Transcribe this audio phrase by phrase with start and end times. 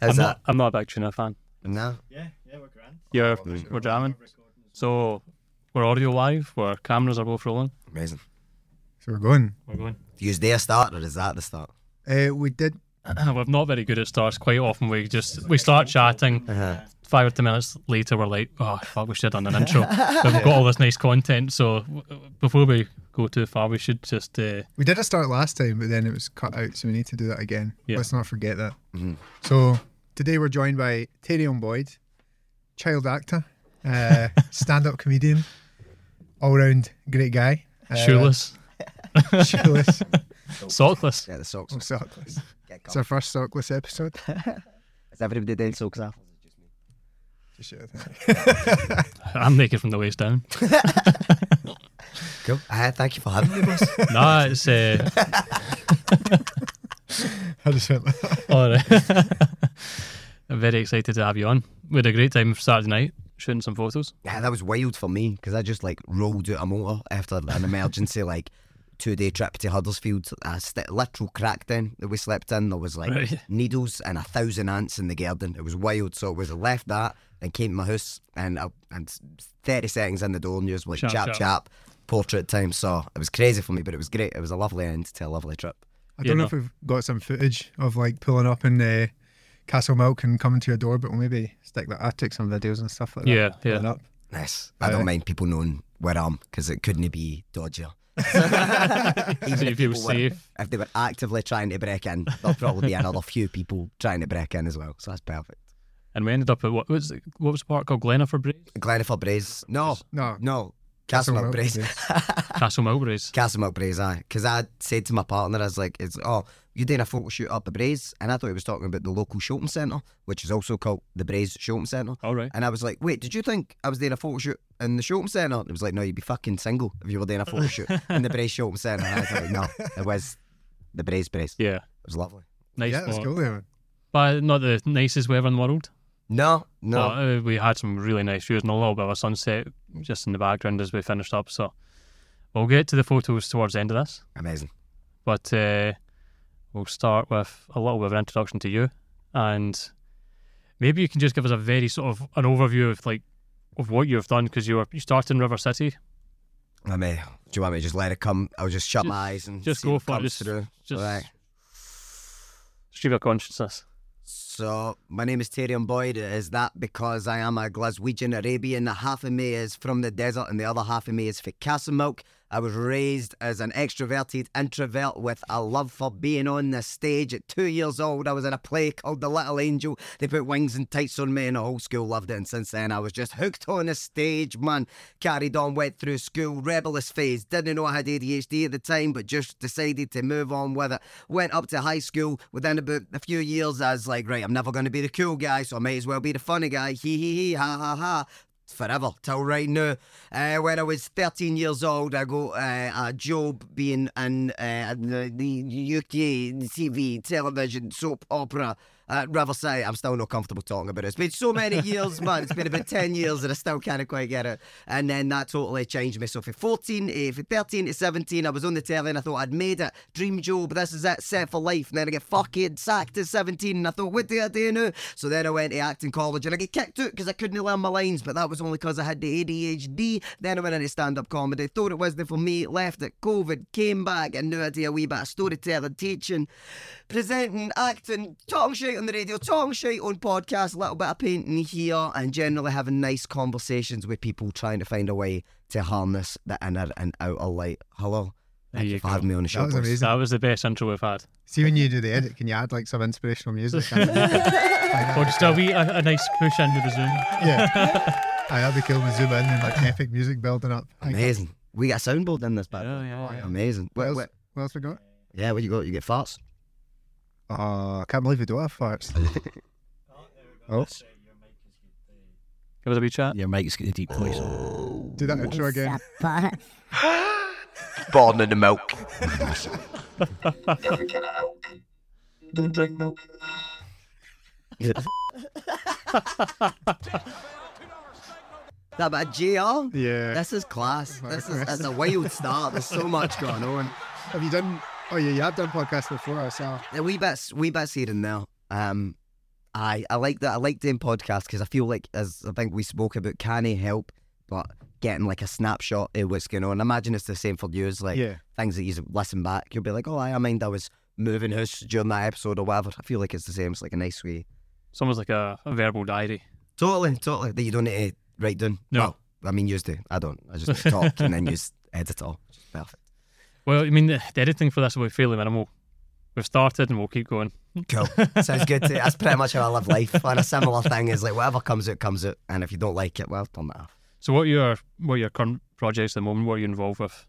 [0.00, 0.22] How's I'm that?
[0.22, 1.36] not, I'm not a big tuna fan.
[1.62, 1.96] No.
[2.10, 2.98] Yeah, yeah, we're grand.
[3.12, 3.36] You're,
[3.70, 4.14] we're jamming.
[4.72, 5.22] So
[5.74, 6.52] we're audio live.
[6.56, 7.70] Our cameras are both rolling.
[7.90, 8.20] Amazing.
[9.00, 9.54] So we're going.
[9.66, 9.96] We're going.
[10.16, 11.70] Do you there start or is that the start?
[12.06, 12.74] Uh, we did.
[13.26, 14.38] we're not very good at starts.
[14.38, 16.48] Quite often we just we start chatting.
[16.48, 16.80] Uh-huh.
[17.02, 19.80] Five or ten minutes later, we're like, "Oh fuck, we should have done an intro."
[20.22, 21.84] But we've got all this nice content, so
[22.40, 25.80] before we go too far, we should just uh, We did a start last time,
[25.80, 27.72] but then it was cut out, so we need to do that again.
[27.88, 27.96] Yeah.
[27.96, 28.74] Let's not forget that.
[28.94, 29.16] Mhm.
[29.42, 29.76] So
[30.20, 31.88] today we're joined by Tayram Boyd,
[32.76, 33.42] child actor,
[33.86, 35.44] uh, stand-up comedian,
[36.42, 37.64] all-round great guy.
[37.88, 38.52] Uh, shoeless,
[39.46, 40.02] shoeless,
[40.68, 41.26] sockless.
[41.26, 41.72] Yeah, the socks.
[41.74, 42.38] oh, sockless.
[42.68, 44.14] It's our first sockless episode.
[45.10, 46.18] Is everybody doing socks off?
[47.56, 47.88] Just shout.
[49.34, 50.44] I'm naked from the waist down.
[52.44, 52.58] Cool.
[52.68, 53.82] Uh, thank you for having me, boss.
[54.12, 55.08] no, it's uh,
[57.64, 58.44] I just went like that.
[58.50, 59.70] all right.
[60.48, 61.64] I'm very excited to have you on.
[61.90, 64.12] We had a great time Saturday night shooting some photos.
[64.24, 67.40] yeah, that was wild for me because I just like rolled out a motor after
[67.48, 68.50] an emergency like
[68.98, 70.28] two day trip to Huddersfield.
[70.42, 72.68] A st- literal crackdown that we slept in.
[72.68, 73.40] There was like Right.
[73.48, 75.54] needles and a thousand ants in the garden.
[75.56, 76.14] It was wild.
[76.14, 79.08] So it we left that and came to my house and I, and
[79.62, 81.36] 30 seconds in the door and you was like Chap, chap chap.
[81.36, 81.68] chap,
[82.08, 82.72] portrait time.
[82.72, 84.32] So it was crazy for me, but it was great.
[84.34, 85.76] It was a lovely end to a lovely trip.
[86.20, 86.46] I don't know no.
[86.46, 89.06] if we've got some footage of like pulling up in uh,
[89.66, 92.02] Castlemilk and coming to your door, but we'll maybe stick that.
[92.02, 93.30] I took some videos and stuff like that.
[93.30, 93.90] Yeah, pulling yeah.
[93.90, 94.00] Up.
[94.32, 94.72] Nice.
[94.80, 97.92] I Uh, don't mind people knowing where I am because it couldn't be dodgier.
[98.18, 100.48] Even So if people were- safe.
[100.58, 104.20] if they were actively trying to break in, there'll probably be another few people trying
[104.20, 104.94] to break in as well.
[104.98, 105.58] So that's perfect.
[106.14, 108.64] And we ended up at what was it, what was the park called Glenaford Braes?
[108.78, 109.64] Glenifer Braes.
[109.68, 110.74] No, No, no.
[111.10, 111.76] Castlemilk Braes.
[112.58, 113.32] Castle Milbraes.
[113.32, 114.18] Castlemilk aye.
[114.18, 116.44] Because I said to my partner, I was like, it's, oh,
[116.74, 118.14] you're doing a photo shoot up the Braes.
[118.20, 121.02] And I thought he was talking about the local shopping centre, which is also called
[121.16, 122.14] the Braes Shopping Centre.
[122.22, 122.50] All right.
[122.54, 124.96] And I was like, wait, did you think I was doing a photo shoot in
[124.96, 125.58] the shopping centre?
[125.58, 127.66] And it was like, no, you'd be fucking single if you were doing a photo
[127.66, 129.04] shoot in the Braes Shopping Centre.
[129.04, 130.36] And I was like, no, it was
[130.94, 131.56] the Braes Braes.
[131.58, 131.76] Yeah.
[131.76, 132.44] It was lovely.
[132.76, 132.92] Nice.
[132.92, 133.24] yeah, that's spot.
[133.24, 133.50] cool there.
[133.50, 133.64] man.
[134.12, 135.90] But not the nicest weather in the world.
[136.28, 137.08] No, no.
[137.08, 139.66] But uh, we had some really nice views and a little bit of a sunset
[140.00, 141.48] just in the background as we finished up.
[141.50, 141.72] So
[142.54, 144.22] we'll get to the photos towards the end of this.
[144.36, 144.70] Amazing.
[145.24, 145.92] But uh,
[146.72, 148.90] we'll start with a little bit of an introduction to you,
[149.34, 149.90] and
[150.78, 153.22] maybe you can just give us a very sort of an overview of like
[153.76, 155.94] of what you've done because you were you started in River City.
[156.86, 158.48] I mean, do you want me to just let it come?
[158.58, 160.66] I'll just shut Just- my eyes and just go for it, just- through.
[160.84, 161.24] Just Right.
[162.90, 163.84] stream of consciousness.
[164.60, 166.18] So, my name is Tayram Boyd.
[166.18, 168.84] Is that because I am a Glaswegian Arabian?
[168.84, 171.40] The half of me is from the desert and the other half of me is
[171.40, 172.20] for Castlemilk.
[172.52, 177.32] I was raised as an extroverted introvert with a love for being on the stage.
[177.32, 179.96] At two years old, I was in a play called The Little Angel.
[180.18, 182.34] They put wings and tights on me, and the whole school loved it.
[182.34, 184.88] And since then, I was just hooked on the stage, man.
[185.20, 187.44] Carried on, went through school, rebellious phase.
[187.44, 190.90] Didn't know I had ADHD at the time, but just decided to move on with
[190.90, 191.02] it.
[191.28, 192.40] Went up to high school.
[192.50, 195.08] Within about a few years, I was like, right, I'm never going to be the
[195.08, 196.92] cool guy, so I may as well be the funny guy.
[196.92, 198.26] Hee hee hee, ha ha ha
[198.72, 199.96] forever till right now.
[200.32, 204.94] Uh, when I was 13 years old, I got uh, a job being in uh,
[204.98, 208.76] the, the UK TV television soap opera
[209.10, 211.08] at say I'm still not comfortable talking about it.
[211.08, 212.44] It's been so many years, man.
[212.44, 214.60] It's been about 10 years and I still can't quite get it.
[214.86, 216.26] And then that totally changed me.
[216.28, 219.20] So for 14, uh, for 13 to 17, I was on the telly and I
[219.20, 219.92] thought I'd made it.
[220.14, 221.88] Dream job, this is it, set for life.
[221.90, 224.70] And then I get fucking sacked at 17 and I thought, what do I do
[224.70, 224.92] now?
[225.16, 227.60] So then I went to acting college and I get kicked out because I couldn't
[227.60, 230.22] learn my lines, but that was only because I had the ADHD.
[230.40, 233.66] Then I went into stand up comedy, thought it wasn't for me, left it, COVID,
[233.72, 236.46] came back, and now I do a wee bit of storytelling, teaching,
[237.08, 241.18] presenting, acting, talking shit on the radio, talking shit on podcasts, a little bit of
[241.18, 245.82] painting here, and generally having nice conversations with people trying to find a way to
[245.82, 247.80] harness the inner and outer light.
[247.94, 248.34] Hello.
[248.72, 249.12] There Thank you you for go.
[249.14, 249.60] having me on the show.
[249.60, 249.86] That was boys.
[249.86, 250.06] amazing.
[250.08, 251.24] That was the best intro we've had.
[251.46, 253.84] See when you do the edit, can you add like some inspirational music?
[255.16, 257.06] Or just a wee a, a nice push into the zoom.
[257.48, 257.68] yeah.
[258.50, 259.06] I that'd kill cool.
[259.06, 260.84] We zoom in and like epic music building up.
[261.00, 261.54] Amazing.
[261.72, 263.46] We got a soundboard in this but Yeah, yeah, yeah.
[263.46, 263.90] Amazing.
[263.94, 264.28] What Wait, else, wait.
[264.54, 264.98] what else we got?
[265.32, 265.86] Yeah, what you got?
[265.86, 266.38] You get farts?
[267.50, 268.62] Oh, I can't believe we don't oh.
[268.62, 269.12] have farts.
[270.68, 270.86] oh,
[272.84, 273.34] Give us a wee chat.
[273.36, 274.36] Your mic's got a deep voice.
[274.38, 275.12] Oh.
[275.16, 275.98] do that intro again.
[278.12, 278.80] Born in the milk.
[288.96, 289.96] that about GR?
[289.96, 290.34] Yeah.
[290.34, 291.20] This is class.
[291.20, 292.72] This is it's a wild start.
[292.72, 293.84] There's so much going on.
[293.84, 294.80] Have you done?
[295.12, 296.38] Oh yeah, you have done podcasts before.
[296.38, 296.80] I saw.
[296.92, 298.44] A wee bits, wee bits here and there.
[298.70, 299.16] Um,
[299.74, 300.52] I I like that.
[300.52, 303.64] I like doing podcasts because I feel like, as I think we spoke about, can
[303.64, 304.12] he help?
[304.48, 304.66] But
[305.00, 306.80] getting like a snapshot of what's going on.
[306.80, 307.90] Imagine it's the same for you.
[308.00, 308.36] Like yeah.
[308.56, 311.80] things that you listen back, you'll be like, oh, I mind I was moving house
[311.80, 312.90] during that episode or whatever.
[312.98, 313.72] I feel like it's the same.
[313.72, 314.46] It's like a nice way.
[314.90, 316.42] It's almost like a, a verbal diary.
[316.76, 317.52] Totally, totally.
[317.52, 318.78] That you don't need to write down.
[318.90, 319.00] No.
[319.00, 319.16] Well,
[319.46, 319.96] I mean, use do.
[320.10, 320.40] I don't.
[320.52, 322.38] I just talk and then use edit it all.
[322.72, 323.09] Perfect.
[323.66, 325.68] Well, I mean, the, the editing for this will be fairly minimal.
[326.34, 327.52] We've started and we'll keep going.
[327.88, 328.06] Cool.
[328.42, 328.82] Sounds good.
[328.82, 330.24] To, that's pretty much how I live life.
[330.24, 332.38] And a similar thing is like whatever comes out, comes out.
[332.48, 333.96] And if you don't like it, well, turn that off.
[334.20, 336.46] So, what are your what are your current projects at the moment?
[336.46, 337.26] What are you involved with?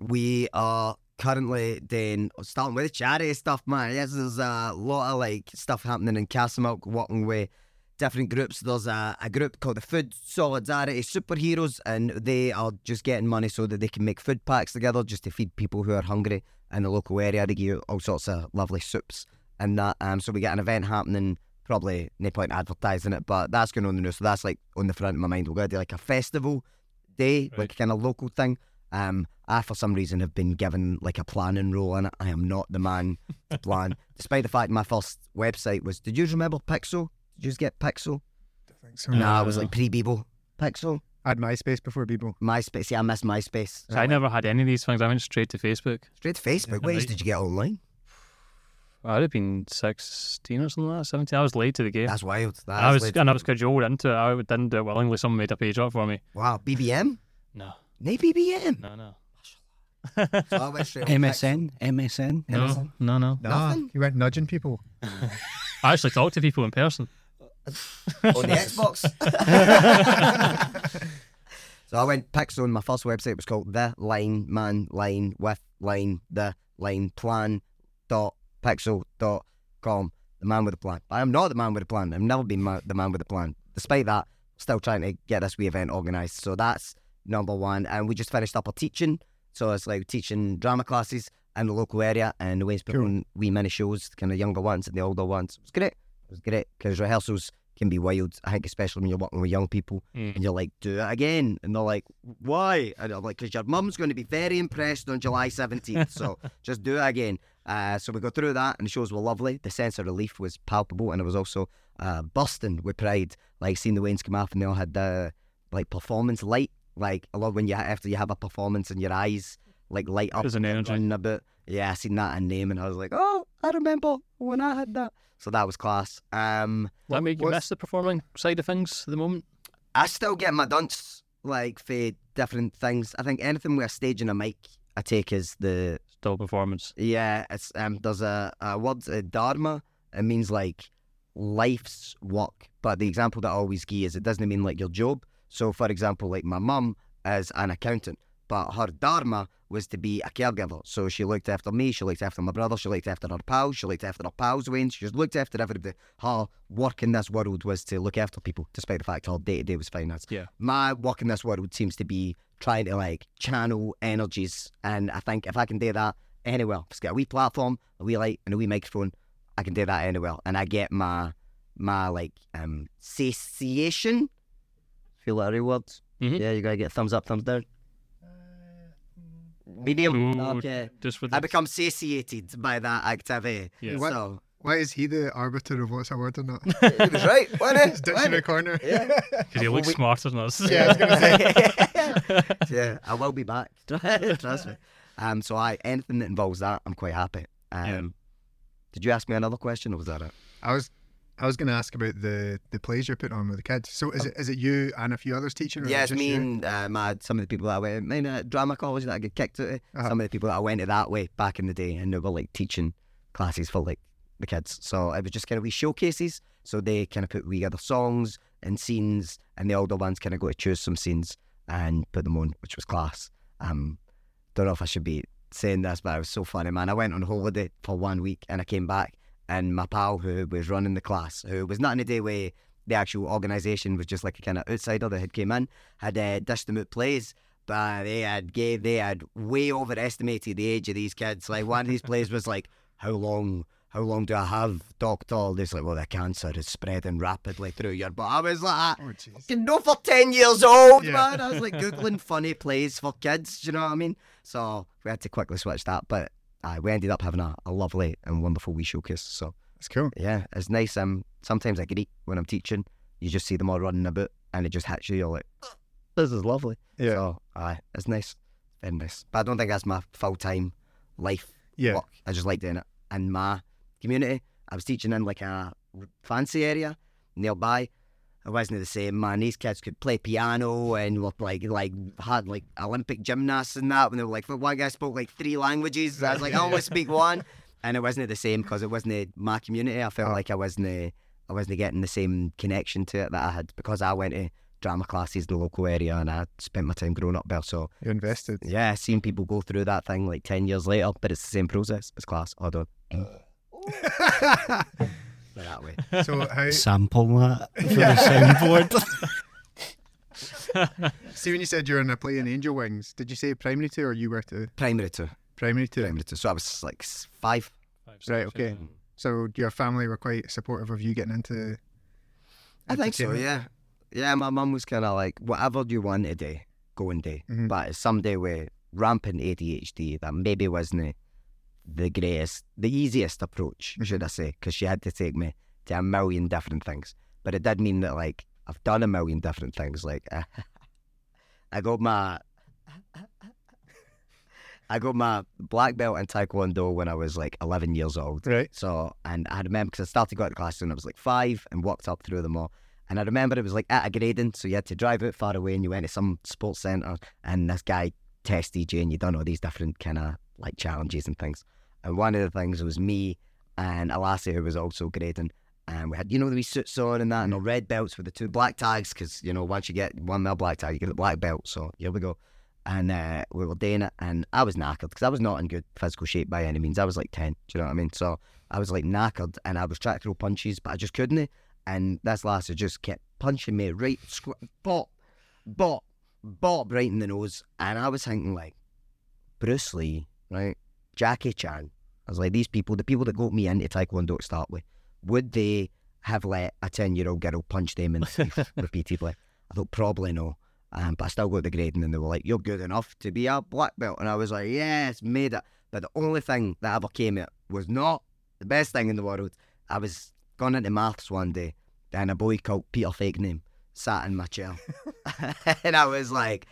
[0.00, 3.94] We are currently doing oh, starting with charity stuff, man.
[3.94, 7.48] Yes, there's a lot of like stuff happening in Castlemilk, working with
[7.98, 8.60] different groups.
[8.60, 13.48] There's a, a group called the Food Solidarity Superheroes, and they are just getting money
[13.48, 16.42] so that they can make food packs together just to feed people who are hungry
[16.72, 17.46] in the local area.
[17.46, 19.26] They give you all sorts of lovely soups
[19.60, 19.96] and that.
[20.00, 21.38] Um, so we get an event happening.
[21.64, 24.16] Probably no point advertising it, but that's going on the news.
[24.16, 25.48] So that's like on the front of my mind.
[25.48, 26.64] We're going to do like a festival
[27.18, 27.58] day, Right.
[27.58, 28.56] like a kind of local thing.
[28.90, 32.14] Um, I for some reason have been given like a planning role in it.
[32.20, 33.18] I am not the man
[33.50, 36.00] to plan, despite the fact my first website was.
[36.00, 37.08] Did you remember Piczo?
[37.38, 38.20] Did you just get Piczo?
[38.68, 39.12] I think so.
[39.12, 39.18] No.
[39.18, 40.24] No, it was Uh, like pre Bebo.
[40.58, 42.34] Piczo, I had MySpace before Bebo.
[42.42, 42.90] MySpace.
[42.90, 43.84] Yeah, I miss MySpace.
[43.90, 45.00] So I never had any of these things.
[45.00, 46.00] I went straight to Facebook.
[46.16, 46.80] Straight to Facebook.
[46.82, 47.08] Yeah, Ways right.
[47.08, 47.78] did you get online?
[49.04, 51.38] I'd have been 16 or something like that, 17.
[51.38, 52.08] I was late to the game.
[52.08, 52.56] That's wild.
[52.66, 53.16] That's I was, late.
[53.16, 54.14] and I was cajoled into it.
[54.14, 55.16] I didn't do it willingly.
[55.16, 56.20] Someone made a page up for me.
[56.34, 57.18] Wow, BBM?
[57.54, 58.80] No, No BBM.
[58.80, 59.14] no, no.
[60.48, 62.44] So I went straight on MSN, MSN.
[62.48, 62.92] No, MSN?
[62.98, 63.38] no, no.
[63.40, 63.90] Nah, Nothing?
[63.94, 64.80] you went nudging people.
[65.82, 67.08] I actually talked to people in person.
[67.70, 68.36] Piczo.
[68.36, 69.04] on the Xbox.
[71.86, 75.60] so I went Piczo and my first website was called The Line Man Line with
[75.80, 77.62] Line The Line Plan
[78.08, 79.44] dot piczo dot
[79.80, 80.12] com.
[80.40, 81.00] The man with a plan.
[81.10, 82.12] I am not the man with a plan.
[82.14, 83.56] I've never been ma- the man with a plan.
[83.74, 86.40] Despite that, still trying to get this wee event organised.
[86.42, 86.94] So that's
[87.26, 87.86] number one.
[87.86, 89.18] And we just finished up our teaching.
[89.52, 93.04] So it's like teaching drama classes in the local area and the ways put Cool.
[93.04, 95.56] on wee mini shows, kind of younger ones and the older ones.
[95.56, 95.94] It was great.
[96.28, 98.38] It was great because rehearsals can be wild.
[98.44, 100.34] I think especially when you're working with young people Mm.
[100.34, 101.58] and you're like, do it again.
[101.62, 102.04] And they're like,
[102.40, 102.92] why?
[102.98, 106.10] And I'm like, because your mum's going to be very impressed on July 17th.
[106.10, 107.38] So just do it again.
[107.64, 109.60] Uh, so we go through that and the shows were lovely.
[109.62, 111.68] The sense of relief was palpable and it was also
[112.00, 113.36] uh, bursting with pride.
[113.60, 115.32] Like seeing the Waynes come off and they all had the
[115.70, 116.70] like performance light.
[116.96, 119.56] Like I love when you after you have a performance and your eyes
[119.90, 120.90] like light up There's an energy.
[120.92, 121.42] running a bit.
[121.66, 124.74] Yeah, I seen that in name and I was like, oh, I remember when I
[124.74, 125.12] had that.
[125.38, 126.20] So that was class.
[126.32, 129.44] Um, Does that make you what's- miss the performing side of things at the moment?
[129.94, 133.14] I still get my dunce like for different things.
[133.18, 134.56] I think anything with a stage and a mic,
[134.96, 136.92] I take as the Still performance.
[136.96, 137.46] yeah.
[137.48, 137.98] It's um.
[138.02, 139.82] There's a, a word uh, dharma.
[140.12, 140.90] It means like
[141.36, 142.68] life's work.
[142.82, 145.24] But the example that I always give is it doesn't mean like your job.
[145.48, 150.20] So for example, like my mum is an accountant, but her dharma was to be
[150.22, 150.80] a caregiver.
[150.84, 153.76] So she looked after me, she looked after my brother, she looked after her pals,
[153.76, 155.94] she looked after her pals' Wayne, she just looked after everybody.
[156.20, 159.58] Her work in this world was to look after people, despite the fact her day
[159.58, 160.26] to day was finance.
[160.30, 160.46] Yeah.
[160.58, 164.72] My work in this world seems to be trying to like channel energies.
[164.82, 168.04] And I think if I can do that anywhere, it's got a wee platform, a
[168.04, 169.12] wee light, and a wee microphone,
[169.58, 170.36] I can do that anywhere.
[170.46, 171.32] And I get my
[171.76, 174.30] my like um satiation.
[175.20, 175.84] Feel that word?
[176.20, 176.38] Mhm.
[176.40, 177.64] Yeah, you gotta get thumbs up, thumbs down.
[179.68, 180.14] Medium.
[180.40, 180.90] Ooh, Okay.
[181.00, 183.70] Just with I become satiated by that activity.
[183.80, 183.96] Yeah.
[183.98, 184.12] What?
[184.12, 186.62] So Why is he the arbiter of what's a word or not?
[186.80, 188.04] he was right, wasn't His it?
[188.06, 188.78] dictionary corner.
[188.82, 189.20] Yeah.
[189.30, 190.60] Because he looks we- smarter than us.
[190.70, 192.42] Yeah, I was gonna say.
[192.70, 193.70] yeah, I will be back.
[193.86, 194.74] Trust me.
[195.18, 197.44] Um, so I anything that involves that, I'm quite happy.
[197.72, 198.00] Um, Yeah.
[198.92, 200.30] Did you ask me another question, or was that it?
[200.62, 200.90] I was
[201.40, 203.90] I was going to ask about the the plays you're putting on with the kids.
[203.90, 205.84] So is it is it you and a few others teaching?
[205.84, 206.34] Or Yeah, it's me you?
[206.36, 209.18] and uh, my, some of the people that I went in drama college that I
[209.18, 209.68] get kicked out.
[209.68, 210.08] Uh-huh.
[210.08, 212.12] Some of the people that I went to that way back in the day, and
[212.12, 212.92] they were like teaching
[213.32, 214.00] classes for like
[214.40, 214.78] the kids.
[214.82, 216.40] So it was just kind of wee showcases.
[216.64, 220.34] So they kind of put wee other songs and scenes, and the older ones kind
[220.34, 221.36] of go to choose some scenes
[221.68, 223.30] and put them on, which was class.
[223.60, 223.98] Um,
[224.54, 226.88] don't know if I should be saying this, but it was so funny, man.
[226.88, 229.14] I went on holiday for one week and I came back,
[229.48, 232.52] and my pal who was running the class, who was not in a day way
[232.86, 236.16] the actual organisation was just like a kind of outsider that had came in, had
[236.16, 237.34] uh, dished them out plays.
[237.66, 241.50] But they had gave they had way overestimated the age of these kids.
[241.50, 243.66] Like one of these plays was like, "How long?
[243.90, 247.90] How long do I have, doctor?" This like, "Well, the cancer is spreading rapidly through
[247.90, 249.50] your." But I was like, Oh jeez.
[249.50, 251.12] "You know, for ten years old, Yeah.
[251.12, 253.60] man." I was like googling funny plays for kids.
[253.60, 254.16] Do you know what I mean?
[254.42, 256.32] So we had to quickly switch that, but
[256.64, 259.20] uh, we ended up having a, a lovely and wonderful wee showcase.
[259.22, 260.10] So That's cool.
[260.16, 260.96] Yeah, it's nice.
[260.96, 262.84] Um, sometimes I get eat when I'm teaching.
[263.20, 265.16] You just see them all running about, and it just hits you.
[265.16, 265.46] You're like,
[266.16, 266.76] this is lovely.
[266.98, 267.14] Yeah.
[267.14, 268.36] So, aye, it's nice,
[268.82, 269.24] very nice.
[269.32, 270.72] But I don't think that's my full time
[271.16, 271.94] life Yeah.
[271.94, 272.06] work.
[272.26, 272.84] I just like doing it.
[273.12, 273.60] in my
[274.00, 275.72] community, I was teaching in like a
[276.22, 276.96] fancy area
[277.36, 277.88] nearby.
[278.48, 279.40] It wasn't the same, man.
[279.40, 284.10] These kids could play piano and were like like had like Olympic gymnasts and that.
[284.10, 286.22] When they were like, but one guy spoke like three languages.
[286.22, 287.44] I was like, I only speak one,
[287.84, 290.02] and it wasn't the same because it wasn't my community.
[290.02, 291.12] I felt like I wasn't
[291.50, 294.48] I wasn't getting the same connection to it that I had because I went to
[294.80, 297.60] drama classes in the local area and I spent my time growing up there.
[297.62, 298.60] So You invested.
[298.62, 301.68] yeah, seen people go through that thing like ten years later, but it's the same
[301.68, 302.12] process.
[302.16, 302.54] It's class.
[302.56, 302.86] Hold on.
[303.12, 304.82] Uh.
[305.64, 305.94] that way.
[306.24, 306.70] So how?
[306.70, 308.92] Sample that for the soundboard.
[311.34, 313.88] See, when you said you're in a play in Angel Wings, did you say primary
[313.88, 314.68] two or you were two?
[314.76, 315.28] Primary two.
[315.56, 316.02] Primary two.
[316.02, 316.36] Primary two.
[316.36, 317.70] So I was like s- five.
[318.28, 318.46] Right.
[318.46, 318.76] Okay.
[319.16, 321.76] So your family were quite supportive of you getting into.
[322.88, 323.64] I think so, yeah.
[324.12, 326.56] Yeah, my mum was kind of like, whatever you want to do,
[326.94, 327.40] go and do.
[327.50, 327.68] Mhm.
[327.68, 331.14] But it's someday with rampant ADHD, that maybe wasn't
[331.94, 334.04] the greatest, the easiest approach, Mhm.
[334.06, 335.54] should I say, because she had to take me
[335.86, 337.14] to a million different things.
[337.44, 340.04] But it did mean that, like, I've done a million different things.
[340.04, 340.28] Like,
[341.72, 342.38] I got my.
[344.90, 348.46] I got my black belt in Taekwondo when I was like 11 years old.
[348.46, 348.74] Right.
[348.74, 351.66] So, and I remember because I started going to class when I was like five
[351.70, 352.72] and walked up through them all.
[353.10, 355.34] And I remember it was like at a grading, so you had to drive out
[355.34, 358.12] far away and you went to some sports centre and this guy
[358.44, 361.64] tested you and you done all these different kind of like challenges and things.
[362.08, 363.36] And one of the things was me
[363.76, 365.50] and a lassie who was also grading.
[365.86, 368.16] And we had, you know, the wee suits on and that, and the red belts
[368.16, 370.94] with the two black tags, because, you know, once you get one mil black tag,
[370.94, 371.68] you get the black belt.
[371.68, 372.38] So here we go.
[372.86, 375.68] And uh, we were doing it, and I was knackered because I was not in
[375.68, 376.98] good physical shape by any means.
[376.98, 378.10] I was like 10, do you know what I mean?
[378.14, 378.38] So
[378.70, 381.50] I was like knackered, and I was trying to throw punches, but I just couldn't.
[381.86, 385.10] And this lassie just kept punching me right, squ- bop,
[385.66, 386.04] bop,
[386.42, 387.62] bop, right in the nose.
[387.78, 388.76] And I was thinking, like,
[389.58, 390.78] Bruce Lee, right?
[391.14, 391.90] Jackie Chan.
[392.28, 394.84] I was like, these people, the people that got me into Taekwondo to start with,
[395.24, 395.88] would they
[396.20, 399.32] have let a 10 year old girl punch them in the teeth repeatedly?
[399.70, 400.56] I thought, probably no.
[400.92, 403.18] Um, but I still got the grading, and then they were like, you're good enough
[403.20, 404.18] to be a black belt.
[404.20, 405.62] And I was like, yes, made it.
[405.90, 408.22] But the only thing that ever came out was not
[408.58, 409.52] the best thing in the world.
[409.88, 411.74] I was going into maths one day,
[412.12, 413.62] and a boy called Peter Fake Name
[413.94, 414.76] sat in my chair.
[415.84, 416.66] and I was like,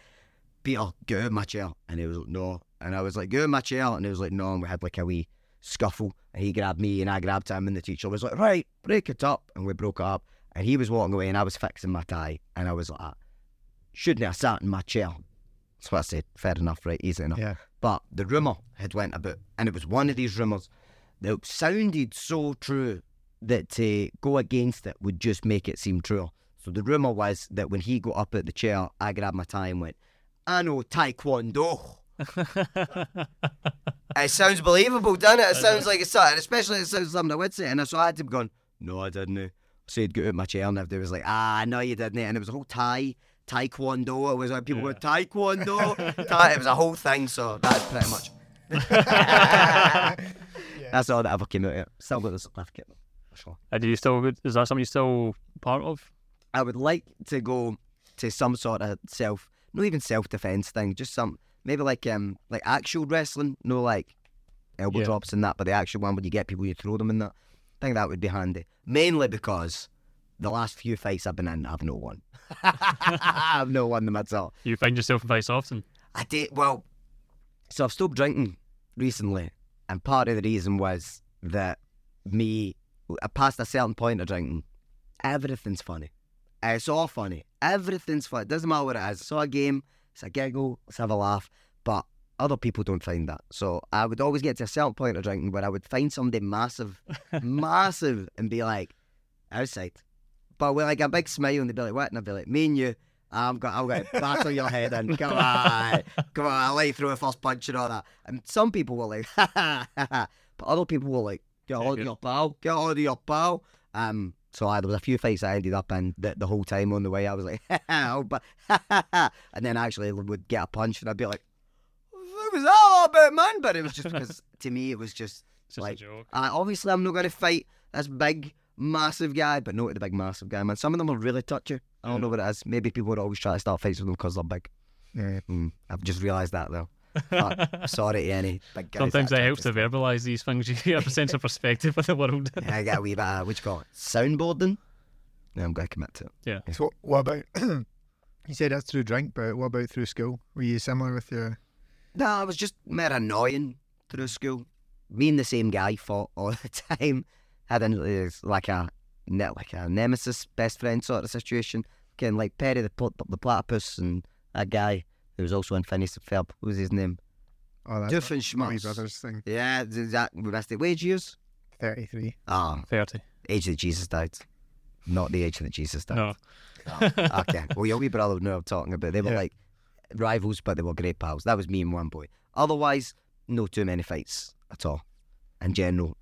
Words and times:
Peter, 0.63 0.81
out 0.81 0.95
of 1.11 1.33
my 1.33 1.45
chair. 1.45 1.73
And 1.89 1.99
he 2.01 2.07
was 2.07 2.19
like, 2.19 2.29
no. 2.29 2.61
And 2.81 2.95
I 2.95 3.01
was 3.01 3.17
like, 3.17 3.33
out 3.35 3.45
of 3.45 3.51
my 3.51 3.61
chair. 3.61 3.87
And 3.87 4.05
he 4.05 4.11
was 4.11 4.21
like, 4.21 4.33
no. 4.33 4.53
And 4.53 4.63
we 4.63 4.69
had 4.69 4.83
like 4.83 4.99
a 4.99 5.05
wee 5.05 5.29
scuffle. 5.67 6.13
And 6.33 6.43
he 6.43 6.53
grabbed 6.53 6.81
me 6.81 7.01
and 7.01 7.11
I 7.11 7.21
grabbed 7.21 7.49
him. 7.49 7.67
And 7.67 7.77
the 7.77 7.83
teacher 7.83 8.09
was 8.09 8.23
like, 8.23 8.39
right, 8.39 8.67
break 8.83 9.09
it 9.09 9.25
up. 9.25 9.51
And 9.55 9.67
we 9.67 9.73
broke 9.73 10.01
up. 10.01 10.25
And 10.53 10.65
he 10.65 10.77
was 10.77 10.91
walking 10.91 11.15
away 11.15 11.29
and 11.29 11.37
I 11.37 11.43
was 11.43 11.57
fixing 11.57 11.91
my 11.91 12.03
tie. 12.05 12.39
And 12.57 12.69
I 12.69 12.73
was 12.73 12.91
like, 12.91 13.01
ah, 13.01 13.15
shouldn't 13.93 14.25
have 14.25 14.37
sat 14.37 14.63
in 14.63 14.69
my 14.69 14.83
chair. 14.83 15.09
That's 15.79 15.93
what 15.93 15.99
I 15.99 16.03
said. 16.03 16.25
Fair 16.37 16.55
enough, 16.57 16.87
right? 16.87 17.01
Easy 17.03 17.23
enough. 17.23 17.39
Yeah. 17.39 17.55
But 17.81 18.03
the 18.11 18.25
rumour 18.25 18.57
had 18.75 18.95
went 18.95 19.15
about, 19.15 19.37
and 19.59 19.69
it 19.69 19.75
was 19.75 19.87
one 19.87 20.09
of 20.09 20.17
these 20.17 20.39
rumours 20.39 20.69
that 21.21 21.45
sounded 21.45 22.15
so 22.15 22.55
true 22.55 23.03
that 23.43 23.69
to 23.71 24.09
go 24.21 24.39
against 24.39 24.87
it 24.87 24.97
would 25.01 25.21
just 25.21 25.45
make 25.45 25.69
it 25.69 25.79
seem 25.79 26.01
true. 26.01 26.31
So 26.65 26.71
the 26.71 26.83
rumour 26.83 27.13
was 27.13 27.47
that 27.51 27.71
when 27.71 27.81
he 27.81 28.01
got 28.01 28.17
up 28.17 28.35
at 28.35 28.47
the 28.47 28.53
chair, 28.53 28.89
I 29.01 29.13
grabbed 29.13 29.37
my 29.37 29.45
tie 29.45 29.69
and 29.69 29.81
went, 29.81 29.97
I 30.47 30.63
know 30.63 30.83
Taekwondo. 30.83 31.99
It 34.17 34.31
sounds 34.31 34.61
believable, 34.61 35.17
doesn't 35.17 35.41
it? 35.41 35.51
It 35.51 35.57
sounds 35.57 35.87
like 35.87 36.01
it's 36.01 36.11
something, 36.11 36.39
especially 36.39 36.79
it 36.79 36.87
sounds 36.87 37.13
something 37.13 37.33
I 37.33 37.37
would 37.37 37.55
say. 37.55 37.67
And 37.69 37.87
so 37.89 37.99
I 37.99 38.07
had 38.07 38.17
to 38.17 38.25
be 38.25 38.31
going, 38.31 38.51
no, 38.81 39.01
I 39.01 39.11
didn't. 39.11 39.39
I 39.39 39.51
said, 39.87 40.15
get 40.15 40.27
out 40.29 40.35
my 40.35 40.45
chair. 40.47 40.67
And 40.69 40.79
everybody 40.79 41.01
was 41.01 41.13
like, 41.13 41.23
ah, 41.27 41.65
no, 41.67 41.81
you 41.81 41.97
didn't. 41.97 42.19
And 42.19 42.37
it 42.37 42.41
was 42.41 42.49
a 42.49 42.53
whole 42.53 42.65
Thai, 42.65 43.15
Taekwondo. 43.47 44.33
It 44.33 44.37
was 44.37 44.51
like 44.51 44.65
people 44.65 44.83
Yeah. 44.83 44.95
going, 44.99 45.27
Taekwondo. 45.27 45.97
It 46.53 46.59
was 46.59 46.67
a 46.67 46.75
whole 46.75 46.95
thing. 46.95 47.29
So 47.29 47.59
that's 47.59 47.85
pretty 47.91 48.11
much. 48.11 48.31
That's 50.93 51.11
all 51.11 51.23
that 51.23 51.33
ever 51.33 51.47
came 51.47 51.65
out 51.65 51.73
of 51.73 51.77
it. 51.79 51.89
Still 51.99 52.21
got 52.21 52.31
the 52.31 52.39
certificate. 52.39 52.87
for 53.31 53.37
sure. 53.37 53.57
And 53.73 53.83
do 53.83 53.89
you 53.89 53.97
still 53.97 54.25
is 54.45 54.55
that 54.55 54.67
something 54.69 54.79
you're 54.79 54.85
still 54.87 55.35
part 55.61 55.83
of? 55.83 56.11
I 56.55 56.63
would 56.63 56.77
like 56.77 57.05
to 57.27 57.41
go 57.41 57.77
to 58.19 58.31
some 58.31 58.57
sort 58.57 58.83
of 58.83 58.99
self, 59.09 59.49
not 59.75 59.85
even 59.85 60.01
self 60.01 60.29
defense 60.29 60.71
thing, 60.71 60.95
just 60.95 61.13
some 61.13 61.39
maybe 61.67 61.83
like 61.83 62.07
um 62.07 62.39
like 62.49 62.63
actual 62.65 63.05
wrestling, 63.05 63.57
no 63.65 63.83
like 63.83 64.17
elbow 64.79 65.01
Yeah. 65.01 65.05
drops 65.07 65.33
and 65.33 65.45
that, 65.45 65.57
but 65.59 65.65
the 65.65 65.73
actual 65.73 66.01
one 66.01 66.15
where 66.17 66.25
you 66.25 66.31
get 66.31 66.47
people, 66.47 66.65
you 66.65 66.75
throw 66.75 66.97
them 66.97 67.11
in 67.11 67.19
that. 67.19 67.33
I 67.35 67.85
think 67.85 67.95
that 67.97 68.09
would 68.09 68.21
be 68.21 68.29
handy. 68.29 68.65
Mainly 68.87 69.29
because 69.29 69.89
the 70.41 70.51
last 70.51 70.79
few 70.79 70.97
fights 70.97 71.27
I've 71.27 71.37
been 71.37 71.49
in, 71.49 71.67
I've 71.67 71.83
no 71.83 71.95
won. 71.95 72.23
I've 72.63 73.71
no 73.71 73.87
won 73.87 74.05
them 74.07 74.17
at 74.17 74.33
all. 74.33 74.55
You 74.65 74.77
find 74.77 74.97
yourself 74.97 75.23
in 75.23 75.29
fights 75.29 75.51
often. 75.51 75.83
I 76.15 76.25
did 76.25 76.49
well. 76.53 76.85
So 77.71 77.85
I've 77.85 77.93
stopped 77.93 78.15
drinking 78.15 78.57
recently, 78.97 79.51
and 79.89 80.03
part 80.03 80.29
of 80.29 80.37
the 80.37 80.43
reason 80.43 80.79
was 80.79 81.21
that 81.43 81.79
me, 82.25 82.77
I 83.23 83.27
past 83.29 83.59
a 83.61 83.65
certain 83.67 83.95
point 83.95 84.21
of 84.21 84.27
drinking, 84.29 84.63
everything's 85.25 85.83
funny. 85.83 86.11
It's 86.63 86.89
all 86.89 87.09
funny. 87.09 87.45
Everything's 87.61 88.27
funny. 88.27 88.43
It 88.43 88.49
doesn't 88.49 88.69
matter 88.69 88.85
what 88.85 88.97
it 88.97 89.11
is. 89.11 89.21
It's 89.21 89.33
all 89.33 89.41
a 89.41 89.49
game. 89.49 89.83
It's 90.17 90.23
a 90.23 90.31
giggle. 90.31 90.81
Let's 90.87 90.97
have 90.97 91.11
a 91.11 91.15
laugh. 91.15 91.51
But 91.85 92.07
other 92.39 92.57
people 92.57 92.83
don't 92.83 93.03
find 93.03 93.29
that. 93.29 93.43
So 93.53 93.83
I 93.93 94.07
would 94.07 94.19
always 94.19 94.41
get 94.41 94.57
to 94.57 94.65
a 94.65 94.67
certain 94.67 94.95
point 94.95 95.19
of 95.19 95.23
drinking 95.23 95.53
where 95.53 95.63
I 95.63 95.69
would 95.69 95.85
find 95.85 96.11
somebody 96.11 96.43
massive, 96.43 97.03
massive, 97.43 98.27
and 98.39 98.49
be 98.49 98.65
like, 98.65 98.97
outside. 99.53 99.93
But 100.57 100.73
with 100.73 100.87
like 100.87 101.03
a 101.03 101.11
big 101.11 101.29
smile, 101.29 101.61
and 101.61 101.69
they'd 101.69 101.77
be 101.77 101.83
like, 101.83 101.93
what? 101.93 102.11
And 102.11 102.17
I'd 102.17 102.25
be 102.25 102.33
like, 102.33 102.49
me 102.49 102.65
and 102.65 102.79
you. 102.79 102.95
I'm 103.31 103.59
going 103.59 103.75
I'm 103.75 103.89
to 104.07 104.21
battle 104.21 104.51
your 104.51 104.71
head 104.71 104.95
in. 104.95 105.15
Come 105.19 105.37
on. 105.37 106.03
Come 106.33 106.47
on. 106.47 106.53
I'll 106.53 106.75
let 106.75 106.87
you 106.87 106.93
through 106.95 107.11
a 107.11 107.17
first 107.17 107.43
punch 107.43 107.69
and 107.69 107.77
all 107.77 107.91
that. 107.91 108.07
And 108.25 108.41
some 108.47 108.73
people 108.73 108.97
were 108.97 109.05
like, 109.05 109.27
ha 109.27 109.51
ha 109.53 109.89
ha 109.99 110.09
ha. 110.11 110.29
But 110.57 110.67
other 110.67 110.87
people 110.87 111.11
were 111.11 111.19
like, 111.19 111.43
get 111.69 111.77
on 111.77 111.97
good. 111.97 112.07
your 112.07 112.17
pal. 112.17 112.57
Get 112.63 112.71
on 112.73 112.97
your 112.97 113.19
pal. 113.19 113.65
Um, 113.93 114.33
so 114.57 114.67
I, 114.69 114.81
there 114.81 114.89
was 114.89 114.97
a 114.97 115.01
few 115.01 115.19
fights 115.19 115.43
I 115.43 115.57
ended 115.57 115.75
up 115.75 115.93
in 115.93 116.15
the, 116.17 116.35
the 116.35 116.47
whole 116.47 116.65
time 116.65 116.91
on 116.95 117.03
the 117.03 117.11
way. 117.11 117.27
I 117.27 117.35
was 117.35 117.45
like, 117.45 117.61
oh, 117.91 118.23
but. 118.25 118.43
And 119.53 119.65
then 119.67 119.77
actually 119.77 120.11
would 120.13 120.49
get 120.49 120.63
a 120.63 120.67
punch 120.67 121.03
and 121.03 121.11
I'd 121.11 121.19
be 121.19 121.27
like, 121.27 121.43
what 122.11 122.53
was 122.55 122.63
that 122.63 122.75
all 122.87 123.05
about, 123.05 123.35
man? 123.35 123.61
But 123.61 123.77
it 123.77 123.83
was 123.83 123.93
just 123.93 124.11
because 124.11 124.43
to 124.61 124.71
me, 124.71 124.91
it 124.93 124.99
was 124.99 125.13
just 125.13 125.45
It's 125.69 125.77
Like, 125.77 125.97
a 125.99 126.01
joke. 126.01 126.27
uh, 126.33 126.49
obviously, 126.53 126.91
I'm 126.91 127.05
not 127.05 127.13
going 127.13 127.25
to 127.25 127.31
fight 127.31 127.67
this 127.93 128.09
big, 128.09 128.55
massive 128.79 129.35
guy, 129.35 129.61
but 129.61 129.75
no 129.75 129.93
the 129.93 130.01
big, 130.01 130.15
massive 130.15 130.49
guy, 130.49 130.63
man. 130.63 130.77
Some 130.77 130.95
of 130.95 130.99
them 130.99 131.11
are 131.11 131.19
really 131.19 131.43
touchy. 131.43 131.81
I 132.03 132.09
don't 132.09 132.23
know 132.23 132.29
what 132.31 132.41
it 132.41 132.47
is. 132.49 132.65
Maybe 132.65 132.91
people 132.91 133.11
would 133.11 133.19
always 133.19 133.39
try 133.39 133.53
to 133.55 133.59
start 133.59 133.81
fights 133.83 133.99
with 133.99 134.07
them 134.07 134.15
because 134.15 134.37
they're 134.37 134.45
big. 134.45 134.71
Yeah. 135.13 135.41
Mm, 135.51 135.73
I've 135.91 136.03
just 136.03 136.23
realised 136.23 136.53
that, 136.53 136.71
though. 136.71 136.89
Fuck. 137.31 137.71
Sorry 137.89 138.25
to 138.25 138.31
any 138.31 138.61
big 138.75 138.91
guys. 138.91 139.01
Sometimes 139.01 139.31
that 139.31 139.41
it 139.41 139.45
helps 139.45 139.63
to 139.63 139.73
verbalise 139.73 140.25
these 140.25 140.43
things. 140.43 140.69
You 140.87 140.93
get 140.95 141.07
a 141.07 141.11
sense 141.11 141.35
of 141.35 141.43
perspective 141.43 141.97
of 141.99 142.07
the 142.07 142.15
world. 142.15 142.51
Yeah, 142.63 142.77
I 142.77 142.83
get 142.83 142.99
a 142.99 143.01
wee 143.01 143.15
bit 143.15 143.25
of, 143.25 143.47
what 143.47 143.59
you 143.59 143.63
call 143.63 143.81
it, 143.81 143.87
soundboarding. 143.95 144.77
Yeah, 145.55 145.65
I'm 145.65 145.73
going 145.73 145.89
to 145.89 145.95
commit 145.95 146.15
to 146.15 146.25
it. 146.25 146.31
Yeah. 146.45 146.61
So 146.73 146.91
what 147.01 147.21
about? 147.21 147.45
you 147.61 148.55
said 148.55 148.73
that's 148.73 148.91
through 148.91 149.05
drink, 149.05 149.33
but 149.35 149.57
what 149.57 149.67
about 149.67 149.89
through 149.91 150.07
school? 150.07 150.41
Were 150.55 150.63
you 150.63 150.79
similar 150.79 151.15
with 151.15 151.31
your? 151.31 151.59
No, 152.15 152.27
I 152.27 152.45
was 152.45 152.57
just 152.57 152.75
more 152.87 153.07
annoying 153.07 153.77
through 154.09 154.29
school. 154.29 154.67
Me 155.11 155.29
and 155.29 155.39
the 155.39 155.45
same 155.45 155.71
guy 155.71 155.97
fought 155.97 156.31
all 156.37 156.51
the 156.51 156.69
time. 156.69 157.25
Had 157.67 157.83
a, 157.83 157.87
it 157.87 158.25
was 158.25 158.41
like 158.45 158.69
a 158.69 158.89
like 159.29 159.73
a 159.73 159.89
nemesis, 159.89 160.47
best 160.57 160.81
friend 160.81 161.03
sort 161.03 161.25
of 161.25 161.31
situation. 161.31 161.85
Again, 162.19 162.37
like 162.37 162.57
Perry 162.59 162.81
the, 162.81 162.91
pl- 162.91 163.15
the 163.29 163.37
platypus 163.37 163.99
and 163.99 164.27
a 164.55 164.65
guy 164.65 165.05
who 165.37 165.43
was 165.43 165.53
also 165.53 165.75
in 165.75 165.83
Phineas 165.85 166.17
and 166.17 166.25
Ferb. 166.25 166.51
What 166.61 166.69
was 166.69 166.77
his 166.79 166.93
name? 166.93 167.19
Oh, 167.87 168.01
that's 168.01 168.13
Doofenshmirtz. 168.13 168.55
my 168.57 168.77
brothers 168.79 169.19
thing. 169.19 169.43
Yeah, 169.47 169.83
is 169.83 170.13
that 170.13 170.31
we 170.35 170.43
missed 170.43 170.73
it. 170.73 170.77
Wage 170.81 171.05
years? 171.05 171.37
Thirty-three. 171.81 172.35
Ah, 172.49 172.83
30. 172.89 173.21
age 173.49 173.67
that 173.67 173.77
Jesus 173.77 174.09
died. 174.09 174.33
Not 175.07 175.31
the 175.31 175.45
age 175.45 175.59
that 175.59 175.71
Jesus 175.71 176.05
died. 176.05 176.17
No. 176.17 176.35
Oh, 176.89 177.11
okay. 177.41 177.65
Well, 177.77 177.87
your 177.87 177.99
wee 177.99 178.09
brother 178.09 178.35
would 178.35 178.43
know 178.43 178.51
what 178.53 178.57
I'm 178.59 178.63
talking 178.65 178.93
about. 178.95 179.13
They 179.13 179.21
were 179.21 179.31
Yeah. 179.31 179.37
like 179.37 179.53
rivals, 180.15 180.61
but 180.61 180.77
they 180.77 180.83
were 180.83 180.95
great 180.95 181.19
pals. 181.19 181.45
That 181.45 181.57
was 181.57 181.69
me 181.69 181.83
and 181.83 181.93
one 181.93 182.09
boy. 182.09 182.27
Otherwise, 182.55 183.15
no 183.47 183.67
too 183.67 183.85
many 183.85 184.03
fights 184.03 184.55
at 184.71 184.85
all. 184.87 185.03
In 185.61 185.75
general, 185.75 186.17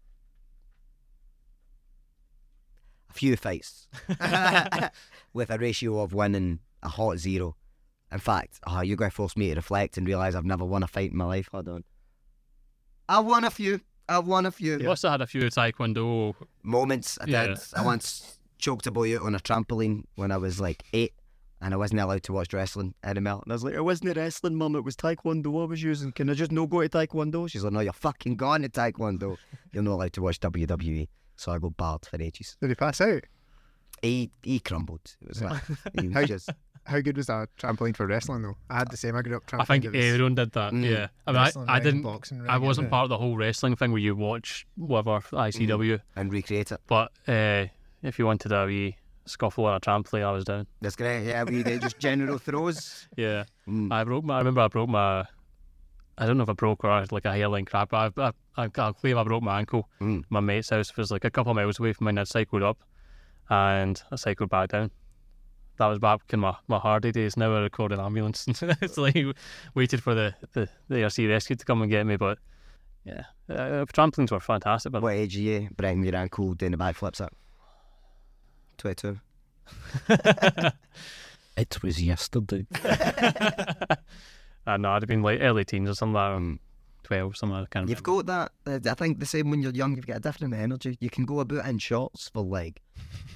a 3.11 3.13
few 3.13 3.37
fights 3.37 3.89
with 5.33 5.51
a 5.51 5.59
ratio 5.59 6.01
of 6.01 6.13
one 6.13 6.35
and 6.35 6.59
a 6.83 6.89
hot 6.89 7.19
zero. 7.19 7.57
In 8.15 8.21
fact, 8.21 8.61
oh, 8.67 8.81
you're 8.81 8.97
going 8.97 9.11
to 9.11 9.15
force 9.15 9.37
me 9.37 9.49
to 9.51 9.57
reflect 9.57 9.99
and 9.99 10.07
realise 10.07 10.35
I've 10.35 10.45
never 10.47 10.65
won 10.65 10.83
a 10.83 10.87
fight 10.87 11.11
in 11.11 11.17
my 11.19 11.25
life. 11.27 11.49
Hold 11.53 11.69
on. 11.69 11.85
I 13.09 13.19
won 13.21 13.45
a 13.45 13.51
few. 13.51 13.81
I 14.09 14.19
won 14.21 14.47
a 14.47 14.51
few 14.51 14.79
You 14.79 14.87
must 14.87 15.03
have 15.03 15.13
had 15.13 15.21
a 15.21 15.27
few 15.27 15.43
taekwondo. 15.43 16.35
moments. 16.63 17.19
I 17.21 17.25
Yeah. 17.27 17.47
did. 17.49 17.59
I 17.75 17.83
once 17.85 18.39
choked 18.59 18.87
a 18.87 18.91
boy 18.91 19.17
out 19.17 19.23
on 19.23 19.35
a 19.35 19.39
trampoline 19.41 20.05
when 20.15 20.31
I 20.31 20.37
was 20.37 20.61
like 20.61 20.85
eight, 20.93 21.13
and 21.61 21.75
I 21.75 21.77
wasn't 21.77 22.01
allowed 22.01 22.23
to 22.25 22.33
watch 22.33 22.53
wrestling 22.53 22.95
anymore. 23.03 23.41
And 23.43 23.53
I 23.53 23.55
was 23.55 23.65
like, 23.65 23.75
"It 23.75 23.81
wasn't 23.83 24.17
wrestling, 24.17 24.55
mum. 24.55 24.77
It 24.77 24.85
was 24.85 24.97
taekwondo 24.97 25.63
I 25.63 25.67
was 25.67 25.83
using. 25.83 26.13
Can 26.13 26.31
I 26.31 26.35
just 26.35 26.53
no 26.53 26.67
go 26.67 26.83
to 26.83 26.89
taekwondo?" 26.89 27.51
She's 27.51 27.65
like, 27.65 27.73
"No, 27.73 27.81
you're 27.81 27.93
fucking 27.93 28.37
gone 28.37 28.63
to 28.63 28.69
taekwondo. 28.69 29.37
You're 29.73 29.83
not 29.83 29.95
allowed 29.95 30.13
to 30.15 30.23
watch 30.23 30.39
WWE." 30.41 31.09
So 31.37 31.51
I 31.53 31.59
got 31.59 31.77
barred 31.77 32.07
for 32.07 32.21
ages. 32.23 32.57
Did 32.61 32.71
he 32.71 32.75
pass 32.77 33.01
out? 33.01 33.25
He 34.03 34.31
he 34.43 34.61
crumbled. 34.61 35.17
It 35.23 35.29
was 35.29 35.43
like 35.43 35.63
he 36.01 36.09
was 36.09 36.29
just 36.29 36.51
How 36.87 37.01
good 37.01 37.17
was 37.17 37.27
that 37.27 37.49
trampoline 37.59 37.97
for 37.97 38.07
wrestling 38.07 38.43
though? 38.43 38.57
I 38.69 38.79
had 38.79 38.91
the 38.91 38.97
same. 38.97 39.17
I 39.17 39.23
grew 39.23 39.37
up 39.37 39.47
trampoline. 39.47 39.61
I 39.61 39.65
think 39.65 39.85
it 39.87 39.95
everyone 39.95 40.35
did 40.35 40.53
that. 40.53 40.73
Mm. 40.73 40.85
Yeah. 40.85 41.07
I 41.27 41.33
mean, 41.33 41.41
I, 41.41 41.45
wrestling 41.45 41.69
I 41.69 41.75
ring, 41.75 41.83
didn't. 41.83 42.03
Boxing 42.03 42.39
ring, 42.41 42.51
I 42.51 42.59
wasn't 42.59 42.87
yeah. 42.87 42.91
part 42.91 43.05
of 43.05 43.09
the 43.11 43.19
whole 43.19 43.37
wrestling 43.37 43.77
thing 43.77 43.93
where 43.93 44.01
you 44.01 44.15
watch 44.15 44.67
whatever 44.77 45.21
ICW. 45.21 46.01
and 46.17 46.33
recreate 46.33 46.73
it. 46.73 46.81
But 46.87 47.11
uh, 47.27 47.67
if 48.03 48.19
you 48.19 48.27
wanted 48.27 48.53
a 48.53 48.67
wee 48.67 48.97
scuffle 49.27 49.65
or 49.65 49.77
a 49.77 49.81
trampoline, 49.81 50.25
I 50.25 50.33
was 50.33 50.45
down. 50.45 50.67
That's 50.81 50.97
great. 50.97 51.25
Yeah, 51.25 51.45
we 51.45 51.63
did 51.63 51.81
just 51.81 51.99
general 51.99 52.39
throws. 52.39 53.09
Yeah. 53.17 53.45
Mm. 53.67 53.93
I 53.93 54.05
broke 54.05 54.25
my. 54.25 54.35
I 54.35 54.39
remember 54.39 54.61
I 54.61 54.69
broke 54.69 54.89
my. 54.89 55.25
I 56.17 56.27
don't 56.27 56.37
know 56.37 56.43
if 56.45 56.51
I 56.51 56.55
broke 56.55 56.85
or 56.85 56.91
I 56.91 57.01
had, 57.01 57.13
like 57.13 57.25
a 57.25 57.33
hairline 57.33 57.65
crap. 57.65 57.91
But 57.91 58.13
I, 58.19 58.29
I, 58.57 58.65
I, 58.65 58.69
I'll 58.77 58.93
claim 58.93 59.19
I 59.19 59.25
broke 59.25 59.43
my 59.43 59.59
ankle. 59.59 59.89
Mm. 60.01 60.25
My 60.29 60.41
mate's 60.41 60.71
house 60.71 60.95
was 60.97 61.11
like 61.11 61.25
a 61.25 61.31
couple 61.31 61.51
of 61.51 61.57
miles 61.57 61.81
away 61.81 61.93
from 61.93 62.05
mine. 62.05 62.19
I 62.19 62.25
cycled 62.25 62.63
up, 62.63 62.79
and 63.49 64.01
I 64.13 64.17
cycled 64.17 64.51
back 64.51 64.71
down. 64.71 64.91
That 65.79 65.87
was 65.87 65.99
back 65.99 66.21
in 66.31 66.41
my, 66.41 66.55
my 66.69 66.79
Hardy 66.79 67.11
days. 67.13 67.37
Now 67.37 67.55
I 67.55 67.61
record 67.61 67.93
an 67.93 68.01
ambulance. 68.01 68.47
it's 68.63 68.97
like 68.97 69.17
waited 69.75 70.03
for 70.03 70.15
the, 70.15 70.35
the, 70.53 70.69
the 70.89 71.03
ARC 71.03 71.19
rescue 71.19 71.57
to 71.57 71.65
come 71.65 71.83
and 71.83 71.91
get 71.91 72.07
me. 72.07 72.17
But 72.17 72.39
yeah, 73.05 73.25
uh, 73.51 73.85
trampolines 73.87 74.31
were 74.31 74.41
fantastic. 74.41 74.93
But 74.93 75.03
What 75.03 75.15
age 75.15 75.37
are 75.37 75.41
you? 75.41 75.69
Breaking 75.77 76.05
your 76.05 76.17
ankle, 76.17 76.55
doing 76.55 76.73
the 76.73 76.79
backflips 76.79 77.21
up. 77.21 77.35
Twenty-two. 78.79 79.19
It 81.57 81.81
was 81.85 82.03
yesterday. 82.03 82.67
I 84.67 84.77
know 84.77 84.91
I'd 84.91 85.03
have 85.03 85.09
been 85.09 85.23
like 85.23 85.39
early 85.41 85.65
teens 85.65 85.89
or 85.89 85.95
something 85.95 86.15
like 86.15 86.33
that, 86.33 86.41
Mm. 86.41 86.59
12, 87.05 87.37
something 87.37 87.57
like 87.59 87.71
that. 87.71 87.89
You've 87.89 88.03
got 88.03 88.27
that. 88.27 88.53
uh, 88.67 88.79
I 88.91 88.95
think 88.95 89.21
the 89.21 89.27
same 89.27 89.51
when 89.51 89.63
you're 89.63 89.73
young. 89.73 89.95
You've 89.97 90.07
got 90.07 90.17
a 90.17 90.21
different 90.21 90.55
energy. 90.55 90.97
You 91.01 91.11
can 91.11 91.25
go 91.25 91.41
about 91.41 91.67
in 91.67 91.79
shorts 91.79 92.29
for 92.33 92.43
like 92.43 92.81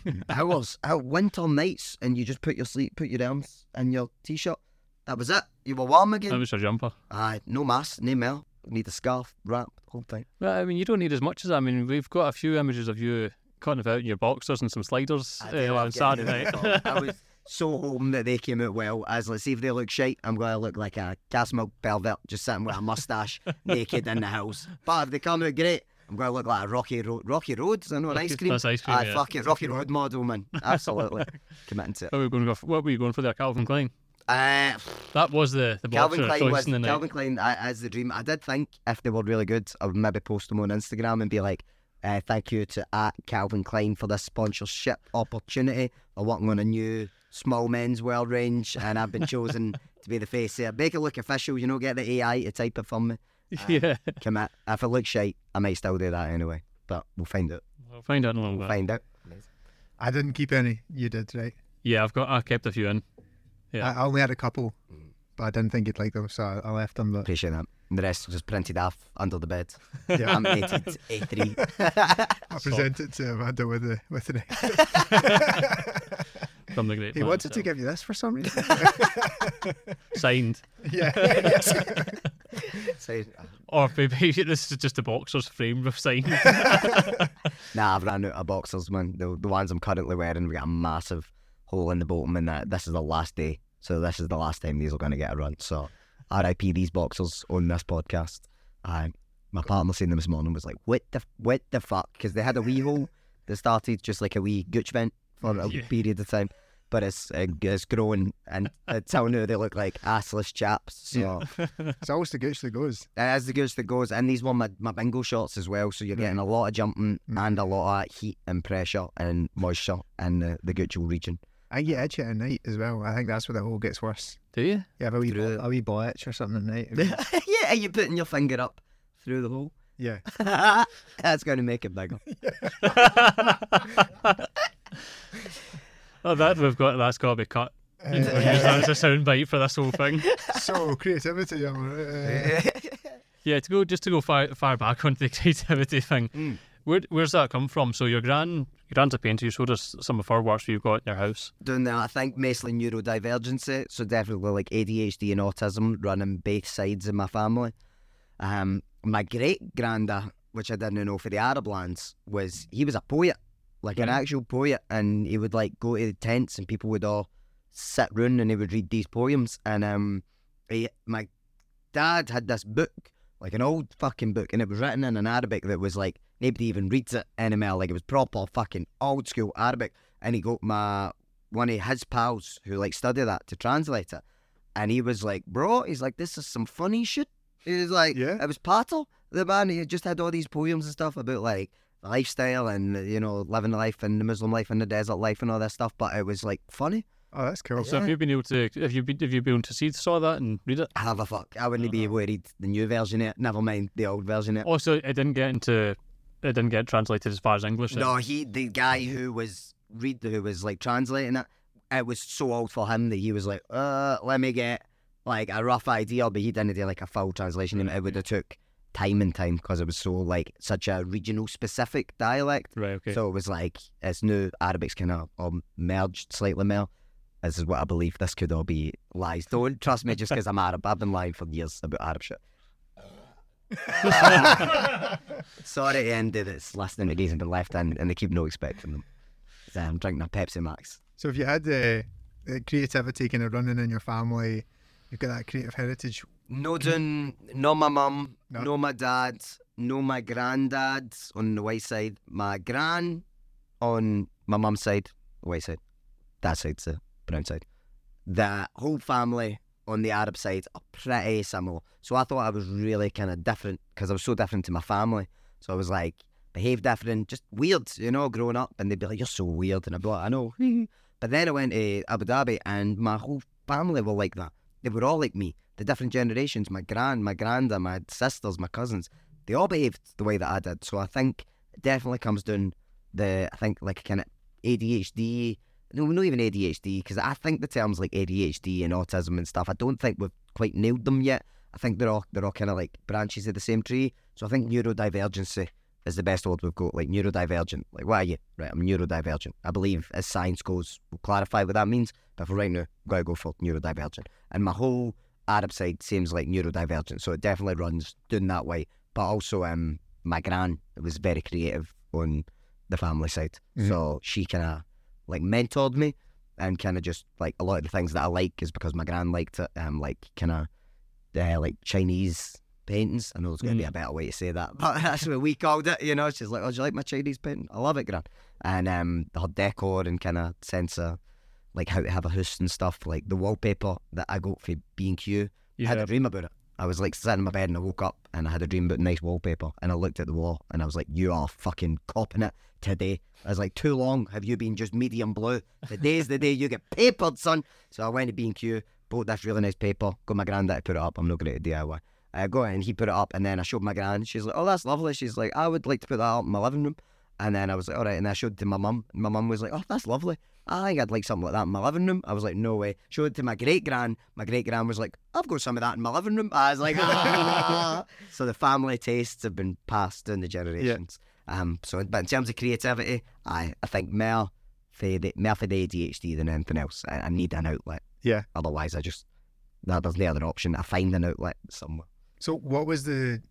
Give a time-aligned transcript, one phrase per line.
[0.29, 4.11] hours, out winter nights, and you just put your sleep, put your arms in your
[4.25, 4.59] t-shirt.
[5.07, 5.43] That was it.
[5.65, 6.39] You were warm That again.
[6.39, 6.93] was your jumper.
[7.11, 8.45] Aye, no mask, no mail.
[8.67, 10.27] Need a scarf, wrap, whole thing.
[10.41, 11.57] Well, I mean, you don't need as much as that.
[11.57, 14.71] I mean, we've got a few images of you cutting about in your boxers and
[14.71, 16.81] some sliders uh, on Saturday night.
[16.87, 19.05] I was so hoping that they came out well.
[19.09, 22.19] As let's see if they look shite, I'm going to look like a Casmilk pervert
[22.27, 24.67] just sitting with a mustache, naked in the house.
[24.85, 27.23] But if they come out great, I'm going to look like a Rocky Road.
[27.25, 28.51] Rocky Roads, I know an ice cream.
[28.51, 29.15] That's ice cream, Aye, yeah.
[29.15, 30.47] fuck it, Rocky Road model, man.
[30.63, 31.25] Absolutely
[31.67, 32.13] committing to it.
[32.13, 32.55] What were you going?
[32.55, 33.91] For, what were you going for there, Calvin Klein?
[34.29, 34.77] Uh,
[35.15, 36.89] That was the the Calvin Klein was in the night.
[36.89, 38.13] Calvin Klein uh, as the dream.
[38.13, 41.23] I did think if they were really good, I would maybe post them on Instagram
[41.23, 41.65] and be like,
[42.05, 45.91] uh, "Thank you to at Calvin Klein for this sponsorship opportunity.
[46.15, 50.19] I'm working on a new small men's world range, and I've been chosen to be
[50.19, 50.73] the face here.
[50.73, 51.79] Make it look official, you know.
[51.79, 53.17] Get the AI to type it for me.
[53.51, 54.51] Um, yeah, Commit.
[54.67, 56.63] If it looks shite, I might still do that anyway.
[56.87, 57.63] But we'll find out.
[57.91, 58.75] We'll find out in a little We'll bit.
[58.75, 59.03] find out.
[59.99, 60.83] I didn't keep any.
[60.95, 61.55] You did, right?
[61.83, 62.29] Yeah, I've got.
[62.29, 63.03] I kept a few in.
[63.73, 63.89] Yeah.
[63.91, 64.75] I, I only had a couple,
[65.37, 67.13] but I didn't think you'd like them, so I, I left them.
[67.13, 67.65] But Appreciate that.
[67.91, 69.73] The rest just printed off under the bed.
[70.09, 71.79] yeah, I'm rated A3.
[72.51, 76.27] I present it to Amanda with the with the.
[76.79, 77.15] From the great.
[77.15, 78.63] he man wanted to give you this for some reason.
[80.15, 80.61] signed,
[80.93, 81.59] yeah.
[82.99, 83.25] So,
[83.69, 86.29] or maybe this is just a boxer's frame with signed.
[87.75, 89.15] Nah, I've ran out of boxers, man.
[89.17, 91.33] The, the ones I'm currently wearing, we got a massive
[91.65, 93.59] hole in the bottom, and that this is the last day.
[93.81, 95.57] So this is the last time these are going to get a run.
[95.59, 95.89] So
[96.33, 98.43] RIP these boxers on this podcast.
[98.85, 99.09] Uh,
[99.51, 102.43] my partner seen them this morning was like, "What the what the fuck?" Because they
[102.43, 103.09] had a wee hole
[103.47, 105.83] that started just like a wee gooch vent for a Yeah.
[105.89, 106.51] period of time,
[106.91, 110.95] but it's uh, it's growing, and until now they look like assless chaps.
[111.11, 111.43] So.
[112.01, 113.09] It's always the gooch that goes.
[113.17, 115.91] As the goods that goes, and these were my, my bingo shots as well.
[115.93, 117.47] So you're getting a lot of jumping Mm.
[117.47, 121.39] and a lot of heat and pressure and moisture in the, the guttural region.
[121.71, 123.03] I get itchy at night as well.
[123.03, 124.39] I think that's where the hole gets worse.
[124.53, 124.85] Do you?
[124.99, 127.15] You have a wee Through bo- a wee boy itch or something at night.
[127.63, 128.81] yeah, you're putting your finger up
[129.25, 129.73] through the hole.
[129.99, 130.19] yeah.
[131.23, 132.19] That's going to make it bigger.
[136.25, 136.97] Oh, that we've got.
[136.97, 137.73] That's got to be cut.
[138.05, 140.23] We're that as a soundbite for this whole thing.
[140.61, 141.65] so creativity.
[141.67, 142.61] I'm, uh,
[143.45, 146.29] Yeah, to go just to go far far back onto the creativity thing.
[146.29, 146.59] Mm.
[146.85, 147.93] Where, where's that come from?
[147.93, 149.45] So your gran, your gran's a painter.
[149.45, 151.53] You showed us some of her works you've got in your house.
[151.63, 151.95] doing that.
[151.97, 157.27] I think mostly neurodivergency, so definitely like ADHD and autism running both sides of my
[157.27, 157.73] family.
[158.41, 162.95] Um, my great granda, which I didn't know for the Arab lands, was he was
[162.95, 163.37] a poet,
[163.83, 167.05] like an actual poet, and he would like go to the tents and people would
[167.05, 167.29] all
[167.71, 169.59] sit round and he would read these poems.
[169.65, 170.23] And um,
[170.69, 171.29] he, my
[171.93, 175.27] dad had this book, like an old fucking book, and it was written in an
[175.27, 177.75] Arabic that was like nobody even reads it anymore.
[177.79, 179.93] Like it was proper fucking old school Arabic.
[180.21, 181.13] And he got my
[181.51, 184.23] one of his pals who like studied that to translate it.
[184.77, 187.29] And he was like, bro, he's like, this is some funny shit.
[187.65, 188.43] He was like, Yeah.
[188.43, 189.69] it was Patel, the man.
[189.69, 191.71] He just had all these poems and stuff about like
[192.03, 195.43] lifestyle and, you know, living the life and the Muslim life and the desert life
[195.43, 195.93] and all that stuff.
[195.99, 197.05] But it was like funny.
[197.33, 197.85] Oh, that's cool.
[197.85, 199.91] So have you been able to have you been have you been able to see
[199.93, 200.89] saw that and read it?
[200.97, 201.55] Have a fuck.
[201.61, 203.39] I wouldn't be able to read the new version yet.
[203.39, 204.65] Never mind the old version yet.
[204.65, 205.95] Also, it didn't get into
[206.43, 207.93] it didn't get translated as far as English.
[207.95, 208.01] then?
[208.01, 211.47] No, he the guy who was read who was like translating it,
[211.91, 214.87] it was so old for him that he was like, uh, let me get
[215.27, 217.81] like a rough idea, but he didn't do like a full translation.
[217.81, 218.57] and It would have took
[218.95, 222.73] time and time because it was so like such a regional specific dialect.
[222.77, 222.93] Right.
[222.93, 223.13] Okay.
[223.15, 226.89] So it was like it's new Arabic's kind of um, merged slightly more.
[227.43, 228.19] This is what I believe.
[228.19, 229.47] This could all be lies.
[229.47, 230.85] Don't trust me just because I'm Arab.
[230.85, 232.39] I've been lying for years about Arab shit.
[235.65, 236.49] Sorry to end it.
[236.49, 239.05] It's listening to these and been left in, and they keep no expecting them.
[239.73, 241.01] So I'm drinking a Pepsi Max.
[241.17, 242.05] So if you had the,
[242.47, 244.65] the creativity kind of running in your family,
[245.11, 246.25] you've got that creative heritage.
[246.49, 248.63] No doing, no my mum, No.
[248.63, 248.79] no.
[248.79, 249.39] my dad,
[249.77, 252.19] no my granddad on the white side.
[252.27, 253.23] My gran
[253.83, 255.11] on my mum's side,
[255.43, 255.79] the white side.
[256.41, 257.67] That side's the brown side.
[258.27, 261.81] The whole family on the Arab side are pretty similar.
[262.01, 264.73] So I thought I was really kind of different because I was so different to
[264.73, 265.29] my family.
[265.61, 266.15] So I was like,
[266.55, 268.75] behave different, just weird, you know, growing up.
[268.79, 269.87] And they'd be like, you're so weird.
[269.87, 270.55] And I'd be like, I know.
[271.21, 274.53] but then I went to Abu Dhabi and my whole family were like that.
[274.83, 275.55] They were all like me.
[275.77, 279.09] The different generations, my gran, my granda, my sisters, my cousins,
[279.47, 280.85] they all behaved the way that I did.
[280.85, 282.73] So I think it definitely comes down
[283.15, 284.27] the, I think like kind of
[284.65, 285.59] ADHD,
[285.93, 289.69] no, not even ADHD, because I think the terms like ADHD and autism and stuff,
[289.69, 291.45] I don't think we've quite nailed them yet.
[291.73, 294.13] I think they're all they're all kind of like branches of the same tree.
[294.35, 295.69] So I think neurodivergency
[296.07, 296.95] is the best word we've got.
[296.95, 297.85] Like neurodivergent.
[297.93, 298.37] Like what are you?
[298.57, 299.53] Right, I'm neurodivergent.
[299.65, 302.13] I believe as science goes, we'll clarify what that means.
[302.37, 304.27] But for right now, gotta go for neurodivergent.
[304.53, 305.15] And my whole
[305.47, 308.87] Arab side seems like neurodivergent, so it definitely runs doing that way.
[309.15, 312.45] But also, um, my gran was very creative on
[312.89, 313.89] the family side, Mhm.
[313.89, 314.83] so she kind of
[315.27, 316.15] like mentored me
[316.57, 318.95] and kind of just like a lot of the things that I like is because
[318.95, 319.71] my gran liked it.
[319.77, 320.67] Um, like kind of
[321.37, 322.57] uh, like Chinese
[322.87, 323.33] paintings.
[323.37, 323.89] I know there's going to be Mm.
[323.91, 326.03] a better way to say that, but that's what we called it.
[326.03, 327.69] You know, she's like, "Oh, do you like my Chinese painting?
[327.71, 328.23] I love it, gran."
[328.63, 331.19] And um, her decor and kind of sense of
[331.79, 332.99] like how to have a house and stuff.
[333.07, 335.49] Like the wallpaper that I got for B and Q.
[335.81, 336.53] I had a dream about it.
[336.77, 338.67] I was like sitting in my bed and I woke up and I had a
[338.67, 341.33] dream about nice wallpaper and I looked at the wall and I was like, "You
[341.33, 345.33] are fucking copping it today." I was like, "Too long have you been just medium
[345.33, 345.61] blue?
[345.87, 349.29] Today's the day you get papered, son." So I went to B and Q, bought
[349.29, 351.17] this really nice paper, got my granddad to put it up.
[351.17, 351.99] I'm not great at DIY.
[352.35, 354.25] I go and he put it up and then I showed my gran.
[354.25, 356.51] She's like, "Oh, that's lovely." She's like, "I would like to put that up in
[356.51, 356.97] my living room."
[357.41, 359.05] And then I was like, "All right." And I showed it to my mum.
[359.13, 360.39] My mum was like, "Oh, that's lovely."
[360.69, 362.23] I think I'd like something like that in my living room.
[362.25, 362.97] I was like, no way.
[363.09, 364.17] Showed it to my great grand.
[364.37, 366.51] My great grand was like, I've got some of that in my living room.
[366.53, 371.19] I was like, "Ah." so the family tastes have been passed down the generations.
[371.47, 374.51] Um, so, but in terms of creativity, I I think more
[374.91, 377.05] for the more for the ADHD than anything else.
[377.09, 378.03] I, I need an outlet.
[378.23, 378.43] Yeah.
[378.55, 379.25] Otherwise, I just
[379.85, 380.77] that there's no other option.
[380.77, 382.07] I find an outlet somewhere.
[382.41, 383.43] So what was the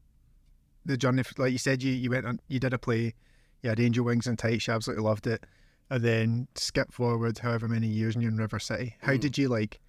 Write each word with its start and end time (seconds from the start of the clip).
the 0.86 0.98
journey? 0.98 1.24
Like 1.38 1.52
you 1.52 1.58
said, 1.58 1.82
you 1.82 1.94
you 1.94 2.12
went 2.12 2.26
on, 2.26 2.40
you 2.48 2.60
did 2.60 2.74
a 2.74 2.78
play, 2.78 3.16
you 3.64 3.70
had 3.70 3.80
Angel 3.80 4.06
Wings 4.06 4.28
and 4.28 4.38
Tights, 4.38 4.68
you 4.68 4.74
absolutely 4.74 5.04
loved 5.04 5.26
it, 5.26 5.44
and 5.90 6.04
then 6.04 6.48
skip 6.56 6.92
forward 6.92 7.38
however 7.40 7.68
many 7.68 7.88
years 7.88 8.16
and 8.16 8.22
you're 8.24 8.32
in 8.32 8.38
River 8.38 8.60
City. 8.60 8.96
How 9.02 9.14
Mm. 9.14 9.20
did 9.22 9.38
you 9.38 9.48
like 9.50 9.80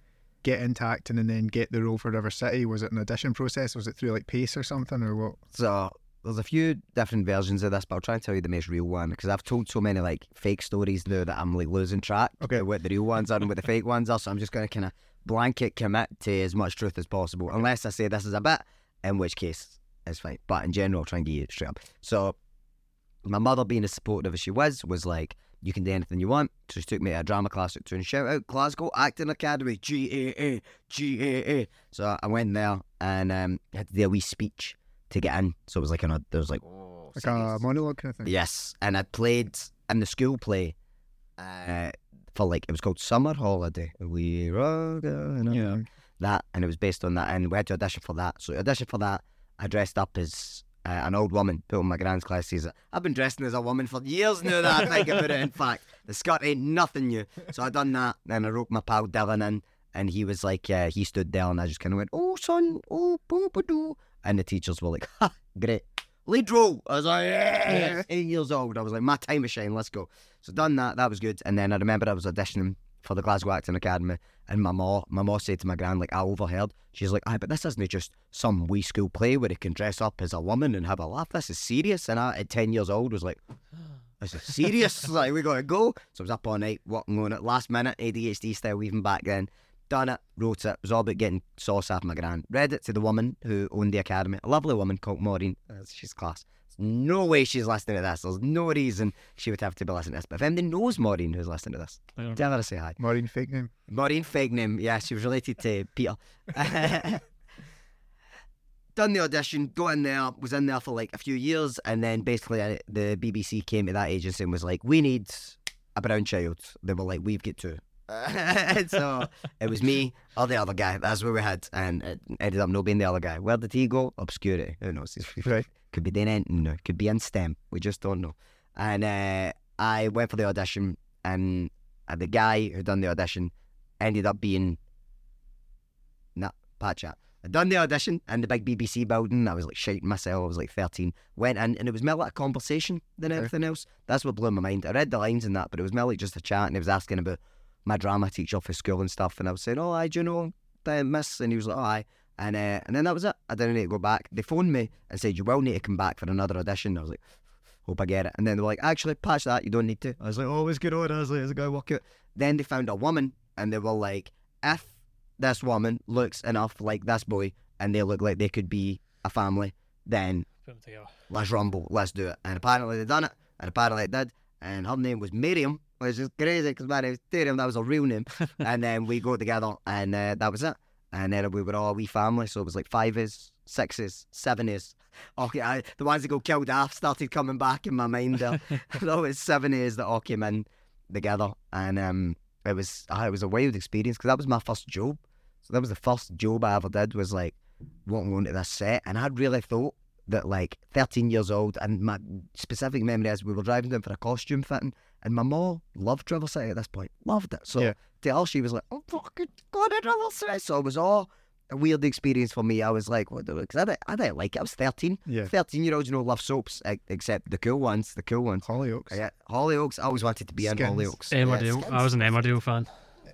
get 0.43 0.61
into 0.61 0.83
acting 0.83 1.17
and 1.17 1.29
then 1.29 1.47
get 1.47 1.71
the 1.71 1.83
role 1.83 1.97
for 1.97 2.11
River 2.11 2.31
City? 2.31 2.65
Was 2.65 2.83
it 2.83 2.91
an 2.91 2.97
audition 2.99 3.33
process? 3.33 3.75
Was 3.75 3.87
it 3.87 3.95
through 3.97 4.11
like 4.11 4.27
Pace 4.27 4.55
or 4.55 4.63
something 4.63 5.01
or 5.03 5.15
what? 5.15 5.35
So 5.51 5.89
there's 6.23 6.37
a 6.37 6.43
few 6.43 6.75
different 6.95 7.25
versions 7.25 7.63
of 7.63 7.71
this, 7.71 7.85
but 7.85 7.95
I'll 7.95 8.01
try 8.01 8.13
and 8.15 8.23
tell 8.23 8.35
you 8.35 8.41
the 8.41 8.49
most 8.49 8.67
real 8.69 8.85
one 8.85 9.09
because 9.09 9.29
I've 9.29 9.43
told 9.43 9.69
so 9.69 9.81
many 9.81 9.99
like 9.99 10.25
fake 10.35 10.61
stories 10.61 11.07
now 11.07 11.23
that 11.25 11.37
I'm 11.37 11.55
like 11.55 11.67
losing 11.67 12.01
track 12.01 12.31
Okay. 12.41 12.57
of 12.59 12.67
what 12.67 12.83
the 12.83 12.89
real 12.89 13.03
ones 13.03 13.31
are 13.31 13.37
and 13.37 13.47
what 13.49 13.57
the 13.57 13.61
fake 13.61 13.85
ones 13.85 14.09
are. 14.09 14.19
So 14.19 14.31
I'm 14.31 14.37
just 14.39 14.51
going 14.51 14.67
to 14.67 14.73
kind 14.73 14.85
of 14.85 14.91
blanket 15.25 15.75
commit 15.75 16.09
to 16.21 16.41
as 16.41 16.55
much 16.55 16.75
truth 16.77 16.97
as 16.97 17.05
possible, 17.07 17.49
unless 17.51 17.85
I 17.85 17.89
say 17.89 18.07
this 18.07 18.25
is 18.25 18.33
a 18.33 18.41
bit, 18.41 18.61
in 19.03 19.17
which 19.17 19.35
case 19.35 19.79
it's 20.07 20.19
fine. 20.19 20.39
But 20.47 20.63
in 20.65 20.71
general, 20.71 21.01
I'll 21.01 21.05
try 21.05 21.17
and 21.17 21.25
get 21.25 21.33
you 21.33 21.45
straight 21.49 21.67
up. 21.67 21.79
So 22.01 22.35
my 23.23 23.37
mother, 23.37 23.65
being 23.65 23.83
as 23.83 23.91
supportive 23.91 24.33
as 24.33 24.39
she 24.39 24.51
was, 24.51 24.83
was 24.85 25.05
like, 25.05 25.35
"You 25.61 25.73
can 25.73 25.83
do 25.83 25.91
anything 25.91 26.19
you 26.19 26.27
want." 26.27 26.51
So 26.69 26.79
she 26.79 26.85
took 26.85 27.01
me 27.01 27.11
to 27.11 27.19
a 27.19 27.23
drama 27.23 27.49
class 27.49 27.75
at 27.75 27.91
and 27.91 28.05
shout 28.05 28.27
out 28.27 28.47
Glasgow 28.47 28.89
Acting 28.95 29.29
Academy, 29.29 29.77
GAA, 29.77 30.59
GAA. 30.89 31.65
So 31.91 32.17
I 32.21 32.27
went 32.27 32.53
there 32.53 32.81
and 33.01 33.31
um, 33.31 33.59
had 33.73 33.87
to 33.89 33.93
do 33.93 34.05
a 34.05 34.09
wee 34.09 34.19
speech 34.19 34.75
to 35.09 35.19
get 35.19 35.37
in. 35.39 35.53
So 35.67 35.79
it 35.79 35.81
was 35.81 35.91
like 35.91 36.03
an, 36.03 36.25
there 36.31 36.39
was 36.39 36.49
like, 36.49 36.61
oh, 36.63 37.11
Like 37.15 37.25
a 37.25 37.57
monologue 37.59 37.97
kind 37.97 38.11
of 38.11 38.17
thing. 38.17 38.27
Yes, 38.27 38.73
and 38.81 38.97
I 38.97 39.03
played 39.03 39.57
in 39.89 39.99
the 39.99 40.05
school 40.05 40.37
play 40.37 40.75
uh, 41.37 41.91
for 42.35 42.45
like 42.45 42.65
it 42.67 42.71
was 42.71 42.81
called 42.81 42.99
Summer 42.99 43.33
Holiday. 43.33 43.91
We 43.99 44.49
are 44.49 44.99
going 44.99 45.53
Yeah. 45.53 45.77
that, 46.19 46.45
and 46.53 46.63
it 46.63 46.67
was 46.67 46.77
based 46.77 47.03
on 47.03 47.15
that, 47.15 47.33
and 47.35 47.49
we 47.51 47.57
had 47.57 47.67
to 47.67 47.73
audition 47.73 48.01
for 48.05 48.13
that. 48.13 48.41
So 48.41 48.55
audition 48.57 48.87
for 48.87 48.97
that, 48.99 49.23
I 49.57 49.67
dressed 49.67 49.97
up 49.97 50.17
as 50.17 50.63
uh, 50.85 50.89
an 50.89 51.15
old 51.15 51.31
woman 51.31 51.63
put 51.67 51.79
on 51.79 51.85
my 51.85 51.97
grand's 51.97 52.23
glasses. 52.23 52.67
I've 52.93 53.03
been 53.03 53.13
dressing 53.13 53.45
as 53.45 53.53
a 53.53 53.61
woman 53.61 53.87
for 53.87 54.01
years 54.03 54.43
now 54.43 54.61
that 54.61 54.83
I 54.83 54.85
think 54.85 55.07
about 55.07 55.31
it. 55.31 55.39
In 55.39 55.49
fact, 55.49 55.83
the 56.05 56.13
skirt 56.13 56.43
ain't 56.43 56.61
nothing 56.61 57.07
new. 57.07 57.25
So 57.51 57.63
I 57.63 57.69
done 57.69 57.91
that. 57.93 58.15
Then 58.25 58.45
I 58.45 58.49
wrote 58.49 58.71
my 58.71 58.81
pal 58.81 59.07
Dylan 59.07 59.45
in, 59.47 59.61
and 59.93 60.09
he 60.09 60.25
was 60.25 60.43
like, 60.43 60.69
uh, 60.69 60.89
he 60.89 61.03
stood 61.03 61.31
there, 61.31 61.45
and 61.45 61.59
I 61.59 61.67
just 61.67 61.79
kind 61.79 61.93
of 61.93 61.97
went, 61.97 62.09
oh, 62.13 62.35
son, 62.35 62.79
oh, 62.89 63.19
boom, 63.27 63.49
doo. 63.67 63.97
And 64.23 64.39
the 64.39 64.43
teachers 64.43 64.81
were 64.81 64.89
like, 64.89 65.07
ha, 65.19 65.31
great. 65.57 65.83
Lead 66.25 66.51
role. 66.51 66.81
I 66.85 66.95
was 66.95 67.05
like, 67.05 67.25
yeah. 67.25 68.03
eight 68.09 68.27
years 68.27 68.51
old. 68.51 68.77
I 68.77 68.81
was 68.81 68.93
like, 68.93 69.01
my 69.01 69.15
time 69.15 69.45
is 69.45 69.51
shine, 69.51 69.73
let's 69.73 69.89
go. 69.89 70.09
So 70.41 70.53
done 70.53 70.75
that, 70.75 70.97
that 70.97 71.09
was 71.09 71.19
good. 71.19 71.41
And 71.45 71.57
then 71.57 71.73
I 71.73 71.77
remember 71.77 72.07
I 72.07 72.13
was 72.13 72.25
auditioning 72.25 72.75
for 73.01 73.15
the 73.15 73.21
Glasgow 73.21 73.51
Acting 73.51 73.75
Academy, 73.75 74.17
and 74.47 74.61
my 74.61 74.71
mom, 74.71 75.03
my 75.09 75.21
mom 75.21 75.39
said 75.39 75.59
to 75.59 75.67
my 75.67 75.75
grand, 75.75 75.99
like 75.99 76.13
I 76.13 76.21
overheard, 76.21 76.73
she's 76.91 77.11
like, 77.11 77.23
"Aye, 77.27 77.37
but 77.37 77.49
this 77.49 77.65
isn't 77.65 77.89
just 77.89 78.11
some 78.31 78.67
wee 78.67 78.81
school 78.81 79.09
play 79.09 79.37
where 79.37 79.49
he 79.49 79.55
can 79.55 79.73
dress 79.73 80.01
up 80.01 80.21
as 80.21 80.33
a 80.33 80.41
woman 80.41 80.75
and 80.75 80.85
have 80.87 80.99
a 80.99 81.05
laugh. 81.05 81.29
This 81.29 81.49
is 81.49 81.59
serious." 81.59 82.09
And 82.09 82.19
I, 82.19 82.37
at 82.37 82.49
ten 82.49 82.73
years 82.73 82.89
old, 82.89 83.13
was 83.13 83.23
like, 83.23 83.37
"This 84.19 84.33
is 84.33 84.43
serious. 84.43 85.07
like 85.19 85.33
we 85.33 85.41
gotta 85.41 85.63
go." 85.63 85.93
So 86.13 86.21
I 86.21 86.23
was 86.23 86.31
up 86.31 86.47
all 86.47 86.57
night 86.57 86.81
working 86.85 87.19
on 87.19 87.31
it, 87.31 87.43
last 87.43 87.69
minute 87.69 87.95
ADHD 87.99 88.55
style, 88.55 88.83
even 88.83 89.01
back 89.01 89.23
then. 89.23 89.49
Done 89.87 90.09
it, 90.09 90.19
wrote 90.37 90.65
it. 90.65 90.69
It 90.69 90.79
was 90.83 90.91
all 90.91 91.01
about 91.01 91.17
getting 91.17 91.41
sauce 91.57 91.89
off 91.89 92.03
my 92.03 92.13
grand. 92.13 92.45
Read 92.51 92.73
it 92.73 92.83
to 92.85 92.93
the 92.93 93.01
woman 93.01 93.37
who 93.43 93.67
owned 93.71 93.91
the 93.91 93.97
academy, 93.97 94.37
a 94.43 94.47
lovely 94.47 94.75
woman 94.75 94.99
called 94.99 95.19
Maureen. 95.19 95.55
She's 95.91 96.13
class. 96.13 96.45
There's 96.79 96.87
no 96.91 97.25
way 97.25 97.43
she's 97.43 97.67
listening 97.67 97.97
to 97.97 98.01
this. 98.01 98.21
There's 98.21 98.39
no 98.39 98.67
reason 98.71 99.13
she 99.35 99.51
would 99.51 99.59
have 99.59 99.75
to 99.75 99.85
be 99.85 99.91
listening 99.91 100.13
to 100.13 100.17
this. 100.19 100.25
But 100.25 100.35
if 100.35 100.41
anybody 100.43 100.67
knows 100.67 100.97
Maureen 100.97 101.33
who's 101.33 101.47
listening 101.47 101.73
to 101.73 101.79
this, 101.79 101.99
I 102.17 102.33
tell 102.33 102.51
her 102.51 102.57
to 102.57 102.63
say 102.63 102.77
hi. 102.77 102.93
Maureen 102.97 103.27
fake 103.27 103.51
name. 103.51 103.69
Maureen 103.89 104.23
fake 104.23 104.53
name. 104.53 104.79
Yeah, 104.79 104.99
she 104.99 105.13
was 105.13 105.25
related 105.25 105.57
to 105.59 105.83
Peter. 105.93 106.15
Done 108.95 109.13
the 109.13 109.19
audition, 109.19 109.71
got 109.75 109.89
in 109.89 110.03
there, 110.03 110.31
was 110.39 110.51
in 110.53 110.65
there 110.65 110.79
for 110.79 110.93
like 110.95 111.09
a 111.13 111.17
few 111.17 111.35
years, 111.35 111.79
and 111.85 112.03
then 112.03 112.21
basically 112.21 112.61
uh, 112.61 112.77
the 112.87 113.15
BBC 113.17 113.65
came 113.65 113.85
to 113.87 113.93
that 113.93 114.09
agency 114.09 114.43
and 114.43 114.51
was 114.51 114.63
like, 114.63 114.83
"We 114.83 115.01
need 115.01 115.29
a 115.95 116.01
brown 116.01 116.25
child." 116.25 116.59
They 116.83 116.93
were 116.93 117.03
like, 117.03 117.21
"We've 117.23 117.41
got 117.41 117.57
two." 117.57 117.77
so 118.87 119.27
it 119.61 119.69
was 119.69 119.83
me 119.83 120.13
or 120.35 120.47
the 120.47 120.55
other 120.55 120.73
guy. 120.73 120.97
That's 120.97 121.23
what 121.23 121.33
we 121.33 121.41
had, 121.41 121.69
and 121.71 122.01
it 122.03 122.19
ended 122.39 122.59
up 122.59 122.69
not 122.69 122.81
being 122.83 122.97
the 122.97 123.05
other 123.05 123.19
guy. 123.19 123.39
Where 123.39 123.55
did 123.55 123.71
he 123.71 123.87
go? 123.87 124.13
Obscurity. 124.17 124.77
Who 124.81 124.91
knows? 124.91 125.17
Right. 125.45 125.65
Could 125.91 126.03
be 126.03 126.11
doing 126.11 126.27
anything. 126.27 126.63
now. 126.63 126.75
Could 126.85 126.97
be 126.97 127.07
in 127.07 127.19
STEM. 127.19 127.55
We 127.71 127.79
just 127.79 128.01
don't 128.01 128.21
know. 128.21 128.35
And 128.75 129.03
uh, 129.03 129.51
I 129.79 130.07
went 130.09 130.29
for 130.29 130.35
the 130.37 130.45
audition, 130.45 130.97
and 131.25 131.69
uh, 132.07 132.15
the 132.15 132.27
guy 132.27 132.69
who 132.69 132.83
done 132.83 133.01
the 133.01 133.07
audition 133.07 133.51
ended 133.99 134.25
up 134.25 134.39
being 134.39 134.77
nah, 136.35 136.51
Pat 136.79 136.97
Chat. 136.97 137.17
I'd 137.43 137.53
done 137.53 137.69
the 137.69 137.77
audition 137.77 138.21
in 138.29 138.41
the 138.41 138.47
big 138.47 138.65
BBC 138.65 139.07
building. 139.07 139.47
I 139.47 139.53
was 139.53 139.65
like 139.65 139.77
shouting 139.77 140.07
myself. 140.07 140.43
I 140.43 140.47
was 140.47 140.57
like 140.57 140.71
13. 140.71 141.13
Went 141.37 141.57
in, 141.57 141.77
and 141.77 141.87
it 141.87 141.91
was 141.91 142.03
more 142.03 142.15
like 142.15 142.29
a 142.29 142.33
conversation 142.33 143.01
than 143.17 143.31
Okay. 143.31 143.37
everything 143.37 143.63
else. 143.63 143.85
That's 144.07 144.25
what 144.25 144.35
blew 144.35 144.51
my 144.51 144.61
mind. 144.61 144.85
I 144.85 144.91
read 144.91 145.09
the 145.11 145.17
lines 145.17 145.45
in 145.45 145.53
that, 145.53 145.71
but 145.71 145.79
it 145.79 145.83
was 145.83 145.93
more 145.93 146.05
like 146.05 146.17
just 146.19 146.35
a 146.35 146.41
chat, 146.41 146.67
and 146.67 146.75
he 146.75 146.79
was 146.79 146.89
asking 146.89 147.19
about 147.19 147.39
my 147.85 147.95
drama 147.97 148.29
teacher 148.29 148.59
for 148.59 148.73
school 148.73 148.99
and 148.99 149.09
stuff. 149.09 149.39
And 149.39 149.47
I 149.47 149.53
was 149.53 149.61
saying, 149.61 149.79
"Oh, 149.79 149.91
I 149.91 150.07
do 150.09 150.19
you 150.19 150.23
know 150.23 150.51
miss?" 151.03 151.39
And 151.39 151.51
he 151.51 151.55
was 151.55 151.67
like, 151.67 151.77
"Oh, 151.77 151.81
aye." 151.81 152.05
And 152.39 152.55
uh, 152.55 152.79
and 152.85 152.95
then 152.95 153.03
that 153.03 153.13
was 153.13 153.25
it. 153.25 153.35
I 153.49 153.55
didn't 153.55 153.75
need 153.75 153.83
to 153.83 153.87
go 153.89 153.99
back. 153.99 154.27
They 154.31 154.41
phoned 154.41 154.71
me 154.73 154.89
and 155.11 155.19
said, 155.19 155.37
"You 155.37 155.43
will 155.43 155.61
need 155.61 155.73
to 155.73 155.79
come 155.81 155.97
back 155.97 156.19
for 156.19 156.25
another 156.31 156.57
audition." 156.57 156.97
I 156.97 157.01
was 157.01 157.09
like, 157.11 157.21
"Hope 157.83 157.99
I 158.01 158.05
get 158.05 158.25
it." 158.25 158.31
And 158.37 158.47
then 158.47 158.55
they 158.57 158.61
were 158.61 158.67
like, 158.67 158.79
"Actually, 158.81 159.15
patch 159.15 159.43
that. 159.43 159.65
You 159.65 159.69
don't 159.69 159.85
need 159.87 159.99
to." 160.01 160.15
I 160.21 160.27
was 160.27 160.37
like, 160.37 160.47
"Oh, 160.47 160.67
it's 160.69 160.79
good 160.79 160.93
on." 160.93 161.11
I 161.11 161.19
was 161.19 161.29
like, 161.29 161.41
"It's 161.41 161.51
a 161.51 161.53
go 161.53 161.69
work 161.69 161.91
out." 161.91 162.01
Then 162.35 162.55
they 162.57 162.63
found 162.63 162.87
a 162.89 162.95
woman, 162.95 163.33
and 163.57 163.73
they 163.73 163.77
were 163.79 163.91
like, 163.91 164.31
"If 164.63 164.85
this 165.37 165.61
woman 165.63 165.99
looks 166.07 166.41
enough 166.41 166.79
like 166.79 167.05
this 167.05 167.23
boy, 167.25 167.51
and 167.79 167.93
they 167.93 168.03
look 168.03 168.21
like 168.21 168.37
they 168.37 168.49
could 168.49 168.69
be 168.69 169.01
a 169.25 169.29
family, 169.29 169.73
then 170.05 170.45
Put 170.65 170.75
'em 170.75 170.79
together. 170.81 171.05
let's 171.29 171.51
rumble, 171.51 171.87
let's 171.89 172.11
do 172.13 172.27
it. 172.29 172.37
And 172.45 172.55
apparently 172.55 172.97
they 172.99 173.05
done 173.05 173.25
it, 173.25 173.31
and 173.59 173.67
apparently 173.67 174.03
it 174.05 174.11
did. 174.11 174.31
And 174.61 174.87
her 174.87 174.95
name 174.97 175.19
was 175.19 175.33
Miriam, 175.33 175.79
which 175.97 176.19
is 176.19 176.29
crazy 176.37 176.69
because 176.69 176.87
my 176.87 177.01
name 177.01 177.13
is 177.13 177.19
Miriam, 177.33 177.57
that 177.57 177.65
was 177.65 177.75
her 177.75 177.83
real 177.83 178.05
name. 178.05 178.25
and 178.59 178.81
then 178.83 179.05
we 179.05 179.19
go 179.19 179.35
together, 179.35 179.73
and 179.85 180.15
uh, 180.15 180.35
that 180.35 180.51
was 180.51 180.63
it. 180.63 180.75
And 181.11 181.33
then 181.33 181.49
we 181.51 181.63
were 181.63 181.75
all 181.75 181.89
a 181.89 181.93
wee 181.93 182.05
family, 182.05 182.47
so 182.47 182.61
it 182.61 182.65
was 182.65 182.75
like 182.75 182.89
five 182.89 183.17
is, 183.17 183.51
sixes, 183.65 184.27
seven 184.31 184.69
is. 184.69 184.95
Okay, 185.37 185.61
I, 185.61 185.83
the 185.97 186.05
ones 186.05 186.21
that 186.21 186.27
got 186.27 186.43
killed 186.43 186.69
off 186.69 186.93
started 186.93 187.31
coming 187.31 187.57
back 187.57 187.87
in 187.87 187.95
my 187.95 188.07
mind 188.07 188.39
there. 188.39 188.61
so 188.99 189.23
it's 189.23 189.39
seven 189.39 189.73
years 189.73 189.95
that 189.95 190.05
all 190.05 190.21
came 190.21 190.43
in 190.43 190.65
together, 191.11 191.51
and 191.73 191.97
um, 191.97 192.35
it 192.65 192.73
was 192.73 193.05
ah, 193.09 193.25
it 193.25 193.31
was 193.31 193.43
a 193.43 193.47
wild 193.47 193.75
experience 193.75 194.17
because 194.17 194.29
that 194.29 194.37
was 194.37 194.47
my 194.47 194.59
first 194.59 194.87
job. 194.87 195.17
So 195.61 195.73
that 195.73 195.81
was 195.81 195.89
the 195.89 195.95
first 195.95 196.35
job 196.35 196.63
I 196.63 196.75
ever 196.75 196.89
did 196.89 197.15
was 197.15 197.33
like 197.33 197.55
walking 198.07 198.33
onto 198.33 198.51
this 198.51 198.69
set, 198.69 199.01
and 199.05 199.17
I'd 199.17 199.39
really 199.39 199.61
thought 199.61 199.95
that 200.27 200.47
like 200.47 200.77
13 200.93 201.31
years 201.31 201.49
old, 201.49 201.77
and 201.81 202.01
my 202.01 202.19
specific 202.53 203.03
memory 203.03 203.29
is 203.29 203.43
we 203.43 203.53
were 203.53 203.63
driving 203.63 203.91
down 203.91 204.03
for 204.03 204.13
a 204.13 204.17
costume 204.17 204.61
fitting, 204.61 204.93
and 205.23 205.33
my 205.33 205.43
mom 205.43 205.81
loved 205.95 206.31
River 206.31 206.47
City 206.47 206.69
at 206.69 206.75
this 206.75 206.87
point, 206.87 207.11
loved 207.25 207.53
it. 207.53 207.65
So 207.65 207.81
Yeah. 207.81 207.93
to 208.23 208.33
her, 208.35 208.45
she 208.45 208.61
was 208.61 208.73
like, 208.73 208.83
"Oh 208.91 209.03
fucking 209.07 209.47
god, 209.71 209.91
I 209.91 209.99
River 210.03 210.31
City!" 210.31 210.59
So 210.59 210.77
it 210.79 210.85
was 210.85 210.97
all 210.97 211.29
a 211.71 211.77
weird 211.77 212.03
experience 212.03 212.51
for 212.51 212.63
me. 212.63 212.81
I 212.81 212.89
was 212.89 213.07
like, 213.09 213.29
"What?" 213.31 213.45
The, 213.45 213.53
because 213.53 213.81
I 213.81 213.85
didn't, 213.85 213.99
I 214.07 214.15
didn't 214.15 214.37
like 214.37 214.55
it. 214.55 214.59
I 214.59 214.61
was 214.63 214.73
13. 214.73 215.19
Yeah. 215.25 215.45
13 215.45 215.83
year 215.83 215.93
olds, 215.95 216.07
you 216.07 216.13
know, 216.13 216.21
love 216.21 216.41
soaps, 216.41 216.81
except 217.07 217.51
the 217.51 217.57
cool 217.57 217.79
ones, 217.79 218.13
the 218.15 218.23
cool 218.23 218.43
ones. 218.43 218.65
Hollyoaks. 218.65 219.15
Yeah, 219.15 219.29
Hollyoaks. 219.49 219.99
I 219.99 220.03
always 220.03 220.23
wanted 220.23 220.47
to 220.47 220.53
be 220.53 220.65
in 220.67 220.75
Skins. 220.77 220.89
Hollyoaks. 220.89 221.29
Emmerdale. 221.29 221.81
Yeah, 221.81 221.97
I 221.99 222.03
was 222.03 222.13
an 222.13 222.21
Emmerdale 222.21 222.61
fan. 222.61 222.87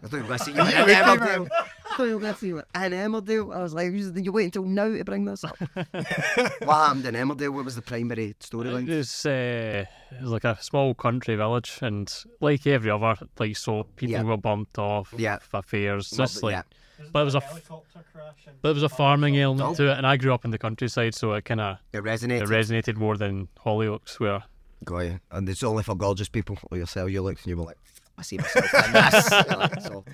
I 0.04 0.08
thought 0.08 0.18
you 0.18 0.24
were 0.24 0.28
going 0.28 0.40
to 0.40 0.46
see 0.46 0.52
you 0.52 0.58
Emmerdale. 0.58 1.48
I 1.96 1.98
thought 1.98 2.04
you 2.06 2.20
going 2.20 2.34
to 2.36 2.48
you 2.48 2.58
in 2.60 2.64
Emmerdale. 2.92 3.56
I 3.56 3.62
was 3.62 3.74
like, 3.74 3.92
you 3.94 4.12
you 4.16 4.32
wait 4.32 4.46
until 4.46 4.64
now 4.64 4.90
to 4.96 5.04
bring 5.06 5.26
this 5.26 5.44
up. 5.44 5.58
what 5.76 5.88
happened 6.88 7.06
in 7.06 7.16
Emmerdale? 7.16 7.50
What 7.54 7.66
was 7.66 7.76
the 7.76 7.82
primary 7.82 8.36
storyline? 8.40 8.88
It's 8.90 9.26
uh, 9.26 9.86
it 10.12 10.22
was 10.22 10.32
like 10.32 10.44
a 10.44 10.58
small 10.62 10.94
country 10.94 11.36
village, 11.36 11.80
and 11.82 12.14
like 12.42 12.68
every 12.68 12.92
other, 12.92 13.16
like 13.40 13.56
so, 13.58 13.84
people 13.96 14.14
Yeah. 14.14 14.24
were 14.24 14.38
bumped 14.38 14.78
off. 14.78 15.14
Yeah. 15.18 15.38
affairs. 15.54 16.12
Love 16.18 16.30
Just 16.30 16.44
like, 16.44 16.54
yeah. 16.54 17.06
but 17.12 17.22
it 17.22 17.26
was 17.26 17.36
a, 17.36 17.44
f- 17.44 17.70
but 18.62 18.70
it 18.70 18.74
was 18.74 18.84
a 18.84 18.90
farming 18.90 19.38
element 19.38 19.78
to 19.78 19.92
it, 19.92 19.98
and 19.98 20.06
I 20.06 20.18
grew 20.18 20.34
up 20.34 20.46
in 20.46 20.52
the 20.52 20.58
countryside, 20.58 21.16
so 21.16 21.34
it 21.34 21.46
kind 21.46 21.62
of 21.62 21.78
It 21.94 22.04
resonated. 22.04 22.42
it 22.44 22.50
resonated 22.50 22.96
more 22.98 23.18
than 23.18 23.48
Hollyoaks, 23.66 24.20
where 24.20 24.44
Got 24.84 25.00
you. 25.00 25.20
And 25.32 25.48
it's 25.50 25.64
only 25.64 25.84
for 25.84 25.96
gorgeous 25.96 26.30
people 26.30 26.58
like 26.70 26.80
yourself. 26.80 27.10
You 27.10 27.22
looked 27.22 27.40
and 27.44 27.48
you 27.48 27.58
were 27.58 27.64
like, 27.64 27.78
I 28.18 28.22
see 28.22 28.38
myself 28.38 28.74
in 28.86 28.94
this. 28.94 29.32
Like, 29.58 29.82
so, 29.82 30.06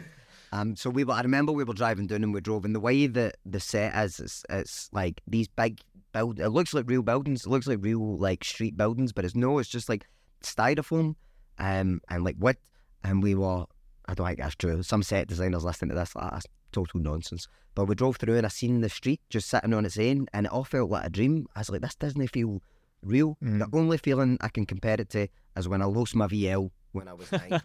um, 0.52 0.76
so 0.76 0.90
we 0.90 1.04
were. 1.04 1.14
I 1.14 1.22
remember 1.22 1.52
we 1.52 1.64
were 1.64 1.74
driving 1.74 2.08
down 2.08 2.24
and 2.24 2.34
we 2.34 2.42
drove, 2.42 2.66
and 2.66 2.76
the 2.76 2.80
way 2.80 3.08
that 3.08 3.38
the 3.46 3.60
set 3.60 3.96
is, 4.04 4.20
it's, 4.20 4.44
it's 4.50 4.90
like 4.92 5.22
these 5.28 5.48
big 5.48 5.80
build. 6.12 6.40
It 6.40 6.50
looks 6.50 6.74
like 6.74 6.90
real 6.90 7.04
buildings. 7.04 7.46
It 7.46 7.50
looks 7.50 7.68
like 7.68 7.80
real 7.82 8.18
like 8.18 8.44
street 8.44 8.76
buildings, 8.76 9.14
but 9.14 9.24
it's 9.24 9.36
no. 9.36 9.60
It's 9.60 9.70
just 9.70 9.88
like 9.88 10.06
styrofoam, 10.44 11.16
um, 11.58 12.02
and 12.10 12.24
like 12.24 12.36
wood. 12.40 12.58
And 13.04 13.24
we 13.24 13.36
were. 13.36 13.66
I 14.08 14.14
don't 14.14 14.28
think 14.28 14.40
that's 14.40 14.56
true. 14.56 14.84
Some 14.84 15.04
set 15.04 15.28
designers 15.28 15.64
listening 15.64 15.90
to 15.90 15.96
this, 15.96 16.16
like, 16.16 16.32
that's 16.32 16.46
total 16.74 17.00
nonsense. 17.00 17.48
But 17.76 17.86
we 17.86 17.96
drove 17.96 18.18
through 18.18 18.36
and 18.36 18.46
I 18.46 18.50
seen 18.50 18.82
the 18.82 18.90
street 18.90 19.22
just 19.30 19.50
sitting 19.50 19.74
on 19.74 19.86
its 19.86 19.98
own, 19.98 20.28
and 20.34 20.46
it 20.46 20.52
all 20.52 20.66
felt 20.66 20.90
like 20.90 21.06
a 21.06 21.10
dream. 21.10 21.48
I 21.56 21.60
was 21.60 21.70
like, 21.70 21.82
this 21.82 21.96
doesn't 21.96 22.28
feel 22.28 22.62
real. 23.04 23.38
Mm. 23.42 23.60
The 23.60 23.78
only 23.78 23.98
feeling 23.98 24.38
I 24.42 24.50
can 24.50 24.66
compare 24.66 25.00
it 25.00 25.10
to 25.12 25.28
is 25.56 25.68
when 25.70 25.82
I 25.82 25.86
lost 25.86 26.14
my 26.14 26.28
VL 26.28 26.72
when 26.92 27.08
I 27.08 27.14
was 27.14 27.32
nine. 27.32 27.62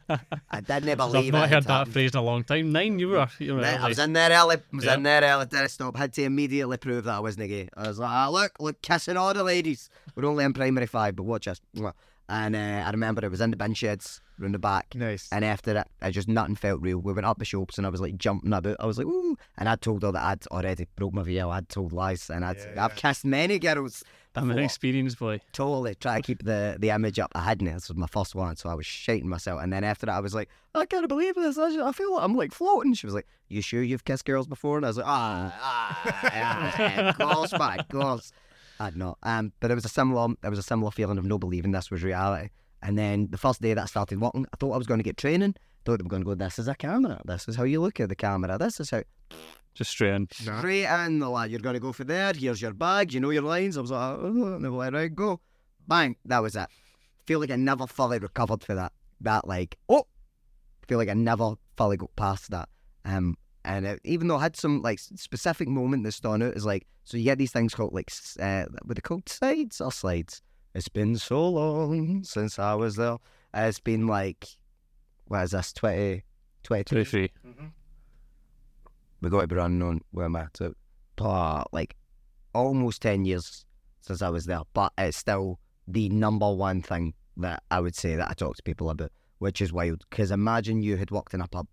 I 0.50 0.60
didn't 0.60 0.88
I've 0.88 0.98
not 0.98 1.14
it. 1.24 1.34
heard 1.50 1.64
that 1.64 1.88
phrase 1.88 2.12
in 2.12 2.18
a 2.18 2.22
long 2.22 2.44
time. 2.44 2.72
Nine, 2.72 2.98
you 2.98 3.08
were. 3.08 3.28
You 3.38 3.56
were 3.56 3.64
I 3.64 3.88
was 3.88 3.98
in 3.98 4.12
there 4.12 4.30
early. 4.30 4.56
I 4.56 4.76
was 4.76 4.84
Yeah. 4.84 4.94
in 4.94 5.02
there 5.02 5.22
early. 5.22 5.46
Did 5.46 5.60
I 5.60 5.66
stop? 5.66 5.96
Had 5.96 6.12
to 6.14 6.22
immediately 6.22 6.76
prove 6.76 7.04
that 7.04 7.14
I 7.16 7.20
wasn't 7.20 7.48
gay. 7.48 7.68
I 7.76 7.88
was 7.88 7.98
like, 7.98 8.10
ah, 8.10 8.28
look, 8.28 8.52
look, 8.60 8.80
kissing 8.82 9.16
all 9.16 9.34
the 9.34 9.42
ladies. 9.44 9.88
We're 10.14 10.26
only 10.26 10.44
in 10.44 10.52
primary 10.52 10.86
five, 10.86 11.16
but 11.16 11.24
watch 11.24 11.48
us. 11.48 11.60
And 12.28 12.56
uh, 12.56 12.58
I 12.84 12.90
remember 12.90 13.24
it 13.24 13.30
was 13.30 13.40
in 13.40 13.52
the 13.52 13.56
bin 13.56 13.72
sheds 13.74 14.20
round 14.38 14.52
the 14.54 14.58
back. 14.58 14.94
Nice. 14.96 15.28
And 15.30 15.44
after 15.44 15.72
that, 15.74 15.88
I 16.02 16.10
just 16.10 16.26
nothing 16.26 16.56
felt 16.56 16.80
real. 16.82 16.98
We 16.98 17.12
went 17.12 17.24
up 17.24 17.38
the 17.38 17.44
shops 17.44 17.78
and 17.78 17.86
I 17.86 17.90
was 17.90 18.00
like 18.00 18.16
jumping 18.16 18.52
about. 18.52 18.76
I 18.80 18.86
was 18.86 18.98
like, 18.98 19.06
ooh. 19.06 19.36
And 19.56 19.68
I'd 19.68 19.80
told 19.80 20.02
her 20.02 20.10
that 20.10 20.22
I'd 20.22 20.46
already 20.48 20.88
broke 20.96 21.14
my 21.14 21.22
VL. 21.22 21.52
I'd 21.52 21.68
told 21.68 21.92
lies. 21.92 22.28
And 22.28 22.44
I'd, 22.44 22.56
Yeah, 22.56 22.84
I've 22.84 22.92
yeah. 22.92 22.96
kissed 22.96 23.24
many 23.24 23.60
girls. 23.60 24.02
I'm 24.36 24.50
an 24.50 24.58
experienced 24.58 25.18
boy. 25.18 25.40
Totally 25.52 25.94
try 25.94 26.16
to 26.16 26.22
keep 26.22 26.44
the, 26.44 26.76
the 26.78 26.90
image 26.90 27.18
up. 27.18 27.32
I 27.34 27.40
hadn't. 27.40 27.66
This 27.66 27.88
was 27.88 27.96
my 27.96 28.06
first 28.06 28.34
one, 28.34 28.56
so 28.56 28.68
I 28.68 28.74
was 28.74 28.86
shaking 28.86 29.28
myself. 29.28 29.62
And 29.62 29.72
then 29.72 29.82
after 29.82 30.06
that, 30.06 30.14
I 30.14 30.20
was 30.20 30.34
like, 30.34 30.48
I 30.74 30.84
can't 30.86 31.08
believe 31.08 31.34
this. 31.34 31.58
I, 31.58 31.70
just- 31.70 31.80
I 31.80 31.92
feel 31.92 32.12
like 32.14 32.22
I'm 32.22 32.36
like 32.36 32.52
floating. 32.52 32.94
She 32.94 33.06
was 33.06 33.14
like, 33.14 33.26
You 33.48 33.62
sure 33.62 33.82
you've 33.82 34.04
kissed 34.04 34.24
girls 34.24 34.46
before? 34.46 34.76
And 34.76 34.84
I 34.86 34.90
was 34.90 34.98
like, 34.98 35.06
Ah, 35.08 35.58
ah, 35.60 36.20
ah 36.32 37.08
of 37.08 37.18
course, 37.18 37.52
of 37.52 37.88
course. 37.88 38.32
I'd 38.78 38.96
not. 38.96 39.18
Um, 39.22 39.52
but 39.60 39.70
it 39.70 39.74
was 39.74 39.86
a 39.86 39.88
similar, 39.88 40.34
it 40.44 40.48
was 40.48 40.58
a 40.58 40.62
similar 40.62 40.90
feeling 40.90 41.18
of 41.18 41.24
no 41.24 41.38
believing 41.38 41.72
this 41.72 41.90
was 41.90 42.02
reality. 42.02 42.50
And 42.82 42.98
then 42.98 43.28
the 43.30 43.38
first 43.38 43.62
day 43.62 43.72
that 43.74 43.82
I 43.82 43.86
started 43.86 44.20
working, 44.20 44.46
I 44.52 44.56
thought 44.58 44.72
I 44.72 44.76
was 44.78 44.86
going 44.86 44.98
to 44.98 45.04
get 45.04 45.16
training. 45.16 45.54
I 45.56 45.60
Thought 45.84 45.98
they 45.98 46.02
were 46.02 46.10
going 46.10 46.22
to 46.22 46.26
go, 46.26 46.34
This 46.34 46.58
is 46.58 46.68
a 46.68 46.74
camera. 46.74 47.20
This 47.24 47.48
is 47.48 47.56
how 47.56 47.64
you 47.64 47.80
look 47.80 48.00
at 48.00 48.08
the 48.08 48.16
camera. 48.16 48.58
This 48.58 48.80
is 48.80 48.90
how. 48.90 49.02
Just 49.76 49.90
straight 49.90 50.14
in. 50.14 50.28
Nah. 50.44 50.58
Straight 50.58 50.86
in 50.86 51.18
the 51.18 51.28
lad. 51.28 51.50
You're 51.50 51.60
going 51.60 51.74
to 51.74 51.80
go 51.80 51.92
for 51.92 52.04
there. 52.04 52.32
Here's 52.34 52.60
your 52.62 52.72
bag. 52.72 53.12
You 53.12 53.20
know 53.20 53.30
your 53.30 53.42
lines. 53.42 53.76
I 53.76 53.82
was 53.82 53.90
like, 53.90 54.18
oh, 54.18 54.54
and 54.54 54.64
they 54.64 54.68
were 54.68 54.78
like, 54.78 54.92
right, 54.92 55.14
go. 55.14 55.40
Bang. 55.86 56.16
That 56.24 56.42
was 56.42 56.56
it. 56.56 56.68
Feel 57.26 57.40
like 57.40 57.50
I 57.50 57.56
never 57.56 57.86
fully 57.86 58.18
recovered 58.18 58.64
for 58.64 58.74
that. 58.74 58.92
That 59.20 59.46
like, 59.46 59.76
oh, 59.88 60.06
feel 60.88 60.98
like 60.98 61.08
I 61.10 61.14
never 61.14 61.54
fully 61.76 61.96
got 61.96 62.14
past 62.16 62.50
that. 62.50 62.68
Um, 63.04 63.36
and 63.64 63.84
it, 63.86 64.00
even 64.04 64.28
though 64.28 64.36
I 64.38 64.42
had 64.42 64.56
some 64.56 64.80
like 64.82 64.98
specific 64.98 65.68
moment 65.68 66.04
that 66.04 66.12
stood 66.12 66.42
out, 66.42 66.54
is 66.54 66.64
like 66.64 66.86
so 67.04 67.16
you 67.16 67.24
get 67.24 67.38
these 67.38 67.52
things 67.52 67.74
called 67.74 67.92
like 67.92 68.10
s- 68.10 68.36
uh, 68.40 68.66
were 68.84 68.94
they 68.94 69.00
called 69.00 69.28
sides 69.28 69.80
or 69.80 69.92
slides? 69.92 70.40
It's 70.74 70.88
been 70.88 71.16
so 71.16 71.48
long 71.48 72.22
since 72.24 72.58
I 72.58 72.74
was 72.74 72.96
there. 72.96 73.16
It's 73.54 73.80
been 73.80 74.06
like 74.06 74.46
what 75.26 75.42
is 75.44 75.50
this 75.50 75.72
20, 75.72 76.22
22 76.62 76.94
23. 76.94 77.30
We 79.26 79.30
got 79.30 79.40
to 79.40 79.48
be 79.48 79.56
running 79.56 79.82
on 79.82 80.00
where 80.12 80.26
am 80.26 80.36
at. 80.36 80.58
But 81.16 81.64
like 81.72 81.96
almost 82.54 83.02
ten 83.02 83.24
years 83.24 83.64
since 84.00 84.22
I 84.22 84.28
was 84.28 84.44
there, 84.46 84.60
but 84.72 84.92
it's 84.96 85.16
still 85.16 85.58
the 85.88 86.08
number 86.08 86.52
one 86.52 86.80
thing 86.80 87.12
that 87.36 87.62
I 87.70 87.80
would 87.80 87.96
say 87.96 88.14
that 88.14 88.30
I 88.30 88.34
talk 88.34 88.56
to 88.56 88.62
people 88.62 88.88
about, 88.88 89.10
which 89.38 89.60
is 89.60 89.72
wild. 89.72 90.04
Because 90.08 90.30
imagine 90.30 90.80
you 90.80 90.96
had 90.96 91.10
worked 91.10 91.34
in 91.34 91.40
a 91.40 91.48
pub 91.48 91.66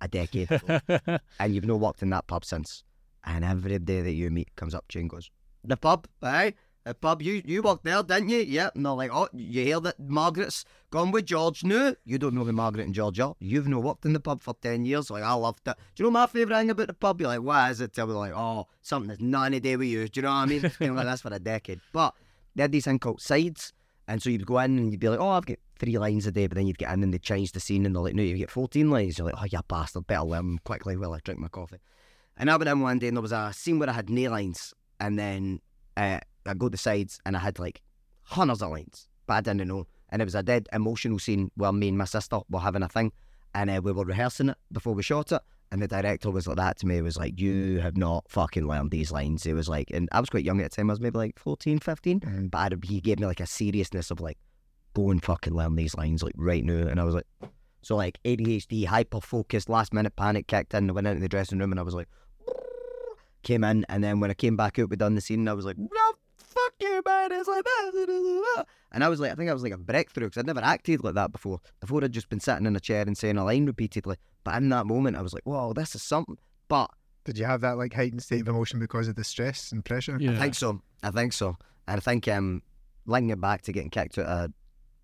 a 0.00 0.08
decade 0.08 0.50
ago, 0.50 0.80
and 1.38 1.54
you've 1.54 1.66
not 1.66 1.80
worked 1.80 2.02
in 2.02 2.08
that 2.10 2.26
pub 2.26 2.44
since, 2.44 2.84
and 3.24 3.44
every 3.44 3.78
day 3.78 4.00
that 4.00 4.12
you 4.12 4.30
meet 4.30 4.48
comes 4.56 4.74
up 4.74 4.88
to 4.88 4.98
you 4.98 5.02
and 5.02 5.10
goes, 5.10 5.30
"The 5.62 5.76
pub, 5.76 6.06
aye." 6.22 6.54
The 6.84 6.92
pub, 6.92 7.22
you 7.22 7.40
you 7.46 7.62
worked 7.62 7.84
there, 7.84 8.02
didn't 8.02 8.28
you? 8.28 8.40
Yep. 8.40 8.76
And 8.76 8.84
they're 8.84 8.92
like, 8.92 9.10
oh, 9.10 9.28
you 9.32 9.62
hear 9.62 9.80
that 9.80 9.98
Margaret's 9.98 10.66
gone 10.90 11.12
with 11.12 11.24
George? 11.24 11.64
No, 11.64 11.94
you 12.04 12.18
don't 12.18 12.34
know 12.34 12.44
who 12.44 12.52
Margaret 12.52 12.84
and 12.84 12.94
George 12.94 13.18
are. 13.20 13.34
You've 13.40 13.66
not 13.66 13.82
worked 13.82 14.04
in 14.04 14.12
the 14.12 14.20
pub 14.20 14.42
for 14.42 14.54
10 14.60 14.84
years. 14.84 15.10
Like, 15.10 15.22
I 15.22 15.32
loved 15.32 15.66
it. 15.66 15.76
Do 15.94 16.02
you 16.02 16.04
know 16.04 16.10
my 16.10 16.26
favourite 16.26 16.60
thing 16.60 16.70
about 16.70 16.88
the 16.88 16.94
pub? 16.94 17.22
You're 17.22 17.28
like, 17.28 17.40
what 17.40 17.70
is 17.70 17.80
it? 17.80 17.96
Me, 17.96 18.04
like, 18.04 18.32
oh, 18.36 18.66
something 18.82 19.08
that's 19.08 19.22
none 19.22 19.52
to 19.52 19.60
do 19.60 19.78
with 19.78 19.88
you. 19.88 20.06
Do 20.08 20.18
you 20.18 20.22
know 20.24 20.28
what 20.28 20.34
I 20.34 20.46
mean? 20.46 20.62
It's 20.62 20.76
been 20.78 20.94
like 20.94 21.06
this 21.06 21.22
for 21.22 21.32
a 21.32 21.38
decade. 21.38 21.80
But 21.94 22.14
they 22.54 22.64
had 22.64 22.72
these 22.72 22.84
thing 22.84 22.98
called 22.98 23.22
sides. 23.22 23.72
And 24.06 24.22
so 24.22 24.28
you'd 24.28 24.44
go 24.44 24.58
in 24.58 24.76
and 24.76 24.90
you'd 24.90 25.00
be 25.00 25.08
like, 25.08 25.20
oh, 25.20 25.30
I've 25.30 25.46
got 25.46 25.56
three 25.78 25.96
lines 25.96 26.26
a 26.26 26.32
day. 26.32 26.46
But 26.48 26.56
then 26.56 26.66
you'd 26.66 26.76
get 26.76 26.92
in 26.92 27.02
and 27.02 27.14
they'd 27.14 27.22
change 27.22 27.52
the 27.52 27.60
scene 27.60 27.86
and 27.86 27.94
they're 27.94 28.02
like, 28.02 28.14
no, 28.14 28.22
you 28.22 28.36
get 28.36 28.50
14 28.50 28.90
lines. 28.90 29.16
You're 29.16 29.28
like, 29.28 29.40
oh, 29.40 29.46
you 29.50 29.58
bastard, 29.68 30.06
better 30.06 30.24
learn 30.24 30.58
quickly 30.64 30.98
while 30.98 31.14
I 31.14 31.20
drink 31.24 31.40
my 31.40 31.48
coffee. 31.48 31.78
And 32.36 32.50
I 32.50 32.56
went 32.58 32.68
in 32.68 32.80
one 32.80 32.98
day 32.98 33.08
and 33.08 33.16
there 33.16 33.22
was 33.22 33.32
a 33.32 33.52
scene 33.54 33.78
where 33.78 33.88
I 33.88 33.94
had 33.94 34.10
no 34.10 34.30
lines. 34.30 34.74
And 35.00 35.18
then 35.18 35.60
uh, 35.96 36.20
I 36.46 36.54
go 36.54 36.66
to 36.66 36.70
the 36.70 36.78
sides 36.78 37.18
and 37.26 37.36
I 37.36 37.40
had 37.40 37.58
like 37.58 37.82
hundreds 38.24 38.62
of 38.62 38.70
lines, 38.70 39.08
but 39.26 39.34
I 39.34 39.40
didn't 39.40 39.68
know. 39.68 39.86
And 40.10 40.22
it 40.22 40.26
was 40.26 40.34
a 40.34 40.42
dead 40.42 40.68
emotional 40.72 41.18
scene 41.18 41.50
where 41.56 41.72
me 41.72 41.88
and 41.88 41.98
my 41.98 42.04
sister 42.04 42.40
were 42.48 42.60
having 42.60 42.82
a 42.82 42.88
thing 42.88 43.12
and 43.54 43.70
uh, 43.70 43.80
we 43.82 43.92
were 43.92 44.04
rehearsing 44.04 44.50
it 44.50 44.56
before 44.72 44.94
we 44.94 45.02
shot 45.02 45.32
it. 45.32 45.40
And 45.72 45.82
the 45.82 45.88
director 45.88 46.30
was 46.30 46.46
like 46.46 46.56
that 46.58 46.78
to 46.80 46.86
me. 46.86 46.96
He 46.96 47.02
was 47.02 47.16
like, 47.16 47.40
You 47.40 47.80
have 47.80 47.96
not 47.96 48.26
fucking 48.28 48.66
learned 48.68 48.92
these 48.92 49.10
lines. 49.10 49.44
It 49.44 49.54
was 49.54 49.68
like, 49.68 49.90
and 49.90 50.08
I 50.12 50.20
was 50.20 50.30
quite 50.30 50.44
young 50.44 50.60
at 50.60 50.70
the 50.70 50.76
time. 50.76 50.88
I 50.88 50.92
was 50.92 51.00
maybe 51.00 51.18
like 51.18 51.38
14, 51.38 51.80
15. 51.80 52.20
Mhm. 52.20 52.50
But 52.50 52.72
I'd, 52.72 52.84
he 52.84 53.00
gave 53.00 53.18
me 53.18 53.26
like 53.26 53.40
a 53.40 53.46
seriousness 53.46 54.10
of 54.12 54.20
like, 54.20 54.38
Go 54.94 55.10
and 55.10 55.24
fucking 55.24 55.52
learn 55.54 55.74
these 55.74 55.96
lines 55.96 56.22
like 56.22 56.34
right 56.36 56.64
now. 56.64 56.86
And 56.86 57.00
I 57.00 57.04
was 57.04 57.14
like, 57.16 57.26
So 57.82 57.96
like 57.96 58.20
ADHD, 58.24 58.84
hyper 58.86 59.20
focused, 59.20 59.68
last 59.68 59.92
minute 59.92 60.14
panic 60.14 60.46
kicked 60.46 60.74
in. 60.74 60.88
I 60.90 60.92
went 60.92 61.08
into 61.08 61.20
the 61.20 61.28
dressing 61.28 61.58
room 61.58 61.72
and 61.72 61.80
I 61.80 61.82
was 61.82 61.94
like, 61.94 62.08
Came 63.42 63.64
in. 63.64 63.84
And 63.88 64.04
then 64.04 64.20
when 64.20 64.30
I 64.30 64.34
came 64.34 64.56
back 64.56 64.78
out, 64.78 64.90
we 64.90 64.96
done 64.96 65.16
the 65.16 65.20
scene. 65.20 65.40
And 65.40 65.50
I 65.50 65.54
was 65.54 65.64
like, 65.64 65.78
No, 65.78 66.12
fuck 66.36 66.72
you, 66.80 67.02
man. 67.06 67.32
It's 67.32 67.48
like 67.48 67.64
that. 67.64 68.66
And 68.92 69.02
I 69.02 69.08
was 69.08 69.20
like, 69.20 69.32
I 69.32 69.34
think 69.34 69.50
I 69.50 69.54
was 69.54 69.62
like 69.62 69.72
a 69.72 69.78
breakthrough 69.78 70.26
because 70.26 70.38
I'd 70.38 70.46
never 70.46 70.60
acted 70.60 71.02
like 71.02 71.14
that 71.14 71.32
before. 71.32 71.60
Before 71.80 72.02
I'd 72.04 72.12
just 72.12 72.28
been 72.28 72.40
sitting 72.40 72.66
in 72.66 72.76
a 72.76 72.80
chair 72.80 73.02
and 73.02 73.16
saying 73.18 73.36
a 73.38 73.44
line 73.44 73.66
repeatedly. 73.66 74.16
But 74.44 74.56
in 74.56 74.68
that 74.70 74.86
moment, 74.86 75.16
I 75.16 75.22
was 75.22 75.32
like, 75.34 75.44
whoa, 75.44 75.72
this 75.72 75.94
is 75.94 76.02
something. 76.02 76.38
But 76.68 76.90
Did 77.24 77.38
you 77.38 77.44
have 77.46 77.60
that 77.62 77.76
like 77.76 77.94
heightened 77.94 78.22
state 78.22 78.42
of 78.42 78.48
emotion 78.48 78.78
because 78.78 79.08
of 79.08 79.16
the 79.16 79.24
stress 79.24 79.72
and 79.72 79.84
pressure? 79.84 80.16
yeah. 80.20 80.32
I 80.32 80.36
think 80.36 80.54
so. 80.54 80.80
I 81.02 81.10
think 81.10 81.32
so. 81.32 81.56
And 81.88 81.96
I 81.98 82.00
think 82.00 82.28
um, 82.28 82.62
linking 83.06 83.30
it 83.30 83.40
back 83.40 83.62
to 83.62 83.72
getting 83.72 83.90
kicked 83.90 84.18
out 84.18 84.26
of 84.26 84.52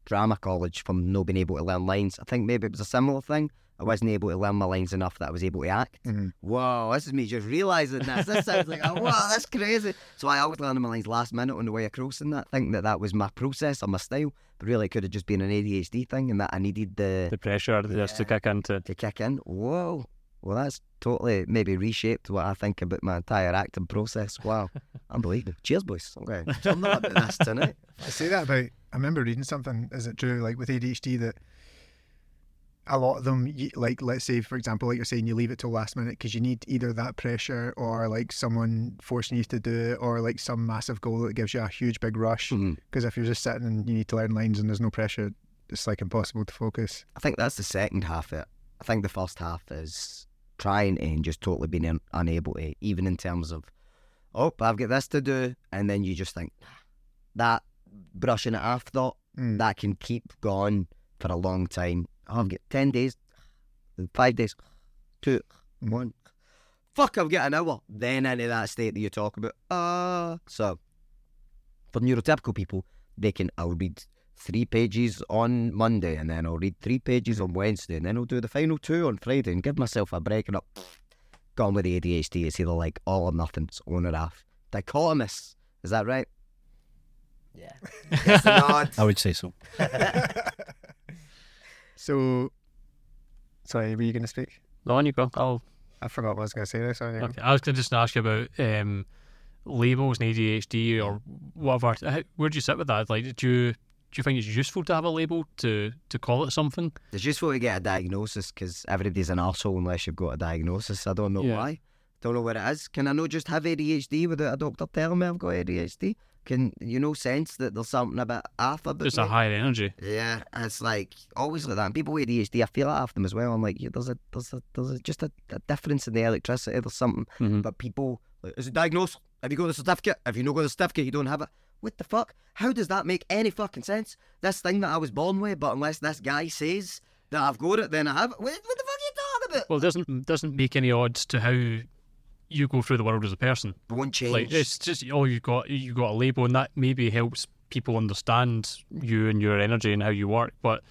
drama 0.06 0.36
college 0.36 0.82
from 0.84 1.12
not 1.12 1.26
being 1.26 1.36
able 1.36 1.56
to 1.56 1.64
learn 1.64 1.86
lines, 1.86 2.18
I 2.18 2.24
think 2.24 2.46
maybe 2.46 2.66
it 2.66 2.72
was 2.72 2.80
a 2.80 2.84
similar 2.84 3.20
thing. 3.20 3.50
I 3.80 3.84
wasn't 3.84 4.10
able 4.10 4.28
to 4.28 4.36
learn 4.36 4.56
my 4.56 4.66
lines 4.66 4.92
enough 4.92 5.18
that 5.18 5.28
I 5.28 5.32
was 5.32 5.42
able 5.42 5.62
to 5.62 5.68
act. 5.68 5.98
Mhm. 6.04 6.32
Whoa, 6.42 6.90
this 6.92 7.06
is 7.06 7.12
me 7.14 7.26
just 7.26 7.46
realising 7.46 8.00
this. 8.00 8.26
This 8.26 8.44
sounds 8.44 8.68
like, 8.68 8.80
oh, 8.84 9.00
wow, 9.00 9.28
that's 9.30 9.46
crazy. 9.46 9.94
So 10.16 10.28
I 10.28 10.38
always 10.40 10.60
learned 10.60 10.78
my 10.80 10.88
lines 10.90 11.06
last 11.06 11.32
minute 11.32 11.56
on 11.56 11.64
the 11.64 11.72
way 11.72 11.86
across 11.86 12.20
and 12.20 12.32
that, 12.34 12.48
thinking 12.50 12.72
that 12.72 12.82
that 12.84 13.00
was 13.00 13.14
my 13.14 13.28
process 13.34 13.82
or 13.82 13.86
my 13.86 13.98
style. 13.98 14.34
But 14.58 14.68
really, 14.68 14.86
it 14.86 14.90
could 14.90 15.02
have 15.04 15.12
just 15.12 15.24
been 15.26 15.40
an 15.40 15.50
ADHD 15.50 16.04
thing 16.06 16.30
and 16.30 16.38
that 16.40 16.50
I 16.52 16.58
needed 16.58 16.96
the 16.96 17.28
the 17.30 17.38
pressure 17.38 17.80
just 17.82 18.16
to 18.18 18.24
kick 18.26 18.44
into. 18.46 18.80
to 18.80 18.94
kick 18.94 19.20
in. 19.20 19.38
Whoa. 19.38 20.04
Well, 20.42 20.56
that's 20.56 20.80
totally 21.00 21.44
maybe 21.48 21.76
reshaped 21.76 22.30
what 22.30 22.46
I 22.46 22.54
think 22.54 22.80
about 22.82 23.02
my 23.02 23.16
entire 23.18 23.52
acting 23.54 23.86
process. 23.86 24.38
Wow. 24.42 24.68
Unbelievable. 25.10 25.54
Cheers, 25.62 25.84
boys. 25.84 26.16
Okay. 26.22 26.44
I'm 26.64 26.80
not 26.80 27.04
about 27.04 27.26
this 27.28 27.38
tonight. 27.38 27.76
I 28.06 28.08
say 28.10 28.28
that 28.28 28.44
about. 28.44 28.64
I 28.92 28.96
remember 28.96 29.22
reading 29.22 29.44
something. 29.44 29.88
Is 29.92 30.06
it 30.06 30.16
true? 30.18 30.40
Like 30.42 30.58
with 30.58 30.68
ADHD, 30.68 31.18
that 31.20 31.36
a 32.90 32.98
lot 32.98 33.16
of 33.16 33.24
them, 33.24 33.52
like 33.74 34.02
let's 34.02 34.24
say 34.24 34.40
for 34.40 34.56
example, 34.56 34.88
like 34.88 34.96
you're 34.96 35.04
saying, 35.04 35.26
you 35.26 35.34
leave 35.34 35.50
it 35.50 35.58
till 35.58 35.70
last 35.70 35.96
minute 35.96 36.12
because 36.12 36.34
you 36.34 36.40
need 36.40 36.64
either 36.68 36.92
that 36.92 37.16
pressure 37.16 37.72
or 37.76 38.08
like 38.08 38.32
someone 38.32 38.96
forcing 39.00 39.38
you 39.38 39.44
to 39.44 39.58
do 39.60 39.92
it, 39.92 39.98
or 40.00 40.20
like 40.20 40.38
some 40.38 40.66
massive 40.66 41.00
goal 41.00 41.20
that 41.20 41.34
gives 41.34 41.54
you 41.54 41.60
a 41.60 41.68
huge 41.68 42.00
big 42.00 42.16
rush. 42.16 42.50
Because 42.50 43.04
if 43.04 43.16
you're 43.16 43.26
just 43.26 43.42
sitting 43.42 43.64
and 43.66 43.88
you 43.88 43.94
need 43.94 44.08
to 44.08 44.16
learn 44.16 44.32
lines 44.32 44.58
and 44.58 44.68
there's 44.68 44.80
no 44.80 44.90
pressure, 44.90 45.30
it's 45.68 45.86
like 45.86 46.02
impossible 46.02 46.44
to 46.44 46.52
focus. 46.52 47.04
I 47.16 47.20
think 47.20 47.36
that's 47.36 47.56
the 47.56 47.62
second 47.62 48.04
half 48.04 48.32
of 48.32 48.40
it. 48.40 48.48
I 48.80 48.84
think 48.84 49.02
the 49.02 49.08
first 49.08 49.38
half 49.38 49.62
is 49.70 50.26
trying 50.58 50.98
and 50.98 51.24
just 51.24 51.40
totally 51.40 51.68
being 51.68 51.86
un- 51.86 52.00
unable 52.12 52.54
to, 52.54 52.74
even 52.80 53.06
in 53.06 53.16
terms 53.16 53.52
of, 53.52 53.64
oh, 54.34 54.52
I've 54.60 54.76
got 54.76 54.88
this 54.88 55.08
to 55.08 55.20
do. 55.20 55.54
And 55.72 55.88
then 55.88 56.02
you 56.04 56.14
just 56.14 56.34
think, 56.34 56.52
that 57.36 57.62
brushing 58.14 58.54
it 58.54 58.60
off 58.62 58.82
thought, 58.82 59.16
Mm. 59.38 59.58
that 59.58 59.76
can 59.76 59.94
keep 59.94 60.32
going 60.40 60.88
for 61.20 61.28
a 61.28 61.36
long 61.36 61.68
time. 61.68 62.06
I've 62.30 62.48
got 62.48 62.60
10 62.70 62.90
days, 62.92 63.16
five 64.14 64.36
days, 64.36 64.54
two, 65.20 65.40
one. 65.80 66.14
Fuck, 66.94 67.18
I've 67.18 67.30
got 67.30 67.46
an 67.46 67.54
hour. 67.54 67.80
Then 67.88 68.26
into 68.26 68.48
that 68.48 68.68
state 68.70 68.94
that 68.94 69.00
you 69.00 69.10
talk 69.10 69.36
about. 69.36 69.52
Uh, 69.70 70.38
so, 70.46 70.78
for 71.92 72.00
neurotypical 72.00 72.54
people, 72.54 72.84
they 73.16 73.32
can, 73.32 73.50
I'll 73.58 73.72
read 73.72 74.02
three 74.36 74.64
pages 74.64 75.22
on 75.28 75.74
Monday 75.74 76.16
and 76.16 76.30
then 76.30 76.46
I'll 76.46 76.56
read 76.58 76.74
three 76.80 76.98
pages 76.98 77.40
on 77.40 77.52
Wednesday 77.52 77.96
and 77.96 78.06
then 78.06 78.16
I'll 78.16 78.24
do 78.24 78.40
the 78.40 78.48
final 78.48 78.78
two 78.78 79.06
on 79.06 79.18
Friday 79.18 79.52
and 79.52 79.62
give 79.62 79.78
myself 79.78 80.12
a 80.12 80.20
break 80.20 80.48
and 80.48 80.56
up. 80.56 80.66
Gone 81.56 81.74
with 81.74 81.84
the 81.84 82.00
ADHD, 82.00 82.46
it's 82.46 82.58
either 82.58 82.70
like 82.70 83.00
all 83.06 83.24
or 83.24 83.32
nothing, 83.32 83.64
it's 83.64 83.80
on 83.86 84.06
or 84.06 84.16
off. 84.16 84.44
Dichotomous, 84.72 85.56
is 85.82 85.90
that 85.90 86.06
right? 86.06 86.26
Yeah. 87.54 87.72
Yes. 88.26 88.46
I 88.98 89.04
would 89.04 89.18
say 89.18 89.32
so. 89.32 89.52
So, 92.00 92.50
sorry, 93.64 93.94
were 93.94 94.00
you 94.02 94.12
going 94.14 94.22
to 94.22 94.28
speak? 94.28 94.62
No, 94.86 94.94
on 94.94 95.04
you 95.04 95.12
go. 95.12 95.30
I'll, 95.34 95.60
I 96.00 96.08
forgot 96.08 96.30
what 96.30 96.38
I 96.38 96.44
was 96.44 96.54
going 96.54 96.64
to 96.64 96.70
say 96.70 96.78
there. 96.78 96.94
Sorry. 96.94 97.20
okay. 97.20 97.42
I 97.42 97.52
was 97.52 97.60
going 97.60 97.74
to 97.74 97.78
just 97.80 97.92
ask 97.92 98.14
you 98.14 98.22
about 98.22 98.48
um, 98.58 99.04
labels 99.66 100.18
and 100.18 100.34
ADHD 100.34 101.04
or 101.04 101.20
whatever. 101.52 102.22
Where 102.36 102.48
do 102.48 102.56
you 102.56 102.62
sit 102.62 102.78
with 102.78 102.86
that? 102.86 103.10
Like, 103.10 103.36
do 103.36 103.48
you 103.50 103.72
do 104.12 104.18
you 104.18 104.22
think 104.24 104.38
it's 104.38 104.46
useful 104.48 104.82
to 104.84 104.94
have 104.94 105.04
a 105.04 105.10
label 105.10 105.44
to 105.58 105.92
to 106.08 106.18
call 106.18 106.44
it 106.44 106.52
something? 106.52 106.90
It's 107.12 107.24
useful 107.26 107.52
to 107.52 107.58
get 107.58 107.76
a 107.76 107.80
diagnosis 107.80 108.50
because 108.50 108.86
everybody's 108.88 109.28
an 109.28 109.36
arsehole 109.38 109.76
unless 109.76 110.06
you've 110.06 110.16
got 110.16 110.30
a 110.30 110.36
diagnosis. 110.38 111.06
I 111.06 111.12
don't 111.12 111.34
know 111.34 111.44
Yeah. 111.44 111.56
why. 111.58 111.80
Don't 112.22 112.32
know 112.32 112.40
what 112.40 112.56
it 112.56 112.66
is. 112.70 112.88
Can 112.88 113.08
I 113.08 113.12
not 113.12 113.28
just 113.28 113.48
have 113.48 113.64
ADHD 113.64 114.26
without 114.26 114.54
a 114.54 114.56
doctor 114.56 114.86
telling 114.90 115.18
me 115.18 115.26
I've 115.26 115.38
got 115.38 115.48
ADHD? 115.50 116.16
Can 116.46 116.72
you 116.80 116.98
know 116.98 117.12
sense 117.14 117.56
that 117.56 117.74
there's 117.74 117.88
something 117.88 118.18
a 118.18 118.26
bit 118.26 118.42
off 118.58 118.86
about 118.86 119.04
Just 119.04 119.18
me? 119.18 119.22
a 119.24 119.26
higher 119.26 119.52
energy. 119.52 119.92
Yeah, 120.02 120.42
it's 120.56 120.80
like 120.80 121.14
always 121.36 121.66
like 121.66 121.76
that. 121.76 121.86
And 121.86 121.94
people 121.94 122.14
with 122.14 122.28
ADHD, 122.28 122.62
I 122.62 122.66
feel 122.66 122.88
it 122.88 122.92
off 122.92 123.14
them 123.14 123.24
as 123.24 123.34
well. 123.34 123.52
I'm 123.52 123.62
like, 123.62 123.80
yeah, 123.80 123.90
there's 123.92 124.08
a 124.08 124.18
there's 124.32 124.52
a 124.52 124.62
there's 124.74 124.90
a, 124.90 124.98
just 125.00 125.22
a, 125.22 125.30
a 125.50 125.58
difference 125.68 126.08
in 126.08 126.14
the 126.14 126.22
electricity. 126.22 126.78
There's 126.80 126.94
something. 126.94 127.26
Mhm. 127.38 127.62
But 127.62 127.78
people, 127.78 128.20
like, 128.42 128.54
is 128.56 128.66
it 128.68 128.74
diagnosed? 128.74 129.18
Have 129.42 129.52
you 129.52 129.58
got 129.58 129.66
the 129.68 129.74
certificate? 129.74 130.16
have 130.26 130.36
you 130.36 130.42
not 130.42 130.54
got 130.54 130.62
the 130.62 130.68
certificate, 130.70 131.04
you 131.04 131.10
don't 131.10 131.26
have 131.26 131.42
it. 131.42 131.48
What 131.80 131.96
the 131.98 132.04
fuck? 132.04 132.34
How 132.54 132.72
does 132.72 132.88
that 132.88 133.06
make 133.06 133.24
any 133.30 133.50
fucking 133.50 133.84
sense? 133.84 134.16
This 134.42 134.60
thing 134.60 134.80
that 134.80 134.90
I 134.90 134.96
was 134.98 135.10
born 135.10 135.40
with, 135.40 135.58
but 135.60 135.72
unless 135.72 135.98
this 135.98 136.20
guy 136.20 136.48
says 136.48 137.00
that 137.30 137.40
I've 137.42 137.56
got 137.58 137.78
it, 137.78 137.90
then 137.90 138.06
I 138.06 138.14
have 138.14 138.32
it. 138.32 138.40
What, 138.40 138.52
what 138.52 138.78
the 138.78 138.84
fuck 138.84 138.96
are 138.96 139.06
you 139.06 139.12
talking 139.16 139.56
about? 139.56 139.70
Well, 139.70 139.78
it 139.78 139.82
doesn't 139.82 140.26
doesn't 140.26 140.56
make 140.56 140.76
any 140.76 140.90
odds 140.90 141.24
to 141.26 141.40
how 141.40 141.78
you 142.50 142.68
go 142.68 142.82
through 142.82 142.98
the 142.98 143.04
world 143.04 143.24
as 143.24 143.32
a 143.32 143.36
person. 143.36 143.74
It 143.88 143.94
won't 143.94 144.12
change. 144.12 144.32
Like 144.32 144.52
it's 144.52 144.78
just 144.78 145.04
oh 145.10 145.24
you 145.24 145.40
got 145.40 145.70
you 145.70 145.94
got 145.94 146.10
a 146.10 146.12
label 146.14 146.44
and 146.44 146.54
that 146.54 146.70
maybe 146.76 147.08
helps 147.10 147.46
people 147.70 147.96
understand 147.96 148.78
you 148.90 149.28
and 149.28 149.40
your 149.40 149.58
energy 149.58 149.92
and 149.92 150.02
how 150.02 150.10
you 150.10 150.28
work, 150.28 150.52
but 150.60 150.82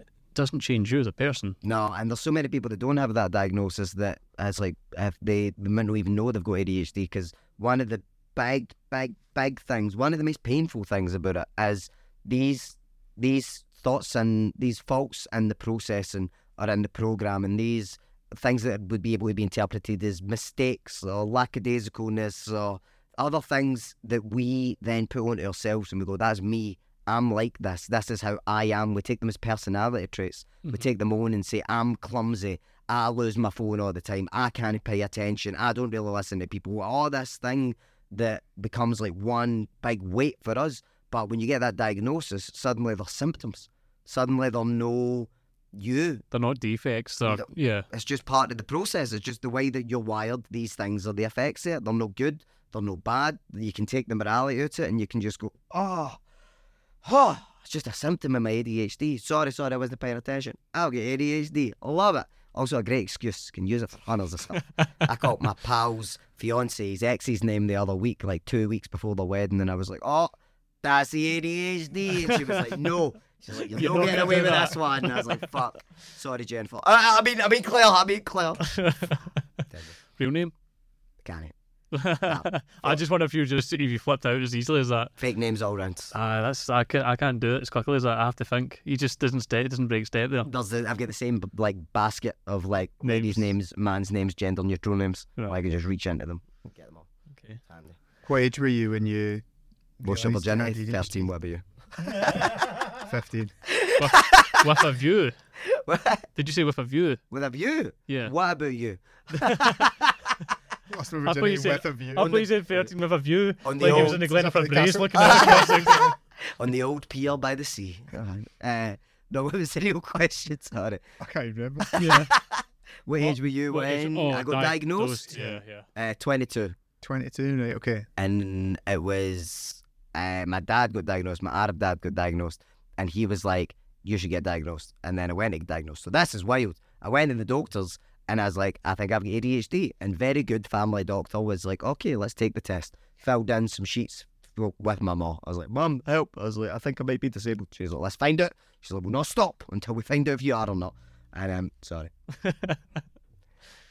it 0.00 0.08
doesn't 0.34 0.60
change 0.60 0.92
you 0.92 1.00
as 1.00 1.06
a 1.06 1.12
person. 1.12 1.56
No, 1.62 1.92
and 1.96 2.10
there's 2.10 2.20
so 2.20 2.32
many 2.32 2.48
people 2.48 2.68
that 2.68 2.78
don't 2.80 2.96
have 2.96 3.14
that 3.14 3.30
diagnosis 3.30 3.92
that 3.94 4.18
as 4.38 4.60
like 4.60 4.76
if 4.98 5.16
they, 5.22 5.52
they 5.56 5.70
might 5.70 5.86
not 5.86 5.96
even 5.96 6.14
know 6.14 6.30
they've 6.30 6.42
got 6.42 6.54
ADHD 6.54 6.94
because 6.94 7.32
one 7.56 7.80
of 7.80 7.88
the 7.88 8.02
big, 8.34 8.72
big, 8.90 9.14
big 9.34 9.60
things, 9.60 9.96
one 9.96 10.12
of 10.12 10.18
the 10.18 10.24
most 10.24 10.42
painful 10.42 10.84
things 10.84 11.14
about 11.14 11.36
it 11.36 11.48
is 11.58 11.88
these 12.24 12.76
these 13.16 13.64
thoughts 13.74 14.14
and 14.14 14.52
these 14.58 14.80
faults 14.80 15.26
in 15.32 15.48
the 15.48 15.54
processing 15.54 16.30
are 16.58 16.68
in 16.70 16.82
the 16.82 16.88
program 16.88 17.44
and 17.44 17.58
these 17.58 17.98
things 18.36 18.62
that 18.62 18.80
would 18.82 19.02
be 19.02 19.14
able 19.14 19.28
to 19.28 19.34
be 19.34 19.42
interpreted 19.42 20.02
as 20.04 20.22
mistakes 20.22 21.02
or 21.02 21.26
lackadaisicalness 21.26 22.52
or 22.52 22.80
other 23.16 23.40
things 23.40 23.94
that 24.04 24.24
we 24.32 24.76
then 24.80 25.06
put 25.06 25.22
onto 25.28 25.44
ourselves 25.44 25.92
and 25.92 26.00
we 26.00 26.06
go, 26.06 26.16
that's 26.16 26.40
me. 26.40 26.78
I'm 27.06 27.32
like 27.32 27.56
this. 27.58 27.86
This 27.86 28.10
is 28.10 28.20
how 28.20 28.38
I 28.46 28.64
am. 28.64 28.94
We 28.94 29.02
take 29.02 29.20
them 29.20 29.30
as 29.30 29.38
personality 29.38 30.06
traits. 30.08 30.44
We 30.62 30.72
Mhm. 30.72 30.78
take 30.78 30.98
them 30.98 31.12
on 31.12 31.32
and 31.32 31.44
say, 31.44 31.62
I'm 31.68 31.96
clumsy. 31.96 32.60
I 32.88 33.08
lose 33.08 33.36
my 33.36 33.50
phone 33.50 33.80
all 33.80 33.92
the 33.92 34.00
time. 34.00 34.28
I 34.32 34.50
can't 34.50 34.82
pay 34.84 35.00
attention. 35.00 35.56
I 35.56 35.72
don't 35.72 35.90
really 35.90 36.10
listen 36.10 36.38
to 36.40 36.46
people. 36.46 36.80
All 36.80 37.10
this 37.10 37.36
thing 37.38 37.74
that 38.10 38.42
becomes 38.60 39.00
like 39.00 39.14
one 39.14 39.68
big 39.82 40.02
weight 40.02 40.36
for 40.42 40.58
us. 40.58 40.82
But 41.10 41.28
when 41.30 41.40
you 41.40 41.46
get 41.46 41.60
that 41.60 41.76
diagnosis, 41.76 42.50
suddenly 42.54 42.94
there's 42.94 43.10
symptoms. 43.10 43.70
Suddenly 44.04 44.50
there's 44.50 44.66
no 44.66 45.28
you. 45.72 46.20
They're 46.30 46.40
not 46.40 46.60
defects. 46.60 47.18
They're, 47.18 47.36
yeah. 47.54 47.82
It's 47.92 48.04
just 48.04 48.24
part 48.24 48.50
of 48.50 48.58
the 48.58 48.64
process. 48.64 49.12
It's 49.12 49.24
just 49.24 49.42
the 49.42 49.50
way 49.50 49.70
that 49.70 49.90
you're 49.90 50.00
wired. 50.00 50.44
These 50.50 50.74
things 50.74 51.06
are 51.06 51.12
the 51.12 51.24
effects 51.24 51.66
of 51.66 51.72
it. 51.72 51.84
They're 51.84 51.94
no 51.94 52.08
good. 52.08 52.44
They're 52.72 52.82
no 52.82 52.96
bad. 52.96 53.38
You 53.54 53.72
can 53.72 53.86
take 53.86 54.08
the 54.08 54.14
morality 54.14 54.62
out 54.62 54.78
of 54.78 54.84
it 54.84 54.88
and 54.88 55.00
you 55.00 55.06
can 55.06 55.20
just 55.20 55.38
go, 55.38 55.52
oh, 55.72 56.16
oh, 57.10 57.38
it's 57.62 57.70
just 57.70 57.86
a 57.86 57.92
symptom 57.92 58.34
of 58.34 58.42
my 58.42 58.52
ADHD. 58.52 59.20
Sorry, 59.20 59.52
sorry, 59.52 59.74
I 59.74 59.76
wasn't 59.76 60.00
paying 60.00 60.16
attention. 60.16 60.56
I'll 60.74 60.90
get 60.90 61.18
ADHD. 61.18 61.72
I 61.82 61.90
love 61.90 62.16
it. 62.16 62.26
Also, 62.54 62.78
a 62.78 62.82
great 62.82 63.02
excuse. 63.02 63.50
Can 63.50 63.66
use 63.66 63.82
it 63.82 63.90
for 63.90 63.98
hundreds 64.00 64.34
of 64.34 64.40
stuff. 64.40 64.64
I 65.00 65.16
called 65.16 65.42
my 65.42 65.54
pal's 65.62 66.18
fiance's 66.34 67.02
ex's 67.02 67.44
name 67.44 67.66
the 67.66 67.76
other 67.76 67.94
week, 67.94 68.24
like 68.24 68.44
two 68.44 68.68
weeks 68.68 68.88
before 68.88 69.14
the 69.14 69.24
wedding, 69.24 69.60
and 69.60 69.70
I 69.70 69.74
was 69.74 69.88
like, 69.90 70.00
oh, 70.02 70.28
that's 70.82 71.10
the 71.10 71.40
ADHD. 71.40 72.28
And 72.28 72.38
she 72.38 72.44
was 72.44 72.70
like, 72.70 72.78
no. 72.78 73.14
She's 73.40 73.58
like, 73.58 73.70
you're, 73.70 73.80
You're 73.80 73.92
not 73.94 73.98
not 74.00 74.06
getting 74.06 74.20
away 74.22 74.40
with 74.42 74.50
that. 74.50 74.68
this 74.68 74.76
one. 74.76 75.04
And 75.04 75.12
I 75.12 75.16
was 75.16 75.26
like, 75.26 75.48
fuck. 75.50 75.78
Sorry, 76.16 76.44
Jennifer. 76.44 76.80
I, 76.84 77.18
I 77.18 77.22
mean, 77.22 77.40
I 77.40 77.48
mean, 77.48 77.62
Claire. 77.62 77.86
I 77.86 78.04
mean, 78.04 78.22
Claire. 78.22 78.54
Real 80.18 80.30
name? 80.30 80.52
Can 81.24 81.44
it? 81.44 81.54
I 82.84 82.94
just 82.94 83.10
wonder 83.10 83.24
if 83.24 83.32
you 83.32 83.46
just 83.46 83.72
if 83.72 83.80
you 83.80 83.98
flipped 83.98 84.26
out 84.26 84.42
as 84.42 84.54
easily 84.54 84.80
as 84.80 84.88
that. 84.90 85.08
Fake 85.14 85.38
names 85.38 85.62
all 85.62 85.74
round. 85.74 85.98
Ah, 86.14 86.42
that's 86.42 86.68
I 86.68 86.84
can't 86.84 87.06
I 87.06 87.16
can't 87.16 87.40
do 87.40 87.56
it 87.56 87.62
as 87.62 87.70
quickly 87.70 87.96
as 87.96 88.02
that. 88.02 88.18
I 88.18 88.26
have 88.26 88.36
to 88.36 88.44
think. 88.44 88.82
He 88.84 88.96
just 88.96 89.18
doesn't 89.20 89.40
step, 89.40 89.66
doesn't 89.70 89.86
break 89.88 90.04
step 90.06 90.28
there. 90.30 90.44
Does 90.44 90.68
the, 90.68 90.84
I've 90.86 90.98
got 90.98 91.08
the 91.08 91.14
same 91.14 91.40
like 91.56 91.76
basket 91.94 92.36
of 92.46 92.66
like 92.66 92.90
ladies' 93.02 93.38
names, 93.38 93.72
man's 93.78 94.10
names, 94.12 94.34
gender 94.34 94.62
neutral 94.62 94.96
names. 94.96 95.26
Right. 95.38 95.50
I 95.50 95.62
can 95.62 95.70
just 95.70 95.86
reach 95.86 96.06
into 96.06 96.26
them. 96.26 96.42
and 96.64 96.74
Get 96.74 96.88
them 96.88 96.98
all. 96.98 97.06
Okay. 97.42 97.58
Handy. 97.70 97.96
What 98.26 98.42
age 98.42 98.58
were 98.58 98.66
you 98.66 98.90
when 98.90 99.06
you? 99.06 99.40
Most 100.00 100.22
simple 100.22 100.42
you 100.42 100.50
had 100.50 100.76
first 100.90 101.12
team, 101.12 101.26
what 101.26 101.36
about 101.36 101.48
you? 101.48 101.62
Fifteen. 103.10 103.50
with, 104.00 104.12
with 104.64 104.84
a 104.84 104.92
view. 104.92 105.32
Did 106.34 106.48
you 106.48 106.52
say 106.52 106.64
with 106.64 106.78
a 106.78 106.84
view? 106.84 107.16
With 107.30 107.42
a 107.42 107.50
view? 107.50 107.92
Yeah. 108.06 108.28
What 108.30 108.52
about 108.52 108.74
you? 108.74 108.98
Lost 110.96 111.12
my 111.12 111.30
I 111.30 111.34
thought 111.34 111.44
you 111.44 111.56
said- 111.56 111.72
with 111.72 111.84
a 111.84 111.92
view. 111.92 112.12
I 112.12 112.28
thought 112.28 112.36
you 112.36 112.44
said 112.46 112.66
13 112.66 112.98
with 112.98 113.12
a 113.12 113.18
view. 113.18 113.54
On 113.64 113.78
the 113.78 113.86
like 113.86 113.94
he 113.94 114.02
was 114.02 114.12
old- 114.12 114.22
in 114.22 114.28
the 114.28 114.34
Glenaford 114.34 114.52
Something 114.52 114.72
Brace 114.72 114.86
castle. 114.86 115.00
looking 115.02 115.20
at 115.20 115.40
the 115.40 115.82
crossing. 115.82 116.12
On 116.60 116.70
the 116.70 116.82
old 116.84 117.08
pier 117.08 117.36
by 117.36 117.56
the 117.56 117.64
sea. 117.64 117.96
Uh, 118.62 118.94
no, 119.30 119.42
what 119.44 119.54
was 119.54 119.72
the 119.72 119.80
real 119.80 120.00
question? 120.00 120.58
Sorry. 120.60 120.98
I 121.20 121.24
can't 121.24 121.54
remember. 121.54 121.84
yeah. 122.00 122.24
What 123.04 123.20
age 123.20 123.40
were 123.40 123.48
you 123.48 123.72
What 123.72 123.84
when 123.84 124.16
oh, 124.16 124.30
I 124.30 124.42
got 124.44 124.62
diagnosed? 124.62 125.36
Yeah, 125.36 125.60
yeah. 125.96 126.10
Uh, 126.10 126.14
22. 126.18 126.74
Twenty-two. 127.00 127.62
Right. 127.62 127.74
Okay. 127.76 128.06
and 128.16 128.78
it 128.86 129.02
was 129.02 129.82
uh, 130.14 130.44
my 130.46 130.60
dad 130.60 130.92
got 130.92 131.04
diagnosed, 131.04 131.42
my 131.42 131.50
Arab 131.50 131.78
dad 131.78 132.00
got 132.00 132.14
diagnosed, 132.14 132.64
and 132.98 133.08
he 133.08 133.24
was 133.24 133.44
like, 133.44 133.74
"You 134.02 134.18
should 134.18 134.30
get 134.30 134.42
diagnosed." 134.42 134.92
And 135.02 135.18
then 135.18 135.30
I 135.30 135.34
went 135.34 135.54
and 135.54 135.66
diagnosed. 135.66 136.02
So 136.02 136.10
this 136.10 136.34
is 136.34 136.44
wild. 136.44 136.78
I 137.00 137.08
went 137.08 137.30
in 137.30 137.38
the 137.38 137.44
doctors, 137.44 137.98
and 138.28 138.40
I 138.40 138.44
was 138.44 138.56
like, 138.56 138.80
"I 138.84 138.94
think 138.94 139.12
I've 139.12 139.24
got 139.24 139.30
ADHD." 139.30 139.92
And 140.00 140.18
very 140.18 140.42
good 140.42 140.66
family 140.68 141.04
doctor 141.04 141.40
was 141.40 141.64
like, 141.64 141.82
"Okay, 141.82 142.16
let's 142.16 142.34
take 142.34 142.54
the 142.54 142.60
test." 142.60 142.96
Filled 143.16 143.48
in 143.50 143.68
some 143.68 143.84
sheets 143.84 144.26
with 144.56 145.00
my 145.00 145.14
mom. 145.14 145.38
I 145.44 145.50
was 145.50 145.58
like, 145.58 145.70
"Mum, 145.70 146.02
help!" 146.04 146.36
I 146.36 146.42
was 146.44 146.58
like, 146.58 146.70
"I 146.70 146.78
think 146.78 147.00
I 147.00 147.04
might 147.04 147.20
be 147.20 147.30
disabled." 147.30 147.68
She's 147.72 147.92
like, 147.92 148.02
"Let's 148.02 148.16
find 148.16 148.40
it." 148.40 148.52
She's 148.80 148.92
like, 148.92 149.02
"We'll 149.02 149.12
not 149.12 149.26
stop 149.26 149.64
until 149.70 149.94
we 149.94 150.02
find 150.02 150.28
out 150.28 150.34
if 150.34 150.42
you 150.42 150.54
are 150.54 150.68
or 150.68 150.76
not." 150.76 150.94
And 151.32 151.52
um, 151.52 151.70
sorry. 151.82 152.10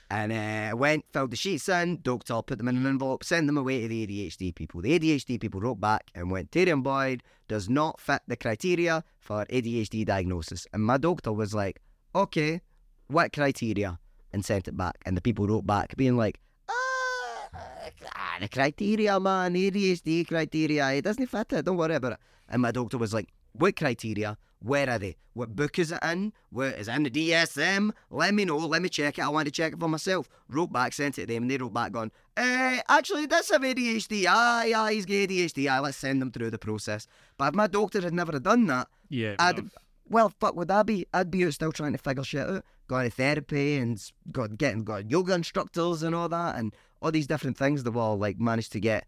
And 0.09 0.31
uh, 0.31 0.71
I 0.71 0.73
went, 0.73 1.05
filled 1.11 1.31
the 1.31 1.35
sheets 1.35 1.67
in, 1.67 1.99
doctor 2.01 2.41
put 2.41 2.57
them 2.57 2.69
in 2.69 2.77
an 2.77 2.85
envelope, 2.85 3.23
sent 3.23 3.45
them 3.47 3.57
away 3.57 3.81
to 3.81 3.87
the 3.89 4.07
ADHD 4.07 4.55
people. 4.55 4.81
The 4.81 4.97
ADHD 4.97 5.39
people 5.39 5.59
wrote 5.59 5.81
back 5.81 6.11
and 6.15 6.31
went, 6.31 6.51
Tayram 6.51 6.81
Boyd 6.81 7.23
does 7.47 7.67
not 7.67 7.99
fit 7.99 8.21
the 8.25 8.37
criteria 8.37 9.03
for 9.19 9.45
ADHD 9.45 10.05
diagnosis. 10.05 10.65
And 10.71 10.83
my 10.83 10.97
doctor 10.97 11.33
was 11.33 11.53
like, 11.53 11.81
okay, 12.15 12.61
what 13.07 13.33
criteria? 13.33 13.99
And 14.31 14.45
sent 14.45 14.67
it 14.67 14.77
back. 14.77 14.95
And 15.05 15.17
the 15.17 15.21
people 15.21 15.47
wrote 15.47 15.67
back, 15.67 15.97
being 15.97 16.15
like, 16.15 16.39
ah, 16.69 18.37
the 18.39 18.47
criteria, 18.47 19.19
man, 19.19 19.55
ADHD 19.55 20.25
criteria, 20.25 20.89
it 20.91 21.01
doesn't 21.03 21.27
fit 21.27 21.51
it, 21.51 21.65
don't 21.65 21.77
worry 21.77 21.95
about 21.95 22.13
it. 22.13 22.19
And 22.47 22.61
my 22.61 22.71
doctor 22.71 22.97
was 22.97 23.13
like, 23.13 23.27
what 23.59 23.75
criteria? 23.75 24.37
Where 24.59 24.89
are 24.89 24.97
they? 24.99 25.17
What 25.33 25.55
book 25.55 25.77
is 25.77 25.91
it 25.91 25.99
in? 26.03 26.33
Where 26.49 26.71
is 26.71 26.87
it 26.87 26.95
in 26.95 27.03
the 27.03 27.11
DSM? 27.11 27.91
Let 28.09 28.33
me 28.33 28.43
know. 28.43 28.57
Let 28.57 28.81
me 28.81 28.89
check 28.89 29.19
it. 29.19 29.23
I 29.23 29.29
want 29.29 29.45
to 29.45 29.51
check 29.51 29.73
it 29.73 29.79
for 29.79 29.87
myself. 29.87 30.27
Wrote 30.49 30.71
back, 30.73 30.93
sent 30.93 31.19
it 31.19 31.27
to 31.27 31.33
them, 31.33 31.43
and 31.43 31.51
they 31.51 31.57
wrote 31.57 31.73
back, 31.73 31.91
going, 31.91 32.11
eh, 32.37 32.81
actually, 32.89 33.27
that's 33.27 33.51
have 33.51 33.61
ADHD. 33.61 34.25
Aye, 34.27 34.73
aye, 34.75 34.93
he's 34.93 35.05
got 35.05 35.13
ADHD. 35.13 35.69
Aye, 35.69 35.79
let's 35.79 35.97
send 35.97 36.21
them 36.21 36.31
through 36.31 36.49
the 36.49 36.57
process. 36.57 37.05
But 37.37 37.49
if 37.49 37.53
my 37.55 37.67
doctor 37.67 38.01
had 38.01 38.13
never 38.13 38.39
done 38.39 38.65
that, 38.67 38.87
Yeah. 39.09 39.35
I'd, 39.37 39.69
well, 40.09 40.33
fuck 40.39 40.55
would 40.55 40.69
that 40.69 40.85
be? 40.87 41.05
I'd 41.13 41.29
be 41.29 41.49
still 41.51 41.71
trying 41.71 41.91
to 41.91 41.99
figure 41.99 42.23
shit 42.23 42.47
out. 42.47 42.65
Going 42.87 43.09
to 43.09 43.15
therapy 43.15 43.77
and 43.77 44.01
got 44.31 44.57
getting 44.57 44.85
got 44.85 45.11
yoga 45.11 45.33
instructors 45.33 46.01
and 46.03 46.15
all 46.15 46.29
that 46.29 46.55
and 46.55 46.73
all 47.01 47.11
these 47.11 47.27
different 47.27 47.57
things 47.57 47.83
that 47.83 47.95
all 47.95 48.17
like 48.17 48.39
managed 48.39 48.71
to 48.71 48.79
get 48.79 49.05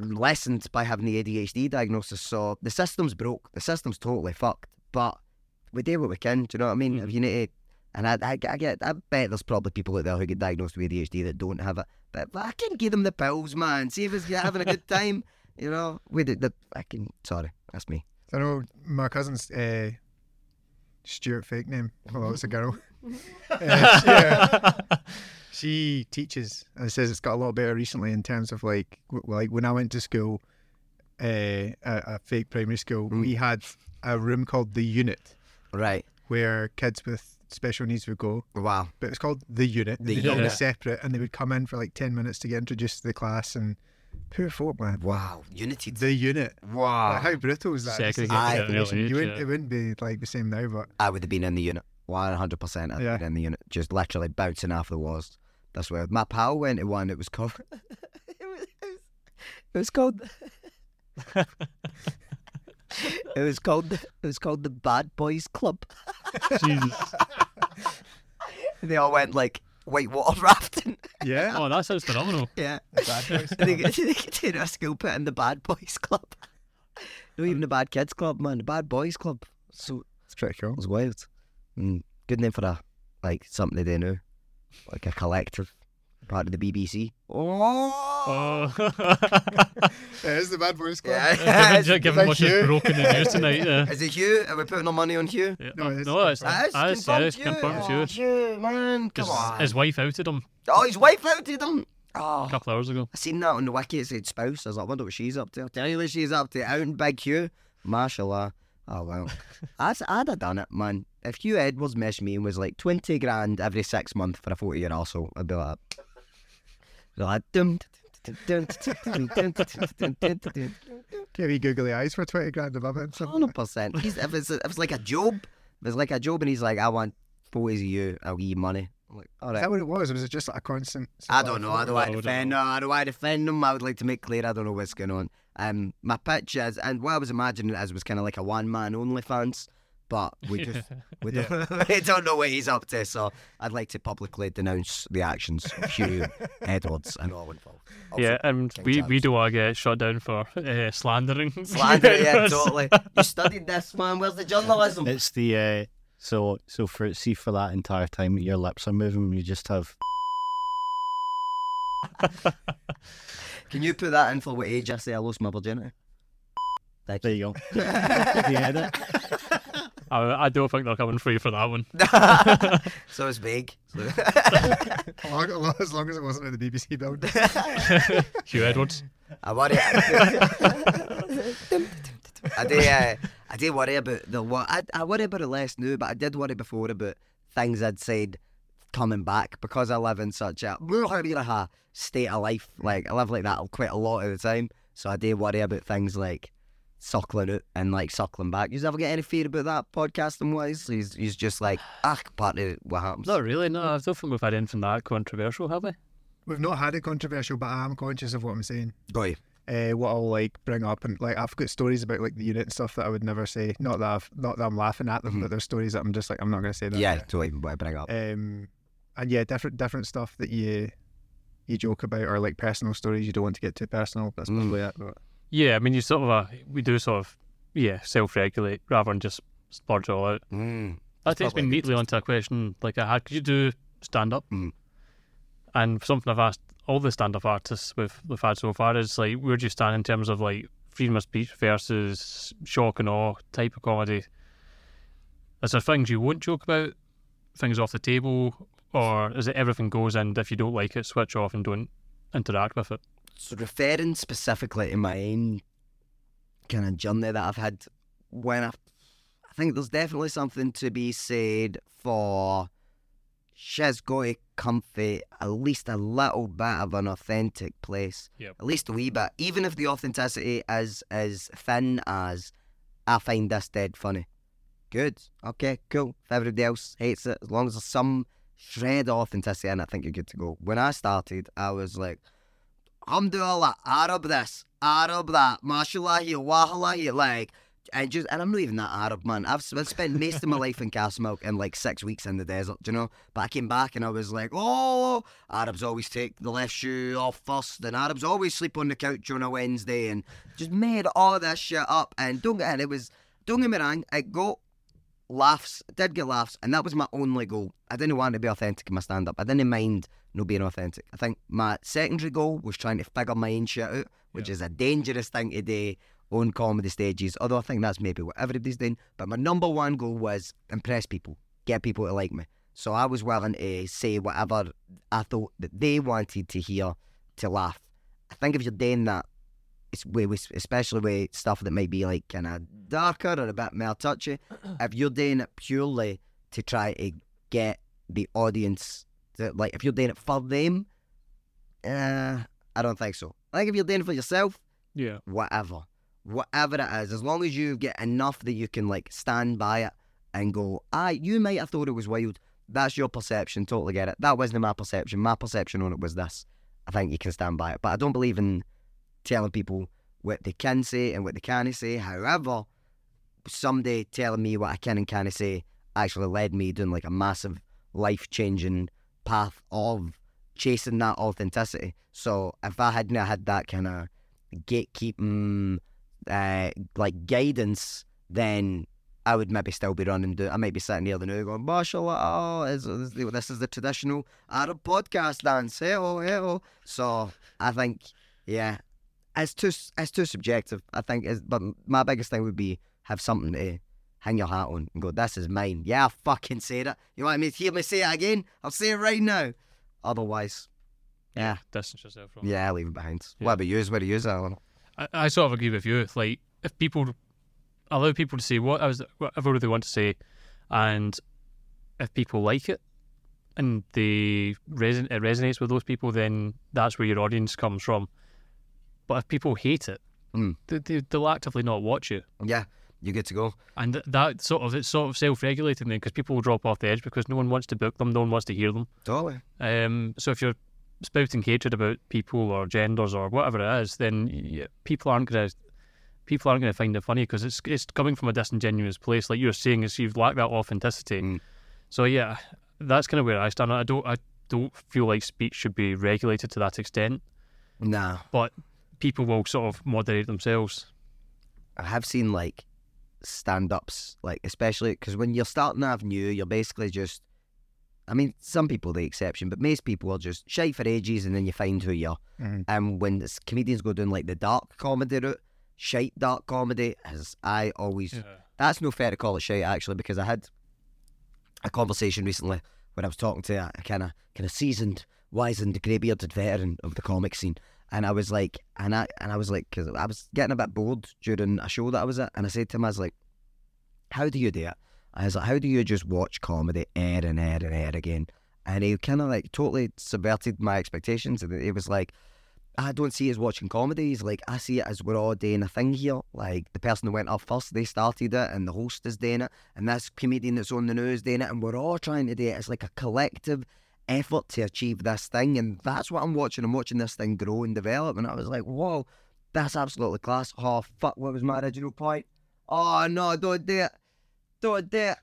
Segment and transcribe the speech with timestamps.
[0.00, 2.20] lessened by having the ADHD diagnosis.
[2.20, 3.50] So the system's broke.
[3.52, 4.66] The system's totally fucked.
[4.92, 5.18] But
[5.72, 6.44] we do what we can.
[6.44, 6.98] Do you know what I mean?
[6.98, 7.52] If you need to,
[7.94, 10.76] and I, I, I get, I bet there's probably people out there who get diagnosed
[10.76, 11.86] with ADHD that don't have it.
[12.12, 13.90] But, but I can give them the pills, man.
[13.90, 15.24] See if it's you're having a good time.
[15.56, 17.12] You know, with it, the I can.
[17.24, 18.04] Sorry, that's me.
[18.32, 19.90] I know my cousin's uh,
[21.04, 21.90] Stuart fake name.
[22.12, 22.76] Well, it's a girl.
[23.50, 24.96] Uh, she, uh,
[25.58, 29.22] she teaches and says it's got a lot better recently in terms of like w-
[29.26, 30.40] like when I went to school,
[31.20, 33.20] uh, a, a fake primary school, Mm.
[33.20, 33.64] we had
[34.02, 35.34] a room called the unit
[35.72, 36.04] Right.
[36.28, 38.88] where kids with special needs would go, Wow.
[39.00, 39.98] but it's called the unit.
[39.98, 40.52] The They did it Unit.
[40.52, 43.14] separate, and they would come in for like ten minutes to get introduced to the
[43.14, 43.76] class and.
[44.30, 45.00] Poor folk, man.
[45.00, 45.42] Wow.
[45.52, 45.90] Unity.
[45.90, 46.58] The unit.
[46.72, 47.12] wow.
[47.14, 47.98] Like, how brutal is that?
[47.98, 48.98] This is Segregated the at an definition.
[48.98, 49.42] early you wouldn't, yeah.
[49.42, 51.82] It wouldn't be like the same now, but I would have been in the unit.
[52.08, 53.16] 100% I'd Yeah.
[53.18, 53.60] been in the unit.
[53.68, 55.38] Just literally bouncing off the walls.
[55.78, 57.08] That's where my pal went to one.
[57.08, 57.52] It was called.
[57.70, 57.78] it,
[58.40, 58.98] was, it, was,
[59.72, 60.20] it was called.
[63.36, 63.92] it was called.
[63.92, 65.84] It was called the Bad Boys Club.
[66.64, 67.14] Jesus.
[68.82, 70.96] They all went like whitewater rafting.
[71.24, 71.54] yeah.
[71.56, 72.50] Oh, that sounds phenomenal.
[72.56, 72.80] yeah.
[73.06, 73.50] Bad boys.
[73.56, 76.26] they get they get to a school put in the Bad Boys Club.
[77.36, 78.58] Not even the Bad Kids Club, man.
[78.58, 79.44] The Bad Boys Club.
[79.70, 80.70] So It's pretty cool.
[80.72, 81.24] It was wild.
[81.78, 82.82] Mm, good name for that.
[83.22, 84.16] like something they know,
[84.92, 85.72] like a collective
[86.28, 87.12] part of the BBC.
[87.30, 88.90] Oh, Oh.
[90.24, 91.16] It is the Bad Boys Club.
[91.40, 91.80] yeah.
[91.82, 92.48] given given Thank what's you.
[92.48, 93.64] just broken the news tonight.
[93.64, 93.88] Yeah.
[93.90, 94.50] Is it Huw?
[94.50, 95.56] Are we putting our money on Huw?
[95.58, 95.70] Yeah.
[95.76, 96.72] No, it's no, it's, confirmed.
[96.74, 98.24] Ah, it's, yeah, it's confirmed Oh, it's you.
[98.26, 99.60] Huw, man, come 'Cause on.
[99.60, 101.86] His wife outed him Oh, his wife outed him.
[102.14, 103.08] Oh, a couple hours ago.
[103.14, 104.00] I seen that on the wiki.
[104.00, 104.66] It said spouse.
[104.66, 105.62] I was like, I wonder what she's up to.
[105.62, 106.62] I'll tell you what she's up to.
[106.62, 107.48] Out in Big Huw.
[107.84, 108.52] Mashallah.
[108.88, 109.30] Oh, well.
[109.78, 113.18] I'd, I'd have done it, man if Huw Edwards missed me and was like 20
[113.18, 116.04] grand every six months for a 40 year also, I'd be like, "Can
[117.52, 117.78] dum,
[121.58, 123.10] googly eyes for 20 grand above it.
[123.12, 124.04] 100%.
[124.04, 125.34] If, it's, if it's like a job,
[125.80, 127.14] if it's like a job and he's like, I want
[127.52, 128.90] photos of you, I'll give you money.
[129.10, 129.56] I'm like, all right.
[129.56, 130.10] Is that what it was?
[130.10, 131.08] Or was it just like a constant?
[131.30, 131.72] I don't know.
[131.72, 132.50] I don't want to defend.
[132.50, 133.64] No, I don't want to defend them.
[133.64, 135.30] I would like to make clear I don't know what's going on.
[135.56, 138.36] Um, my pitch is, and what I was imagining it as was kind of like
[138.36, 139.68] a one man only fans
[140.08, 140.90] but we just
[141.22, 143.04] we don't, we don't know what he's up to.
[143.04, 146.30] So I'd like to publicly denounce the actions of Huw
[146.62, 147.82] Edwards and all involved.
[148.16, 151.52] Yeah, and King we, we don't want to get shut down for uh, slandering.
[151.64, 152.16] slander.
[152.16, 152.88] yeah, totally.
[153.16, 154.18] You studied this, man.
[154.18, 155.06] Where's the journalism?
[155.06, 155.84] It's the uh,
[156.18, 159.68] so so for see for that entire time that your lips are moving, you just
[159.68, 159.96] have
[163.70, 165.90] Can you put that in for what age I say I lost my virginity?
[167.06, 167.48] Thank there you.
[167.48, 167.80] you go.
[167.80, 168.94] the edit.
[170.10, 171.86] I, I don't think they're coming free for that one.
[173.08, 173.74] so it's big.
[173.94, 174.02] So-
[175.80, 177.30] As long, as it wasn't in the BBC building.
[177.30, 179.02] Huw Edwards.
[179.42, 179.76] I worry.
[182.56, 182.78] I do.
[182.78, 183.16] Uh,
[183.50, 184.66] I do worry about the what.
[184.70, 187.16] I, I worry about it less now, but I did worry before about
[187.54, 188.38] things I'd said
[188.92, 190.76] coming back because I live in such a
[191.92, 192.68] state of life.
[192.80, 195.60] Like I live like that quite a lot of the time, so I do worry
[195.60, 196.50] about things like
[196.98, 198.72] suckling it and like suckling back.
[198.72, 200.86] You ever get any fear about that podcasting wise?
[200.86, 203.26] He's he's just like ah, part of what happens.
[203.26, 203.82] Not really, no.
[203.82, 205.92] I don't think we've had anything that controversial, have we?
[206.46, 208.92] We've not had it controversial, but I am conscious of what I'm saying.
[209.12, 209.36] Got you.
[209.68, 212.62] Uh, what I'll like bring up and like I've got stories about like the unit
[212.62, 213.74] and stuff that I would never say.
[213.78, 215.40] Not that I've, not that I'm laughing at them, Mhm.
[215.42, 216.98] but there's stories that I'm just like I'm not going to say that.
[216.98, 217.50] Yeah, totally.
[217.50, 218.10] What I bring up.
[218.10, 218.68] Um,
[219.18, 220.88] and yeah, different different stuff that you
[221.66, 224.32] you joke about or like personal stories you don't want to get too personal.
[224.36, 224.56] That's Mm.
[224.58, 224.94] probably it.
[224.96, 225.14] But
[225.50, 227.36] Yeah, I mean, you sort of, uh, we do sort of,
[227.74, 229.40] yeah, self regulate rather than just
[229.70, 230.42] splurge it all out.
[230.52, 230.98] Mm.
[231.24, 233.24] That takes me neatly onto a question like I had.
[233.24, 233.72] Could you do
[234.02, 234.44] stand up?
[234.52, 234.72] Mm.
[235.74, 239.18] And something I've asked all the stand up artists we've, we've had so far is
[239.18, 243.08] like, where do you stand in terms of like freedom of speech versus shock and
[243.08, 244.24] awe type of comedy?
[245.62, 246.94] Is there things you won't joke about,
[247.56, 251.04] things off the table, or is it everything goes and if you don't like it,
[251.04, 251.90] switch off and don't
[252.34, 253.00] interact with it?
[253.40, 255.62] So referring specifically to my own
[256.68, 257.84] kind of journey that I've had
[258.30, 262.68] when I, I think there's definitely something to be said for
[263.54, 268.28] she's got to at least a little bit of an authentic place.
[268.38, 268.56] Yep.
[268.58, 269.30] At least a wee bit.
[269.38, 272.50] Even if the authenticity is as thin as
[273.06, 274.26] I find this dead funny.
[274.90, 275.16] Good.
[275.44, 276.16] Okay, cool.
[276.24, 278.26] If everybody else hates it, as long as there's some
[278.56, 280.58] shred of authenticity in it, I think you're good to go.
[280.60, 282.18] When I started, I was like,
[283.08, 287.52] Alhamdulillah, Arab this, Arab that, mashallah here, wahala here, like,
[287.90, 289.46] and just, and I'm not even that Arab, man.
[289.46, 292.44] I've, I've spent most of my life in Castlemilk and like six weeks in the
[292.44, 293.10] desert, do you know?
[293.32, 297.16] But I came back and I was like, oh, Arabs always take the left shoe
[297.18, 300.22] off first, and Arabs always sleep on the couch on a Wednesday, and
[300.58, 302.14] just made all this shit up.
[302.18, 303.10] And don't get, and it was,
[303.46, 304.58] don't get me wrong, I got
[305.28, 307.74] laughs, did get laughs, and that was my only goal.
[307.90, 309.36] I didn't want to be authentic in my stand up.
[309.38, 311.04] I didn't mind no being authentic.
[311.12, 314.60] I think my secondary goal was trying to figure my own shit out, which is
[314.60, 315.94] a dangerous thing to do
[316.30, 317.36] on comedy stages.
[317.40, 318.98] Although I think that's maybe what everybody's doing.
[319.16, 322.44] But my number one goal was impress people, get people to like me.
[322.74, 324.70] So I was willing to say whatever
[325.10, 326.94] I thought that they wanted to hear
[327.36, 327.78] to laugh.
[328.30, 329.26] I think if you're doing that,
[329.92, 333.52] it's with, with- especially with stuff that might be like kind of darker or a
[333.52, 334.38] bit more touchy.
[334.80, 336.20] if you're doing it purely
[336.52, 337.12] to try to
[337.50, 337.78] get
[338.08, 339.04] the audience,
[339.36, 340.86] to, like if you're doing it for them,
[341.84, 342.38] uh,
[342.76, 343.34] I don't think so.
[343.52, 344.58] I think if you're doing it for yourself,
[344.94, 345.18] Yeah.
[345.24, 345.82] whatever,
[346.24, 349.84] whatever it is, as long as you get enough that you can like stand by
[349.84, 349.92] it
[350.34, 352.38] and go, ah, you might have thought it was wild.
[352.68, 353.64] That's your perception.
[353.64, 354.16] Totally get it.
[354.18, 355.20] That wasn't my perception.
[355.20, 356.44] My perception on it was this.
[356.86, 357.78] I think you can stand by it.
[357.80, 358.62] But I don't believe in
[359.24, 359.88] telling people
[360.22, 361.96] what they can say and what they can't say.
[361.96, 362.64] However,
[363.46, 365.64] somebody telling me what I can and can't say
[365.96, 367.58] actually led me down like a massive
[367.92, 368.88] life changing
[369.24, 370.18] path of
[370.54, 371.94] chasing that authenticity.
[372.12, 374.08] So if I hadn't had that kind of
[374.66, 375.78] gatekeeping
[376.28, 378.86] uh, like guidance, then
[379.26, 380.34] I would maybe still be running.
[380.34, 383.58] Do I might be sitting here the now going, "Mashallah, oh, is, is, this is
[383.58, 386.62] the traditional Arab podcast dance." Oh, hey, oh.
[386.84, 388.00] So I think,
[388.46, 388.78] yeah,
[389.38, 390.82] it's too it's too subjective.
[390.92, 393.78] I think, but my biggest thing would be have something to
[394.20, 396.96] hang your hat on and go, "This is mine." Yeah, I fucking said it.
[397.16, 398.44] You want me to hear me say it again?
[398.62, 399.52] I'll say it right now.
[400.04, 400.68] Otherwise,
[401.36, 402.50] yeah, Distance yourself from it.
[402.50, 403.26] yeah, leave it behind.
[403.38, 403.46] Yeah.
[403.46, 403.82] What about you?
[403.84, 404.56] What do you Alan?
[404.96, 406.06] I, I sort of agree with you.
[406.14, 407.14] Like, if people
[407.90, 410.14] allow people to say what I was, whatever they want to say,
[410.70, 411.16] and
[412.00, 412.80] if people like it
[413.56, 418.08] and they reson- it resonates with those people, then that's where your audience comes from.
[419.08, 420.00] But if people hate it,
[420.34, 420.54] Mm.
[420.68, 422.20] they, they, they'll actively not watch you.
[422.44, 422.64] Yeah,
[423.00, 423.54] you're good to go.
[423.78, 426.78] And th- that sort of it's sort of self-regulating then because people will drop off
[426.80, 428.86] the edge because no one wants to book them, no one wants to hear them.
[429.04, 429.40] Totally.
[429.58, 430.54] Um, so if you're
[431.02, 435.48] spouting hatred about people or genders or whatever it is, then y- people aren't gonna
[436.26, 439.38] people aren't gonna find it funny because it's it's coming from a disingenuous place, like
[439.40, 441.22] you're saying, is you've lacked that authenticity.
[441.22, 441.40] Mm.
[441.88, 442.36] So yeah,
[442.80, 443.72] that's kind of where I stand.
[443.72, 444.16] I don't I
[444.50, 447.22] don't feel like speech should be regulated to that extent,
[447.80, 448.18] Nah.
[448.30, 448.52] but
[448.98, 450.86] people will sort of moderate themselves.
[451.76, 452.64] I have seen like
[453.22, 457.22] stand ups, like especially because when you're starting out new, you're basically just.
[458.10, 461.36] I mean, some people the exception, but most people are just shy for ages, and
[461.36, 462.16] then you find who you are.
[462.40, 462.64] Mhm.
[462.66, 465.40] And when this, comedians go down like the dark comedy route,
[465.76, 468.14] shite dark comedy, as I always
[468.56, 470.48] that's no fair to call it shite actually because I had
[471.64, 472.60] a conversation recently
[472.94, 476.78] when I was talking to a kind of kind of seasoned, wizened, grey bearded veteran
[476.82, 477.56] of the comic scene,
[477.90, 480.56] and I was like, and I and I was like, because I was getting a
[480.56, 482.88] bit bored during a show that I was at, and I said to him, I
[482.88, 483.14] was like,
[484.10, 484.74] how do you do it?
[485.14, 488.26] I was like, how do you just watch comedy air and air and air again?
[488.66, 491.42] And he kind of like totally subverted my expectations.
[491.42, 492.12] And he was like,
[492.76, 494.10] I don't see it as watching comedy.
[494.10, 496.20] He's like, I see it as we're all doing a thing here.
[496.32, 499.40] Like the person that went up first, they started it, and the host is doing
[499.40, 502.34] it, and this comedian that's on the news doing it, and we're all trying to
[502.34, 502.56] do it.
[502.56, 503.64] It's like a collective
[504.08, 506.64] effort to achieve this thing, and that's what I'm watching.
[506.64, 509.06] I'm watching this thing grow and develop, and I was like, whoa,
[509.52, 510.52] that's absolutely class.
[510.58, 512.26] Oh fuck, what was my original point?
[512.68, 513.92] Oh no, don't do it,
[514.60, 515.16] don't do it.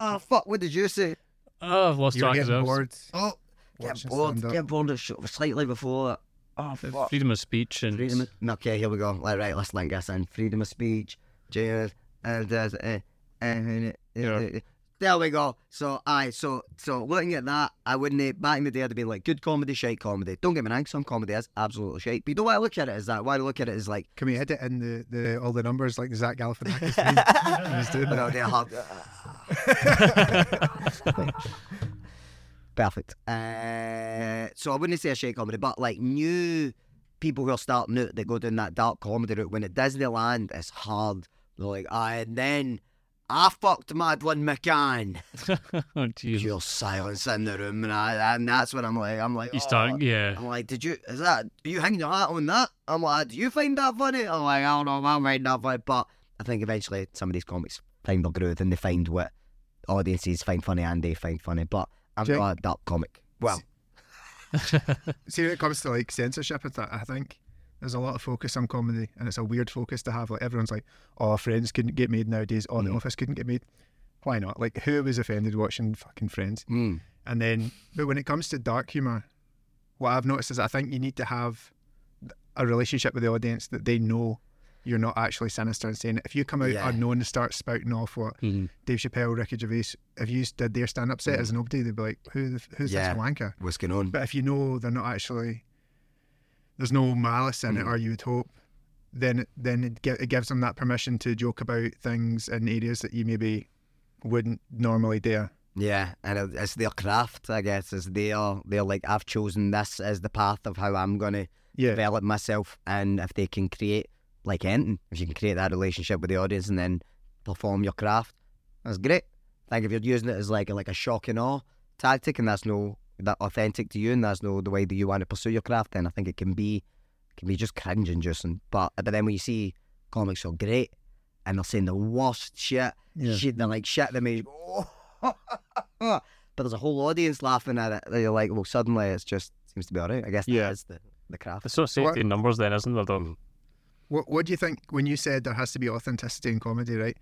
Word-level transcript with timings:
Oh 0.00 0.18
fuck, 0.18 0.46
what 0.46 0.60
did 0.60 0.74
you 0.74 0.88
say? 0.88 1.16
Oh, 1.60 1.90
I've 1.90 1.98
lost 1.98 2.16
You 2.16 2.24
were 2.24 2.32
track 2.32 2.42
of 2.42 2.48
getting 2.48 2.64
bored. 2.64 2.94
Oh, 3.14 3.32
get 3.80 3.88
watching 3.88 4.08
bored, 4.10 4.38
stand-up. 4.38 4.52
get 4.52 4.66
bored 4.66 4.90
of 4.90 5.00
shit 5.00 5.28
slightly 5.28 5.64
before 5.64 6.08
that. 6.08 6.20
Oh 6.58 6.74
fuck. 6.74 7.08
Freedom 7.08 7.30
of 7.30 7.38
speech 7.38 7.82
and 7.82 7.96
Freedom 7.96 8.20
of, 8.22 8.50
okay, 8.50 8.78
here 8.78 8.88
we 8.88 8.98
go. 8.98 9.12
Like, 9.12 9.38
right, 9.38 9.56
let's 9.56 9.72
link 9.72 9.90
this 9.90 10.08
in. 10.08 10.26
Freedom 10.26 10.60
of 10.60 10.68
speech. 10.68 11.18
James, 11.50 11.92
uh, 12.24 12.42
there's, 12.44 12.74
uh, 12.74 12.98
uh, 13.40 13.44
uh, 13.44 13.92
Yeah. 14.14 14.58
There 15.02 15.18
we 15.18 15.30
go. 15.30 15.56
So, 15.68 16.00
aye, 16.06 16.30
so 16.30 16.62
so 16.76 17.02
looking 17.02 17.34
at 17.34 17.44
that, 17.46 17.72
I 17.84 17.96
wouldn't 17.96 18.20
have, 18.20 18.40
back 18.40 18.58
in 18.58 18.62
the 18.62 18.70
day, 18.70 18.84
I'd 18.84 18.90
have 18.90 18.94
been 18.94 19.08
like, 19.08 19.24
good 19.24 19.42
comedy, 19.42 19.74
shite 19.74 19.98
comedy. 19.98 20.36
Don't 20.40 20.54
get 20.54 20.62
me 20.62 20.70
wrong, 20.70 20.86
some 20.86 21.02
comedy 21.02 21.32
is 21.32 21.48
absolutely 21.56 21.98
shite. 21.98 22.24
But 22.24 22.30
you 22.30 22.34
know 22.36 22.44
why 22.44 22.54
I 22.54 22.58
look 22.58 22.78
at 22.78 22.88
it 22.88 22.92
as 22.92 23.06
that? 23.06 23.24
Why 23.24 23.34
I 23.34 23.38
look 23.38 23.58
at 23.58 23.68
it 23.68 23.72
as 23.72 23.88
like, 23.88 24.06
Can 24.14 24.26
we 24.26 24.38
edit 24.38 24.60
in 24.60 24.78
the, 24.78 25.04
the 25.10 25.40
all 25.40 25.50
the 25.52 25.64
numbers 25.64 25.98
like 25.98 26.10
the 26.10 26.14
Zach 26.14 26.36
Galifianakis 26.36 26.94
thing? 26.94 27.16
He 27.66 27.76
was 27.76 27.90
doing 27.90 28.10
no, 28.10 28.30
that. 28.30 28.32
they're 28.32 28.44
hard. 28.44 28.68
Perfect. 32.76 33.16
Uh, 33.26 34.50
so 34.54 34.70
I 34.72 34.76
wouldn't 34.76 35.00
say 35.00 35.10
a 35.10 35.16
shite 35.16 35.34
comedy, 35.34 35.58
but 35.58 35.80
like 35.80 35.98
new 35.98 36.72
people 37.18 37.44
who 37.44 37.50
are 37.50 37.58
starting 37.58 37.98
out 37.98 38.14
that 38.14 38.28
go 38.28 38.38
down 38.38 38.54
that 38.54 38.76
dark 38.76 39.00
comedy 39.00 39.34
route, 39.34 39.50
when 39.50 39.64
at 39.64 39.74
Disneyland, 39.74 40.52
it's 40.54 40.70
hard. 40.70 41.26
They're 41.58 41.66
like, 41.66 41.86
aye, 41.90 42.18
and 42.18 42.36
then 42.36 42.80
I 43.34 43.48
fucked 43.48 43.94
Madeleine 43.94 44.44
McCann. 44.44 45.16
oh 45.96 46.06
Jesus. 46.08 46.42
Pure 46.42 46.60
silence 46.60 47.26
in 47.26 47.44
the 47.44 47.56
room, 47.56 47.82
and, 47.84 47.92
I, 47.92 48.34
and 48.34 48.46
that's 48.48 48.74
when 48.74 48.84
I'm 48.84 48.98
like, 48.98 49.18
I'm 49.18 49.34
like, 49.34 49.52
You 49.54 49.60
"Oh." 49.62 49.66
start, 49.66 50.02
yeah. 50.02 50.34
I'm 50.36 50.46
like, 50.46 50.66
did 50.66 50.84
you, 50.84 50.96
is 51.08 51.20
that, 51.20 51.46
are 51.46 51.68
you 51.68 51.80
hanging 51.80 52.00
your 52.00 52.12
hat 52.12 52.28
on 52.28 52.44
that? 52.46 52.68
I'm 52.86 53.02
like, 53.02 53.28
do 53.28 53.36
you 53.36 53.50
find 53.50 53.76
that 53.78 53.94
funny? 53.96 54.26
I'm 54.26 54.42
like, 54.42 54.64
I 54.64 54.76
don't 54.76 54.86
know, 54.86 55.02
I'm 55.08 55.22
find 55.24 55.46
that 55.46 55.62
funny. 55.62 55.82
But 55.84 56.06
I 56.38 56.42
think 56.42 56.62
eventually 56.62 57.06
some 57.14 57.30
of 57.30 57.32
these 57.32 57.44
comics 57.44 57.80
find 58.04 58.24
their 58.24 58.32
groove 58.32 58.60
and 58.60 58.70
they 58.70 58.76
find 58.76 59.08
what 59.08 59.30
audiences 59.88 60.42
find 60.42 60.62
funny 60.62 60.82
and 60.82 61.02
they 61.02 61.14
find 61.14 61.40
funny. 61.40 61.64
But 61.64 61.88
I'm 62.16 62.26
Jake- 62.26 62.38
not 62.38 62.58
a 62.58 62.60
dark 62.60 62.84
comic. 62.84 63.22
Well, 63.40 63.62
See, 65.28 65.42
when 65.42 65.52
it 65.52 65.58
comes 65.58 65.80
to 65.80 65.90
like 65.90 66.10
censorship, 66.10 66.64
and 66.64 66.74
that, 66.74 66.92
I 66.92 66.98
think 67.04 67.38
there's 67.82 67.94
a 67.94 68.00
lot 68.00 68.14
of 68.14 68.22
focus 68.22 68.56
on 68.56 68.66
comedy, 68.68 69.08
and 69.18 69.28
it's 69.28 69.38
a 69.38 69.44
weird 69.44 69.68
focus 69.68 70.02
to 70.04 70.12
have. 70.12 70.30
Like 70.30 70.40
everyone's 70.40 70.70
like, 70.70 70.84
"Oh, 71.18 71.36
Friends 71.36 71.72
couldn't 71.72 71.94
get 71.96 72.08
made 72.10 72.28
nowadays. 72.28 72.66
Oh, 72.70 72.80
The 72.80 72.90
Mm. 72.90 72.96
Office 72.96 73.14
couldn't 73.16 73.34
get 73.34 73.46
made." 73.46 73.64
Why 74.22 74.38
not? 74.38 74.58
Like, 74.60 74.78
who 74.84 75.02
was 75.02 75.18
offended 75.18 75.54
watching 75.56 75.94
fucking 75.94 76.28
Friends? 76.28 76.64
mm, 76.70 77.00
And 77.26 77.40
then, 77.42 77.72
but 77.96 78.06
when 78.06 78.16
it 78.18 78.24
comes 78.24 78.48
to 78.50 78.58
dark 78.58 78.90
humor, 78.90 79.24
what 79.98 80.10
I've 80.10 80.24
noticed 80.26 80.50
is 80.52 80.58
I 80.60 80.68
think 80.68 80.92
you 80.92 80.98
need 81.00 81.16
to 81.16 81.24
have 81.24 81.72
a 82.56 82.66
relationship 82.66 83.14
with 83.14 83.22
the 83.24 83.30
audience 83.30 83.66
that 83.68 83.84
they 83.84 83.98
know 83.98 84.38
you're 84.84 84.98
not 84.98 85.16
actually 85.16 85.48
sinister 85.48 85.86
and 85.88 85.96
saying. 85.98 86.20
If 86.24 86.34
you 86.36 86.44
come 86.44 86.60
out 86.62 86.70
Yeah. 86.72 86.88
unknown 86.88 87.12
and 87.18 87.26
start 87.26 87.54
spouting 87.54 87.92
off 87.92 88.16
what 88.16 88.40
Mhm. 88.40 88.68
Dave 88.84 88.98
Chappelle, 88.98 89.36
Ricky 89.36 89.56
Gervais, 89.56 89.94
if 90.16 90.28
you 90.28 90.44
did 90.56 90.74
their 90.74 90.86
stand-up 90.88 91.20
set 91.20 91.38
as 91.38 91.52
nobody, 91.52 91.82
they'd 91.82 91.94
be 91.96 92.02
like, 92.02 92.18
"Who? 92.32 92.50
The, 92.50 92.62
who's 92.78 92.92
Yeah. 92.92 93.14
this 93.14 93.20
wanker?" 93.22 93.54
what's 93.60 93.76
going 93.76 93.92
on? 93.92 94.10
But 94.10 94.22
if 94.24 94.34
you 94.34 94.42
know 94.42 94.78
they're 94.80 94.90
not 94.90 95.06
actually, 95.06 95.64
there's 96.82 96.90
no 96.90 97.14
malice 97.14 97.62
in 97.62 97.76
it, 97.76 97.84
Mhm. 97.84 97.86
or 97.86 97.96
you 97.96 98.10
would 98.10 98.22
hope, 98.22 98.50
then 99.12 99.38
it- 99.40 99.48
then 99.56 99.84
it, 99.84 100.04
it 100.04 100.26
gives 100.28 100.48
them 100.48 100.58
that 100.60 100.74
permission 100.74 101.16
to 101.20 101.36
joke 101.36 101.60
about 101.60 101.94
things 101.94 102.48
in 102.48 102.66
areas 102.68 102.98
that 103.02 103.14
you 103.14 103.24
maybe 103.24 103.68
wouldn't 104.24 104.60
normally 104.68 105.20
dare. 105.20 105.52
Yeah, 105.76 106.14
and 106.24 106.56
it's 106.56 106.74
their 106.74 106.90
craft, 106.90 107.48
I 107.48 107.60
guess. 107.62 107.92
It's 107.92 108.06
their, 108.06 108.60
they're 108.64 108.82
like, 108.82 109.08
I've 109.08 109.24
chosen 109.24 109.70
this 109.70 110.00
as 110.00 110.22
the 110.22 110.28
path 110.28 110.66
of 110.66 110.76
how 110.76 110.96
I'm 110.96 111.18
going 111.18 111.34
to 111.34 111.46
Yeah, 111.76 111.90
develop 111.90 112.24
myself. 112.24 112.76
And 112.84 113.20
if 113.20 113.32
they 113.34 113.46
can 113.46 113.68
create, 113.68 114.08
like 114.44 114.64
anything, 114.64 114.98
if 115.12 115.20
you 115.20 115.26
can 115.26 115.34
create 115.36 115.54
that 115.54 115.70
relationship 115.70 116.20
with 116.20 116.30
the 116.30 116.36
audience 116.36 116.68
and 116.68 116.78
then 116.78 117.00
perform 117.44 117.84
your 117.84 117.92
craft, 117.94 118.34
that's 118.82 118.98
great. 118.98 119.22
I 119.70 119.76
think 119.76 119.86
if 119.86 119.92
you're 119.92 120.14
using 120.14 120.28
it 120.30 120.36
as 120.36 120.50
like 120.50 120.68
a, 120.68 120.74
like 120.74 120.88
a 120.88 120.94
shock 120.94 121.28
and 121.28 121.38
awe 121.38 121.60
tactic, 121.96 122.38
and 122.40 122.48
that's 122.48 122.64
no 122.66 122.98
that 123.24 123.36
authentic 123.40 123.88
to 123.90 123.98
you, 123.98 124.12
and 124.12 124.22
that's 124.24 124.42
no 124.42 124.60
the 124.60 124.70
way 124.70 124.84
that 124.84 124.94
you 124.94 125.06
want 125.08 125.20
to 125.20 125.26
pursue 125.26 125.50
your 125.50 125.62
craft, 125.62 125.92
then 125.92 126.06
I 126.06 126.10
think 126.10 126.28
it 126.28 126.36
can 126.36 126.52
be 126.54 126.82
can 127.36 127.48
be 127.48 127.56
just 127.56 127.74
cringe 127.74 128.08
inducing. 128.10 128.60
But 128.70 128.92
but 128.96 129.06
then 129.06 129.24
when 129.24 129.32
you 129.32 129.38
see 129.38 129.74
comics 130.10 130.44
are 130.44 130.52
great 130.52 130.92
and 131.46 131.56
they're 131.58 131.64
saying 131.64 131.86
the 131.86 131.94
worst 131.94 132.56
shit, 132.58 132.92
Yeah. 133.16 133.34
shit, 133.34 133.56
they're 133.56 133.66
like 133.66 133.86
shit 133.86 134.12
they 134.12 134.20
made 134.20 134.44
you 134.44 134.84
go, 135.22 135.34
but 136.00 136.22
there's 136.56 136.72
a 136.72 136.78
whole 136.78 137.00
audience 137.06 137.42
laughing 137.42 137.78
at 137.78 137.92
it. 137.92 138.04
They're 138.10 138.30
like, 138.30 138.52
well, 138.52 138.64
suddenly 138.64 139.06
it's 139.08 139.24
just 139.24 139.52
seems 139.72 139.86
to 139.86 139.94
be 139.94 140.00
alright. 140.00 140.24
I 140.24 140.30
guess 140.30 140.46
Yeah. 140.46 140.64
that 140.64 140.72
is 140.72 140.84
the 140.84 140.98
the 141.30 141.38
craft. 141.38 141.64
It's 141.64 141.74
sort 141.74 141.84
of 141.84 141.90
So 141.90 142.02
what- 142.02 142.10
safety 142.10 142.20
in 142.22 142.28
numbers 142.28 142.58
then, 142.58 142.72
isn't 142.74 142.94
there? 142.94 143.04
Though? 143.04 143.36
What 144.08 144.28
What 144.30 144.46
do 144.46 144.52
you 144.52 144.56
think 144.58 144.80
when 144.90 145.06
you 145.06 145.16
said 145.16 145.44
there 145.44 145.54
has 145.54 145.72
to 145.72 145.78
be 145.78 145.88
authenticity 145.88 146.50
in 146.50 146.60
comedy, 146.60 146.96
right? 146.96 147.16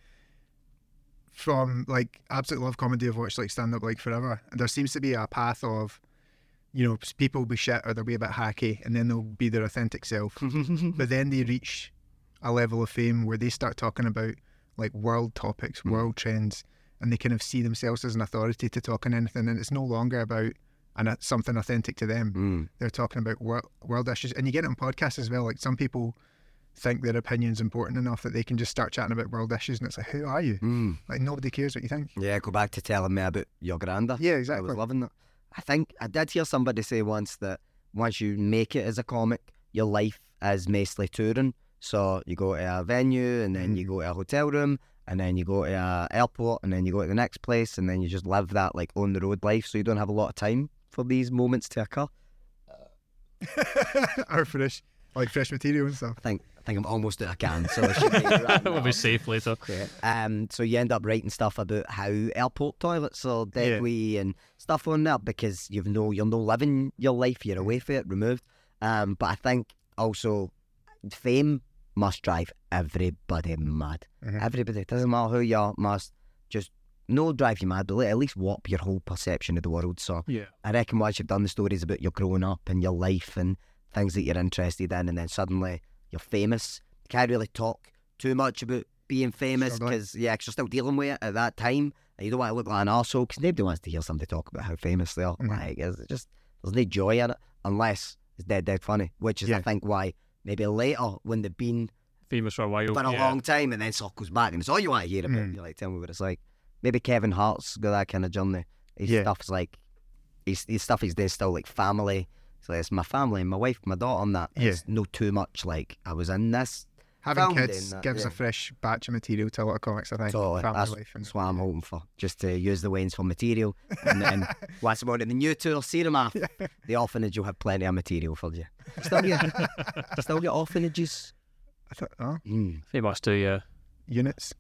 From 1.33 1.85
like 1.89 2.21
absolute 2.31 2.63
love 2.63 2.77
comedy, 2.77 3.09
I've 3.09 3.17
watched 3.17 3.39
like 3.39 3.51
stand 3.51 3.75
up 3.75 3.83
like 3.83 3.99
forever, 3.99 4.43
and 4.51 4.61
there 4.61 4.69
seems 4.69 4.93
to 4.93 5.01
be 5.01 5.15
a 5.15 5.27
path 5.27 5.63
of, 5.65 6.01
you 6.73 6.87
know, 6.87 6.99
people 7.17 7.41
will 7.43 7.47
be 7.47 7.57
shit 7.57 7.81
or 7.85 7.95
they'll 7.95 8.05
be 8.05 8.15
a 8.15 8.19
bit 8.19 8.31
hacky, 8.31 8.85
and 8.85 8.95
then 8.95 9.09
they'll 9.09 9.23
be 9.23 9.49
their 9.49 9.65
authentic 9.65 10.05
self. 10.05 10.37
but 10.97 11.09
then 11.09 11.31
they 11.31 11.45
reach 11.45 11.93
a 12.43 12.53
level 12.53 12.83
of 12.83 12.91
fame 12.91 13.25
where 13.25 13.39
they 13.39 13.49
start 13.51 13.77
talking 13.77 14.07
about 14.07 14.35
like 14.77 14.93
world 14.93 15.35
topics, 15.35 15.83
Mm. 15.83 15.91
world 15.93 16.17
trends, 16.17 16.65
and 17.01 17.13
they 17.13 17.17
kind 17.17 17.33
of 17.33 17.43
see 17.43 17.63
themselves 17.63 18.05
as 18.05 18.15
an 18.15 18.21
authority 18.21 18.69
to 18.69 18.81
talk 18.81 19.07
on 19.07 19.15
anything, 19.15 19.49
and 19.49 19.59
it's 19.59 19.71
no 19.71 19.85
longer 19.85 20.21
about 20.21 20.53
and 20.97 21.09
uh, 21.09 21.17
something 21.21 21.57
authentic 21.57 21.97
to 21.97 22.07
them. 22.07 22.33
Mm. 22.35 22.69
They're 22.79 22.91
talking 22.91 23.21
about 23.21 23.41
world, 23.41 23.67
world 23.85 24.09
issues, 24.09 24.33
and 24.33 24.47
you 24.47 24.53
get 24.53 24.65
it 24.65 24.69
on 24.69 24.75
podcasts 24.75 25.19
as 25.19 25.31
well. 25.31 25.45
Like 25.45 25.59
some 25.59 25.77
people 25.77 26.17
think 26.81 27.03
their 27.03 27.17
opinion's 27.17 27.61
important 27.61 27.99
enough 27.99 28.23
that 28.23 28.33
they 28.33 28.43
can 28.43 28.57
just 28.57 28.71
start 28.71 28.93
chatting 28.93 29.13
about 29.13 29.31
world 29.31 29.53
issues, 29.53 29.79
and 29.81 29.87
it's 29.89 29.99
like, 29.99 30.09
who 30.09 30.25
are 30.27 30.41
you? 30.41 30.59
Mm. 30.61 30.99
Like 31.09 31.21
nobody 31.21 31.51
cares 31.51 31.75
what 31.75 31.83
you 31.83 31.89
think. 31.89 32.11
Yeah, 32.19 32.39
go 32.39 32.51
back 32.51 32.71
to 32.73 32.81
telling 32.83 33.15
me 33.15 33.23
about 33.23 33.47
your 33.61 33.79
granda. 33.79 34.17
Yeah, 34.21 34.33
I 34.33 34.37
exactly. 34.37 34.69
was 34.69 34.77
loving 34.77 35.01
that. 35.01 35.13
I 35.57 35.61
think 35.61 35.93
I 36.01 36.07
did 36.07 36.31
hear 36.31 36.45
somebody 36.45 36.83
say 36.83 37.03
once 37.03 37.37
that 37.37 37.61
once 37.95 38.21
you 38.21 38.37
make 38.39 38.75
it 38.77 38.85
as 38.87 38.99
a 38.99 39.03
comic, 39.03 39.53
your 39.73 39.87
life 39.87 40.21
is 40.43 40.69
mostly 40.69 41.09
touring. 41.09 41.55
So 41.81 42.23
you 42.27 42.37
go 42.37 42.55
to 42.57 42.79
a 42.81 42.85
venue 42.85 43.43
and 43.43 43.55
then 43.57 43.75
Mhm. 43.75 43.79
you 43.79 43.87
go 43.87 44.01
to 44.01 44.11
a 44.11 44.15
hotel 44.15 44.51
room 44.51 44.79
and 45.07 45.19
then 45.19 45.37
you 45.37 45.45
go 45.45 45.65
to 45.65 45.73
a 45.73 46.09
airport 46.13 46.63
and 46.63 46.73
then 46.73 46.87
you 46.87 46.93
go 46.93 47.03
to 47.03 47.09
the 47.09 47.15
next 47.15 47.43
place 47.43 47.79
and 47.79 47.89
then 47.89 48.01
you 48.01 48.09
just 48.09 48.27
live 48.27 48.49
that 48.49 48.75
like 48.75 48.91
on 48.95 49.13
the 49.13 49.21
road 49.21 49.43
life. 49.43 49.67
So 49.67 49.77
you 49.79 49.85
don't 49.85 49.97
have 49.97 50.09
a 50.09 50.13
lot 50.13 50.29
of 50.29 50.35
time 50.37 50.71
for 50.91 51.05
these 51.05 51.31
moments 51.33 51.69
to 51.71 51.83
occur. 51.83 52.07
or 54.31 54.45
fresh, 54.45 54.83
like 55.15 55.31
fresh 55.31 55.51
material 55.51 55.87
and 55.87 55.95
stuff. 55.97 56.15
I 56.19 56.21
think 56.21 56.43
I 56.61 56.63
think 56.65 56.79
I'm 56.79 56.87
almost 56.87 57.23
out 57.23 57.31
of 57.31 57.39
can, 57.39 57.67
so 57.69 57.83
I 57.83 57.93
should 57.93 58.13
be 58.13 58.71
we'll 58.71 58.83
be 58.83 58.93
safe 58.93 59.27
later. 59.27 59.57
Yeah. 59.69 59.87
Um, 60.03 60.49
so 60.51 60.63
you 60.63 60.79
end 60.79 60.93
up 60.93 61.07
writing 61.07 61.31
stuff 61.31 61.59
about 61.59 61.91
how 61.91 62.09
airport 62.37 62.79
toilets 62.79 63.25
are 63.25 63.47
deadly 63.47 64.19
and 64.19 64.35
stuff 64.59 64.87
on 64.87 65.05
that 65.05 65.25
because 65.25 65.69
you've 65.71 65.87
no 65.87 66.11
you're 66.11 66.27
no 66.27 66.39
living 66.39 66.93
your 66.99 67.15
life, 67.15 67.47
you're 67.47 67.59
away 67.59 67.79
from 67.79 67.95
it, 67.97 68.07
removed. 68.09 68.45
Um, 68.83 69.15
but 69.19 69.31
I 69.31 69.35
think 69.37 69.69
also 69.97 70.51
fame 71.11 71.63
must 71.95 72.23
drive 72.23 72.53
everybody 72.71 73.57
mad. 73.57 74.07
Mhm. 74.25 74.43
Everybody 74.43 74.85
doesn't 74.85 75.11
matter 75.11 75.29
who 75.35 75.41
you 75.41 75.57
are, 75.57 75.75
must 75.79 76.13
just 76.49 76.71
no 77.09 77.33
drive 77.33 77.61
you 77.61 77.69
mad, 77.69 77.87
but 77.87 77.99
at 78.01 78.17
least 78.19 78.37
warp 78.37 78.69
your 78.69 78.79
whole 78.81 79.01
perception 79.01 79.57
of 79.57 79.63
the 79.63 79.71
world. 79.71 79.99
So 79.99 80.23
Yeah. 80.27 80.45
I 80.63 80.71
reckon 80.73 80.99
once 80.99 81.19
you've 81.19 81.27
done 81.29 81.43
the 81.43 81.49
stories 81.49 81.83
about 81.83 82.01
your 82.03 82.13
growing 82.13 82.45
up 82.45 82.61
and 82.69 82.83
your 82.83 82.93
life 82.93 83.37
and 83.37 83.57
things 83.93 84.15
that 84.15 84.23
you're 84.23 84.39
interested 84.39 84.93
in, 84.93 85.09
and 85.09 85.19
then 85.19 85.27
suddenly 85.29 85.83
you're 86.11 86.19
famous, 86.21 86.81
you 87.03 87.09
can't 87.09 87.31
really 87.31 87.47
talk 87.49 87.89
too 88.19 88.35
much 88.35 88.63
about 88.63 88.85
being 89.09 89.33
famous 89.33 89.75
Struggling. 89.75 89.99
because 89.99 90.15
yeah, 90.15 90.37
'cause 90.37 90.47
you're 90.47 90.53
still 90.53 90.67
dealing 90.67 90.97
with 90.97 91.09
it 91.15 91.19
at 91.23 91.35
that 91.35 91.57
time, 91.57 91.93
and 92.19 92.25
you 92.25 92.31
don't 92.31 92.39
want 92.41 92.51
to 92.51 92.55
look 92.55 92.67
like 92.69 92.83
an 92.83 92.89
arsehole 92.89 93.27
because 93.27 93.43
nobody 93.43 93.63
wants 93.63 93.81
to 93.81 93.91
hear 93.91 94.03
somebody 94.03 94.27
talk 94.27 94.49
about 94.49 94.65
how 94.65 94.77
famous 94.77 95.15
they 95.15 95.23
are. 95.25 95.37
Mhm. 95.39 95.49
Like 95.49 95.79
it's 95.79 96.07
just 96.09 96.29
there's 96.63 96.75
no 96.75 96.85
joy 96.85 97.19
in 97.21 97.31
it 97.31 97.37
unless 97.65 98.17
it's 98.39 98.47
dead 98.47 98.65
dead 98.65 98.83
funny, 98.83 99.13
which 99.19 99.43
is 99.43 99.51
I 99.51 99.63
think 99.63 99.85
why 99.85 100.15
maybe 100.45 100.67
later 100.67 101.17
when 101.23 101.43
they've 101.43 101.57
been 101.57 101.91
Famous 102.29 102.55
for 102.55 102.63
a 102.63 102.69
while. 102.69 102.87
for 102.95 103.01
a 103.03 103.13
yeah. 103.13 103.29
long 103.29 103.41
time 103.41 103.73
and 103.73 103.83
then 103.83 103.93
circles 103.93 104.31
back 104.31 104.53
and 104.53 104.63
it's 104.63 104.69
all 104.69 104.79
you 104.79 104.91
want 104.91 105.03
to 105.05 105.09
hear 105.11 105.25
about. 105.27 105.39
Mm. 105.39 105.55
You're 105.55 105.65
like, 105.65 105.77
tell 105.77 105.91
me 105.91 105.99
what 105.99 106.09
it's 106.11 106.21
like. 106.21 106.39
Maybe 106.83 107.01
Kevin 107.01 107.33
Hart's 107.33 107.77
got 107.77 107.91
that 107.91 108.07
kind 108.09 108.25
of 108.25 108.31
journey. 108.31 108.65
His 108.97 109.11
Yeah. 109.11 109.23
stuff's 109.23 109.51
like, 109.51 109.77
his, 110.47 110.65
his 110.69 110.83
stuff 110.83 111.03
is 111.03 111.15
there 111.17 111.29
still 111.29 111.53
like 111.53 111.67
family. 111.67 112.29
So 112.63 112.73
it's 112.75 112.93
my 112.93 113.03
family, 113.03 113.43
my 113.45 113.57
wife, 113.57 113.81
my 113.85 113.95
daughter, 113.95 114.23
and 114.23 114.35
that. 114.37 114.51
Yeah. 114.57 114.71
It's 114.71 114.85
no 114.87 115.05
too 115.05 115.33
much 115.33 115.65
like 115.65 115.99
I 116.05 116.13
was 116.13 116.29
in 116.29 116.51
this. 116.51 116.87
Having 117.23 117.55
kids 117.55 117.91
that, 117.91 118.03
gives 118.03 118.23
yeah. 118.23 118.29
a 118.29 118.31
fresh 118.31 118.73
batch 118.81 119.09
of 119.09 119.13
material 119.13 119.51
to 119.51 119.63
a 119.63 119.65
lot 119.65 119.75
of 119.75 119.81
comics. 119.83 120.11
I 120.11 120.17
think. 120.17 120.33
Totally. 120.33 120.63
Family 120.63 120.79
That's, 120.79 120.91
life 120.91 121.11
and 121.15 121.25
that's 121.25 121.35
what 121.35 121.43
I'm 121.43 121.59
hoping 121.59 121.83
for. 121.83 122.03
Just 122.17 122.41
to 122.41 122.59
use 122.59 122.81
the 122.81 122.91
Waynes 122.91 123.15
for 123.15 123.25
material. 123.25 123.77
And 124.07 124.23
then 124.23 124.49
once 124.81 125.03
I'm 125.03 125.11
on 125.11 125.19
the 125.19 125.27
new 125.27 125.55
tour, 125.55 125.83
see 125.83 126.03
them 126.03 126.17
off. 126.17 126.35
The 126.87 126.97
orphanage 126.97 127.37
will 127.37 127.45
have 127.45 127.59
plenty 127.59 127.85
of 127.85 127.95
material 127.95 128.35
for 128.37 128.55
you. 128.55 128.65
Still 129.03 129.21
get, 129.21 129.53
still 130.21 130.41
get 130.41 130.49
orphanages. 130.49 131.35
I 131.91 131.95
thought, 131.95 132.13
oh, 132.19 132.39
Mm. 132.47 132.83
They 132.93 133.01
must 133.03 133.23
do, 133.23 133.33
yeah. 133.33 133.61
units. 134.09 134.55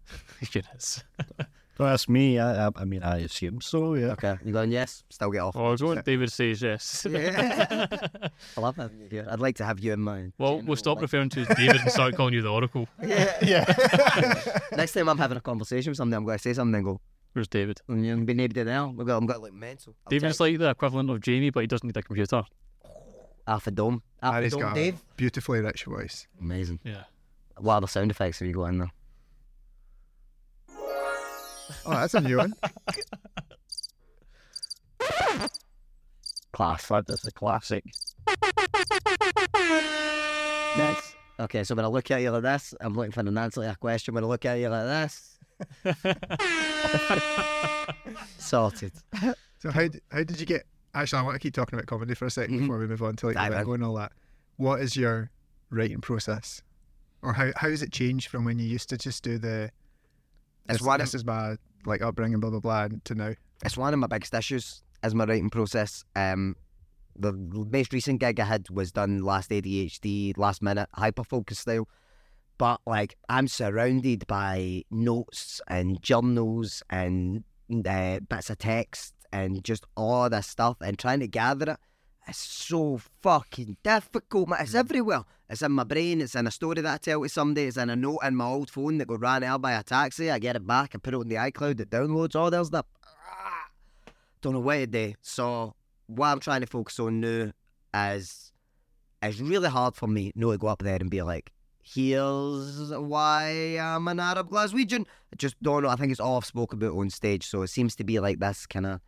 Goodness. 0.52 1.02
Don't 1.78 1.88
ask 1.88 2.08
me. 2.08 2.38
I, 2.38 2.66
I, 2.66 2.70
I 2.76 2.84
mean, 2.84 3.02
I 3.02 3.18
assume 3.20 3.60
so. 3.62 3.94
Yeah. 3.94 4.12
Okay, 4.12 4.36
you 4.44 4.52
going 4.52 4.70
yes? 4.70 5.04
Still 5.10 5.30
get 5.30 5.40
off. 5.40 5.56
Oh, 5.56 5.70
orphanages. 5.70 5.94
go 5.96 6.02
David 6.02 6.30
says 6.32 6.60
yes. 6.62 7.06
Yeah. 7.10 7.86
I 8.56 8.60
love 8.60 8.76
having 8.76 9.00
you 9.00 9.08
here. 9.08 9.26
I'd 9.30 9.40
like 9.40 9.56
to 9.56 9.64
have 9.64 9.80
you 9.80 9.92
in 9.92 10.00
mind. 10.00 10.34
well, 10.38 10.60
we'll 10.60 10.76
stop 10.76 11.00
referring 11.00 11.30
to 11.30 11.44
David 11.46 11.80
and 11.80 11.90
start 11.90 12.14
calling 12.14 12.34
you 12.34 12.42
the 12.42 12.50
Oracle. 12.50 12.88
Yeah. 13.02 13.32
Yeah. 13.42 14.58
Next 14.76 14.92
time 14.92 15.08
I'm 15.08 15.18
having 15.18 15.38
a 15.38 15.40
conversation 15.40 15.90
with 15.90 15.96
somebody, 15.96 16.16
I'm 16.18 16.24
going 16.24 16.36
to 16.38 16.42
say 16.42 16.52
something 16.52 16.74
and 16.74 16.84
go, 16.84 17.00
Where's 17.32 17.48
David? 17.48 17.78
Mm, 17.88 17.94
and 17.94 18.06
you'll 18.06 18.24
be 18.24 18.34
nobody 18.34 18.62
there. 18.62 18.86
We've 18.88 19.06
got, 19.06 19.16
I'm 19.16 19.24
got 19.26 19.40
like 19.40 19.54
mental. 19.54 19.94
I'll 20.06 20.10
David's 20.10 20.38
like 20.40 20.58
the 20.58 20.68
equivalent 20.70 21.08
of 21.10 21.20
Jamie, 21.22 21.48
but 21.50 21.60
he 21.60 21.66
doesn't 21.66 21.86
need 21.86 21.96
a 21.96 22.02
computer. 22.02 22.42
half 23.48 23.66
a 23.66 23.70
dome. 23.70 24.02
Half 24.22 24.34
a 24.34 24.50
dome, 24.50 24.60
got 24.60 24.74
Dave. 24.74 24.94
a 24.96 25.14
beautifully 25.16 25.60
rich 25.60 25.84
voice. 25.84 26.26
Amazing. 26.40 26.80
Yeah. 26.84 27.04
What 27.58 27.76
other 27.76 27.86
sound 27.86 28.10
effects 28.10 28.40
have 28.40 28.48
you 28.48 28.54
got 28.54 28.64
in 28.66 28.78
there? 28.78 28.90
Oh, 31.86 31.90
that's 31.90 32.14
a 32.14 32.20
new 32.20 32.36
one. 32.38 32.54
Class. 36.52 36.86
That's 36.86 37.26
a 37.26 37.32
classic. 37.32 37.84
Next. 40.76 41.14
Okay, 41.40 41.64
so 41.64 41.74
when 41.74 41.84
I 41.84 41.88
look 41.88 42.10
at 42.10 42.20
you 42.20 42.30
like 42.30 42.42
this, 42.42 42.74
I'm 42.80 42.94
looking 42.94 43.10
for 43.10 43.20
an 43.20 43.36
answer 43.38 43.62
to 43.62 43.70
a 43.70 43.74
question. 43.76 44.14
When 44.14 44.22
I 44.22 44.26
look 44.26 44.44
at 44.44 44.54
you 44.58 44.68
like 44.68 44.84
this, 44.84 45.38
sorted. 48.38 48.92
So 49.58 49.70
how 49.70 49.88
how 50.10 50.22
did 50.24 50.38
you 50.38 50.46
get? 50.46 50.64
Actually, 50.94 51.20
I 51.20 51.22
want 51.22 51.34
to 51.36 51.38
keep 51.40 51.54
talking 51.54 51.78
about 51.78 51.86
comedy 51.86 52.14
for 52.14 52.26
a 52.26 52.30
2nd 52.30 52.48
Mhm. 52.50 52.58
before 52.60 52.78
we 52.78 52.86
move 52.86 53.02
on 53.02 53.16
to 53.16 53.26
like 53.28 53.34
Dive 53.36 53.50
the 53.52 53.56
in. 53.58 53.62
bingo 53.62 53.72
and 53.74 53.84
all 53.84 53.94
that. 53.94 54.12
What 54.56 54.80
is 54.80 54.94
your 54.96 55.30
writing 55.70 56.00
process, 56.02 56.62
or 57.22 57.32
how 57.32 57.50
how 57.56 57.70
has 57.70 57.82
it 57.82 57.92
changed 57.92 58.28
from 58.28 58.44
when 58.44 58.58
you 58.58 58.66
used 58.66 58.88
to 58.90 58.98
just 58.98 59.22
do 59.24 59.38
the? 59.38 59.70
It's 60.68 60.78
This, 60.78 60.86
one 60.86 61.00
of 61.00 61.06
this 61.06 61.14
is 61.14 61.24
my 61.24 61.56
like 61.84 62.02
upbringing, 62.02 62.40
blah 62.40 62.50
blah 62.50 62.60
blah, 62.60 62.88
to 63.04 63.14
now. 63.14 63.32
it's 63.64 63.76
one 63.76 63.92
of 63.92 64.00
my 64.00 64.06
biggest 64.06 64.34
issues 64.34 64.82
is 65.02 65.14
my 65.14 65.24
writing 65.24 65.50
process. 65.50 66.04
Um, 66.14 66.56
the 67.18 67.32
most 67.32 67.92
recent 67.92 68.20
gig 68.20 68.40
I 68.40 68.44
had 68.44 68.70
was 68.70 68.92
done 68.92 69.18
last 69.18 69.50
ADHD, 69.50 70.36
last 70.38 70.62
minute, 70.62 70.88
hyper 70.94 71.24
focus 71.24 71.58
style. 71.60 71.88
But 72.58 72.80
like, 72.86 73.16
I'm 73.28 73.48
surrounded 73.48 74.26
by 74.26 74.84
notes 74.90 75.60
and 75.68 76.00
journals 76.02 76.82
and 76.88 77.44
uh, 77.86 78.20
bits 78.20 78.50
of 78.50 78.58
text 78.58 79.14
and 79.32 79.64
just 79.64 79.84
all 79.96 80.30
this 80.30 80.46
stuff 80.46 80.76
and 80.80 80.98
trying 80.98 81.20
to 81.20 81.26
gather 81.26 81.72
it. 81.72 81.78
It's 82.28 82.38
so 82.38 83.00
fucking 83.20 83.76
difficult, 83.82 84.48
man. 84.48 84.60
It's 84.62 84.74
everywhere. 84.74 85.24
It's 85.50 85.62
in 85.62 85.72
my 85.72 85.84
brain. 85.84 86.20
It's 86.20 86.34
in 86.34 86.46
a 86.46 86.50
story 86.50 86.80
that 86.80 86.94
I 86.94 86.96
tell 86.96 87.22
to 87.22 87.28
somebody. 87.28 87.66
It's 87.66 87.76
in 87.76 87.90
a 87.90 87.96
note 87.96 88.20
in 88.22 88.36
my 88.36 88.46
old 88.46 88.70
phone 88.70 88.98
that 88.98 89.08
got 89.08 89.20
ran 89.20 89.42
out 89.42 89.60
by 89.60 89.72
a 89.72 89.82
taxi. 89.82 90.30
I 90.30 90.38
get 90.38 90.56
it 90.56 90.66
back. 90.66 90.92
I 90.94 90.98
put 90.98 91.14
it 91.14 91.18
on 91.18 91.28
the 91.28 91.34
iCloud. 91.34 91.80
It 91.80 91.90
downloads. 91.90 92.36
Oh, 92.36 92.48
there's 92.48 92.70
the. 92.70 92.84
Don't 94.40 94.54
know 94.54 94.60
what 94.60 94.92
to. 94.92 95.14
So 95.20 95.74
what 96.06 96.28
I'm 96.28 96.40
trying 96.40 96.60
to 96.60 96.66
focus 96.66 96.98
on 97.00 97.20
now 97.20 97.50
is 97.94 98.52
it's 99.22 99.40
really 99.40 99.68
hard 99.68 99.94
for 99.94 100.06
me 100.06 100.32
not 100.34 100.52
to 100.52 100.58
go 100.58 100.68
up 100.68 100.82
there 100.82 100.96
and 100.96 101.10
be 101.10 101.22
like, 101.22 101.52
here's 101.82 102.90
why 102.90 103.78
I'm 103.80 104.06
an 104.08 104.20
Arab 104.20 104.48
Glaswegian. 104.48 105.06
I 105.32 105.36
just 105.36 105.60
don't 105.62 105.82
know. 105.82 105.88
I 105.88 105.96
think 105.96 106.12
it's 106.12 106.20
all 106.20 106.36
I've 106.36 106.44
spoken 106.44 106.78
about 106.78 106.96
on 106.96 107.10
stage. 107.10 107.46
So 107.46 107.62
it 107.62 107.68
seems 107.68 107.96
to 107.96 108.04
be 108.04 108.20
like 108.20 108.38
this 108.38 108.66
kind 108.66 108.86
of 108.86 109.00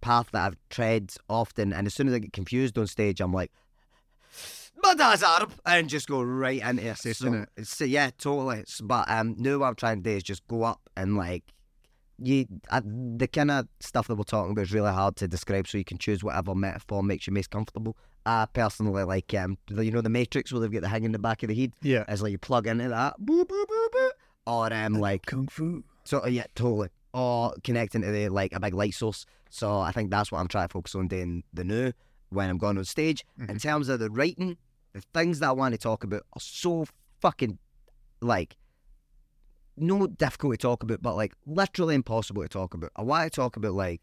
path 0.00 0.30
that 0.32 0.46
I've 0.46 0.56
tread 0.70 1.12
often. 1.28 1.72
And 1.72 1.86
as 1.86 1.94
soon 1.94 2.08
as 2.08 2.14
I 2.14 2.18
get 2.20 2.32
confused 2.32 2.76
on 2.78 2.86
stage, 2.86 3.20
I'm 3.20 3.32
like, 3.32 3.50
my 4.82 4.94
dad's 4.94 5.22
Arab, 5.22 5.52
and 5.64 5.88
just 5.88 6.06
go 6.08 6.22
right 6.22 6.60
into 6.62 6.86
it. 6.86 6.98
Safe, 6.98 7.16
So, 7.16 7.46
so 7.62 7.84
yeah, 7.84 8.10
totally. 8.18 8.64
But 8.82 9.10
um, 9.10 9.34
now 9.38 9.58
what 9.58 9.66
I'm 9.68 9.74
trying 9.74 10.02
to 10.02 10.10
do 10.10 10.16
is 10.16 10.22
just 10.22 10.46
go 10.48 10.64
up 10.64 10.80
and 10.96 11.16
like, 11.16 11.44
you 12.18 12.46
uh, 12.70 12.80
the 12.84 13.26
kind 13.28 13.50
of 13.50 13.68
stuff 13.80 14.06
that 14.08 14.14
we're 14.14 14.24
talking 14.24 14.52
about 14.52 14.62
is 14.62 14.72
really 14.72 14.92
hard 14.92 15.16
to 15.16 15.28
describe. 15.28 15.66
So 15.68 15.76
you 15.78 15.84
can 15.84 15.98
choose 15.98 16.22
whatever 16.24 16.54
metaphor 16.54 17.02
makes 17.02 17.26
you 17.26 17.32
most 17.32 17.50
comfortable. 17.50 17.96
I 18.24 18.46
personally 18.52 19.04
like 19.04 19.32
um, 19.34 19.56
the- 19.68 19.84
you 19.84 19.90
know, 19.90 20.00
the 20.00 20.08
Matrix 20.10 20.52
where 20.52 20.60
they've 20.60 20.72
got 20.72 20.82
the 20.82 20.88
hang 20.88 21.04
in 21.04 21.12
the 21.12 21.18
back 21.18 21.42
of 21.42 21.48
the 21.48 21.54
head. 21.54 21.72
Yeah. 21.82 22.04
It's 22.08 22.22
like 22.22 22.32
you 22.32 22.38
plug 22.38 22.66
into 22.66 22.88
that, 22.88 23.16
boo, 23.18 23.44
boo, 23.44 23.66
boo, 23.68 23.88
boo, 23.92 24.10
or 24.46 24.72
um, 24.72 24.94
like 24.94 25.26
Kung 25.26 25.46
Fu. 25.48 25.84
so 26.04 26.22
uh, 26.22 26.26
yeah, 26.28 26.44
totally. 26.54 26.88
Or 27.18 27.54
connecting 27.64 28.02
to 28.02 28.10
the 28.10 28.28
like 28.28 28.52
a 28.52 28.60
big 28.60 28.74
light 28.74 28.92
source. 28.92 29.24
So 29.48 29.80
I 29.80 29.90
think 29.90 30.10
that's 30.10 30.30
what 30.30 30.38
I'm 30.38 30.48
trying 30.48 30.68
to 30.68 30.72
focus 30.72 30.94
on 30.94 31.08
doing 31.08 31.44
the 31.54 31.64
new 31.64 31.92
when 32.28 32.50
I'm 32.50 32.58
going 32.58 32.76
on 32.76 32.84
stage. 32.84 33.24
In 33.38 33.46
mm-hmm. 33.46 33.56
terms 33.56 33.88
of 33.88 34.00
the 34.00 34.10
writing, 34.10 34.58
the 34.92 35.00
things 35.14 35.38
that 35.38 35.48
I 35.48 35.52
want 35.52 35.72
to 35.72 35.78
talk 35.78 36.04
about 36.04 36.24
are 36.34 36.40
so 36.40 36.86
fucking 37.20 37.58
like 38.20 38.56
no 39.78 40.06
difficult 40.06 40.54
to 40.54 40.58
talk 40.58 40.82
about, 40.82 41.00
but 41.00 41.16
like 41.16 41.32
literally 41.46 41.94
impossible 41.94 42.42
to 42.42 42.48
talk 42.48 42.74
about. 42.74 42.90
I 42.96 43.02
want 43.02 43.32
to 43.32 43.34
talk 43.34 43.56
about 43.56 43.72
like 43.72 44.02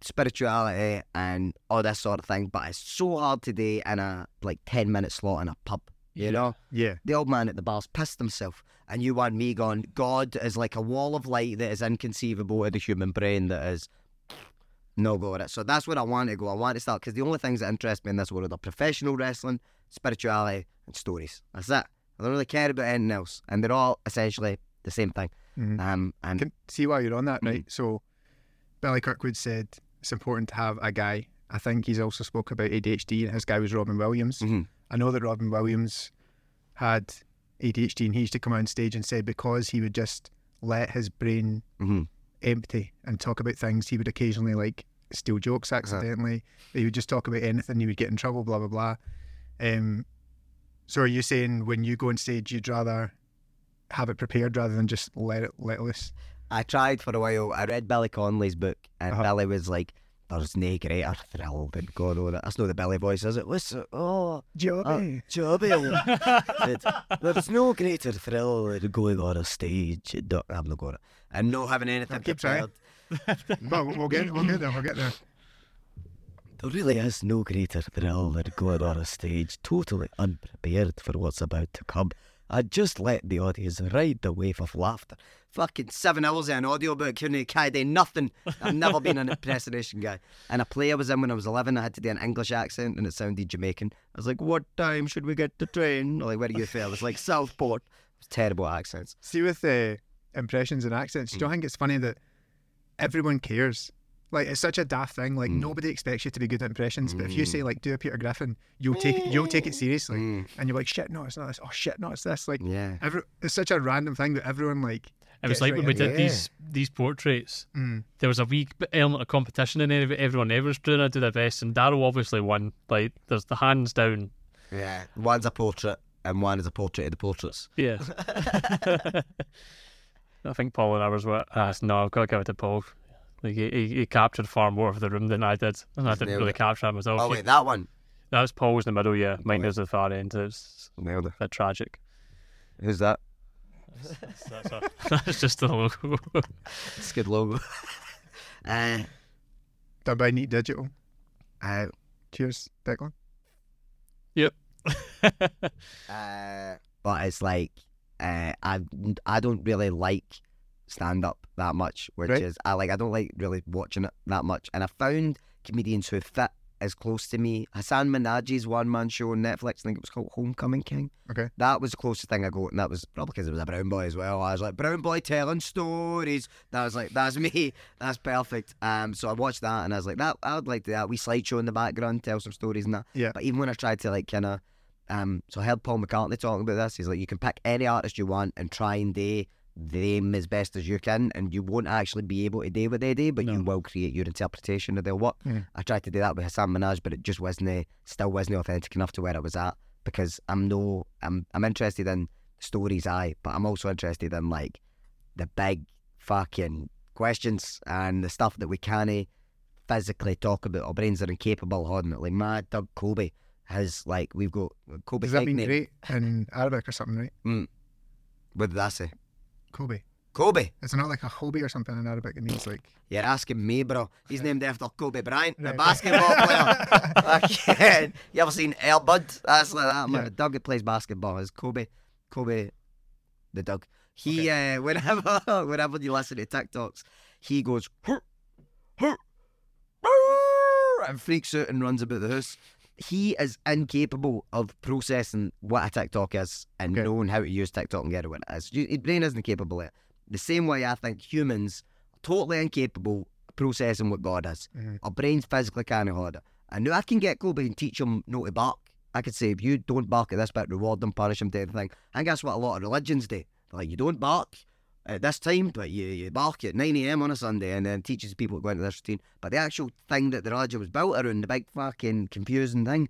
spirituality 0.00 1.02
and 1.14 1.54
all 1.70 1.82
this 1.82 1.98
sort 1.98 2.20
of 2.20 2.26
thing, 2.26 2.46
but 2.46 2.68
it's 2.68 2.78
so 2.78 3.18
hard 3.18 3.42
today 3.42 3.82
in 3.84 3.98
a 3.98 4.26
like 4.42 4.60
ten 4.66 4.90
minute 4.90 5.12
slot 5.12 5.42
in 5.42 5.48
a 5.48 5.56
pub. 5.64 5.80
You 6.14 6.30
know? 6.30 6.54
Yeah. 6.70 6.94
the 7.04 7.14
old 7.14 7.28
man 7.28 7.48
at 7.48 7.56
the 7.56 7.62
bar's 7.62 7.88
pissed 7.88 8.20
himself, 8.20 8.62
and 8.88 9.02
you 9.02 9.14
want 9.14 9.34
me 9.34 9.54
going, 9.54 9.86
God 9.94 10.36
is 10.36 10.56
like 10.56 10.76
a 10.76 10.80
wall 10.80 11.16
of 11.16 11.26
light 11.26 11.58
that 11.58 11.70
is 11.70 11.82
inconceivable 11.82 12.64
to 12.64 12.70
the 12.70 12.78
human 12.78 13.10
brain 13.12 13.48
that 13.48 13.66
is 13.72 13.88
no 14.96 15.18
go 15.18 15.34
at 15.34 15.40
it. 15.40 15.50
So 15.50 15.62
that's 15.62 15.86
where 15.88 15.98
I 15.98 16.02
want 16.02 16.30
to 16.30 16.36
go. 16.36 16.48
I 16.48 16.54
want 16.54 16.76
to 16.76 16.80
start 16.80 17.00
because 17.00 17.14
the 17.14 17.22
only 17.22 17.38
things 17.38 17.60
that 17.60 17.68
interest 17.68 18.04
me 18.04 18.10
in 18.10 18.16
this 18.16 18.30
world 18.30 18.52
are 18.52 18.58
professional 18.58 19.16
wrestling, 19.16 19.60
spirituality, 19.90 20.66
and 20.86 20.94
stories. 20.96 21.42
That's 21.52 21.68
it. 21.68 21.84
I 22.18 22.22
don't 22.22 22.30
really 22.30 22.44
care 22.44 22.70
about 22.70 22.84
anything 22.86 23.10
else, 23.10 23.42
and 23.48 23.62
they're 23.64 23.72
all 23.72 23.98
essentially 24.06 24.58
the 24.84 24.90
same 24.90 25.10
thing. 25.10 25.30
Mhm. 25.58 25.80
Um, 25.80 26.14
and 26.22 26.38
Can 26.38 26.52
see 26.68 26.86
why 26.86 27.00
you're 27.00 27.14
on 27.14 27.24
that, 27.24 27.38
Mm-hmm. 27.42 27.46
right? 27.48 27.64
So, 27.72 28.02
Billy 28.80 29.00
Kirkwood 29.00 29.36
said 29.36 29.68
it's 30.00 30.12
important 30.12 30.48
to 30.50 30.54
have 30.56 30.78
a 30.82 30.92
guy. 30.92 31.26
I 31.50 31.58
think 31.58 31.86
he's 31.86 31.98
also 32.00 32.22
spoke 32.22 32.50
about 32.52 32.70
ADHD, 32.70 33.24
and 33.24 33.32
his 33.32 33.44
guy 33.44 33.58
was 33.58 33.72
Robin 33.74 33.96
Williams. 33.98 34.38
Mhm. 34.40 34.66
I 34.90 34.96
know 34.96 35.10
that 35.10 35.22
Robin 35.22 35.50
Williams 35.50 36.12
had 36.74 37.14
ADHD, 37.62 38.06
and 38.06 38.14
he 38.14 38.20
used 38.22 38.32
to 38.32 38.38
come 38.38 38.52
on 38.52 38.66
stage 38.66 38.94
and 38.94 39.04
say 39.04 39.20
because 39.20 39.70
he 39.70 39.80
would 39.80 39.94
just 39.94 40.30
let 40.62 40.90
his 40.90 41.08
brain 41.08 41.62
Mhm. 41.80 42.08
empty 42.42 42.92
and 43.04 43.20
talk 43.20 43.40
about 43.40 43.56
things, 43.56 43.88
he 43.88 43.98
would 43.98 44.08
occasionally 44.08 44.54
like 44.54 44.84
steal 45.12 45.38
jokes 45.38 45.70
Uh-huh. 45.72 45.78
accidentally. 45.78 46.42
He 46.72 46.84
would 46.84 46.94
just 46.94 47.08
talk 47.08 47.28
about 47.28 47.42
anything. 47.42 47.78
He 47.80 47.86
would 47.86 47.96
get 47.96 48.10
in 48.10 48.16
trouble. 48.16 48.44
Blah 48.44 48.58
blah 48.58 48.68
blah. 48.68 48.96
Um, 49.60 50.04
so 50.86 51.02
are 51.02 51.06
you 51.06 51.22
saying 51.22 51.64
when 51.66 51.84
you 51.84 51.96
go 51.96 52.08
on 52.08 52.16
stage, 52.16 52.50
you'd 52.52 52.68
rather 52.68 53.12
have 53.90 54.08
it 54.08 54.16
prepared 54.18 54.56
rather 54.56 54.74
than 54.74 54.86
just 54.88 55.16
let 55.16 55.42
it 55.42 55.52
let 55.58 55.80
loose? 55.80 56.12
I 56.50 56.62
tried 56.62 57.00
for 57.02 57.14
a 57.16 57.20
while. 57.20 57.52
I 57.52 57.64
read 57.64 57.88
Billy 57.88 58.08
Connolly's 58.08 58.54
book, 58.54 58.78
and 59.00 59.12
Uh-huh. 59.14 59.22
Billy 59.22 59.46
was 59.46 59.68
like, 59.68 59.94
there's 60.30 60.56
nae 60.56 60.78
greater 60.78 61.14
thrill 61.30 61.70
than 61.72 61.88
going 61.94 62.18
on 62.18 62.34
it. 62.34 62.40
That's 62.42 62.58
not 62.58 62.66
the 62.66 62.74
Billy 62.74 62.96
voice, 62.96 63.24
is 63.24 63.36
it? 63.36 63.46
Listen, 63.46 63.84
oh, 63.92 64.42
Joby. 64.56 64.88
Uh, 64.88 65.20
Jobby. 65.30 66.80
There's 67.20 67.50
no 67.50 67.74
greater 67.74 68.12
thrill 68.12 68.64
than 68.64 68.90
going 68.90 69.20
on 69.20 69.36
a 69.36 69.44
stage. 69.44 70.16
No, 70.30 70.42
I'm 70.48 70.66
not 70.68 70.78
going 70.78 70.94
to. 70.94 71.00
And 71.30 71.50
not 71.50 71.66
having 71.66 71.88
anything 71.88 72.20
keep 72.20 72.38
trying. 72.38 72.68
prepared. 73.08 73.60
well, 73.70 73.86
we'll 73.86 74.08
get 74.08 74.32
we'll 74.32 74.44
get 74.44 74.60
there. 74.60 74.70
We'll 74.70 74.82
get 74.82 74.96
there. 74.96 75.12
There 76.60 76.70
really 76.70 76.96
is 76.96 77.22
no 77.22 77.42
greater 77.42 77.82
thrill 77.82 78.30
than 78.30 78.44
going 78.56 78.82
on 78.82 78.96
a 78.96 79.04
stage 79.04 79.60
totally 79.62 80.08
unprepared 80.18 80.94
for 81.00 81.12
what's 81.18 81.42
about 81.42 81.72
to 81.74 81.84
come. 81.84 82.10
I 82.50 82.62
just 82.62 83.00
let 83.00 83.26
the 83.28 83.40
audience 83.40 83.80
ride 83.80 84.20
the 84.22 84.32
wave 84.32 84.60
of 84.60 84.74
laughter. 84.74 85.16
Fucking 85.48 85.90
seven 85.90 86.24
hours 86.24 86.48
of 86.48 86.56
an 86.56 86.66
audiobook, 86.66 87.16
couldn't 87.16 87.46
carry 87.46 87.84
nothing. 87.84 88.32
I've 88.60 88.74
never 88.74 89.00
been 89.00 89.18
an 89.18 89.28
impersonation 89.28 90.00
guy. 90.00 90.18
And 90.50 90.60
a 90.60 90.64
play 90.64 90.92
I 90.92 90.96
was 90.96 91.10
in 91.10 91.20
when 91.20 91.30
I 91.30 91.34
was 91.34 91.46
11, 91.46 91.76
I 91.78 91.82
had 91.82 91.94
to 91.94 92.00
do 92.00 92.10
an 92.10 92.18
English 92.18 92.52
accent 92.52 92.98
and 92.98 93.06
it 93.06 93.14
sounded 93.14 93.48
Jamaican. 93.48 93.92
I 93.94 94.18
was 94.18 94.26
like, 94.26 94.40
what 94.40 94.64
time 94.76 95.06
should 95.06 95.26
we 95.26 95.34
get 95.34 95.58
the 95.58 95.66
train? 95.66 96.20
Or 96.20 96.26
Like, 96.26 96.38
where 96.38 96.48
do 96.48 96.58
you 96.58 96.66
feel? 96.66 96.88
It 96.88 96.90
was 96.90 97.02
like 97.02 97.18
Southport. 97.18 97.82
It 97.82 98.18
was 98.18 98.28
terrible 98.28 98.66
accents. 98.66 99.16
See 99.20 99.42
with 99.42 99.64
uh, 99.64 99.96
impressions 100.34 100.84
and 100.84 100.92
accents, 100.92 101.32
do 101.32 101.44
you 101.44 101.50
think 101.50 101.64
it's 101.64 101.76
funny 101.76 101.98
that 101.98 102.18
everyone 102.98 103.38
cares? 103.38 103.90
Like 104.34 104.48
it's 104.48 104.60
such 104.60 104.76
a 104.78 104.84
daft 104.84 105.16
thing. 105.16 105.36
Like 105.36 105.50
Mm. 105.50 105.60
nobody 105.60 105.88
expects 105.88 106.24
you 106.24 106.30
to 106.32 106.40
be 106.40 106.46
good 106.46 106.62
at 106.62 106.66
impressions, 106.70 107.14
but 107.14 107.24
if 107.26 107.32
you 107.32 107.44
say 107.46 107.62
like 107.62 107.80
do 107.80 107.94
a 107.94 107.98
Peter 107.98 108.16
Griffin, 108.18 108.56
you'll 108.78 108.94
take 108.96 109.16
it, 109.16 109.26
you'll 109.32 109.46
take 109.46 109.66
it 109.66 109.74
seriously, 109.74 110.18
Mm. 110.18 110.46
and 110.58 110.68
you're 110.68 110.76
like 110.76 110.88
shit, 110.88 111.08
no, 111.10 111.24
it's 111.24 111.36
not 111.36 111.46
this. 111.46 111.60
Oh 111.64 111.70
shit, 111.72 111.98
no, 111.98 112.10
it's 112.10 112.24
this. 112.24 112.46
Like 112.48 112.60
Yeah. 112.62 112.98
every, 113.00 113.22
it's 113.40 113.54
such 113.54 113.70
a 113.70 113.80
random 113.80 114.14
thing 114.14 114.34
that 114.34 114.46
everyone 114.46 114.82
like. 114.82 115.10
It 115.42 115.48
was 115.48 115.60
like 115.60 115.72
right 115.72 115.78
when 115.78 115.86
we 115.86 115.92
into. 115.92 116.08
did 116.08 116.16
these 116.16 116.50
these 116.70 116.90
portraits. 116.90 117.66
Mm. 117.76 118.04
There 118.18 118.28
was 118.28 118.38
a 118.38 118.44
wee 118.46 118.66
element 118.92 119.22
of 119.22 119.28
competition 119.28 119.80
in 119.82 119.90
it. 119.90 120.10
Everyone 120.12 120.50
ever 120.50 120.68
was 120.68 120.78
trying 120.78 120.98
to 120.98 121.08
do 121.08 121.20
their 121.20 121.30
best, 121.32 121.62
and 121.62 121.74
Daryl 121.74 122.02
obviously 122.02 122.40
won. 122.40 122.72
Like 122.88 123.12
there's 123.28 123.44
the 123.44 123.56
hands 123.56 123.92
down. 123.92 124.30
Yeah. 124.72 125.04
One's 125.16 125.46
a 125.46 125.50
portrait 125.50 125.98
and 126.24 126.40
one 126.42 126.58
is 126.58 126.66
a 126.66 126.70
portrait 126.70 127.04
of 127.04 127.10
the 127.12 127.16
portraits. 127.18 127.68
Yeah. 127.76 127.98
I 130.46 130.52
think 130.52 130.74
Paul 130.74 130.94
and 130.96 131.04
I 131.04 131.08
was 131.08 131.24
what? 131.24 131.46
Ah, 131.54 131.72
no, 131.82 132.04
I've 132.04 132.10
got 132.10 132.22
to 132.22 132.26
give 132.26 132.40
it 132.40 132.44
to 132.46 132.54
Paul. 132.54 132.84
Like 133.44 133.54
he, 133.54 133.68
he, 133.70 133.88
he 133.88 134.06
captured 134.06 134.48
far 134.48 134.70
more 134.72 134.88
of 134.88 134.98
the 135.00 135.10
room 135.10 135.28
than 135.28 135.42
I 135.44 135.54
did, 135.54 135.76
and 135.96 136.08
I 136.08 136.14
didn't 136.14 136.28
nailed 136.30 136.38
really 136.40 136.50
it. 136.50 136.56
capture 136.56 136.86
that 136.86 136.92
myself. 136.94 137.20
Oh, 137.20 137.28
wait, 137.28 137.44
that 137.44 137.64
one. 137.66 137.86
That 138.30 138.40
was 138.40 138.50
Paul's 138.52 138.86
in 138.86 138.94
the 138.94 138.98
middle, 138.98 139.14
yeah. 139.14 139.36
Mine 139.44 139.62
was 139.62 139.78
at 139.78 139.82
the 139.82 139.86
far 139.86 140.10
end. 140.12 140.34
It's 140.34 140.90
Nailed 140.98 141.26
it. 141.26 141.32
a 141.36 141.44
bit 141.44 141.50
tragic. 141.52 142.00
Who's 142.80 142.98
that? 142.98 143.20
That's, 144.50 144.72
a, 144.72 144.80
that's 145.08 145.40
just 145.40 145.60
the 145.60 145.68
logo. 145.68 146.16
It's 146.96 147.10
a 147.12 147.14
good 147.14 147.28
logo. 147.28 147.60
uh, 148.66 148.98
Done 150.04 150.16
by 150.16 150.30
Neat 150.32 150.50
Digital. 150.50 150.88
uh, 151.62 151.86
Cheers, 152.32 152.68
Declan. 152.84 153.12
Uh, 156.08 156.74
but 157.02 157.24
it's 157.26 157.40
like 157.40 157.72
uh, 158.20 158.52
I 158.62 158.80
I 159.24 159.40
don't 159.40 159.62
really 159.64 159.88
like 159.90 160.24
stand 160.86 161.24
up 161.24 161.46
that 161.56 161.74
much, 161.74 162.10
which 162.16 162.30
Right. 162.30 162.42
is 162.42 162.56
I 162.64 162.74
like 162.74 162.90
I 162.90 162.96
don't 162.96 163.12
like 163.12 163.30
really 163.36 163.62
watching 163.66 164.04
it 164.04 164.12
that 164.26 164.44
much. 164.44 164.68
And 164.74 164.82
I 164.84 164.86
found 164.98 165.38
comedians 165.64 166.08
who 166.08 166.20
fit 166.20 166.50
as 166.80 166.94
close 166.94 167.28
to 167.28 167.38
me. 167.38 167.66
Hasan 167.74 168.10
Minhaj's 168.10 168.66
one 168.66 168.90
man 168.90 169.08
show 169.08 169.30
on 169.30 169.38
Netflix, 169.42 169.78
I 169.80 169.82
think 169.88 169.96
it 169.98 170.02
was 170.02 170.10
called 170.10 170.28
Homecoming 170.34 170.82
King. 170.82 171.10
Okay. 171.30 171.48
That 171.56 171.80
was 171.80 171.92
the 171.92 171.96
closest 171.96 172.28
thing 172.28 172.44
I 172.44 172.50
got, 172.50 172.72
and 172.72 172.78
that 172.78 172.90
was 172.90 173.06
probably 173.06 173.32
because 173.32 173.48
it 173.48 173.52
was 173.52 173.60
a 173.60 173.64
brown 173.64 173.88
boy 173.88 174.04
as 174.04 174.16
well. 174.16 174.42
I 174.42 174.52
was 174.52 174.60
like, 174.60 174.76
brown 174.76 175.00
boy 175.00 175.20
telling 175.20 175.60
stories. 175.60 176.48
That 176.72 176.84
was 176.84 176.94
like, 176.94 177.10
that's 177.10 177.36
me. 177.38 177.72
That's 178.00 178.18
perfect. 178.18 178.74
Um, 178.82 179.14
so 179.14 179.28
I 179.28 179.32
watched 179.32 179.62
that, 179.62 179.84
and 179.84 179.94
I 179.94 179.96
was 179.96 180.06
like, 180.06 180.18
that 180.18 180.36
I 180.42 180.56
would 180.56 180.66
like 180.68 180.84
to 180.84 180.90
do 180.90 180.92
that. 180.92 181.08
We 181.08 181.16
slideshow 181.16 181.58
in 181.58 181.64
the 181.64 181.72
background, 181.72 182.22
tell 182.22 182.40
some 182.40 182.52
stories 182.52 182.84
and 182.84 182.94
that. 182.94 183.06
Yeah. 183.14 183.30
But 183.32 183.44
even 183.44 183.58
when 183.60 183.70
I 183.70 183.74
tried 183.74 184.00
to 184.00 184.10
like 184.10 184.26
kind 184.26 184.44
of, 184.44 184.60
um, 185.08 185.42
so 185.48 185.60
I 185.62 185.64
heard 185.64 185.82
Paul 185.82 186.00
McCartney 186.00 186.38
talking 186.38 186.62
about 186.62 186.74
this. 186.74 186.96
He's 186.96 187.08
like, 187.08 187.18
you 187.18 187.26
can 187.26 187.38
pick 187.38 187.60
any 187.64 187.86
artist 187.86 188.18
you 188.18 188.26
want 188.26 188.52
and 188.58 188.70
try 188.70 188.96
and 188.96 189.14
do 189.14 189.44
them 189.76 190.34
as 190.34 190.46
best 190.46 190.76
as 190.76 190.88
you 190.88 190.98
can, 190.98 191.32
and 191.34 191.52
you 191.52 191.62
won't 191.62 191.88
actually 191.88 192.22
be 192.22 192.44
able 192.44 192.62
to 192.62 192.70
do 192.70 192.90
what 192.90 193.00
they 193.00 193.14
do, 193.14 193.32
but 193.32 193.46
you 193.46 193.62
will 193.62 193.82
create 193.82 194.14
your 194.14 194.24
interpretation 194.24 194.96
of 194.98 195.04
their 195.04 195.16
work. 195.16 195.36
Mm. 195.44 195.66
I 195.74 195.82
tried 195.82 196.04
to 196.04 196.10
do 196.10 196.20
that 196.20 196.36
with 196.36 196.44
Hasan 196.44 196.70
Minhaj, 196.70 197.00
but 197.02 197.12
it 197.12 197.22
just 197.22 197.40
wasn't, 197.40 197.70
uh, 197.70 197.82
still 198.04 198.30
wasn't 198.30 198.56
authentic 198.56 198.94
enough 198.94 199.12
to 199.12 199.22
where 199.22 199.36
I 199.36 199.40
was 199.40 199.56
at 199.56 199.76
because 200.04 200.38
I'm 200.48 200.68
no, 200.68 201.06
I'm, 201.22 201.46
I'm 201.54 201.64
interested 201.64 202.06
in 202.06 202.28
stories, 202.60 203.06
I, 203.06 203.34
but 203.42 203.54
I'm 203.54 203.66
also 203.66 203.90
interested 203.90 204.32
in 204.32 204.48
like 204.48 204.80
the 205.34 205.46
big 205.46 205.86
fucking 206.18 206.88
questions 207.14 207.80
and 207.86 208.22
the 208.22 208.28
stuff 208.28 208.56
that 208.58 208.68
we 208.68 208.76
can't 208.76 209.28
physically 209.88 210.36
talk 210.36 210.66
about. 210.66 210.82
Our 210.82 210.94
brains 210.94 211.22
are 211.22 211.30
incapable 211.30 211.82
of 211.82 211.88
holding 211.88 212.12
it. 212.12 212.20
Like 212.20 212.32
my 212.32 212.62
Doug 212.70 212.88
Kobe 212.94 213.30
has 213.64 214.06
like 214.06 214.32
we've 214.34 214.52
got 214.52 214.72
Kobe. 215.06 215.26
Does 215.26 215.32
that 215.32 215.44
mean 215.44 215.56
great 215.56 215.90
in 216.08 216.46
Arabic 216.52 216.88
or 216.88 216.92
something, 216.92 217.16
right? 217.16 217.32
What 218.54 218.70
did 218.70 218.78
I 218.78 218.88
say? 218.88 219.10
Kobe. 219.74 220.00
Kobe. 220.32 220.70
It's 220.82 220.94
not 220.94 221.08
like 221.08 221.22
a 221.22 221.28
Hobie 221.28 221.62
or 221.62 221.68
something 221.68 221.96
in 221.98 222.06
Arabic. 222.06 222.36
It 222.36 222.42
means 222.42 222.66
like 222.66 222.80
You're 223.10 223.22
asking 223.22 223.64
me, 223.64 223.82
bro. 223.82 224.08
He's 224.28 224.42
named 224.42 224.62
after 224.62 224.86
Kobe 224.88 225.20
Bryant, 225.22 225.56
the 225.58 225.64
Right. 225.70 225.76
basketball 225.76 226.34
player. 226.46 228.12
You 228.32 228.42
ever 228.42 228.50
seen 228.50 228.74
Air 228.80 229.00
Bud? 229.00 229.24
That's 229.44 229.72
like 229.74 229.92
that, 229.92 230.08
man. 230.10 230.24
Yeah. 230.24 230.30
Doug 230.34 230.52
that 230.54 230.64
plays 230.64 230.82
basketball 230.82 231.38
is 231.38 231.50
Kobe. 231.50 231.86
Kobe, 232.30 232.70
the 233.52 233.62
Doug. 233.62 233.84
He, 234.14 234.48
uh, 234.50 234.80
whenever, 234.86 235.40
whenever 235.66 235.98
you 235.98 236.12
listen 236.12 236.36
to 236.38 236.46
TikToks, 236.46 237.02
he 237.40 237.62
goes, 237.62 237.88
"Hur, 238.04 238.20
hur, 238.98 239.16
hur," 240.02 241.02
and 241.08 241.20
freaks 241.20 241.54
out 241.54 241.68
and 241.68 241.82
runs 241.82 242.02
about 242.02 242.20
the 242.22 242.28
house. 242.28 242.56
He 242.96 243.32
is 243.40 243.58
incapable 243.66 244.44
of 244.52 244.78
processing 244.80 245.52
what 245.60 245.84
a 245.86 245.90
TikTok 245.90 246.34
is 246.34 246.66
and 246.78 246.92
Okay. 246.96 247.02
knowing 247.04 247.28
how 247.28 247.40
to 247.40 247.48
use 247.48 247.70
TikTok 247.70 248.02
and 248.04 248.10
get 248.12 248.24
it 248.24 248.28
what 248.28 248.42
it 248.48 248.54
is. 248.56 248.70
His 248.72 248.98
brain 248.98 249.22
isn't 249.22 249.42
capable 249.42 249.80
of 249.80 249.86
it. 249.88 249.92
The 250.30 250.38
same 250.38 250.66
way 250.66 250.84
I 250.86 250.94
think 250.94 251.20
humans 251.20 251.82
are 252.14 252.18
totally 252.22 252.60
incapable 252.60 253.28
of 253.48 253.56
processing 253.56 254.10
what 254.10 254.22
God 254.22 254.46
is. 254.46 254.68
Mhm. 254.76 254.98
Our 255.02 255.10
brains 255.10 255.44
physically 255.44 255.84
can't 255.84 256.08
hold 256.08 256.36
it. 256.36 256.42
I 256.70 256.78
know 256.78 256.92
I 256.92 257.02
can 257.02 257.18
get 257.18 257.38
Kobe 257.40 257.66
and 257.66 257.76
teach 257.76 258.00
him 258.00 258.22
not 258.26 258.44
to 258.46 258.52
bark. 258.52 258.78
I 259.12 259.22
could 259.22 259.34
say, 259.34 259.50
if 259.50 259.62
you 259.62 259.78
don't 259.78 260.08
bark 260.10 260.32
at 260.32 260.38
this 260.38 260.50
bit, 260.50 260.68
reward 260.68 261.00
them, 261.00 261.12
punish 261.12 261.38
them, 261.38 261.50
do 261.50 261.58
everything. 261.60 261.90
I 262.14 262.18
think 262.18 262.28
that's 262.28 262.42
what 262.42 262.54
a 262.54 262.58
lot 262.58 262.76
of 262.76 262.82
religions 262.82 263.28
do. 263.28 263.36
They're 263.70 263.78
like, 263.80 263.90
you 263.90 263.96
don't 263.96 264.18
bark 264.18 264.56
Uh, 265.08 265.12
at 265.14 265.22
this 265.22 265.38
time, 265.38 265.68
but 265.68 265.90
you, 265.90 266.06
you 266.06 266.30
bark 266.30 266.64
at 266.64 266.74
9 266.74 266.96
a.m. 266.96 267.22
on 267.22 267.30
a 267.30 267.36
Sunday 267.36 267.72
and 267.72 267.84
then 267.84 268.02
teaches 268.02 268.34
people 268.34 268.58
to 268.58 268.62
go 268.62 268.70
into 268.70 268.82
this 268.82 269.00
routine. 269.02 269.20
But 269.40 269.52
the 269.52 269.58
actual 269.58 269.90
thing 270.08 270.30
that 270.30 270.44
the 270.44 270.50
religion 270.50 270.80
was 270.80 270.88
built 270.88 271.16
around, 271.16 271.42
the 271.42 271.46
big 271.46 271.66
fucking 271.74 272.28
confusing 272.28 272.84
thing, 272.84 273.08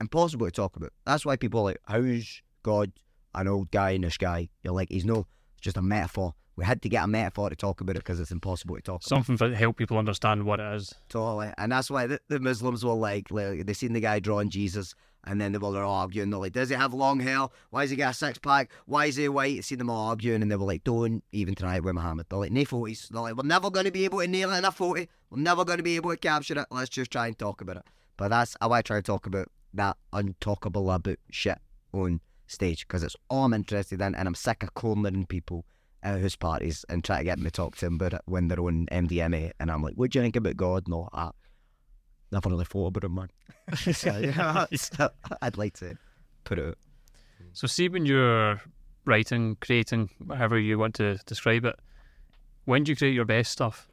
impossible 0.00 0.46
to 0.46 0.52
talk 0.52 0.76
about. 0.76 0.92
That's 1.04 1.26
why 1.26 1.36
people 1.36 1.60
are 1.60 1.64
like, 1.64 1.80
how's 1.86 2.42
God 2.62 2.92
an 3.34 3.48
old 3.48 3.70
guy 3.70 3.90
in 3.90 4.02
the 4.02 4.10
sky? 4.10 4.48
You're 4.62 4.74
like, 4.74 4.88
he's 4.90 5.04
no, 5.04 5.26
it's 5.52 5.62
just 5.62 5.76
a 5.76 5.82
metaphor. 5.82 6.34
We 6.56 6.64
had 6.64 6.82
to 6.82 6.88
get 6.88 7.02
a 7.02 7.08
metaphor 7.08 7.50
to 7.50 7.56
talk 7.56 7.80
about 7.80 7.96
it 7.96 8.04
because 8.04 8.20
it's 8.20 8.30
impossible 8.30 8.76
to 8.76 8.82
talk 8.82 9.02
about. 9.04 9.08
Something 9.08 9.36
to 9.38 9.56
help 9.56 9.76
people 9.76 9.98
understand 9.98 10.44
what 10.44 10.60
it 10.60 10.74
is. 10.74 10.94
Totally. 11.08 11.52
And 11.58 11.72
that's 11.72 11.90
why 11.90 12.06
the, 12.06 12.20
the 12.28 12.38
Muslims 12.38 12.84
were 12.84 12.92
like, 12.92 13.30
like, 13.30 13.66
they 13.66 13.72
seen 13.72 13.92
the 13.92 14.00
guy 14.00 14.20
drawing 14.20 14.50
Jesus 14.50 14.94
and 15.26 15.40
then 15.40 15.52
they 15.52 15.58
were 15.58 15.84
arguing. 15.84 16.30
They're 16.30 16.38
like, 16.38 16.52
does 16.52 16.68
he 16.68 16.74
have 16.74 16.94
long 16.94 17.20
hair? 17.20 17.46
Why 17.70 17.82
has 17.82 17.90
he 17.90 17.96
got 17.96 18.12
a 18.12 18.14
six 18.14 18.38
pack? 18.38 18.70
Why 18.86 19.06
is 19.06 19.16
he 19.16 19.28
white? 19.28 19.64
See 19.64 19.74
them 19.74 19.90
all 19.90 20.08
arguing 20.08 20.42
and 20.42 20.50
they 20.50 20.56
were 20.56 20.66
like, 20.66 20.84
don't 20.84 21.22
even 21.32 21.54
try 21.54 21.76
it 21.76 21.84
with 21.84 21.94
Muhammad. 21.94 22.26
They're 22.28 22.38
like, 22.38 22.68
photos. 22.68 23.08
They're 23.08 23.22
like, 23.22 23.36
we're 23.36 23.46
never 23.46 23.70
going 23.70 23.86
to 23.86 23.92
be 23.92 24.04
able 24.04 24.20
to 24.20 24.28
nail 24.28 24.52
it 24.52 24.58
in 24.58 24.64
a 24.64 24.72
photo. 24.72 25.06
We're 25.30 25.40
never 25.40 25.64
going 25.64 25.78
to 25.78 25.82
be 25.82 25.96
able 25.96 26.10
to 26.10 26.16
capture 26.16 26.58
it. 26.58 26.66
Let's 26.70 26.90
just 26.90 27.10
try 27.10 27.26
and 27.26 27.38
talk 27.38 27.60
about 27.60 27.76
it. 27.76 27.84
But 28.16 28.28
that's 28.28 28.56
how 28.60 28.72
I 28.72 28.82
try 28.82 28.98
to 28.98 29.02
talk 29.02 29.26
about 29.26 29.48
that 29.74 29.96
untalkable 30.12 30.94
about 30.94 31.18
shit 31.30 31.58
on 31.92 32.20
stage 32.46 32.86
because 32.86 33.02
it's 33.02 33.16
all 33.28 33.44
I'm 33.44 33.54
interested 33.54 34.00
in 34.00 34.14
and 34.14 34.28
I'm 34.28 34.34
sick 34.34 34.62
of 34.62 34.74
cornering 34.74 35.26
people 35.26 35.64
at 36.02 36.20
house 36.20 36.36
parties 36.36 36.84
and 36.88 37.02
try 37.02 37.18
to 37.18 37.24
get 37.24 37.38
them 37.38 37.44
to 37.44 37.50
talk 37.50 37.76
to 37.76 37.86
them 37.86 37.94
about 37.94 38.14
it 38.14 38.20
when 38.26 38.48
they're 38.48 38.60
on 38.60 38.86
MDMA. 38.92 39.52
And 39.58 39.70
I'm 39.70 39.82
like, 39.82 39.94
what 39.94 40.10
do 40.10 40.18
you 40.18 40.22
think 40.22 40.36
about 40.36 40.56
God? 40.56 40.86
No, 40.86 41.08
I 41.12 41.30
never 42.34 42.50
really 42.50 42.64
thought 42.64 42.88
about 42.88 43.04
him, 43.04 43.14
man. 43.14 43.30
so, 43.76 44.18
yeah, 44.18 44.66
so 44.74 45.10
I'd 45.40 45.56
like 45.56 45.74
to 45.78 45.96
put 46.44 46.58
it 46.58 46.68
out. 46.68 46.78
So, 47.52 47.66
see, 47.66 47.88
when 47.88 48.04
you're 48.04 48.60
writing, 49.04 49.56
creating, 49.60 50.10
however 50.28 50.58
you 50.58 50.78
want 50.78 50.94
to 50.96 51.16
describe 51.26 51.64
it, 51.64 51.76
when 52.64 52.84
do 52.84 52.92
you 52.92 52.96
create 52.96 53.14
your 53.14 53.24
best 53.24 53.52
stuff? 53.52 53.88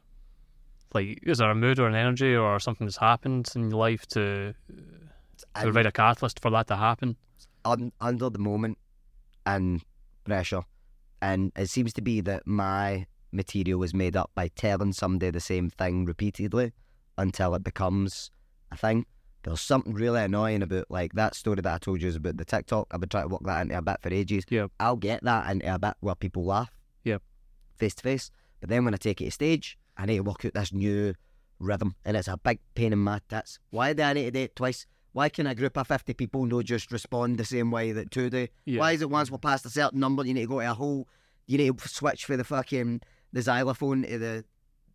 Like, 0.92 1.20
is 1.22 1.38
there 1.38 1.50
a 1.50 1.54
mood 1.54 1.78
or 1.78 1.86
an 1.86 1.94
energy 1.94 2.36
or 2.36 2.60
something 2.60 2.86
that's 2.86 2.98
happened 2.98 3.48
in 3.54 3.70
your 3.70 3.78
life 3.78 4.06
to, 4.08 4.52
to 4.52 5.46
And 5.54 5.62
provide 5.64 5.86
a 5.86 5.92
catalyst 5.92 6.40
for 6.40 6.50
that 6.50 6.66
to 6.68 6.76
happen? 6.76 7.16
un- 7.64 7.92
under 8.00 8.28
the 8.30 8.38
moment 8.38 8.78
and 9.46 9.82
pressure. 10.24 10.62
And 11.20 11.52
it 11.56 11.68
seems 11.68 11.92
to 11.94 12.02
be 12.02 12.20
that 12.22 12.46
my 12.46 13.06
material 13.30 13.82
is 13.82 13.94
made 13.94 14.16
up 14.16 14.30
by 14.34 14.48
telling 14.48 14.92
somebody 14.92 15.30
the 15.30 15.40
same 15.40 15.70
thing 15.70 16.04
repeatedly 16.04 16.72
until 17.18 17.54
it 17.54 17.64
becomes 17.64 18.30
a 18.70 18.76
thing. 18.76 19.06
There's 19.42 19.60
something 19.60 19.92
really 19.92 20.22
annoying 20.22 20.62
about 20.62 20.86
like 20.88 21.14
that 21.14 21.34
story 21.34 21.56
that 21.56 21.74
I 21.74 21.78
told 21.78 22.00
you 22.00 22.08
is 22.08 22.16
about 22.16 22.36
the 22.36 22.44
TikTok. 22.44 22.88
I've 22.90 23.00
been 23.00 23.08
trying 23.08 23.24
to 23.24 23.28
work 23.28 23.42
that 23.44 23.62
into 23.62 23.76
a 23.76 23.82
bit 23.82 24.00
for 24.00 24.12
ages. 24.12 24.44
Yeah. 24.48 24.68
I'll 24.78 24.96
get 24.96 25.24
that 25.24 25.50
into 25.50 25.74
a 25.74 25.78
bit 25.78 25.94
where 26.00 26.14
people 26.14 26.44
laugh. 26.44 26.70
Yeah. 27.02 27.18
Face 27.76 27.94
to 27.96 28.02
face. 28.02 28.30
But 28.60 28.68
then 28.68 28.84
when 28.84 28.94
I 28.94 28.98
take 28.98 29.20
it 29.20 29.26
to 29.26 29.30
stage, 29.32 29.76
I 29.96 30.06
need 30.06 30.18
to 30.18 30.22
work 30.22 30.44
out 30.44 30.54
this 30.54 30.72
new 30.72 31.14
rhythm, 31.58 31.94
and 32.04 32.16
it's 32.16 32.28
a 32.28 32.36
big 32.36 32.60
pain 32.74 32.92
in 32.92 32.98
my 32.98 33.20
tits. 33.28 33.58
Why 33.70 33.92
do 33.92 34.02
I 34.02 34.12
need 34.12 34.24
to 34.24 34.30
do 34.30 34.40
it 34.40 34.56
twice? 34.56 34.86
Why 35.12 35.28
can 35.28 35.46
a 35.46 35.54
group 35.54 35.76
of 35.76 35.86
50 35.86 36.14
people 36.14 36.46
not 36.46 36.64
just 36.64 36.90
respond 36.90 37.38
the 37.38 37.44
same 37.44 37.70
way 37.70 37.92
that 37.92 38.10
two 38.10 38.30
do? 38.30 38.48
Yeah. 38.64 38.80
Why 38.80 38.92
is 38.92 39.02
it 39.02 39.10
once 39.10 39.30
we're 39.30 39.38
past 39.38 39.66
a 39.66 39.70
certain 39.70 40.00
number, 40.00 40.24
you 40.24 40.34
need 40.34 40.42
to 40.42 40.48
go 40.48 40.60
to 40.60 40.70
a 40.70 40.74
whole, 40.74 41.08
you 41.46 41.58
need 41.58 41.76
to 41.76 41.88
switch 41.88 42.24
for 42.24 42.36
the 42.36 42.44
fucking, 42.44 43.02
the 43.32 43.42
xylophone 43.42 44.02
to 44.04 44.18
the 44.18 44.44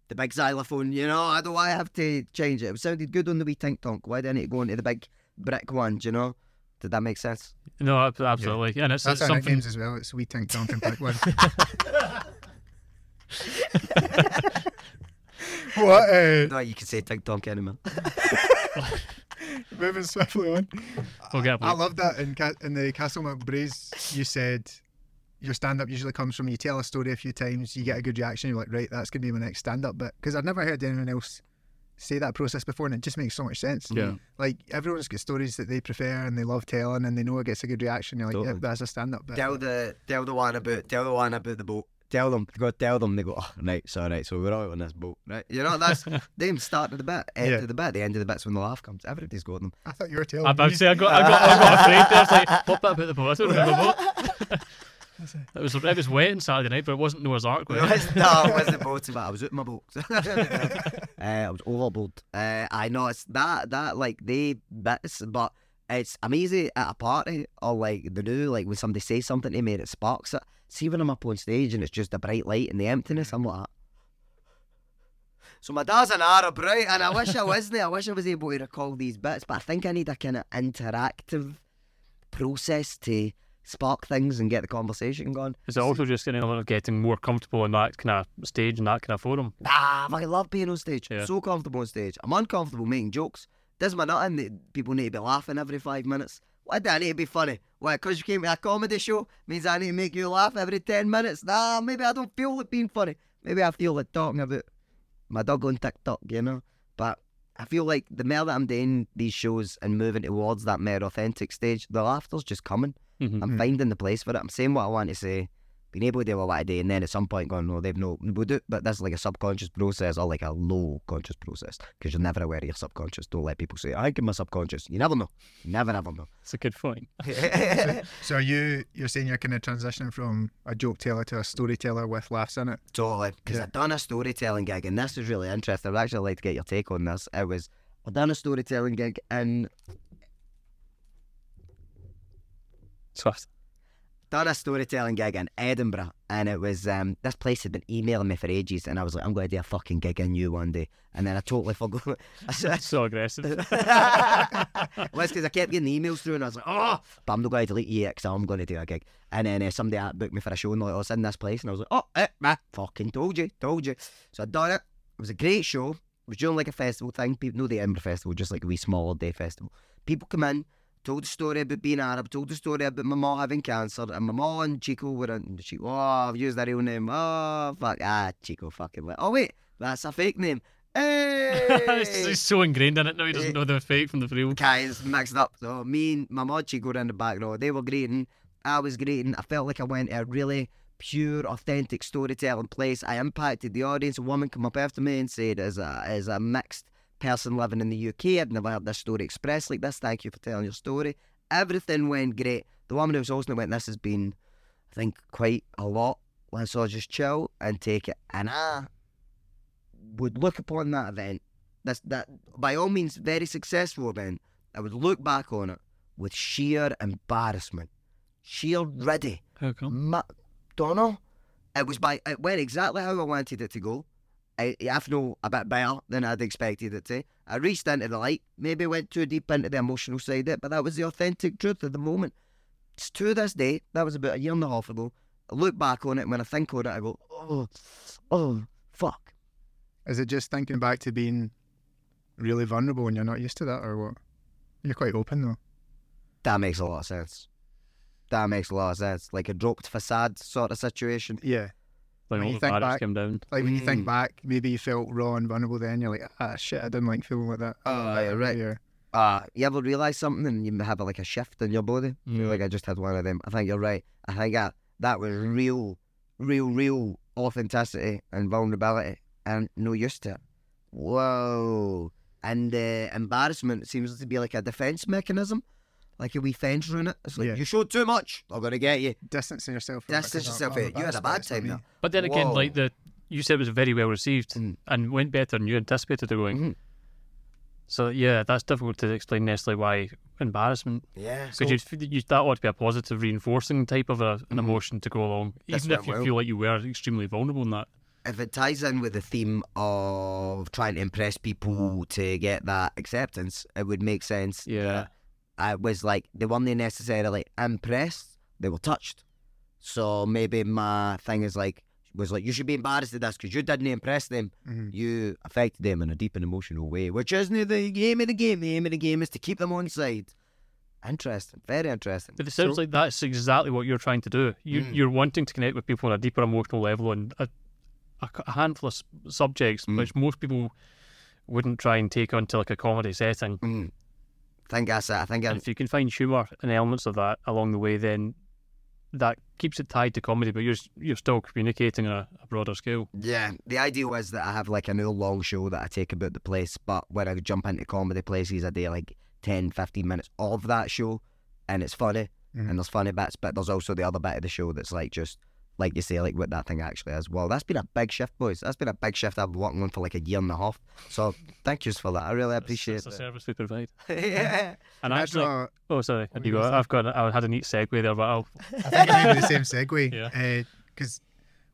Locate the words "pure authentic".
190.97-192.03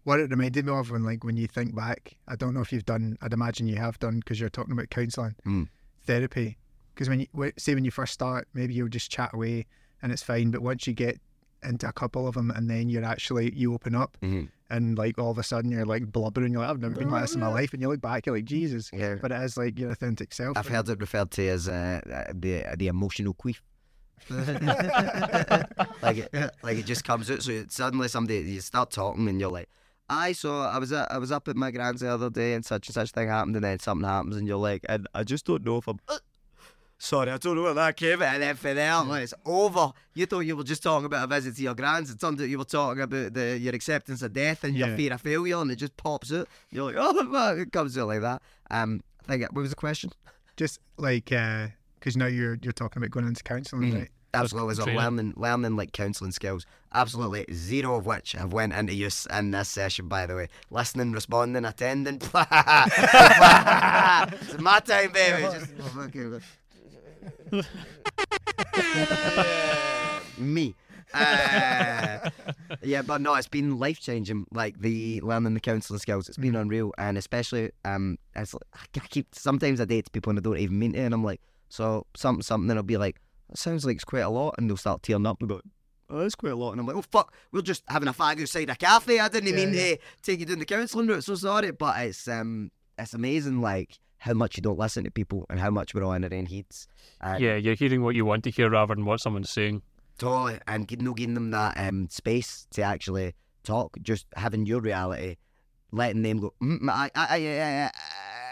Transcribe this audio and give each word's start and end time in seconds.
what 0.04 0.20
it 0.20 0.30
reminded 0.30 0.66
me 0.66 0.74
of 0.74 0.92
when, 0.92 1.04
like, 1.04 1.24
when 1.24 1.38
you 1.38 1.48
think 1.48 1.74
back, 1.74 2.18
I 2.28 2.36
don't 2.36 2.54
know 2.54 2.60
if 2.60 2.74
you've 2.74 2.86
done. 2.86 3.18
I'd 3.22 3.32
imagine 3.32 3.68
you 3.68 3.78
have 3.78 3.98
done 4.00 4.20
because 4.20 4.38
you're 4.38 4.50
talking 4.50 4.74
about 4.74 4.90
counselling, 4.90 5.36
Mm. 5.48 5.70
therapy. 6.06 6.58
Because 6.94 7.08
when 7.08 7.22
you 7.22 7.28
wh- 7.38 7.58
say 7.58 7.74
when 7.74 7.86
you 7.86 7.92
first 7.92 8.12
start, 8.14 8.48
maybe 8.54 8.74
you'll 8.74 8.90
just 8.90 9.10
chat 9.10 9.34
away 9.34 9.66
and 10.02 10.12
it's 10.12 10.22
fine. 10.22 10.52
But 10.52 10.62
once 10.62 10.86
you 10.88 10.94
get 10.94 11.20
into 11.66 11.88
a 11.88 11.94
couple 11.94 12.28
of 12.28 12.36
them, 12.36 12.52
and 12.52 12.70
then 12.70 12.90
you're 12.90 13.04
actually 13.06 13.54
you 13.56 13.74
open 13.74 13.96
up, 13.96 14.18
Mhm. 14.22 14.50
and 14.70 14.98
like 14.98 15.18
all 15.20 15.32
of 15.32 15.38
a 15.38 15.44
sudden 15.44 15.72
you're 15.72 15.86
like 15.86 16.12
blubbering. 16.12 16.52
You're 16.54 16.62
like, 16.62 16.72
I've 16.72 16.80
never 16.82 16.96
been 16.96 17.10
like 17.10 17.22
this 17.24 17.34
in 17.36 17.40
my 17.42 17.48
life, 17.48 17.74
and 17.74 17.82
you 17.82 17.90
look 17.90 18.02
back, 18.02 18.26
you're 18.26 18.36
like, 18.36 18.46
Jesus. 18.46 18.90
Yeah. 18.94 19.16
But 19.22 19.32
it 19.32 19.42
is 19.42 19.58
like 19.58 19.78
your 19.80 19.92
authentic 19.92 20.34
self. 20.34 20.58
I've 20.58 20.68
heard 20.68 20.90
it 20.90 21.00
referred 21.00 21.32
to 21.32 21.48
as 21.48 21.68
uh, 21.68 22.02
uh, 22.12 22.32
the 22.34 22.64
the 22.78 22.88
emotional 22.88 23.34
queef. 23.34 23.58
like 24.30 26.18
it, 26.18 26.30
like 26.64 26.78
it 26.78 26.86
just 26.86 27.04
comes 27.04 27.30
out. 27.30 27.42
So 27.44 27.52
it- 27.52 27.72
suddenly 27.72 28.08
somebody 28.08 28.40
you 28.42 28.62
start 28.62 28.92
talking 28.92 29.28
and 29.28 29.40
you're 29.40 29.52
like, 29.52 29.70
I 30.10 30.32
saw 30.34 30.70
I 30.70 30.78
was 30.80 30.92
at, 30.92 31.12
I 31.12 31.18
was 31.18 31.32
up 31.32 31.48
at 31.48 31.56
my 31.56 31.72
grand's 31.72 32.02
the 32.02 32.10
other 32.10 32.30
day 32.30 32.54
and 32.54 32.64
such 32.66 32.88
and 32.88 32.94
such 32.94 33.12
thing 33.12 33.28
happened 33.28 33.56
and 33.56 33.64
then 33.64 33.80
something 33.80 34.08
happens 34.08 34.36
and 34.38 34.48
you're 34.48 34.58
like, 34.58 34.86
and 34.90 35.08
I 35.14 35.24
just 35.24 35.46
don't 35.46 35.64
know 35.66 35.78
if 35.78 35.88
I'm. 35.88 36.00
Uh, 37.04 37.06
Sorry, 37.06 37.32
I 37.32 37.38
don't 37.38 37.56
know 37.56 37.64
where 37.64 37.74
that 37.74 37.98
came 37.98 38.22
in. 38.22 38.28
And 38.34 38.42
then 38.44 38.56
for 38.56 38.74
there, 38.74 38.98
when 39.04 39.22
it's 39.22 39.34
over, 39.46 39.92
you 40.14 40.26
thought 40.26 40.40
you 40.42 40.56
were 40.56 40.64
just 40.64 40.82
talking 40.84 41.06
about 41.06 41.26
a 41.26 41.28
visit 41.28 41.56
to 41.58 41.62
your 41.62 41.76
grand's. 41.76 42.10
It 42.10 42.20
turned 42.20 42.40
out 42.42 42.48
you 42.48 42.58
were 42.58 42.64
talking 42.64 43.02
about 43.04 43.34
the, 43.34 43.58
your 43.60 43.76
acceptance 43.76 44.22
of 44.22 44.32
death 44.34 44.64
and 44.64 44.76
your 44.76 44.88
Yeah. 44.90 44.96
fear 44.96 45.14
of 45.14 45.22
failure, 45.22 45.58
and 45.58 45.70
it 45.72 45.76
just 45.78 45.98
pops 45.98 46.32
out. 46.34 46.48
You're 46.72 46.86
like, 46.86 46.96
oh, 46.98 47.30
well, 47.30 47.60
it 47.60 47.72
comes 47.72 47.98
out 47.98 48.08
like 48.08 48.22
that. 48.22 48.42
Um, 48.72 49.02
I 49.28 49.38
think, 49.38 49.44
what 49.52 49.62
was 49.62 49.70
the 49.70 49.76
question? 49.76 50.12
just 50.56 50.80
like 50.98 51.26
because 51.26 52.16
now 52.16 52.28
you're 52.28 52.58
you're 52.62 52.72
talking 52.74 53.02
about 53.02 53.10
going 53.12 53.26
into 53.28 53.42
counselling, 53.44 53.92
Mhm. 53.92 54.00
right? 54.00 54.10
Absolutely, 54.36 54.76
so 54.76 54.84
training. 54.84 55.00
learning, 55.02 55.34
learning 55.38 55.76
like 55.76 55.92
counselling 55.94 56.32
skills. 56.32 56.66
Absolutely 56.94 57.46
zero 57.54 57.96
of 57.98 58.06
which 58.08 58.32
have 58.34 58.52
went 58.54 58.74
into 58.74 58.94
use 58.94 59.28
in 59.28 59.52
this 59.52 59.70
session. 59.70 60.08
By 60.08 60.26
the 60.26 60.36
way, 60.36 60.48
listening, 60.72 61.12
responding, 61.12 61.66
attending. 61.66 62.16
it's 62.22 62.34
my 64.60 64.80
time, 64.86 65.12
baby. 65.12 65.44
Just, 65.44 65.72
me. 70.38 70.76
Uh, 71.14 72.30
yeah, 72.82 73.02
but 73.04 73.22
no, 73.22 73.36
it's 73.36 73.48
been 73.48 73.78
life 73.78 74.00
changing. 74.00 74.46
Like 74.52 74.80
the 74.80 75.22
learning 75.22 75.54
the 75.54 75.60
counselling 75.60 76.00
skills, 76.00 76.28
it's 76.28 76.38
been 76.38 76.56
unreal, 76.56 76.92
and 76.98 77.18
especially 77.18 77.72
um, 77.86 78.18
it's 78.36 78.54
like, 78.54 78.64
I 78.96 79.08
keep 79.08 79.28
sometimes 79.36 79.80
I 79.80 79.86
date 79.86 80.12
people 80.12 80.32
and 80.32 80.40
I 80.40 80.42
don't 80.42 80.58
even 80.58 80.80
mean 80.80 80.94
to, 80.94 81.00
and 81.00 81.14
I'm 81.14 81.24
like, 81.24 81.42
so 81.70 82.06
something 82.16 82.42
something, 82.42 82.70
and 82.72 82.80
I'll 82.80 82.84
be 82.84 82.98
like, 82.98 83.18
that 83.50 83.58
sounds 83.58 83.86
like 83.86 83.96
it's 83.96 84.04
quite 84.04 84.22
a 84.22 84.30
lot, 84.30 84.56
and 84.58 84.70
they'll 84.70 84.78
start 84.78 85.04
tearing 85.04 85.28
up 85.28 85.40
and 85.40 85.50
go. 85.50 85.62
Oh, 86.10 86.20
that's 86.20 86.36
quite 86.36 86.52
a 86.52 86.56
lot. 86.56 86.72
And 86.72 86.82
I'm 86.82 86.88
like, 86.88 86.96
oh, 86.96 87.04
fuck, 87.12 87.34
we're 87.52 87.62
just 87.62 87.84
having 87.88 88.10
a 88.10 88.14
fag 88.14 88.42
outside 88.42 88.70
a 88.70 88.76
cafe. 88.76 89.20
I 89.20 89.30
didn't 89.30 89.50
Yeah, 89.50 89.56
mean 89.56 89.74
yeah. 89.74 89.96
to 89.96 90.00
take 90.22 90.40
you 90.40 90.46
down 90.46 90.60
the 90.60 90.66
counselling 90.66 91.08
route. 91.08 91.24
So 91.24 91.34
sorry. 91.36 91.72
But 91.72 92.00
it's 92.02 92.28
um, 92.28 92.72
it's 93.00 93.14
amazing, 93.16 93.62
like, 93.62 93.98
how 94.24 94.34
much 94.34 94.56
you 94.56 94.62
don't 94.64 94.80
listen 94.80 95.04
to 95.04 95.12
people 95.12 95.46
and 95.50 95.60
how 95.60 95.70
much 95.70 95.94
we're 95.94 96.02
all 96.04 96.14
in 96.14 96.24
our 96.24 96.34
own 96.34 96.46
heads. 96.46 96.88
And 97.20 97.44
Yeah, 97.44 97.56
you're 97.58 97.76
hearing 97.76 98.02
what 98.04 98.16
you 98.16 98.24
want 98.24 98.46
to 98.46 98.52
hear 98.52 98.70
rather 98.70 98.96
than 98.96 99.04
what 99.04 99.20
someone's 99.20 99.50
saying. 99.50 99.82
Totally, 100.18 100.60
and 100.66 100.88
gi- 100.88 100.96
no 100.98 101.14
giving 101.14 101.34
them 101.34 101.52
that 101.52 101.74
um, 101.78 102.08
space 102.10 102.66
to 102.72 102.82
actually 102.84 103.34
talk, 103.64 103.98
just 104.02 104.26
having 104.38 104.66
your 104.66 104.80
reality, 104.80 105.36
letting 105.92 106.22
them 106.22 106.40
go. 106.40 106.54
Mm, 106.64 106.90
I, 106.90 107.10
I, 107.16 107.26
I, 107.30 107.36
I, 107.36 107.92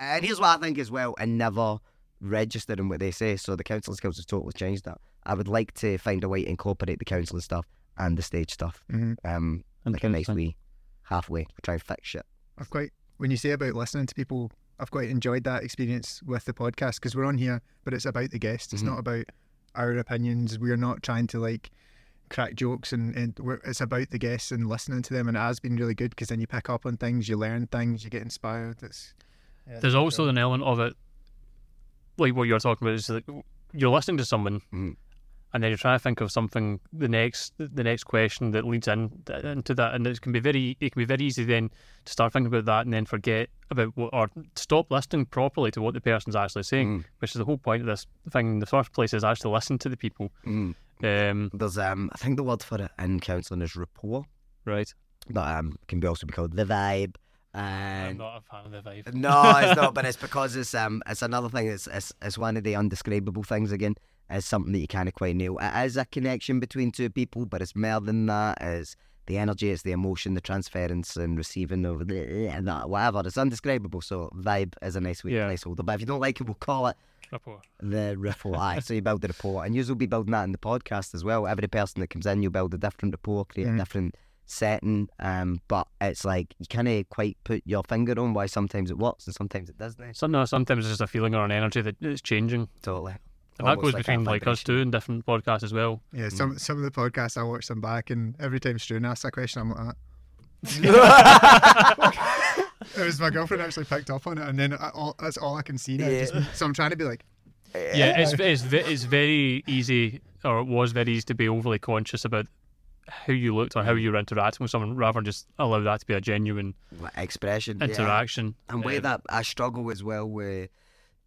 I, 0.02 0.16
and 0.16 0.26
here's 0.26 0.42
what 0.42 0.58
I 0.58 0.62
think 0.62 0.78
as 0.78 0.92
well, 0.92 1.16
and 1.18 1.38
never 1.38 1.78
registering 2.20 2.90
what 2.90 3.00
they 3.00 3.12
say. 3.12 3.38
So 3.38 3.56
the 3.56 3.64
counselling 3.64 3.96
skills 3.96 4.18
has 4.18 4.26
totally 4.26 4.54
changed 4.54 4.84
that. 4.86 4.98
I 5.26 5.36
would 5.36 5.48
like 5.48 5.74
to 5.76 5.98
find 5.98 6.24
a 6.24 6.30
way 6.30 6.44
to 6.44 6.50
incorporate 6.50 7.00
the 7.00 7.06
counselling 7.06 7.42
stuff 7.42 7.66
and 7.98 8.18
the 8.18 8.24
stage 8.24 8.52
stuff. 8.52 8.84
Mhm. 8.92 9.16
Um, 9.24 9.64
like 9.86 10.04
a 10.04 10.10
nice 10.10 10.28
wee 10.28 10.58
halfway. 11.04 11.46
Try 11.64 11.76
and 11.76 11.84
fix 11.84 12.08
shit. 12.10 12.26
I've 12.58 12.70
quite 12.70 12.92
when 13.18 13.32
you 13.32 13.38
say 13.38 13.52
about 13.52 13.76
listening 13.76 14.08
to 14.08 14.16
people, 14.16 14.52
I've 14.82 14.92
quite 14.92 15.10
enjoyed 15.10 15.44
that 15.46 15.64
experience 15.64 16.22
with 16.26 16.44
the 16.46 16.54
podcast 16.54 16.96
because 16.96 17.16
we're 17.16 17.24
on 17.26 17.38
here, 17.38 17.62
but 17.86 17.94
it's 17.94 18.06
about 18.06 18.32
the 18.32 18.40
guest. 18.40 18.74
It's 18.74 18.82
Mhm. 18.82 18.88
not 18.88 19.00
about 19.00 19.26
our 19.76 19.92
opinions. 19.98 20.58
We're 20.58 20.76
not 20.76 21.04
trying 21.04 21.28
to 21.28 21.40
like 21.40 21.70
crack 22.30 22.56
jokes, 22.56 22.92
and, 22.92 23.16
and 23.16 23.38
we're, 23.40 23.60
it's 23.64 23.80
about 23.82 24.10
the 24.10 24.18
guests 24.18 24.52
and 24.52 24.68
listening 24.68 25.04
to 25.04 25.14
them. 25.14 25.28
And 25.28 25.38
it 25.38 25.42
has 25.42 25.60
been 25.60 25.76
really 25.76 25.94
good 25.94 26.10
because 26.10 26.30
then 26.30 26.40
you 26.42 26.48
pick 26.48 26.70
up 26.70 26.86
on 26.88 26.98
things, 26.98 27.30
you 27.30 27.38
learn 27.38 27.68
things, 27.68 28.04
you 28.04 28.10
get 28.10 28.24
inspired. 28.24 28.82
It's 28.82 29.14
yeah, 29.70 29.80
There's 29.80 29.94
also 29.96 30.24
cool. 30.24 30.30
an 30.30 30.38
element 30.40 30.64
of 30.64 30.80
it, 30.80 30.94
like 32.18 32.36
what 32.36 32.48
you're 32.48 32.60
talking 32.60 32.88
about, 32.88 32.96
is 32.96 33.08
like 33.10 33.26
you're 33.74 33.92
listening 33.92 34.18
to 34.18 34.26
someone, 34.26 34.62
Mhm. 34.74 34.96
And 35.54 35.62
then 35.64 35.70
you're 35.72 35.78
trying 35.78 35.98
to 35.98 36.04
think 36.04 36.22
of 36.22 36.32
something 36.32 36.80
the 36.94 37.08
next 37.08 37.54
the 37.58 37.84
next 37.84 38.06
question 38.06 38.52
that 38.52 38.66
leads 38.66 38.88
in 38.88 39.12
into 39.44 39.74
that, 39.76 39.94
and 39.94 40.06
it 40.08 40.22
can 40.22 40.32
be 40.32 40.40
very 40.40 40.78
it 40.80 40.92
can 40.94 41.02
be 41.02 41.06
very 41.06 41.24
easy 41.26 41.44
then 41.44 41.70
to 42.06 42.12
start 42.12 42.34
thinking 42.34 42.48
about 42.48 42.66
that 42.66 42.86
and 42.86 42.94
then 42.94 43.06
forget 43.06 43.50
about 43.70 43.96
what 43.96 44.10
or 44.14 44.30
stop 44.56 44.90
listening 44.92 45.26
properly 45.26 45.72
to 45.72 45.82
what 45.82 45.94
the 45.94 46.02
person's 46.02 46.36
actually 46.36 46.64
saying, 46.64 47.00
Mm. 47.00 47.06
which 47.20 47.32
is 47.32 47.40
the 47.40 47.46
whole 47.46 47.58
point 47.58 47.82
of 47.82 47.88
this 47.88 48.06
thing 48.30 48.48
in 48.48 48.60
the 48.60 48.66
first 48.66 48.92
place 48.94 49.14
is 49.14 49.24
actually 49.24 49.52
listen 49.54 49.78
to 49.80 49.90
the 49.90 49.98
people. 49.98 50.32
Mm. 50.46 50.76
Um, 51.04 51.50
There's 51.54 51.78
um, 51.78 52.10
I 52.14 52.18
think 52.18 52.38
the 52.38 52.44
word 52.44 52.62
for 52.62 52.82
it 52.82 52.92
in 53.00 53.20
counselling 53.20 53.62
is 53.62 53.76
rapport, 53.76 54.24
right. 54.66 54.94
but 55.30 55.48
um, 55.48 55.78
can 55.88 56.00
be 56.00 56.08
also 56.08 56.28
be 56.28 56.34
called 56.34 56.56
the 56.56 56.66
vibe. 56.66 57.16
I'm 57.54 58.18
not 58.18 58.38
a 58.38 58.42
fan 58.42 58.66
of 58.66 58.72
the 58.72 58.90
vibe. 58.90 59.14
No, 59.14 59.54
it's 59.58 59.76
not. 59.76 59.94
But 59.96 60.06
it's 60.06 60.16
because 60.16 60.56
it's 60.56 60.74
um, 60.74 61.02
it's 61.08 61.22
another 61.22 61.50
thing. 61.50 61.68
It's 61.68 61.88
it's, 61.88 62.14
it's 62.22 62.38
one 62.38 62.56
of 62.56 62.64
the 62.64 62.76
undescribable 62.76 63.44
things 63.44 63.72
again. 63.72 63.96
It's 64.32 64.48
something 64.48 64.72
that 64.74 64.80
you 64.80 64.88
kind 64.88 65.08
of 65.08 65.14
quite 65.16 65.36
nail. 65.36 65.58
It 65.62 65.86
is 65.86 65.98
a 65.98 66.06
connection 66.06 66.60
between 66.60 66.92
two 66.92 67.10
people, 67.10 67.46
but 67.46 67.62
it's 67.62 67.76
more 67.76 68.00
than 68.00 68.26
that. 68.28 68.58
It's 68.62 68.96
the 69.28 69.38
energy, 69.38 69.70
it's 69.70 69.84
the 69.84 69.92
emotion, 69.92 70.34
the 70.34 70.42
transference, 70.42 71.16
and 71.16 71.38
receiving 71.38 71.86
of 71.86 72.08
that 72.08 72.90
whatever. 72.90 73.22
It's 73.26 73.38
undescribable. 73.38 74.02
So 74.02 74.30
vibe 74.36 74.74
is 74.82 74.96
a 74.96 75.02
nice 75.02 75.24
way 75.24 75.34
Yeah. 75.34 75.50
placeholder. 75.50 75.86
But 75.86 75.96
if 75.96 76.00
you 76.02 76.08
don't 76.08 76.20
like 76.22 76.40
it, 76.42 76.46
we'll 76.46 76.56
call 76.56 76.88
it 76.88 76.98
Rapport. 77.32 77.62
the 77.80 78.16
rapport. 78.18 78.58
Aye, 78.58 78.80
so 78.84 78.94
you 78.94 79.02
build 79.02 79.22
the 79.22 79.28
rapport, 79.30 79.64
and 79.66 79.76
you 79.76 79.84
will 79.86 79.96
be 79.96 80.06
building 80.08 80.32
that 80.32 80.44
in 80.44 80.52
the 80.52 80.58
podcast 80.58 81.14
as 81.14 81.24
well. 81.24 81.46
Every 81.48 81.68
person 81.68 82.02
that 82.02 82.08
comes 82.08 82.26
in, 82.26 82.42
you 82.44 82.50
build 82.50 82.74
a 82.74 82.78
different 82.78 83.14
rapport, 83.14 83.46
create 83.46 83.68
a 83.68 83.72
Mhm. 83.72 83.78
different 83.78 84.16
setting. 84.46 85.08
Um, 85.20 85.62
but 85.70 85.88
it's 86.02 86.26
like 86.26 86.54
you 86.60 86.66
can't 86.68 87.08
quite 87.10 87.38
put 87.46 87.62
your 87.66 87.84
finger 87.84 88.20
on 88.20 88.34
why 88.34 88.48
sometimes 88.48 88.92
it 88.92 88.98
works 88.98 89.26
and 89.28 89.36
sometimes 89.36 89.70
it 89.70 89.78
doesn't. 89.78 90.16
So, 90.18 90.28
no, 90.28 90.44
sometimes 90.46 90.86
it's 90.86 90.92
just 90.94 91.02
a 91.02 91.08
feeling 91.08 91.36
or 91.36 91.46
an 91.46 91.52
energy 91.52 91.82
that 91.82 91.96
is 92.02 92.22
changing. 92.22 92.68
Totally. 92.82 93.14
And 93.60 93.68
that 93.68 93.80
goes 93.80 93.94
like 93.94 94.06
between 94.06 94.24
like 94.24 94.42
us 94.44 94.62
vibration. 94.62 94.66
two 94.66 94.82
and 94.82 94.92
different 94.92 95.26
podcasts 95.26 95.64
as 95.64 95.74
well. 95.74 96.02
yeah. 96.14 96.30
Some 96.30 96.58
some 96.58 96.78
of 96.78 96.84
the 96.84 96.92
podcasts 96.92 97.38
I 97.38 97.44
watch 97.44 97.68
them 97.68 97.82
back, 97.82 98.10
and 98.10 98.36
every 98.40 98.60
time 98.60 98.78
Struan 98.78 99.08
asks 99.08 99.26
a 99.26 99.32
question, 99.32 99.62
I'm 99.62 99.70
like, 99.72 99.96
that. 100.64 100.64
it 102.98 103.06
was 103.06 103.20
my 103.20 103.30
girlfriend 103.30 103.62
actually 103.64 103.86
picked 103.86 104.10
up 104.10 104.28
on 104.28 104.38
it, 104.38 104.48
and 104.48 104.60
then 104.60 104.74
I, 104.74 104.90
all, 104.90 105.16
that's 105.20 105.38
all 105.38 105.56
I 105.58 105.62
can 105.62 105.78
see 105.78 105.98
now. 105.98 106.08
Yeah. 106.08 106.26
Just, 106.26 106.56
so 106.56 106.66
I'm 106.66 106.74
trying 106.74 106.92
to 106.92 106.96
be 106.96 107.04
like, 107.04 107.24
Yeah, 107.74 108.20
it's 108.20 108.34
it's 108.34 108.64
it's 108.74 109.04
very 109.04 109.64
easy, 109.68 110.22
or 110.44 110.60
it 110.60 110.68
was 110.68 110.92
very 110.92 111.12
easy 111.14 111.24
to 111.24 111.36
be 111.36 111.48
overly 111.48 111.80
conscious 111.80 112.26
about 112.26 112.48
how 113.08 113.34
you 113.34 113.56
looked 113.56 113.76
or 113.76 113.84
how 113.84 113.94
you 113.94 114.12
were 114.12 114.18
interacting 114.20 114.64
with 114.64 114.72
someone, 114.72 114.96
rather 114.96 115.18
than 115.18 115.26
just 115.26 115.48
allow 115.60 115.80
that 115.82 116.00
to 116.02 116.06
be 116.06 116.14
a 116.14 116.22
genuine 116.22 116.74
Like, 117.00 117.14
expression. 117.18 117.78
yeah. 117.80 117.88
interaction. 117.88 118.56
And 118.70 118.84
way 118.84 118.98
Um, 118.98 119.04
that 119.04 119.22
I 119.30 119.42
struggle 119.44 119.90
as 119.92 120.04
well 120.04 120.28
with 120.28 120.70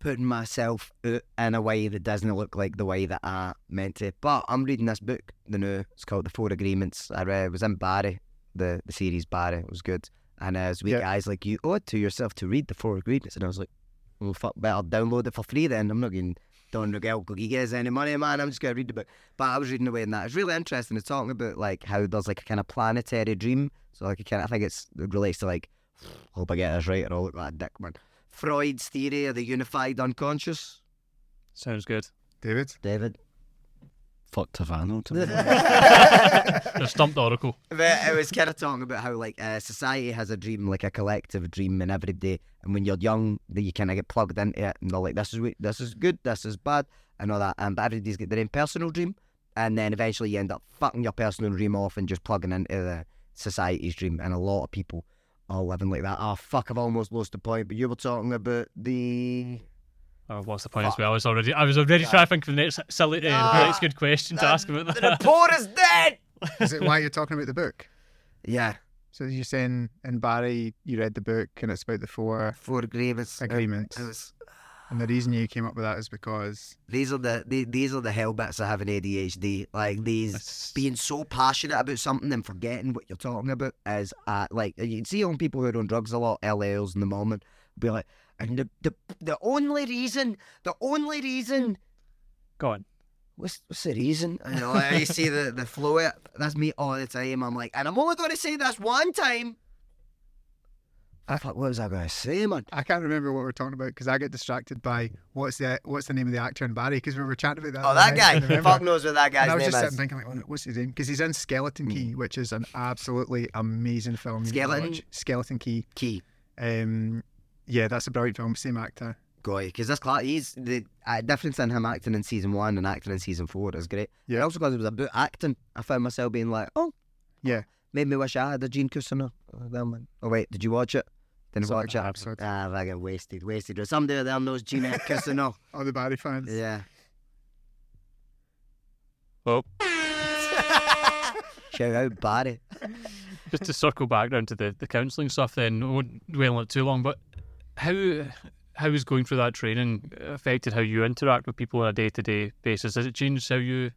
putting 0.05 0.25
myself 0.27 0.93
out 1.07 1.23
in 1.39 1.55
a 1.55 1.63
way 1.63 1.89
that 1.89 2.03
doesn't 2.03 2.35
look 2.35 2.55
like 2.55 2.77
the 2.77 2.85
way 2.85 3.07
that 3.07 3.21
I 3.23 3.55
meant 3.71 3.95
to. 3.97 4.13
But 4.21 4.45
I'm 4.49 4.63
reading 4.65 4.85
this 4.85 5.01
book, 5.01 5.33
the 5.49 5.57
new, 5.57 5.83
it's 5.93 6.05
called 6.05 6.27
The 6.27 6.31
Four 6.31 6.53
Agreements. 6.53 7.11
I 7.11 7.23
read, 7.25 7.47
it 7.47 7.53
was 7.53 7.63
in 7.63 7.77
Barry, 7.77 8.21
the, 8.55 8.83
the 8.85 8.93
series 8.93 9.25
Barry. 9.25 9.61
It 9.61 9.71
was 9.71 9.81
good. 9.81 10.11
And 10.43 10.59
uh, 10.59 10.61
as 10.61 10.83
we 10.83 10.93
Yeah. 10.93 11.01
guys 11.01 11.27
like, 11.27 11.47
you 11.47 11.57
owe 11.65 11.73
it 11.75 11.87
to 11.87 11.99
yourself 11.99 12.35
to 12.35 12.47
read 12.47 12.69
The 12.69 12.75
Four 12.75 12.99
Agreements. 12.99 13.35
And 13.35 13.45
I 13.45 13.47
was 13.47 13.59
like, 13.59 13.71
well, 14.21 14.35
fuck, 14.35 14.53
better 14.59 14.83
download 14.87 15.27
it 15.27 15.33
for 15.33 15.43
free 15.43 15.69
then. 15.69 15.91
I'm 15.91 16.01
not 16.01 16.13
getting 16.13 16.37
Don 16.71 16.91
Miguel 16.91 17.25
Gigas 17.25 17.73
any 17.73 17.89
money, 17.89 18.15
man. 18.19 18.43
I'm 18.43 18.51
just 18.51 18.61
going 18.61 18.75
to 18.75 18.77
read 18.77 18.89
the 18.89 18.93
book. 18.95 19.07
But 19.39 19.45
I 19.45 19.57
was 19.57 19.71
reading 19.71 19.89
away 19.89 20.03
in 20.03 20.11
that. 20.11 20.27
It's 20.27 20.35
really 20.35 20.55
interesting. 20.55 20.99
It's 20.99 21.09
talking 21.09 21.31
about 21.31 21.57
like 21.57 21.83
how 21.85 22.07
there's 22.07 22.29
like 22.29 22.43
a 22.43 22.45
kind 22.45 22.61
of 22.61 22.69
planetary 22.69 23.37
dream. 23.37 23.71
So 23.95 24.05
like 24.05 24.21
a 24.21 24.25
kind 24.25 24.43
of, 24.43 24.51
I 24.51 24.51
think 24.51 24.65
it's, 24.65 24.87
it 24.99 25.15
relates 25.15 25.39
to 25.39 25.47
like 25.47 25.71
hope 26.33 26.51
I 26.51 26.57
get 26.57 26.77
this 26.77 26.87
right 26.89 27.07
or 27.11 27.15
I'll 27.15 27.23
look 27.23 27.35
like 27.35 27.55
a 27.55 27.57
dick, 27.57 27.81
man. 27.81 27.95
Freud's 28.35 28.89
theory 28.89 29.27
of 29.27 29.37
the 29.37 29.45
unified 29.45 30.01
unconscious. 30.01 30.81
sounds 31.55 31.85
good. 31.85 32.09
David, 32.41 32.75
David. 32.83 33.17
Fuck 34.33 34.51
Tavano. 34.53 35.05
To 35.05 35.15
me. 35.15 35.21
The 36.81 36.87
stumped 36.89 37.17
oracle. 37.17 37.57
But 37.69 38.09
it 38.09 38.17
was 38.17 38.33
kind 38.33 38.51
of 38.51 38.57
talking 38.57 38.83
about 38.83 39.01
how 39.01 39.13
like 39.13 39.41
uh, 39.41 39.61
society 39.61 40.11
has 40.11 40.31
a 40.31 40.37
dream, 40.37 40.67
like 40.67 40.83
a 40.83 40.91
collective 40.91 41.49
dream, 41.53 41.81
and 41.81 41.91
every 41.93 42.13
day, 42.13 42.41
and 42.65 42.75
when 42.75 42.85
you're 42.85 42.97
young, 42.99 43.39
that 43.51 43.63
you 43.63 43.73
kind 43.73 43.91
of 43.91 43.95
get 43.97 44.09
plugged 44.09 44.37
into 44.37 44.61
it, 44.71 44.77
and 44.81 44.91
they're 44.91 44.99
like, 44.99 45.15
"This 45.15 45.33
is 45.33 45.39
we- 45.41 45.55
this 45.61 45.81
is 45.81 45.95
good, 45.95 46.19
this 46.25 46.45
is 46.45 46.57
bad," 46.57 46.87
and 47.21 47.31
all 47.31 47.39
that. 47.39 47.55
And 47.59 47.77
but 47.77 47.85
everybody's 47.85 48.17
got 48.17 48.29
their 48.31 48.41
own 48.41 48.49
personal 48.49 48.91
dream, 48.91 49.15
and 49.57 49.79
then 49.79 49.93
eventually 49.93 50.31
you 50.31 50.41
end 50.41 50.51
up 50.51 50.65
fucking 50.69 51.05
your 51.05 51.13
personal 51.13 51.53
dream 51.53 51.77
off 51.77 51.97
and 51.97 52.09
just 52.09 52.25
plugging 52.25 52.51
into 52.51 52.75
the 52.75 53.07
society's 53.35 53.95
dream. 53.95 54.19
And 54.21 54.35
a 54.35 54.39
lot 54.39 54.65
of 54.65 54.73
people 54.73 55.05
are 55.51 55.63
living 55.63 55.91
like 55.91 56.03
that. 56.03 56.19
Oh 56.21 56.35
fuck! 56.37 56.71
I've 56.71 56.79
almost 56.79 57.13
lost 57.13 57.33
the 57.33 57.39
point. 57.39 57.69
But 57.69 57.77
you 57.77 57.89
were 57.89 57.97
talking 57.97 58.33
about 58.33 58.69
the 58.77 59.61
Oh, 60.31 60.41
what's 60.43 60.63
the 60.63 60.71
point 60.71 60.87
as 60.87 60.95
well? 60.97 61.11
I 61.11 61.13
was 61.13 61.27
already, 61.27 61.53
I 61.53 61.65
was 61.65 61.77
already 61.77 62.05
trying 62.07 62.23
to 62.25 62.27
think 62.27 62.49
of 62.49 62.57
the 62.57 62.63
next 62.63 62.81
silly, 62.89 63.19
uh, 63.19 63.21
the 63.23 63.31
Ah, 63.31 63.65
next 63.67 63.81
good 63.81 63.95
question 63.95 64.39
to 64.39 64.47
ask 64.47 64.67
about 64.71 64.87
that. 64.87 64.95
the 64.95 65.01
that. 65.03 65.21
report 65.21 65.53
is 65.53 65.67
dead. 65.67 66.19
is 66.61 66.73
it 66.73 66.83
why 66.83 66.99
you're 66.99 67.11
talking 67.11 67.35
about 67.37 67.47
the 67.47 67.53
book? 67.55 67.87
Yeah, 68.47 68.77
So 69.13 69.25
you're 69.25 69.45
saying 69.45 69.91
in 70.03 70.19
Barry, 70.21 70.73
you 70.85 70.99
read 70.99 71.13
the 71.15 71.21
book, 71.21 71.51
and 71.61 71.71
it's 71.71 71.83
about 71.83 72.01
the 72.01 72.07
four 72.07 72.55
four 72.59 72.79
agreements. 72.81 73.43
agreements, 73.43 73.99
It 74.01 74.05
was, 74.07 74.33
and 74.91 75.01
the 75.01 75.07
reason 75.07 75.33
you 75.33 75.49
came 75.49 75.67
up 75.67 75.75
with 75.75 75.85
that 75.85 75.99
is 75.99 76.09
because 76.09 76.77
these 76.89 77.13
are 77.13 77.19
the, 77.19 77.43
the 77.47 77.65
these 77.65 77.95
are 77.95 78.01
the 78.01 78.13
hell 78.13 78.33
bits 78.33 78.61
of 78.61 78.67
having 78.67 78.89
ADHD. 78.89 79.67
Like 79.73 80.05
these 80.05 80.33
That's- 80.33 80.73
being 80.75 80.97
so 80.97 81.25
passionate 81.25 81.79
about 81.81 81.99
something 81.99 82.33
and 82.33 82.45
forgetting 82.45 82.93
what 82.93 83.05
you're 83.09 83.17
talking 83.17 83.51
about 83.51 83.75
is 83.87 84.13
uh, 84.27 84.47
like 84.51 84.75
you 84.79 84.97
can 84.99 85.05
see 85.05 85.25
on 85.25 85.39
people 85.39 85.61
who 85.63 85.69
are 85.69 85.79
on 85.79 85.87
drugs 85.87 86.13
a 86.13 86.19
lot, 86.19 86.41
LLs 86.43 86.95
in 86.95 87.01
the 87.01 87.07
moment, 87.07 87.45
be 87.79 87.91
like, 87.91 88.07
and 88.39 88.59
the, 88.59 88.69
the 88.83 88.95
the 89.21 89.39
only 89.41 89.87
reason, 89.87 90.37
the 90.65 90.75
only 90.81 91.21
reason, 91.21 91.79
Go 92.59 92.71
on. 92.71 92.85
what's 93.37 93.63
what's 93.69 93.83
the 93.85 93.95
reason? 93.95 94.39
You 94.53 94.61
know, 94.61 94.73
like, 94.73 94.99
you 95.01 95.07
see 95.07 95.29
the 95.29 95.51
the 95.55 95.67
flow. 95.67 95.99
it- 95.99 96.13
That's 96.37 96.57
me 96.57 96.73
all 96.77 96.95
the 96.95 97.07
time. 97.07 97.43
I'm 97.43 97.55
like, 97.55 97.71
and 97.75 97.89
I'm 97.89 97.99
only 97.99 98.17
going 98.17 98.31
to 98.31 98.37
say 98.37 98.57
this 98.57 98.79
one 98.79 99.13
time. 99.13 99.57
I 101.27 101.39
thought, 101.39 101.57
what 101.57 101.69
was 101.69 101.81
I 101.81 101.89
going 101.89 102.03
to 102.03 102.09
say, 102.11 102.47
man? 102.47 102.67
I 102.71 102.83
can't 102.83 103.03
remember 103.03 103.33
what 103.33 103.41
we're 103.41 103.53
talking 103.53 103.73
about 103.73 103.87
because 103.87 104.09
I 104.09 104.19
get 104.19 104.31
distracted 104.31 104.83
by 104.83 105.11
what's 105.33 105.57
the 105.57 105.81
what's 105.85 106.07
the 106.09 106.13
name 106.15 106.27
of 106.27 106.33
the 106.35 106.39
actor 106.39 106.67
in 106.67 106.75
Barry 106.75 106.97
because 106.99 107.17
we 107.17 107.25
were 107.25 107.35
chatting 107.35 107.65
about 107.67 107.73
that. 107.83 107.89
Oh, 107.89 107.95
that 107.95 108.09
other 108.13 108.17
night, 108.17 108.45
I 108.45 108.57
guy. 108.57 108.61
Fuck 108.61 108.83
knows 108.83 109.05
what 109.07 109.15
that 109.15 109.25
And 109.27 109.33
guy's 109.35 109.49
I 109.49 109.55
was 109.55 109.65
just 109.65 109.77
is. 109.77 109.83
sitting 109.83 109.97
thinking, 110.09 110.37
like, 110.37 110.49
what's 110.49 110.65
his 110.65 110.77
name? 110.77 110.89
Because 110.89 111.09
he's 111.09 111.21
in 111.21 111.33
Skeleton 111.33 111.89
Key, 111.91 112.15
which 112.15 112.37
is 112.37 112.53
an 112.53 112.67
absolutely 112.75 113.49
amazing 113.55 114.17
film. 114.17 114.45
you 114.45 114.53
need 114.53 114.53
to 114.53 114.59
Skeleton? 114.61 115.01
Skeleton 115.11 115.59
Key. 115.59 115.87
Key. 115.95 116.23
Um, 116.59 117.23
yeah, 117.67 117.89
that's 117.89 118.07
a 118.07 118.11
brilliant 118.11 118.37
film. 118.37 118.55
Same 118.55 118.77
actor. 118.77 119.17
Goy, 119.43 119.67
because 119.67 119.89
this 119.89 119.99
class, 119.99 120.23
he's 120.23 120.55
the 120.59 120.85
uh, 121.07 121.21
difference 121.23 121.59
in 121.59 121.71
him 121.71 121.85
acting 121.87 122.15
in 122.15 122.23
season 122.23 122.53
one 122.53 122.77
and 122.79 122.87
acting 122.87 123.13
in 123.13 123.19
season 123.19 123.47
four 123.47 123.75
is 123.75 123.87
great. 123.87 124.11
Yeah. 124.27 124.41
Also, 124.41 124.59
because 124.59 124.75
it 124.75 124.79
was 124.79 124.87
about 124.87 125.09
acting, 125.15 125.57
I 125.77 125.83
found 125.83 126.03
myself 126.03 126.33
being 126.33 126.51
like, 126.51 126.69
oh, 126.77 126.93
Yeah. 127.43 127.63
made 127.93 128.09
me 128.09 128.17
wish 128.17 128.37
I 128.37 128.53
had 128.53 128.63
a 128.65 128.69
Gene 128.69 128.89
Cousineau. 128.89 129.31
Oh. 129.55 129.99
Oh 130.23 130.29
wait, 130.29 130.51
did 130.51 130.65
you 130.65 130.71
watch 130.71 130.95
it? 130.95 131.07
Didn't 131.55 131.69
Saw 131.69 131.75
watch 131.77 131.95
a 131.95 131.99
it. 131.99 132.07
episode. 132.07 132.39
Ah, 132.43 132.69
fucking 132.71 133.01
wasted, 133.01 133.43
wasted. 133.45 133.79
Or 133.79 133.85
somebody 133.85 134.23
there 134.23 134.41
knows 134.41 134.63
Gene 134.63 134.83
Cousineau. 134.85 135.55
All 135.75 135.85
the 135.85 135.93
Barry 135.93 136.17
fans. 136.17 136.53
Yeah. 136.53 136.83
Well, 139.45 139.65
Shout 141.75 141.95
out 141.95 142.21
Barry. 142.21 142.61
just 143.51 143.65
to 143.65 143.73
circle 143.73 144.07
back 144.07 144.31
down 144.31 144.47
to 144.47 144.55
the, 144.55 144.75
the 144.79 144.87
counselling 144.87 145.29
stuff, 145.29 145.55
then 145.55 145.83
I 145.83 145.87
won't 145.87 146.33
dwell 146.33 146.57
on 146.57 146.63
it 146.65 146.69
too 146.69 146.85
long. 146.85 147.03
But 147.03 147.19
how 147.77 148.25
how 148.75 148.91
has 148.91 149.05
going 149.05 149.25
through 149.25 149.37
that 149.37 149.55
training 149.55 150.11
affected 150.21 150.73
how 150.73 150.81
you 150.81 151.05
interact 151.05 151.47
with 151.47 151.57
people 151.57 151.81
on 151.81 151.89
a 151.89 151.93
day 151.93 152.09
to 152.11 152.23
day 152.23 152.53
basis? 152.63 152.95
Has 152.97 153.07
it 153.07 153.15
changed 153.15 153.49
how 153.49 153.57
you 153.57 153.91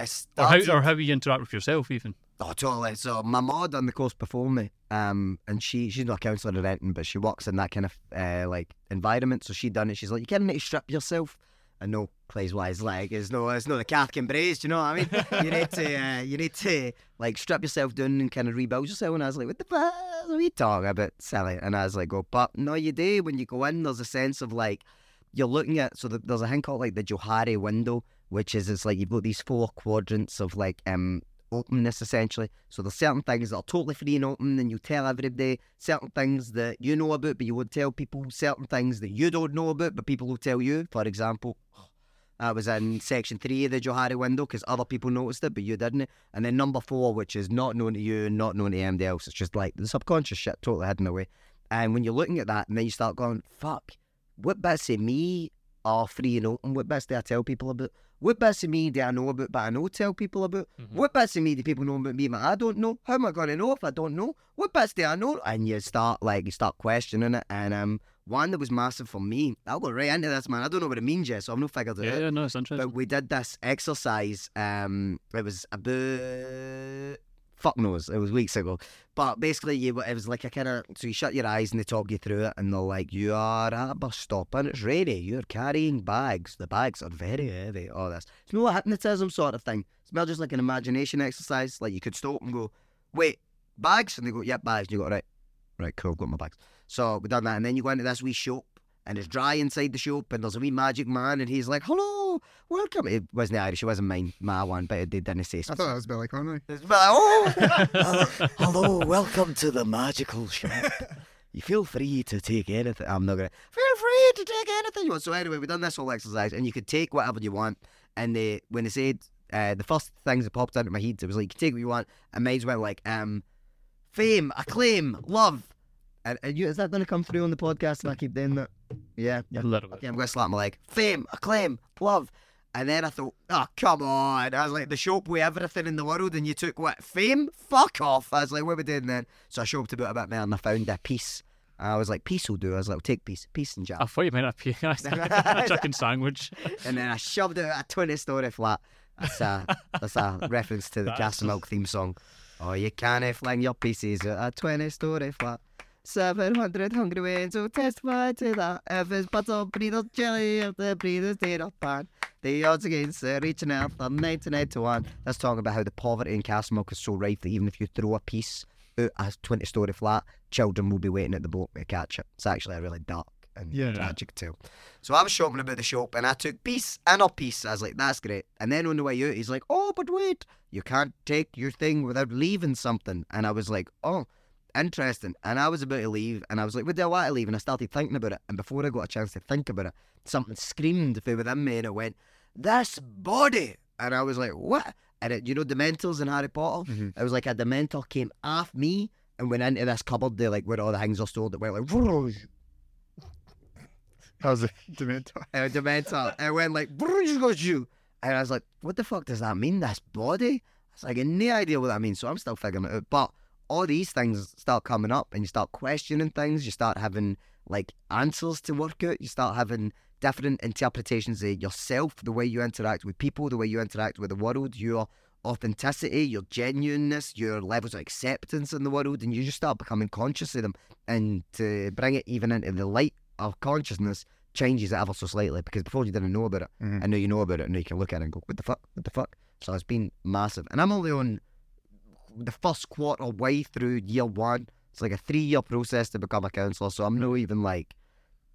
I 0.00 0.06
or 0.36 0.44
how 0.46 0.72
or 0.76 0.82
how 0.82 0.92
you 0.92 1.12
interact 1.12 1.40
with 1.40 1.52
yourself 1.52 1.90
even? 1.90 2.14
Oh, 2.40 2.52
totally. 2.52 2.94
So 2.94 3.22
my 3.24 3.40
mom 3.40 3.70
done 3.70 3.86
the 3.86 3.92
course 3.92 4.14
before 4.14 4.48
me, 4.48 4.70
um, 4.90 5.40
and 5.48 5.60
she 5.62 5.90
she's 5.90 6.04
not 6.04 6.16
a 6.16 6.18
counsellor 6.18 6.60
or 6.60 6.66
anything, 6.66 6.92
but 6.92 7.04
she 7.04 7.18
works 7.18 7.48
in 7.48 7.56
that 7.56 7.72
kind 7.72 7.86
of 7.86 7.98
uh, 8.14 8.48
like 8.48 8.74
environment. 8.90 9.44
So 9.44 9.52
she 9.52 9.70
done 9.70 9.90
it. 9.90 9.96
She's 9.96 10.12
like, 10.12 10.20
you 10.20 10.26
kind 10.26 10.42
of 10.42 10.46
need 10.46 10.54
to 10.54 10.60
strip 10.60 10.90
yourself. 10.90 11.36
And 11.80 11.92
no, 11.92 12.10
plays 12.28 12.52
wise 12.52 12.82
like 12.82 13.12
it's 13.12 13.30
no 13.30 13.48
it's 13.50 13.68
not 13.68 13.76
the 13.76 13.84
Catholic 13.84 14.16
embrace, 14.16 14.62
you 14.62 14.68
know 14.68 14.78
what 14.78 14.84
I 14.84 14.94
mean? 14.96 15.08
you 15.44 15.50
need 15.50 15.70
to 15.70 16.00
uh, 16.00 16.20
you 16.22 16.36
need 16.36 16.54
to 16.54 16.92
like 17.18 17.38
strip 17.38 17.62
yourself 17.62 17.94
down 17.94 18.20
and 18.20 18.30
kind 18.30 18.48
of 18.48 18.54
rebuild 18.54 18.88
yourself. 18.88 19.14
And 19.14 19.22
I 19.22 19.26
was 19.26 19.36
like, 19.36 19.46
what 19.46 19.58
the 19.58 19.64
fuck 19.64 19.94
are 20.28 20.40
you 20.40 20.50
talking 20.50 20.88
about, 20.88 21.12
Sally? 21.18 21.58
And 21.60 21.76
I 21.76 21.84
was 21.84 21.96
like, 21.96 22.12
oh, 22.12 22.26
but 22.30 22.56
no, 22.56 22.74
you 22.74 22.92
do. 22.92 23.22
When 23.22 23.38
you 23.38 23.46
go 23.46 23.64
in, 23.64 23.82
there's 23.82 24.00
a 24.00 24.04
sense 24.04 24.42
of 24.42 24.52
like 24.52 24.84
you're 25.32 25.46
looking 25.46 25.78
at. 25.78 25.96
So 25.96 26.08
the, 26.08 26.18
there's 26.18 26.42
a 26.42 26.48
thing 26.48 26.62
called 26.62 26.80
like 26.80 26.94
the 26.94 27.04
Johari 27.04 27.56
window, 27.56 28.04
which 28.28 28.54
is 28.54 28.68
it's 28.68 28.84
like 28.84 28.98
you've 28.98 29.08
got 29.08 29.22
these 29.22 29.42
four 29.42 29.68
quadrants 29.68 30.40
of 30.40 30.56
like 30.56 30.82
um 30.86 31.22
openness 31.52 32.02
essentially. 32.02 32.50
So 32.68 32.82
there's 32.82 32.94
certain 32.94 33.22
things 33.22 33.50
that 33.50 33.56
are 33.56 33.62
totally 33.62 33.94
free 33.94 34.16
and 34.16 34.24
open 34.24 34.58
and 34.58 34.70
you 34.70 34.78
tell 34.78 35.06
everybody, 35.06 35.60
certain 35.78 36.10
things 36.10 36.52
that 36.52 36.76
you 36.80 36.96
know 36.96 37.12
about 37.12 37.38
but 37.38 37.46
you 37.46 37.54
won't 37.54 37.70
tell 37.70 37.92
people, 37.92 38.24
certain 38.30 38.66
things 38.66 39.00
that 39.00 39.10
you 39.10 39.30
don't 39.30 39.54
know 39.54 39.70
about 39.70 39.94
but 39.94 40.06
people 40.06 40.26
will 40.26 40.36
tell 40.36 40.60
you. 40.60 40.86
For 40.90 41.02
example, 41.02 41.56
I 42.40 42.52
was 42.52 42.68
in 42.68 43.00
section 43.00 43.38
three 43.38 43.64
of 43.64 43.72
the 43.72 43.80
Johari 43.80 44.14
window 44.14 44.46
because 44.46 44.64
other 44.68 44.84
people 44.84 45.10
noticed 45.10 45.42
it 45.44 45.54
but 45.54 45.62
you 45.62 45.76
didn't. 45.76 46.08
And 46.32 46.44
then 46.44 46.56
number 46.56 46.80
four, 46.80 47.14
which 47.14 47.34
is 47.34 47.50
not 47.50 47.76
known 47.76 47.94
to 47.94 48.00
you 48.00 48.26
and 48.26 48.38
not 48.38 48.56
known 48.56 48.72
to 48.72 48.78
anybody 48.78 49.06
else. 49.06 49.26
It's 49.26 49.36
just 49.36 49.56
like 49.56 49.74
the 49.76 49.88
subconscious 49.88 50.38
shit 50.38 50.58
totally 50.62 50.86
hidden 50.86 51.06
away. 51.06 51.26
And 51.70 51.94
when 51.94 52.04
you're 52.04 52.14
looking 52.14 52.38
at 52.38 52.46
that 52.46 52.68
and 52.68 52.78
then 52.78 52.84
you 52.84 52.90
start 52.90 53.16
going, 53.16 53.42
fuck, 53.58 53.92
what 54.36 54.62
bits 54.62 54.88
of 54.90 55.00
me 55.00 55.50
are 55.84 56.06
free 56.06 56.36
and 56.36 56.46
open? 56.46 56.74
What 56.74 56.88
bits 56.88 57.06
do 57.06 57.16
I 57.16 57.20
tell 57.20 57.44
people 57.44 57.70
about? 57.70 57.90
What 58.20 58.38
bits 58.40 58.64
of 58.64 58.70
me 58.70 58.90
do 58.90 59.00
I 59.00 59.10
know 59.12 59.28
about 59.28 59.52
but 59.52 59.58
I 59.60 59.70
know 59.70 59.86
tell 59.88 60.12
people 60.12 60.44
about? 60.44 60.68
What 60.90 61.12
bits 61.12 61.36
of 61.36 61.42
me 61.42 61.54
do 61.54 61.62
people 61.62 61.84
know 61.84 61.96
about 61.96 62.16
me 62.16 62.26
but 62.28 62.40
I 62.40 62.54
don't 62.56 62.78
know? 62.78 62.98
How 63.04 63.14
am 63.14 63.26
I 63.26 63.32
going 63.32 63.48
to 63.48 63.56
know 63.56 63.72
if 63.72 63.84
I 63.84 63.90
don't 63.90 64.16
know? 64.16 64.34
What 64.56 64.72
bits 64.72 64.92
do 64.92 65.04
I 65.04 65.14
know? 65.14 65.40
And 65.46 65.68
you 65.68 65.78
start 65.80 66.22
like 66.22 66.44
you 66.44 66.50
start 66.50 66.76
questioning 66.78 67.34
it. 67.34 67.44
And 67.48 67.72
um, 67.72 68.00
one 68.26 68.50
that 68.50 68.58
was 68.58 68.70
massive 68.72 69.08
for 69.08 69.20
me, 69.20 69.54
I'll 69.66 69.78
go 69.80 69.90
right 69.90 70.10
into 70.10 70.28
this 70.28 70.48
man. 70.48 70.62
I 70.62 70.68
don't 70.68 70.80
know 70.80 70.88
what 70.88 70.98
it 70.98 71.04
means 71.04 71.28
yet, 71.28 71.44
so 71.44 71.52
I've 71.52 71.58
not 71.60 71.70
figured 71.70 71.98
it 72.00 72.04
Yeah, 72.06 72.12
out. 72.14 72.20
yeah, 72.22 72.30
no, 72.30 72.44
it's 72.44 72.56
interesting. 72.56 72.88
But 72.88 72.94
we 72.94 73.06
did 73.06 73.28
this 73.28 73.56
exercise. 73.62 74.50
Um, 74.56 75.20
it 75.32 75.44
was 75.44 75.64
about 75.70 75.88
fuck 77.58 77.76
knows. 77.76 78.08
It 78.08 78.18
was 78.18 78.32
weeks 78.32 78.56
ago. 78.56 78.78
But 79.14 79.40
basically, 79.40 79.76
you 79.76 80.00
it 80.00 80.14
was 80.14 80.28
like 80.28 80.44
a 80.44 80.50
kind 80.50 80.68
of 80.68 80.84
so 80.96 81.06
you 81.06 81.12
shut 81.12 81.34
your 81.34 81.46
eyes 81.46 81.70
and 81.72 81.80
they 81.80 81.84
talk 81.84 82.10
you 82.10 82.18
through 82.18 82.44
it, 82.46 82.54
and 82.56 82.72
they're 82.72 82.80
like, 82.80 83.12
"You 83.12 83.34
are 83.34 83.72
at 83.74 83.90
a 83.90 83.94
bus 83.94 84.16
stop 84.16 84.54
and 84.54 84.68
it's 84.68 84.82
ready. 84.82 85.14
You're 85.14 85.42
carrying 85.42 86.00
bags. 86.00 86.56
The 86.56 86.66
bags 86.66 87.02
are 87.02 87.10
very 87.10 87.48
heavy. 87.48 87.90
Oh, 87.90 88.04
All 88.04 88.10
this. 88.10 88.26
It's 88.44 88.52
no 88.52 88.66
hypnotism 88.68 89.30
sort 89.30 89.54
of 89.54 89.62
thing. 89.62 89.84
It's 90.02 90.12
more 90.12 90.26
just 90.26 90.40
like 90.40 90.52
an 90.52 90.60
imagination 90.60 91.20
exercise. 91.20 91.80
Like 91.80 91.92
you 91.92 92.00
could 92.00 92.14
stop 92.14 92.40
and 92.42 92.52
go, 92.52 92.70
"Wait, 93.12 93.40
bags?" 93.76 94.18
And 94.18 94.26
they 94.26 94.30
go, 94.30 94.40
"Yep, 94.42 94.62
bags." 94.64 94.88
And 94.88 94.92
you 94.92 94.98
go, 94.98 95.08
"Right, 95.08 95.24
right, 95.78 95.96
cool. 95.96 96.14
Got 96.14 96.28
my 96.28 96.36
bags." 96.36 96.56
So 96.86 97.18
we 97.18 97.28
done 97.28 97.44
that, 97.44 97.56
and 97.56 97.66
then 97.66 97.76
you 97.76 97.82
go 97.82 97.90
into 97.90 98.04
this 98.04 98.22
wee 98.22 98.32
shop. 98.32 98.64
And 99.04 99.16
it's 99.16 99.26
dry 99.26 99.54
inside 99.54 99.92
the 99.92 99.98
shop, 99.98 100.34
and 100.34 100.44
there's 100.44 100.54
a 100.56 100.60
wee 100.60 100.70
magic 100.70 101.08
man, 101.08 101.40
and 101.40 101.48
he's 101.48 101.66
like, 101.66 101.82
"Hello, 101.84 102.17
welcome." 102.68 103.06
It 103.06 103.24
wasn't 103.32 103.58
Irish, 103.58 103.82
it 103.82 103.86
wasn't 103.86 104.08
mine, 104.08 104.32
my 104.40 104.62
one, 104.64 104.86
but 104.86 104.98
it 104.98 105.10
didn't 105.10 105.44
say. 105.44 105.60
I 105.60 105.62
thought 105.62 105.78
that 105.78 105.94
was 105.94 106.06
Billy 106.06 106.28
Connolly. 106.28 106.60
It's 106.68 106.82
like, 106.82 106.90
oh, 106.92 107.52
hello, 107.56 108.48
hello, 108.58 109.06
welcome 109.06 109.54
to 109.54 109.70
the 109.70 109.84
magical 109.84 110.46
shop. 110.48 110.92
You 111.52 111.62
feel 111.62 111.84
free 111.84 112.22
to 112.24 112.40
take 112.40 112.68
anything. 112.70 113.06
I'm 113.08 113.24
not 113.26 113.36
gonna 113.36 113.50
feel 113.70 113.96
free 113.96 114.32
to 114.36 114.44
take 114.44 114.68
anything 114.68 115.04
you 115.04 115.10
want. 115.10 115.22
So 115.22 115.32
anyway, 115.32 115.58
we've 115.58 115.68
done 115.68 115.80
this 115.80 115.96
whole 115.96 116.10
exercise, 116.10 116.52
and 116.52 116.66
you 116.66 116.72
could 116.72 116.86
take 116.86 117.14
whatever 117.14 117.40
you 117.40 117.52
want. 117.52 117.78
And 118.16 118.36
they, 118.36 118.60
when 118.68 118.84
they 118.84 118.90
said 118.90 119.20
uh, 119.52 119.74
the 119.74 119.84
first 119.84 120.10
things 120.24 120.44
that 120.44 120.50
popped 120.50 120.76
into 120.76 120.90
my 120.90 121.00
head, 121.00 121.22
it 121.22 121.26
was 121.26 121.36
like, 121.36 121.44
you 121.44 121.48
can 121.48 121.58
take 121.58 121.72
what 121.74 121.80
you 121.80 121.88
want. 121.88 122.08
And 122.34 122.44
mine 122.44 122.60
went 122.66 122.80
like, 122.80 123.00
um, 123.06 123.42
fame, 124.12 124.52
acclaim, 124.56 125.18
love. 125.26 125.62
And, 126.28 126.38
and 126.42 126.58
you, 126.58 126.68
is 126.68 126.76
that 126.76 126.90
going 126.90 127.00
to 127.02 127.06
come 127.06 127.24
through 127.24 127.42
on 127.44 127.50
the 127.50 127.56
podcast 127.56 128.04
if 128.04 128.10
I 128.10 128.14
keep 128.14 128.34
doing 128.34 128.54
that? 128.56 128.68
Yeah. 129.16 129.40
A 129.56 129.62
little 129.62 129.88
bit. 129.88 129.96
Okay, 129.96 130.08
I'm 130.08 130.14
going 130.14 130.26
to 130.26 130.32
slap 130.32 130.50
my 130.50 130.58
leg. 130.58 130.76
Fame, 130.88 131.26
acclaim, 131.32 131.78
love. 132.00 132.30
And 132.74 132.86
then 132.86 133.04
I 133.04 133.10
thought, 133.10 133.34
oh, 133.48 133.64
come 133.78 134.02
on. 134.02 134.52
I 134.52 134.64
was 134.64 134.72
like, 134.72 134.90
the 134.90 134.96
shop 134.96 135.26
with 135.26 135.42
everything 135.42 135.86
in 135.86 135.96
the 135.96 136.04
world, 136.04 136.34
and 136.34 136.46
you 136.46 136.52
took 136.52 136.78
what? 136.78 137.02
Fame? 137.02 137.48
Fuck 137.54 138.00
off. 138.02 138.30
I 138.32 138.42
was 138.42 138.52
like, 138.52 138.64
what 138.64 138.72
are 138.72 138.76
we 138.76 138.82
doing 138.82 139.06
then? 139.06 139.26
So 139.48 139.62
I 139.62 139.64
shopped 139.64 139.94
about 139.94 140.10
a 140.10 140.14
bit 140.14 140.28
more 140.28 140.40
and 140.40 140.52
I 140.52 140.58
found 140.58 140.86
a 140.88 140.98
piece. 140.98 141.42
I 141.78 141.96
was 141.96 142.10
like, 142.10 142.24
peace 142.24 142.50
will 142.50 142.56
do. 142.56 142.74
I 142.74 142.76
was 142.76 142.88
like, 142.88 142.96
I'll 142.96 143.00
take 143.00 143.24
peace. 143.24 143.46
Peace 143.52 143.76
and 143.76 143.86
jam. 143.86 143.98
I 144.00 144.06
thought 144.06 144.22
you 144.22 144.32
meant 144.32 144.46
a, 144.46 144.52
pe- 144.52 144.74
a 144.82 145.64
chicken 145.68 145.92
sandwich. 145.92 146.50
and 146.84 146.98
then 146.98 147.08
I 147.08 147.16
shoved 147.16 147.56
it 147.56 147.64
at 147.64 147.84
a 147.84 147.88
20 147.88 148.16
story 148.16 148.50
flat. 148.50 148.80
That's 149.18 149.40
a, 149.40 149.76
that's 149.98 150.16
a 150.16 150.40
reference 150.50 150.90
to 150.90 151.04
the 151.04 151.12
Castlemilk 151.12 151.66
theme 151.66 151.86
song. 151.86 152.16
Oh, 152.60 152.72
you 152.72 152.90
can't 152.90 153.24
fling 153.36 153.62
your 153.62 153.74
pieces 153.74 154.20
at 154.26 154.48
a 154.48 154.50
20 154.50 154.90
story 154.90 155.30
flat. 155.32 155.60
700 156.04 156.92
hungry 156.92 157.20
winds 157.20 157.54
will 157.56 157.68
testify 157.68 158.32
to 158.32 158.54
that. 158.54 158.82
If 158.90 159.12
it's 159.12 159.28
butter, 159.28 159.64
breeder, 159.66 160.02
jelly, 160.12 160.60
if 160.60 160.76
the 160.76 160.96
breeder's 160.96 161.36
dead 161.36 161.60
or 161.60 161.72
pan. 161.80 162.08
The 162.42 162.64
odds 162.64 162.84
against 162.84 163.24
uh, 163.24 163.40
reaching 163.42 163.72
out 163.72 163.92
are 163.98 164.08
99 164.08 164.68
to 164.68 164.80
1. 164.80 165.06
That's 165.24 165.38
talking 165.38 165.58
about 165.58 165.74
how 165.74 165.82
the 165.82 165.90
poverty 165.90 166.34
in 166.34 166.42
Castlemilk 166.42 166.92
is 166.92 166.98
so 166.98 167.14
rife 167.14 167.40
that 167.40 167.48
even 167.48 167.66
if 167.68 167.80
you 167.80 167.86
throw 167.88 168.14
a 168.14 168.20
piece 168.20 168.64
out 168.96 169.10
a 169.18 169.32
20 169.42 169.64
story 169.66 169.92
flat, 169.92 170.24
children 170.50 170.88
will 170.88 170.98
be 170.98 171.08
waiting 171.08 171.34
at 171.34 171.42
the 171.42 171.48
boat 171.48 171.70
to 171.76 171.84
catch 171.84 172.18
it. 172.18 172.26
It's 172.36 172.46
actually 172.46 172.76
a 172.76 172.80
really 172.80 173.00
dark 173.00 173.26
and 173.56 173.72
Yeah. 173.74 173.92
tragic 173.92 174.34
tale. 174.34 174.56
So 175.02 175.14
I 175.14 175.22
was 175.22 175.32
shopping 175.32 175.60
about 175.60 175.76
the 175.76 175.82
shop 175.82 176.14
and 176.14 176.26
I 176.26 176.32
took 176.34 176.62
piece 176.64 176.98
and 177.06 177.20
a 177.22 177.28
piece. 177.28 177.64
I 177.64 177.72
was 177.72 177.82
like, 177.82 177.96
that's 177.96 178.20
great. 178.20 178.46
And 178.60 178.70
then 178.72 178.86
on 178.86 178.96
the 178.96 179.02
way 179.02 179.22
out, 179.28 179.34
he's 179.34 179.50
like, 179.50 179.64
oh, 179.68 179.92
but 179.96 180.08
wait, 180.08 180.46
you 180.70 180.82
can't 180.82 181.14
take 181.26 181.56
your 181.56 181.70
thing 181.72 182.02
without 182.04 182.30
leaving 182.32 182.76
something. 182.76 183.24
And 183.32 183.46
I 183.46 183.50
was 183.50 183.68
like, 183.68 183.88
oh, 184.04 184.26
interesting. 184.74 185.34
And 185.44 185.58
I 185.58 185.68
was 185.68 185.82
about 185.82 186.00
to 186.00 186.08
leave 186.08 186.42
and 186.50 186.60
I 186.60 186.64
was 186.64 186.74
like, 186.74 186.84
would 186.86 186.98
I 187.00 187.06
want 187.06 187.28
to 187.28 187.32
leave? 187.32 187.48
And 187.48 187.56
I 187.56 187.58
started 187.58 187.90
thinking 187.90 188.16
about 188.16 188.32
it. 188.32 188.38
And 188.48 188.56
before 188.56 188.84
I 188.84 188.90
got 188.90 189.04
a 189.04 189.08
chance 189.08 189.32
to 189.32 189.40
think 189.40 189.68
about 189.68 189.86
it, 189.86 189.92
something 190.24 190.56
screamed 190.56 191.22
from 191.22 191.36
within 191.36 191.64
me 191.64 191.78
and 191.78 191.86
it 191.86 191.94
went, 191.94 192.16
this 192.54 192.98
body. 192.98 193.76
And 193.98 194.14
I 194.14 194.22
was 194.22 194.38
like, 194.38 194.52
what? 194.52 194.94
And 195.20 195.32
it, 195.32 195.46
you 195.48 195.54
know, 195.54 195.64
Dementors 195.64 196.20
in 196.20 196.28
Harry 196.28 196.48
Potter? 196.48 196.92
Mhm. 196.92 197.18
It 197.18 197.22
was 197.22 197.32
like 197.32 197.46
a 197.46 197.54
Dementor 197.54 198.08
came 198.08 198.30
off 198.44 198.72
me 198.74 199.10
and 199.38 199.50
went 199.50 199.62
into 199.62 199.84
this 199.84 200.02
cupboard 200.02 200.36
there, 200.36 200.50
like 200.50 200.64
where 200.64 200.80
all 200.80 200.92
the 200.92 200.98
things 200.98 201.20
are 201.20 201.26
stored 201.26 201.52
that 201.52 201.58
went 201.58 201.74
like, 201.74 201.84
"Vroom." 201.84 202.32
That 204.42 204.50
was 204.50 204.62
a 204.64 204.68
Dementor. 204.92 205.42
uh, 205.52 205.68
Dementor. 205.68 206.34
and 206.38 206.54
went 206.54 206.72
like, 206.72 206.90
"Vroom." 206.90 207.86
and 208.22 208.34
I 208.34 208.40
was 208.40 208.50
like, 208.50 208.62
what 208.80 208.96
the 208.96 209.04
fuck 209.04 209.24
does 209.24 209.40
that 209.40 209.56
mean? 209.56 209.80
This 209.80 209.98
body? 209.98 210.62
I 210.62 210.94
was 210.94 211.02
like, 211.04 211.16
no 211.18 211.52
idea 211.54 211.80
what 211.80 211.88
that 211.88 212.00
means. 212.00 212.20
So 212.20 212.28
I'm 212.28 212.38
still 212.38 212.56
figuring 212.56 212.84
it 212.84 212.92
out. 212.92 213.04
But 213.10 213.32
all 213.68 213.86
these 213.86 214.12
things 214.12 214.54
start 214.56 214.84
coming 214.84 215.12
up 215.12 215.28
and 215.32 215.42
you 215.42 215.46
start 215.46 215.72
questioning 215.72 216.30
things. 216.30 216.64
You 216.64 216.72
start 216.72 216.98
having 216.98 217.36
like 217.68 217.92
answers 218.10 218.60
to 218.62 218.72
work 218.72 219.02
out. 219.04 219.20
You 219.20 219.28
start 219.28 219.56
having 219.56 219.92
different 220.20 220.60
interpretations 220.62 221.42
of 221.42 221.62
yourself, 221.62 222.16
the 222.24 222.32
way 222.32 222.44
you 222.44 222.62
interact 222.62 223.04
with 223.04 223.18
people, 223.18 223.48
the 223.48 223.56
way 223.56 223.66
you 223.66 223.80
interact 223.80 224.18
with 224.18 224.30
the 224.30 224.36
world, 224.36 224.76
your 224.76 225.06
authenticity, 225.44 226.26
your 226.26 226.42
genuineness, 226.50 227.36
your 227.36 227.60
levels 227.60 227.94
of 227.94 228.00
acceptance 228.00 228.72
in 228.72 228.82
the 228.84 228.90
world, 228.90 229.22
and 229.22 229.32
you 229.32 229.44
just 229.44 229.58
start 229.58 229.78
becoming 229.78 230.08
conscious 230.08 230.54
of 230.54 230.62
them. 230.62 230.74
And 231.06 231.44
to 231.52 231.90
bring 231.92 232.14
it 232.14 232.24
even 232.26 232.50
into 232.50 232.72
the 232.72 232.86
light 232.86 233.14
of 233.38 233.60
consciousness 233.60 234.24
changes 234.54 234.92
it 234.92 234.96
ever 234.96 235.14
so 235.14 235.26
slightly 235.26 235.62
because 235.62 235.84
before 235.84 236.04
you 236.04 236.10
didn't 236.10 236.32
know 236.32 236.46
about 236.46 236.62
it, 236.62 236.68
Mhm. 236.82 237.02
and 237.02 237.10
now 237.12 237.16
you 237.16 237.28
know 237.28 237.40
about 237.42 237.60
it, 237.60 237.64
and 237.64 237.72
now 237.74 237.78
you 237.78 237.84
can 237.84 237.98
look 237.98 238.12
at 238.12 238.20
it 238.20 238.24
and 238.24 238.32
go, 238.32 238.42
"What 238.46 238.56
the 238.56 238.62
fuck? 238.62 238.80
What 238.94 239.04
the 239.04 239.10
fuck?" 239.10 239.36
So 239.60 239.72
it's 239.74 239.84
been 239.84 240.10
massive, 240.24 240.66
and 240.70 240.80
I'm 240.80 240.90
only 240.90 241.12
on 241.12 241.40
the 242.36 242.52
first 242.52 242.88
quarter 242.88 243.24
way 243.26 243.62
through 243.62 244.02
year 244.06 244.24
one. 244.26 244.68
It's 244.92 245.00
like 245.02 245.12
a 245.12 245.16
three-year 245.16 245.62
process 245.62 246.08
to 246.10 246.18
become 246.18 246.44
a 246.44 246.50
counsellor, 246.50 246.90
so 246.90 247.04
I'm 247.04 247.18
not 247.18 247.34
even 247.36 247.62
like, 247.62 247.94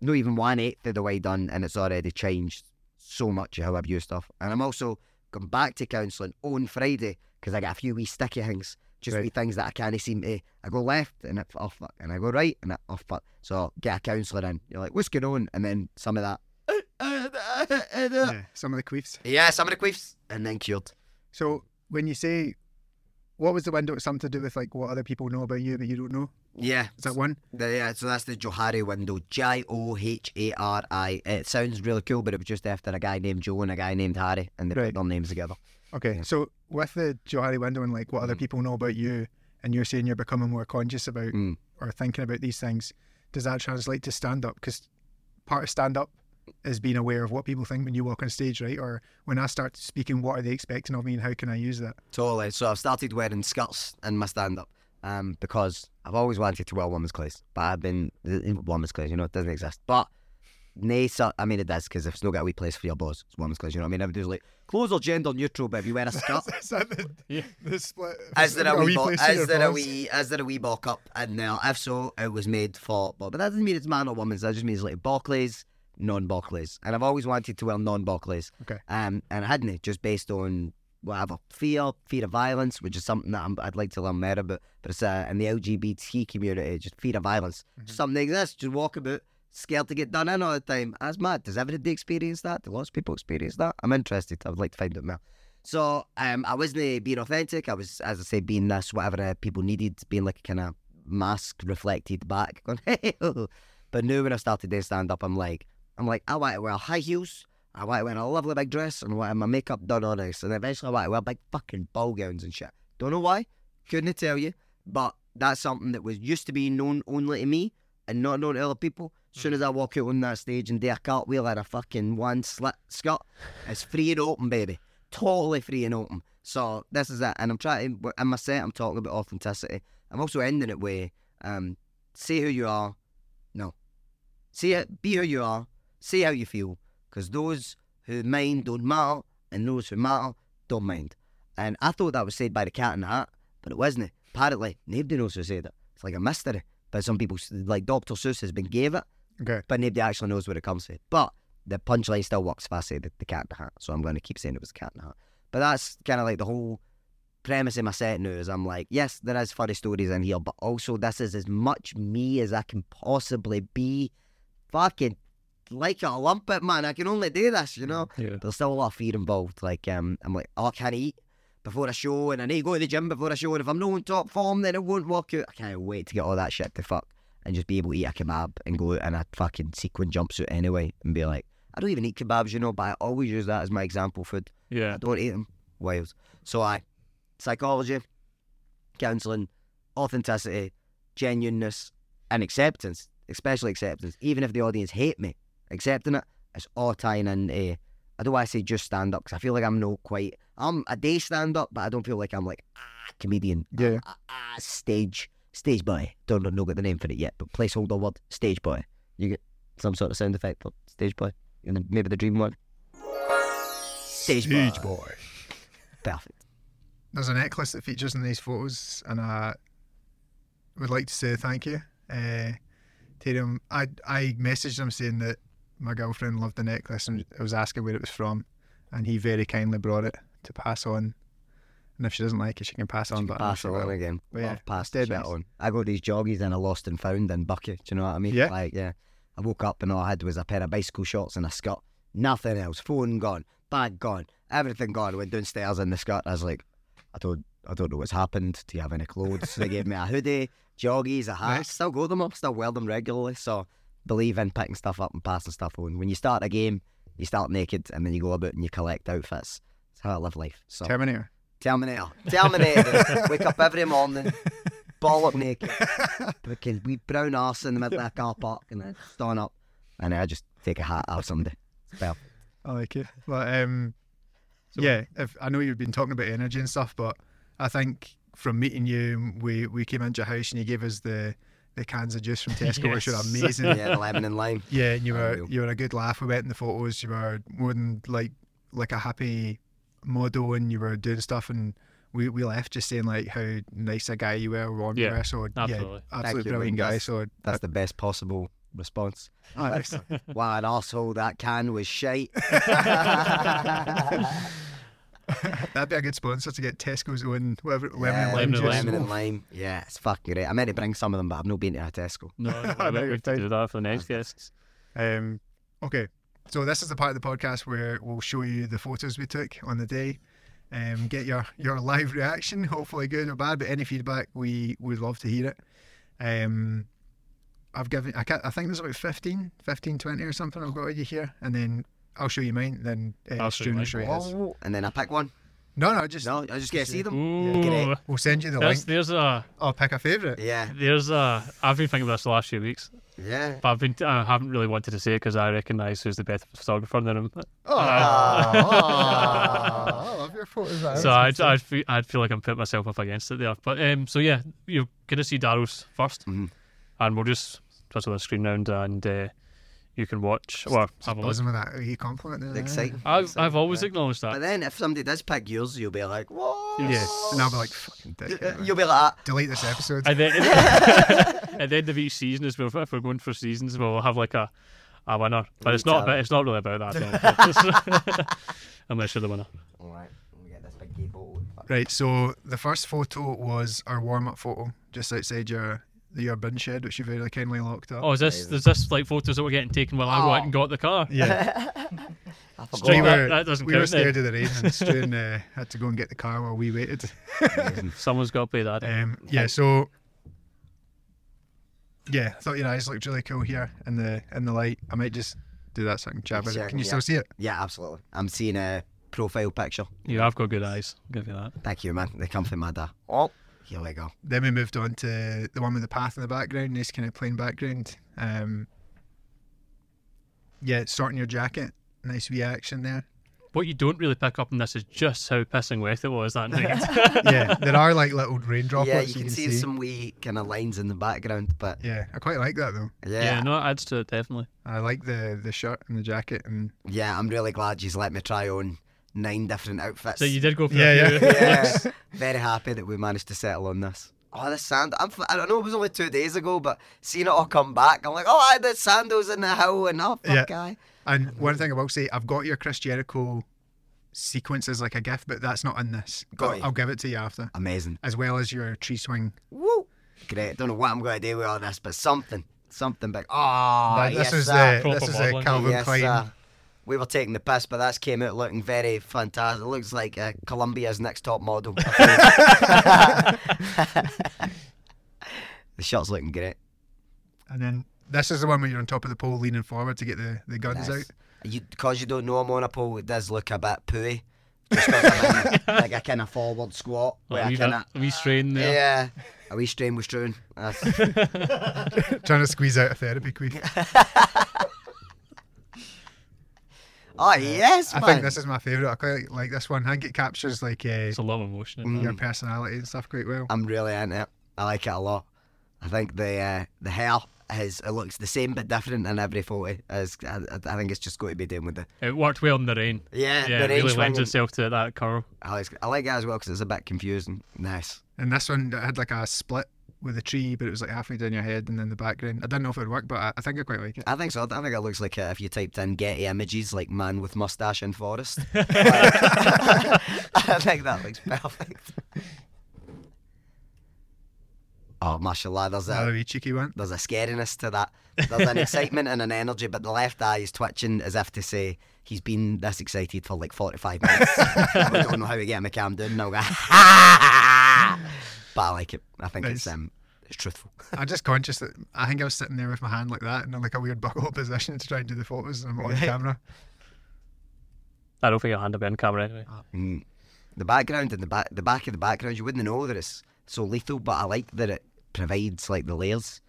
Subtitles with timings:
[0.01, 2.65] not even one eighth of the way done, and it's already changed
[2.97, 4.29] so much of how I view stuff.
[4.41, 4.97] And I'm also
[5.31, 9.15] going back to counselling on Friday because I got a few wee sticky things, just
[9.15, 9.23] Right.
[9.23, 10.39] wee things that I can't seem to.
[10.63, 13.23] I go left and it, oh fuck, and I go right and it, oh fuck.
[13.41, 14.59] So get a counsellor in.
[14.69, 15.49] You're like, what's going on?
[15.53, 16.39] And then some of that.
[17.13, 19.17] Yeah, some of the queefs.
[19.23, 20.91] Yeah, some of the queefs, and then cured.
[21.31, 22.55] So when you say,
[23.43, 23.93] what was the window?
[23.93, 26.11] It's something to do with like what other people know about you that you don't
[26.13, 26.29] know.
[26.55, 27.35] Yeah, Is that one?
[27.51, 29.19] The, yeah, so that's the Johari window.
[29.29, 31.21] J O H A R I.
[31.25, 33.75] It sounds really cool, but it was just after a guy named Joe and a
[33.75, 34.93] guy named Harry, and they Right.
[34.93, 35.55] put their names together.
[35.93, 38.39] Okay, so with the Johari window and like what other Mm.
[38.39, 39.27] people know about you,
[39.61, 41.57] and you're saying you're becoming more conscious about Mm.
[41.81, 42.93] or thinking about these things,
[43.33, 44.55] does that translate to stand up?
[44.55, 44.87] Because
[45.45, 46.09] part of stand up
[46.65, 48.77] is being aware of what people think when you walk on stage, right?
[48.79, 51.55] Or when I start speaking, what are they expecting of me, and how can I
[51.55, 51.95] use that?
[52.11, 52.51] Totally.
[52.51, 54.69] So I've started wearing skirts in my stand up
[55.03, 59.11] um, because I've always wanted to wear women's clothes, but I've been in women's clothes,
[59.11, 59.79] you know, it doesn't exist.
[59.87, 60.07] But
[60.75, 62.87] nay, so, I mean, it does because if it's not got a wee place for
[62.87, 64.01] your boss, it's women's clothes, you know what I mean?
[64.01, 67.05] Everybody's like, clothes are gender neutral, but if you wear a skirt, is that the,
[67.27, 67.41] Yeah.
[67.63, 68.15] the split?
[68.39, 71.01] Is there a wee, bo- is there a wee, is there a wee bulk up
[71.21, 71.57] in there?
[71.63, 74.41] If so, it was made for, but, but that doesn't mean it's man or woman's.
[74.41, 75.65] That just means like Barclays,
[75.97, 78.51] non-Barclays, and I've always wanted to wear non-Barclays.
[78.63, 78.79] Okay.
[78.87, 83.31] Um, and I hadn't just based on whatever fear, fear of violence, which is something
[83.31, 84.61] that I'm, I'd like to learn more about.
[84.81, 87.89] But it's uh, in the LGBT community, just fear of violence, Mhm.
[87.89, 88.55] something exists.
[88.55, 89.21] Just walk about
[89.51, 90.95] scared to get done in all the time.
[91.01, 91.43] That's mad.
[91.43, 92.63] Does everybody experience that?
[92.63, 93.75] Do lots of people experience that?
[93.83, 94.41] I'm interested.
[94.45, 95.19] I would like to find out more.
[95.65, 97.69] So um, I wasn't being authentic.
[97.69, 100.59] I was, as I say, being this, whatever uh, people needed, being like a kind
[100.59, 100.75] of
[101.05, 102.63] mask reflected back.
[102.65, 103.13] Going, hey.
[103.91, 105.67] But now when I started doing stand up, I'm like,
[105.97, 107.45] I'm like, I want to wear high heels.
[107.75, 110.17] I want to wear a lovely big dress and I want my makeup done on
[110.17, 110.43] this.
[110.43, 112.69] And eventually I want to wear big fucking ball gowns and shit.
[112.99, 113.45] Don't know why.
[113.89, 114.53] Couldn't tell you.
[114.85, 117.73] But that's something that was used to be known only to me
[118.07, 119.13] and not known to other people.
[119.35, 121.63] As soon as I walk out on that stage and do a cartwheel at a
[121.63, 123.21] fucking one slit skirt,
[123.67, 124.79] it's free and open, baby.
[125.09, 126.21] Totally free and open.
[126.43, 127.33] So this is it.
[127.37, 129.81] And I'm trying to, in my set, I'm talking about authenticity.
[130.11, 131.09] I'm also ending it with
[131.43, 131.77] um,
[132.13, 132.95] say who you are.
[133.53, 133.73] No.
[134.51, 135.67] Say it, be who you are.
[136.03, 136.77] Say how you feel.
[137.09, 139.21] Because those who mind don't matter,
[139.53, 140.33] and those who matter
[140.67, 141.15] don't mind.
[141.57, 143.29] And I thought that was said by the cat in the hat,
[143.61, 144.11] but it wasn't.
[144.35, 145.73] Apparently, nobody knows who said it.
[145.95, 146.61] It's like a mystery.
[146.91, 148.15] But some people, like Dr.
[148.15, 149.03] Seuss has been gave it,
[149.41, 149.61] Okay.
[149.69, 150.97] but nobody actually knows where it comes from.
[151.09, 151.31] But
[151.65, 153.71] the punchline still works if I say the, the cat in the hat.
[153.79, 155.15] So I'm going to keep saying it was the cat in the hat.
[155.51, 156.81] But that's kind of like the whole
[157.43, 160.39] premise of my set now is I'm like, yes, there is funny stories in here,
[160.41, 164.11] but also this is as much me as I can possibly be.
[164.71, 165.15] Fucking
[165.75, 166.85] like a lumpet, man.
[166.85, 168.07] I can only do this, you know?
[168.17, 168.37] Yeah.
[168.41, 169.61] There's still a lot of fear involved.
[169.61, 171.15] Like, um, I'm like, oh, I can't eat
[171.63, 173.61] before a show, and I need to go to the gym before a show, and
[173.61, 175.45] if I'm not in top form, then it won't work out.
[175.47, 177.07] I can't wait to get all that shit to fuck
[177.45, 180.09] and just be able to eat a kebab and go out in a fucking sequin
[180.09, 183.29] jumpsuit anyway and be like, I don't even eat kebabs, you know, but I always
[183.29, 184.49] use that as my example food.
[184.69, 184.95] Yeah.
[184.95, 185.47] I don't eat them.
[185.79, 186.13] Wild.
[186.43, 186.83] So I,
[187.39, 187.99] psychology,
[188.97, 189.49] counselling,
[189.97, 190.71] authenticity,
[191.15, 191.91] genuineness,
[192.31, 194.15] and acceptance, especially acceptance.
[194.21, 195.35] Even if the audience hate me,
[195.73, 196.23] accepting it,
[196.55, 197.49] it's all tying in.
[197.49, 197.75] Uh,
[198.19, 200.35] I don't want to say just stand up because I feel like I'm not quite.
[200.57, 203.65] I'm a day stand up, but I don't feel like I'm like ah comedian.
[203.77, 203.99] Yeah.
[204.05, 206.13] Ah, ah, stage stage boy.
[206.27, 208.83] Don't know, no get the name for it yet, but placeholder word stage boy.
[209.17, 209.41] You get
[209.77, 211.31] some sort of sound effect for stage boy,
[211.65, 212.55] and then maybe the dream one.
[214.03, 214.71] Stage, boy.
[214.81, 215.11] boy.
[216.03, 216.45] Perfect.
[217.13, 219.53] There's a necklace that features in these photos, and I
[220.79, 221.81] would like to say thank you.
[222.09, 222.53] Uh,
[223.19, 225.37] to him, I I messaged him saying that
[225.79, 228.45] my girlfriend loved the necklace, and I was asking where it was from,
[228.91, 231.13] and he very kindly brought it to pass on.
[231.97, 233.25] And if she doesn't like it, she can pass it on.
[233.25, 234.19] But pass it on again.
[234.31, 235.11] But yeah, I've passed nice.
[235.11, 235.45] on.
[235.59, 237.73] I got these joggies and I lost and found in Bucky.
[237.73, 238.33] Do you know what I mean?
[238.33, 238.49] Yeah.
[238.49, 238.93] Like, yeah.
[239.37, 241.51] I woke up and all I had was a pair of bicycle shorts and a
[241.51, 241.79] skirt.
[242.13, 242.79] Nothing else.
[242.79, 243.45] Phone gone.
[243.69, 244.25] Bag gone.
[244.51, 245.13] Everything gone.
[245.13, 246.23] I went downstairs in the skirt.
[246.25, 246.63] I was like,
[247.13, 248.63] I don't, I don't know what's happened.
[248.67, 249.55] Do you have any clothes?
[249.55, 251.57] they gave me a hoodie, joggies, a hat.
[251.57, 251.71] Nice.
[251.71, 252.35] Still got them up.
[252.35, 253.35] Still wear them regularly.
[253.35, 253.67] So
[254.05, 255.97] believe in picking stuff up and passing stuff on.
[255.97, 256.81] When you start a game,
[257.17, 259.61] you start naked and then you go about and you collect outfits.
[259.93, 260.63] That's how I live life.
[260.67, 261.29] So Terminator.
[261.59, 262.11] Terminator.
[262.29, 263.25] Terminator.
[263.29, 264.33] Wake up every morning,
[264.99, 265.69] ball up naked,
[266.45, 269.53] fucking wee brown arse in the middle of a car park, and then stand up,
[269.99, 271.55] and then I just take a hat off somebody.
[271.91, 272.25] It's perfect.
[272.65, 273.07] I like it.
[273.27, 273.93] But um,
[274.75, 277.17] yeah, if I know you've been talking about energy and stuff, but
[277.59, 280.99] I think from meeting you, we we came into your house and you gave us
[280.99, 281.35] the
[281.75, 283.65] the cans of juice from Tesco, which were amazing.
[283.65, 284.61] Yeah, the lemon and lime.
[284.69, 286.21] Yeah, and you were you were a good laugh.
[286.21, 287.01] We went in the photos.
[287.03, 288.31] You were more than like
[288.71, 289.59] like a happy
[290.05, 291.49] model, and you were doing stuff.
[291.49, 291.73] And
[292.13, 295.17] we, we left just saying like how nice a guy you were, warm you Yeah,
[295.17, 295.23] were.
[295.23, 295.95] So absolutely.
[295.95, 296.83] yeah, absolutely you, brilliant mate.
[296.83, 296.91] guy.
[296.91, 299.29] That's- So uh, That's the best possible response.
[299.57, 299.93] oh, nice.
[300.33, 302.29] Wow, an arsehole, that can was shite.
[305.73, 308.43] that'd be a good sponsor to get Tesco's own whatever lemon yeah, and lime lemon
[308.43, 308.63] and juice.
[308.63, 308.85] lime.
[308.85, 309.43] lemon and lime.
[309.51, 310.45] Yeah, it's fucking great.
[310.45, 312.29] I meant to bring some of them, but I've not been to a Tesco.
[312.37, 313.39] No, I no, know we you're have to fine.
[313.39, 314.51] do that for the next guests.
[314.95, 315.39] Um,
[315.81, 316.07] okay,
[316.49, 319.25] so this is the part of the podcast where we'll show you the photos we
[319.25, 320.19] took on the day,
[320.71, 324.99] um, get your your live reaction, hopefully good or bad, but any feedback we would
[324.99, 325.57] love to hear it.
[326.19, 326.85] Um,
[327.75, 330.89] I've given, I, can't, I think there's about 15, 15, 20 or something I've got
[330.89, 331.85] of you here, and then
[332.17, 333.85] I'll show you mine, then uh, I'll show you Stu will mine.
[333.85, 334.33] show you his.
[334.33, 335.31] Oh, and then I pick one.
[335.75, 337.15] No, no, just No, I just get to see them.
[337.15, 338.85] Ooh, we'll send you the there's, link.
[338.87, 340.37] there's a I'll pick a favourite.
[340.39, 341.43] Yeah, there's a.
[341.63, 343.55] I've been thinking about this the last few weeks, yeah.
[343.59, 346.23] but I've been I haven't really wanted to say it because I recognise who's the
[346.23, 347.31] best photographer in the room.
[347.65, 347.75] Oh,
[348.77, 350.81] I love your photos.
[350.83, 350.97] man.
[350.97, 353.55] so I'd, I'd, feel, I'd feel like I'm putting myself up against it there.
[353.63, 356.49] But um, so yeah, you're gonna see Darrow's 1st Mhm.
[356.99, 359.27] and we'll just twist the screen round and uh,
[359.95, 361.29] you can watch or have a look.
[361.29, 361.81] buzzing with that.
[361.83, 362.61] You compliment there.
[362.61, 363.01] Exciting.
[363.05, 364.33] I've, I've always acknowledged that.
[364.33, 366.79] But then if somebody does pick yours, you'll be like, what?
[366.79, 367.29] Yes.
[367.31, 368.41] and I'll be like, fucking dick.
[368.41, 368.65] man.
[368.65, 369.15] You'll be like, ah.
[369.23, 370.07] Delete this episode.
[370.07, 370.25] At the,
[371.59, 374.17] at the end of each season, as well, if we're going for seasons, we'll have
[374.17, 374.49] like a,
[375.07, 375.45] a winner.
[375.61, 378.07] But it's not about, it's not really about that.
[378.17, 378.25] no.
[378.89, 379.45] Unless you're the winner.
[379.79, 380.09] all right,
[380.41, 381.41] we get this big gay bottle.
[381.69, 385.85] Right, so the first photo was our warm up photo just outside your
[386.15, 388.03] your bin shed, which you very kindly locked up.
[388.03, 390.43] Oh, is this is this like photos that we're getting taken while I go out
[390.43, 391.07] and got the car?
[391.11, 392.85] Yeah, I we forgot.
[392.85, 394.01] that- were, that doesn't we were count then.
[394.01, 396.55] scared of the rain and Stu uh, had to go and get the car while
[396.55, 397.03] we waited.
[397.95, 398.83] Someone's got to pay that.
[398.83, 399.89] Um, yeah, so
[402.11, 404.79] yeah, I thought your eyes looked really cool here in the in the light.
[404.91, 405.37] I might just
[405.73, 406.59] do that so I can chat with it.
[406.59, 406.87] Sure, Can you yeah.
[406.89, 407.27] still see it?
[407.37, 407.99] Yeah, absolutely.
[408.11, 409.85] I'm seeing a profile picture.
[410.05, 410.95] You have got good eyes.
[411.07, 411.53] I'll give you that.
[411.63, 412.09] Thank you, man.
[412.15, 412.89] They come from my dad.
[413.07, 413.31] Oh,
[413.65, 414.09] here we go.
[414.23, 417.07] Then we moved on to the one with the path in the background, nice kind
[417.07, 417.97] of plain background.
[418.17, 418.67] Um,
[420.61, 421.71] yeah, sorting your jacket,
[422.03, 423.05] nice wee action there.
[423.53, 426.33] What you don't really pick up on this is just how pissing wet it was
[426.33, 426.63] that night.
[427.31, 429.11] yeah, there are like little rain droplets.
[429.11, 432.17] yeah, you can, see, some wee kind of lines in the background, but Yeah, I
[432.19, 432.89] quite like that though.
[433.05, 434.47] yeah, yeah, no, it adds to it definitely.
[434.65, 438.11] I like the the shirt and the jacket and yeah, I'm really glad you've let
[438.11, 438.79] me try on
[439.13, 440.19] nine different outfits.
[440.19, 441.19] So you did go for Yeah, a yeah.
[441.19, 441.27] few.
[441.87, 444.11] yeah, very happy that we managed to settle on this.
[444.35, 444.95] Oh, the sand!
[444.99, 445.59] I'm, f- I don't know.
[445.59, 448.39] It was only two days ago, but seeing it all come back, I'm like, oh,
[448.51, 450.59] I the sandals in the hill and oh, fuck, Yeah.
[450.59, 450.77] aye.
[451.05, 453.43] and one thing I will say, I've got your Chris Jericho
[454.11, 456.25] sequence as like a gift, but that's not in this.
[456.35, 456.63] Got I'll.
[456.65, 457.99] I'll give it to you after, amazing.
[458.03, 459.33] as well as your tree swing.
[459.51, 459.85] Woo!
[460.27, 460.57] Great.
[460.57, 463.25] Don't know what I'm going to do with all this, but something, something big.
[463.29, 464.77] Oh, But yes, this is sir.
[464.77, 465.43] the Proper this is a modelling.
[465.43, 465.99] Calvin yes, Klein.
[466.01, 466.31] sir.
[466.85, 469.63] We were taking the piss, but that's came out looking very fantastic.
[469.63, 471.73] It looks like uh, Colombia's next top model.
[475.77, 476.55] the shot's looking great.
[477.49, 479.97] And then this is the one where you're on top of the pole leaning forward
[479.97, 480.97] to get the, the guns Yes.
[480.99, 481.05] out.
[481.45, 484.21] You because you don't know I'm on a pole, it does look a bit pooey.
[484.71, 487.17] Just 'cause I'm in, like a kind of forward squat.
[487.29, 488.73] Like where a I wee, kind bit- a wee strain there.
[488.73, 489.09] Yeah.
[489.51, 490.33] A wee strain with Struan.
[490.55, 490.79] That's,
[492.25, 493.53] Trying to squeeze out a therapy quick.
[497.19, 498.09] Oh yes, I man.
[498.09, 498.91] think this is my favourite.
[498.91, 499.85] I quite like, like this one.
[499.85, 501.83] I think it captures like uh, It's a lot of emotion.
[501.83, 501.95] in Mm.
[501.97, 502.03] that.
[502.03, 503.45] your personality and stuff quite well.
[503.49, 504.29] I'm really into it.
[504.57, 505.25] I like it a lot.
[505.81, 507.17] I think the uh, the hair
[507.55, 509.77] is it looks the same but different in every photo.
[509.89, 512.55] As I, I think it's just going to be doing with the It worked well
[512.55, 513.01] in the rain.
[513.11, 514.21] yeah, Yeah, the it range really lends swinging.
[514.21, 515.23] itself to that curl.
[515.41, 517.43] I like, I like it as well because it's a bit confusing.
[517.57, 518.01] Nice.
[518.17, 519.65] And this one had like a split
[520.03, 522.41] with a tree, but it was like halfway down your head and then the background.
[522.43, 524.03] I don't know if it would work, but I, I think I quite like it.
[524.05, 524.43] I think so.
[524.43, 527.35] I think it looks like uh, if you typed in Getty images, like man with
[527.35, 528.39] mustache in forest.
[528.53, 529.99] I
[530.59, 531.91] think that looks perfect.
[535.01, 536.71] Oh, mashallah, there's Another a wee cheeky one.
[536.77, 537.91] there's a scariness to that.
[538.29, 541.41] There's an excitement and an energy, but the left eye is twitching as if to
[541.41, 544.37] say he's been this excited for like 45 minutes.
[544.75, 546.15] and we don't know how to get him a calm down.
[546.15, 546.29] Now,
[548.55, 549.01] but I like it.
[549.19, 549.73] I think it's Nice.
[549.73, 549.91] um,
[550.25, 550.71] it's truthful.
[550.93, 553.45] I'm just conscious that I think I was sitting there with my hand like that
[553.45, 555.95] in like a weird buckle position to try and do the photos and I'm on
[555.95, 556.39] camera.
[558.21, 559.45] I don't think your hand will be on camera anyway.
[559.73, 560.03] Mm.
[560.55, 563.21] The background and the back, the back of the background, you wouldn't know that it's
[563.47, 566.39] so lethal, but I like that it provides like the layers.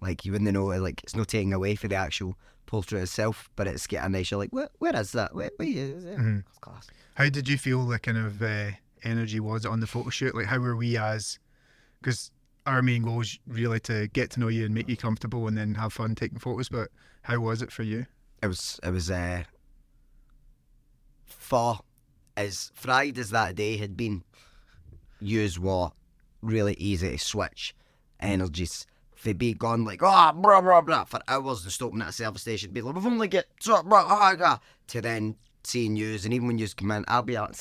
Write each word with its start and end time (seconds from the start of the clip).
Like 0.00 0.24
you 0.24 0.32
wouldn't 0.32 0.50
know, 0.52 0.66
like 0.66 1.02
it's 1.02 1.16
not 1.16 1.28
taking 1.28 1.52
away 1.52 1.74
for 1.74 1.88
the 1.88 1.96
actual 1.96 2.36
portrait 2.66 3.02
itself, 3.02 3.50
but 3.56 3.66
it's 3.66 3.86
getting 3.86 4.12
nice. 4.12 4.30
You're 4.30 4.38
like, 4.40 4.52
where, 4.52 4.68
where 4.78 4.94
is 4.96 5.12
that? 5.12 5.34
Where, 5.34 5.50
where 5.56 5.68
is 5.68 6.04
it? 6.04 6.16
Mhm. 6.18 6.44
Class. 6.60 6.88
How 7.14 7.28
did 7.28 7.48
you 7.48 7.58
feel 7.58 7.84
the 7.86 7.98
kind 7.98 8.16
of 8.16 8.40
uh, 8.40 8.70
energy 9.04 9.40
was 9.40 9.66
on 9.66 9.80
the 9.80 9.86
photo 9.86 10.10
shoot? 10.10 10.34
Like, 10.34 10.46
how 10.46 10.58
were 10.58 10.76
we 10.76 10.96
as? 10.96 11.38
Because 12.00 12.30
our 12.66 12.82
main 12.82 13.02
goal 13.02 13.20
is 13.20 13.38
really 13.46 13.80
to 13.80 14.08
get 14.08 14.30
to 14.30 14.40
know 14.40 14.48
you 14.48 14.64
and 14.64 14.74
make 14.74 14.88
you 14.88 14.96
comfortable 14.96 15.48
and 15.48 15.56
then 15.56 15.74
have 15.74 15.92
fun 15.92 16.14
taking 16.14 16.38
photos. 16.38 16.68
But 16.68 16.88
how 17.22 17.40
was 17.40 17.62
it 17.62 17.72
for 17.72 17.82
you? 17.82 18.06
It 18.42 18.46
was, 18.46 18.78
it 18.82 18.90
was, 18.90 19.10
uh, 19.10 19.44
for 21.26 21.80
as 22.36 22.70
fried 22.74 23.18
as 23.18 23.30
that 23.30 23.56
day 23.56 23.76
had 23.78 23.96
been, 23.96 24.22
yous 25.20 25.58
were 25.58 25.90
really 26.40 26.74
easy 26.74 27.10
to 27.10 27.18
switch 27.18 27.74
energies. 28.20 28.86
They 29.24 29.32
be 29.32 29.52
gone 29.52 29.84
like, 29.84 30.00
oh, 30.02 30.32
blah, 30.32 30.60
blah, 30.60 30.80
blah, 30.80 31.04
for 31.04 31.20
hours 31.26 31.64
and 31.64 31.72
stopping 31.72 32.02
at 32.02 32.10
a 32.10 32.12
service 32.12 32.42
station, 32.42 32.70
be 32.70 32.80
like, 32.80 32.94
we've 32.94 33.04
only 33.04 33.26
get 33.26 33.46
so, 33.58 33.82
blah, 33.82 34.06
blah, 34.06 34.36
blah, 34.36 34.58
to 34.88 35.00
then 35.00 35.34
seeing 35.64 35.96
yous, 35.96 36.24
and 36.24 36.32
even 36.32 36.46
when 36.46 36.58
yous 36.58 36.74
come 36.74 36.92
in, 36.92 37.04
I'll 37.08 37.22
be 37.22 37.36
out, 37.36 37.60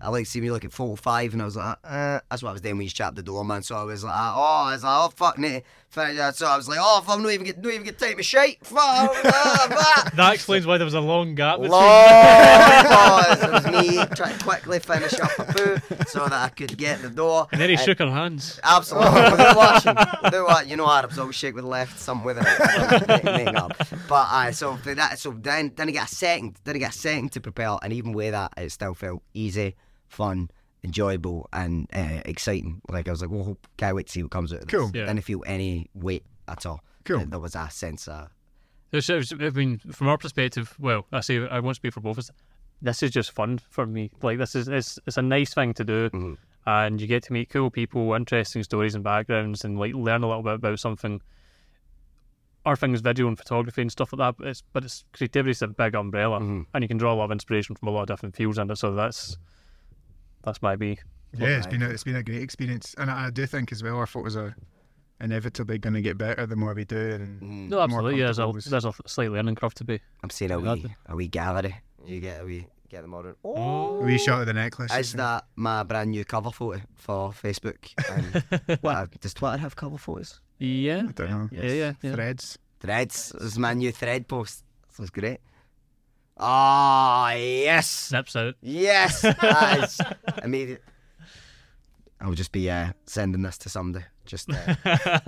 I 0.00 0.10
like 0.10 0.26
see 0.26 0.40
me 0.40 0.50
look 0.50 0.64
at 0.64 0.72
five, 0.96 1.32
and 1.32 1.40
I 1.40 1.44
was 1.44 1.56
like, 1.56 1.78
uh, 1.84 2.20
that's 2.30 2.42
what 2.42 2.50
I 2.50 2.52
was 2.52 2.60
doing 2.60 2.76
when 2.76 2.84
you 2.84 2.90
chapped 2.90 3.16
the 3.16 3.22
door, 3.22 3.44
man. 3.44 3.62
So 3.62 3.76
I 3.76 3.84
was 3.84 4.04
like, 4.04 4.14
oh, 4.14 4.64
I 4.66 4.72
was 4.72 4.84
like, 4.84 4.92
oh, 4.92 5.12
fuck 5.16 5.38
me. 5.38 5.62
So 5.96 6.46
I 6.46 6.56
was 6.58 6.68
like, 6.68 6.78
oh, 6.80 7.00
if 7.02 7.08
I'm 7.08 7.22
not 7.22 7.30
even 7.32 7.46
get, 7.46 7.62
not 7.62 7.72
even 7.72 7.84
get 7.86 7.98
time 7.98 8.18
to 8.18 8.22
shake. 8.22 8.62
That 8.68 10.30
explains 10.34 10.66
why 10.66 10.76
there 10.76 10.84
was 10.84 10.92
a 10.92 11.00
long 11.00 11.34
gap 11.34 11.56
between. 11.56 11.70
Long 11.70 11.80
pause. 12.84 13.42
It 13.42 13.50
was 13.50 13.66
me 13.66 14.04
trying 14.14 14.36
to 14.38 14.44
quickly 14.44 14.78
finish 14.78 15.14
up 15.18 15.30
a 15.38 15.44
poo 15.44 15.76
so 16.06 16.24
that 16.28 16.32
I 16.32 16.48
could 16.50 16.76
get 16.76 17.00
the 17.00 17.08
door. 17.08 17.46
And 17.50 17.60
then 17.60 17.70
he 17.70 17.76
And- 17.76 17.84
shook 17.84 17.98
her 18.00 18.10
hands. 18.10 18.60
Absolutely. 18.62 19.10
Without 19.30 19.56
watching. 19.56 19.94
Without 20.22 20.46
what 20.46 20.66
you 20.68 20.76
know 20.76 20.86
Arabs 20.90 21.18
always 21.18 21.34
shake 21.34 21.54
with 21.54 21.64
the 21.64 21.70
left, 21.70 21.98
some 21.98 22.22
with 22.24 22.36
right. 22.36 23.72
But 24.08 24.26
uh, 24.30 24.52
so 24.52 24.76
for 24.76 24.94
that 24.94 25.18
so 25.18 25.30
then 25.32 25.72
then 25.76 25.88
I 25.88 25.92
get 25.92 26.10
a 26.10 26.14
second 26.14 26.58
then 26.64 26.76
I 26.76 26.78
get 26.78 26.94
a 26.94 26.98
second 26.98 27.32
to 27.32 27.40
prepare 27.40 27.76
and 27.82 27.92
even 27.92 28.12
with 28.12 28.32
that 28.32 28.52
it 28.56 28.70
still 28.70 28.94
felt 28.94 29.22
easy, 29.34 29.74
fun, 30.08 30.50
enjoyable 30.86 31.48
and 31.52 31.86
uh, 31.92 32.22
exciting. 32.24 32.80
Like 32.88 33.08
I 33.08 33.10
was 33.10 33.20
like, 33.20 33.30
well 33.30 33.58
can't 33.76 33.94
wait 33.96 34.06
to 34.06 34.12
see 34.12 34.22
what 34.22 34.30
comes 34.32 34.52
out 34.52 34.60
of 34.62 34.68
this. 34.68 34.78
Cool. 34.80 34.90
Yeah. 34.94 35.06
Didn't 35.06 35.22
feel 35.22 35.42
any 35.46 35.90
weight 35.94 36.24
at 36.48 36.64
all. 36.64 36.80
Cool. 37.04 37.18
There- 37.18 37.26
There 37.26 37.38
was 37.40 37.54
a 37.54 37.68
sense 37.70 38.08
of 38.08 38.28
There's- 38.92 39.06
there's- 39.08 39.32
I 39.32 39.50
mean, 39.50 39.78
from 39.78 40.06
our 40.08 40.16
perspective, 40.16 40.74
well, 40.78 41.06
I 41.12 41.20
say 41.20 41.46
I 41.46 41.60
won't 41.60 41.76
speak 41.76 41.92
for 41.92 42.00
both 42.00 42.12
of 42.12 42.18
us. 42.20 42.30
This 42.80 43.02
is 43.02 43.10
just 43.10 43.32
fun 43.32 43.58
for 43.58 43.84
me. 43.86 44.10
Like 44.22 44.38
this 44.38 44.54
is 44.54 44.68
it's, 44.68 44.98
it's 45.06 45.16
a 45.16 45.22
nice 45.22 45.52
thing 45.54 45.74
to 45.74 45.84
do, 45.84 46.08
Mhm. 46.10 46.36
and 46.66 47.00
you 47.00 47.06
get 47.06 47.22
to 47.24 47.32
meet 47.32 47.48
cool 47.50 47.70
people, 47.70 48.12
interesting 48.14 48.62
stories 48.62 48.94
and 48.94 49.02
backgrounds, 49.02 49.64
and 49.64 49.78
like 49.78 49.94
learn 49.94 50.22
a 50.22 50.28
little 50.28 50.42
bit 50.42 50.54
about 50.54 50.78
something. 50.78 51.20
Our 52.64 52.76
thing 52.76 52.94
is 52.94 53.00
video 53.00 53.28
and 53.28 53.38
photography 53.38 53.80
and 53.82 53.92
stuff 53.92 54.12
like 54.12 54.18
that, 54.18 54.36
but 54.38 54.48
it's 54.48 54.62
but 54.72 54.84
it's 54.84 55.04
creativity 55.12 55.50
is 55.52 55.62
a 55.62 55.68
big 55.68 55.94
umbrella, 55.94 56.40
Mhm. 56.40 56.66
and 56.74 56.82
you 56.84 56.88
can 56.88 56.98
draw 56.98 57.12
a 57.12 57.16
lot 57.16 57.24
of 57.26 57.30
inspiration 57.32 57.76
from 57.76 57.88
a 57.88 57.90
lot 57.92 58.02
of 58.02 58.08
different 58.08 58.34
fields 58.36 58.58
in 58.58 58.70
it. 58.70 58.76
So 58.76 58.94
that's 58.94 59.36
that's 60.46 60.62
my 60.62 60.76
be. 60.76 60.98
Yeah, 61.36 61.58
it's 61.58 61.66
been 61.66 61.82
a, 61.82 61.90
it's 61.90 62.04
been 62.04 62.16
a 62.16 62.22
great 62.22 62.40
experience, 62.40 62.94
and 62.96 63.10
I, 63.10 63.26
I 63.26 63.30
do 63.30 63.44
think 63.44 63.70
as 63.72 63.82
well 63.82 63.96
our 63.96 64.06
photos 64.06 64.36
are 64.36 64.56
inevitably 65.20 65.78
going 65.78 65.94
to 65.94 66.00
get 66.00 66.16
better 66.18 66.46
the 66.46 66.56
more 66.56 66.72
we 66.74 66.84
do. 66.84 66.96
And 66.96 67.40
mm, 67.42 67.68
No, 67.68 67.80
absolutely. 67.80 68.18
Yeah, 68.20 68.26
there's 68.26 68.38
a 68.38 68.42
comfortable 68.42 68.54
with- 68.54 68.64
there's 68.66 68.84
a 68.84 68.92
slight 69.06 69.30
learning 69.30 69.54
curve 69.56 69.74
to 69.74 69.84
be. 69.84 70.00
I'm 70.22 70.30
seeing 70.30 70.50
a 70.50 70.58
Exactly. 70.58 70.88
wee 70.90 70.94
a 71.06 71.16
wee 71.16 71.28
gallery. 71.28 71.74
You 72.06 72.20
get 72.20 72.40
a 72.40 72.44
wee 72.44 72.66
get 72.88 73.02
them 73.02 73.14
all. 73.14 73.24
Oh. 73.44 74.00
a 74.00 74.04
wee 74.04 74.16
shot 74.18 74.40
of 74.42 74.46
the 74.46 74.52
necklace. 74.54 74.94
Is 74.94 75.12
that 75.14 75.44
my 75.56 75.82
brand 75.82 76.10
new 76.12 76.24
cover 76.24 76.50
photo 76.52 76.80
for 76.94 77.30
Facebook? 77.32 77.78
And 78.10 78.78
uh, 78.84 79.06
does 79.20 79.34
Twitter 79.34 79.56
have 79.58 79.74
cover 79.74 79.98
photos? 79.98 80.40
Yeah, 80.58 81.02
I 81.08 81.12
don't 81.12 81.30
know. 81.30 81.48
yeah, 81.50 81.62
yeah. 81.72 81.92
yeah. 82.02 82.14
Threads. 82.14 82.58
Threads. 82.80 83.32
This 83.32 83.42
is 83.42 83.58
my 83.58 83.74
new 83.74 83.90
thread 83.92 84.28
post. 84.28 84.62
This 84.88 84.98
was 85.00 85.10
great. 85.10 85.40
Oh 86.38 87.28
yes, 87.34 87.88
Snips 87.88 88.36
out. 88.36 88.54
yes. 88.60 89.24
Nice. 89.42 89.98
Immediate. 90.42 90.82
I'll 92.20 92.34
just 92.34 92.52
be 92.52 92.70
uh, 92.70 92.92
sending 93.06 93.42
this 93.42 93.58
to 93.58 93.68
somebody. 93.68 94.04
Just 94.26 94.50
uh, 94.52 94.74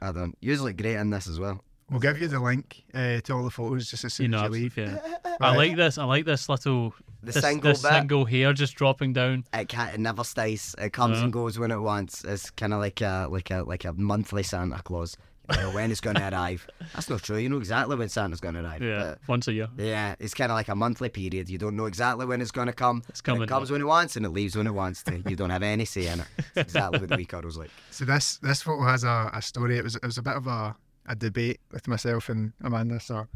I 0.00 0.12
don't. 0.12 0.36
You 0.40 0.56
look 0.62 0.76
great 0.76 0.96
in 0.96 1.10
this 1.10 1.26
as 1.28 1.38
well. 1.38 1.62
We'll 1.90 2.00
give 2.00 2.20
you 2.20 2.28
the 2.28 2.38
link 2.40 2.84
uh, 2.94 3.20
to 3.20 3.32
all 3.34 3.42
the 3.42 3.50
photos 3.50 3.90
just 3.90 4.04
as 4.04 4.14
soon 4.14 4.24
You 4.24 4.28
know, 4.30 4.38
as 4.44 4.44
you 4.44 4.50
leave. 4.50 4.76
yeah. 4.78 4.98
I 5.40 5.56
like 5.56 5.76
this. 5.76 5.98
I 5.98 6.04
like 6.04 6.24
this 6.24 6.48
little 6.48 6.94
The 7.22 7.32
this, 7.32 7.42
single 7.42 7.70
this 7.72 7.82
bit. 7.82 7.90
single 7.92 8.24
hair 8.24 8.52
just 8.52 8.76
dropping 8.76 9.12
down. 9.12 9.44
It 9.52 9.68
can't. 9.68 9.94
It 9.94 10.00
never 10.00 10.22
stays. 10.24 10.74
It 10.78 10.92
comes 10.92 11.18
Yeah. 11.18 11.24
and 11.24 11.32
goes 11.32 11.58
when 11.58 11.70
it 11.72 11.80
wants. 11.80 12.22
It's 12.24 12.48
kind 12.50 12.72
of 12.72 12.78
like 12.80 13.00
a 13.00 13.26
like 13.30 13.50
a 13.50 13.62
like 13.64 13.84
a 13.84 13.92
monthly 13.94 14.42
Santa 14.44 14.80
Claus. 14.82 15.16
You 15.58 15.70
when 15.70 15.90
it's 15.90 16.00
going 16.00 16.16
to 16.16 16.28
arrive. 16.32 16.66
That's 16.94 17.08
not 17.10 17.22
true. 17.22 17.36
You 17.38 17.48
know 17.48 17.58
exactly 17.58 17.96
when 17.96 18.08
Santa's 18.08 18.40
going 18.40 18.54
to 18.54 18.62
arrive. 18.64 18.82
Yeah, 18.82 19.14
once 19.26 19.48
a 19.48 19.52
year. 19.52 19.68
yeah. 19.76 20.14
It's 20.18 20.34
kind 20.34 20.50
of 20.52 20.56
like 20.56 20.68
a 20.68 20.74
monthly 20.74 21.08
period. 21.08 21.48
You 21.48 21.58
don't 21.58 21.76
know 21.76 21.86
exactly 21.86 22.26
when 22.26 22.40
it's 22.40 22.50
going 22.50 22.66
to 22.68 22.72
come. 22.72 23.02
It's 23.08 23.20
coming. 23.20 23.42
It 23.42 23.48
comes 23.48 23.70
when 23.70 23.80
it 23.80 23.84
wants 23.86 24.16
and 24.16 24.24
it 24.26 24.30
leaves 24.30 24.56
when 24.56 24.66
it 24.66 24.74
wants 24.74 25.02
to. 25.04 25.22
You 25.28 25.36
don't 25.36 25.50
have 25.50 25.62
any 25.62 25.84
say 25.84 26.06
in 26.06 26.20
it. 26.20 26.26
It's 26.38 26.48
exactly 26.56 27.00
what 27.00 27.08
the 27.08 27.16
wee 27.16 27.28
was 27.44 27.56
like. 27.56 27.70
So 27.90 28.04
this 28.04 28.36
this 28.38 28.62
photo 28.62 28.84
has 28.84 29.04
a, 29.04 29.30
a 29.34 29.42
story. 29.42 29.78
It 29.78 29.84
was 29.84 29.96
it 29.96 30.04
was 30.04 30.18
a 30.18 30.22
bit 30.22 30.34
of 30.34 30.46
a, 30.46 30.76
a 31.06 31.16
debate 31.16 31.60
with 31.72 31.88
myself 31.88 32.28
and 32.28 32.52
Amanda. 32.62 33.00
So 33.00 33.26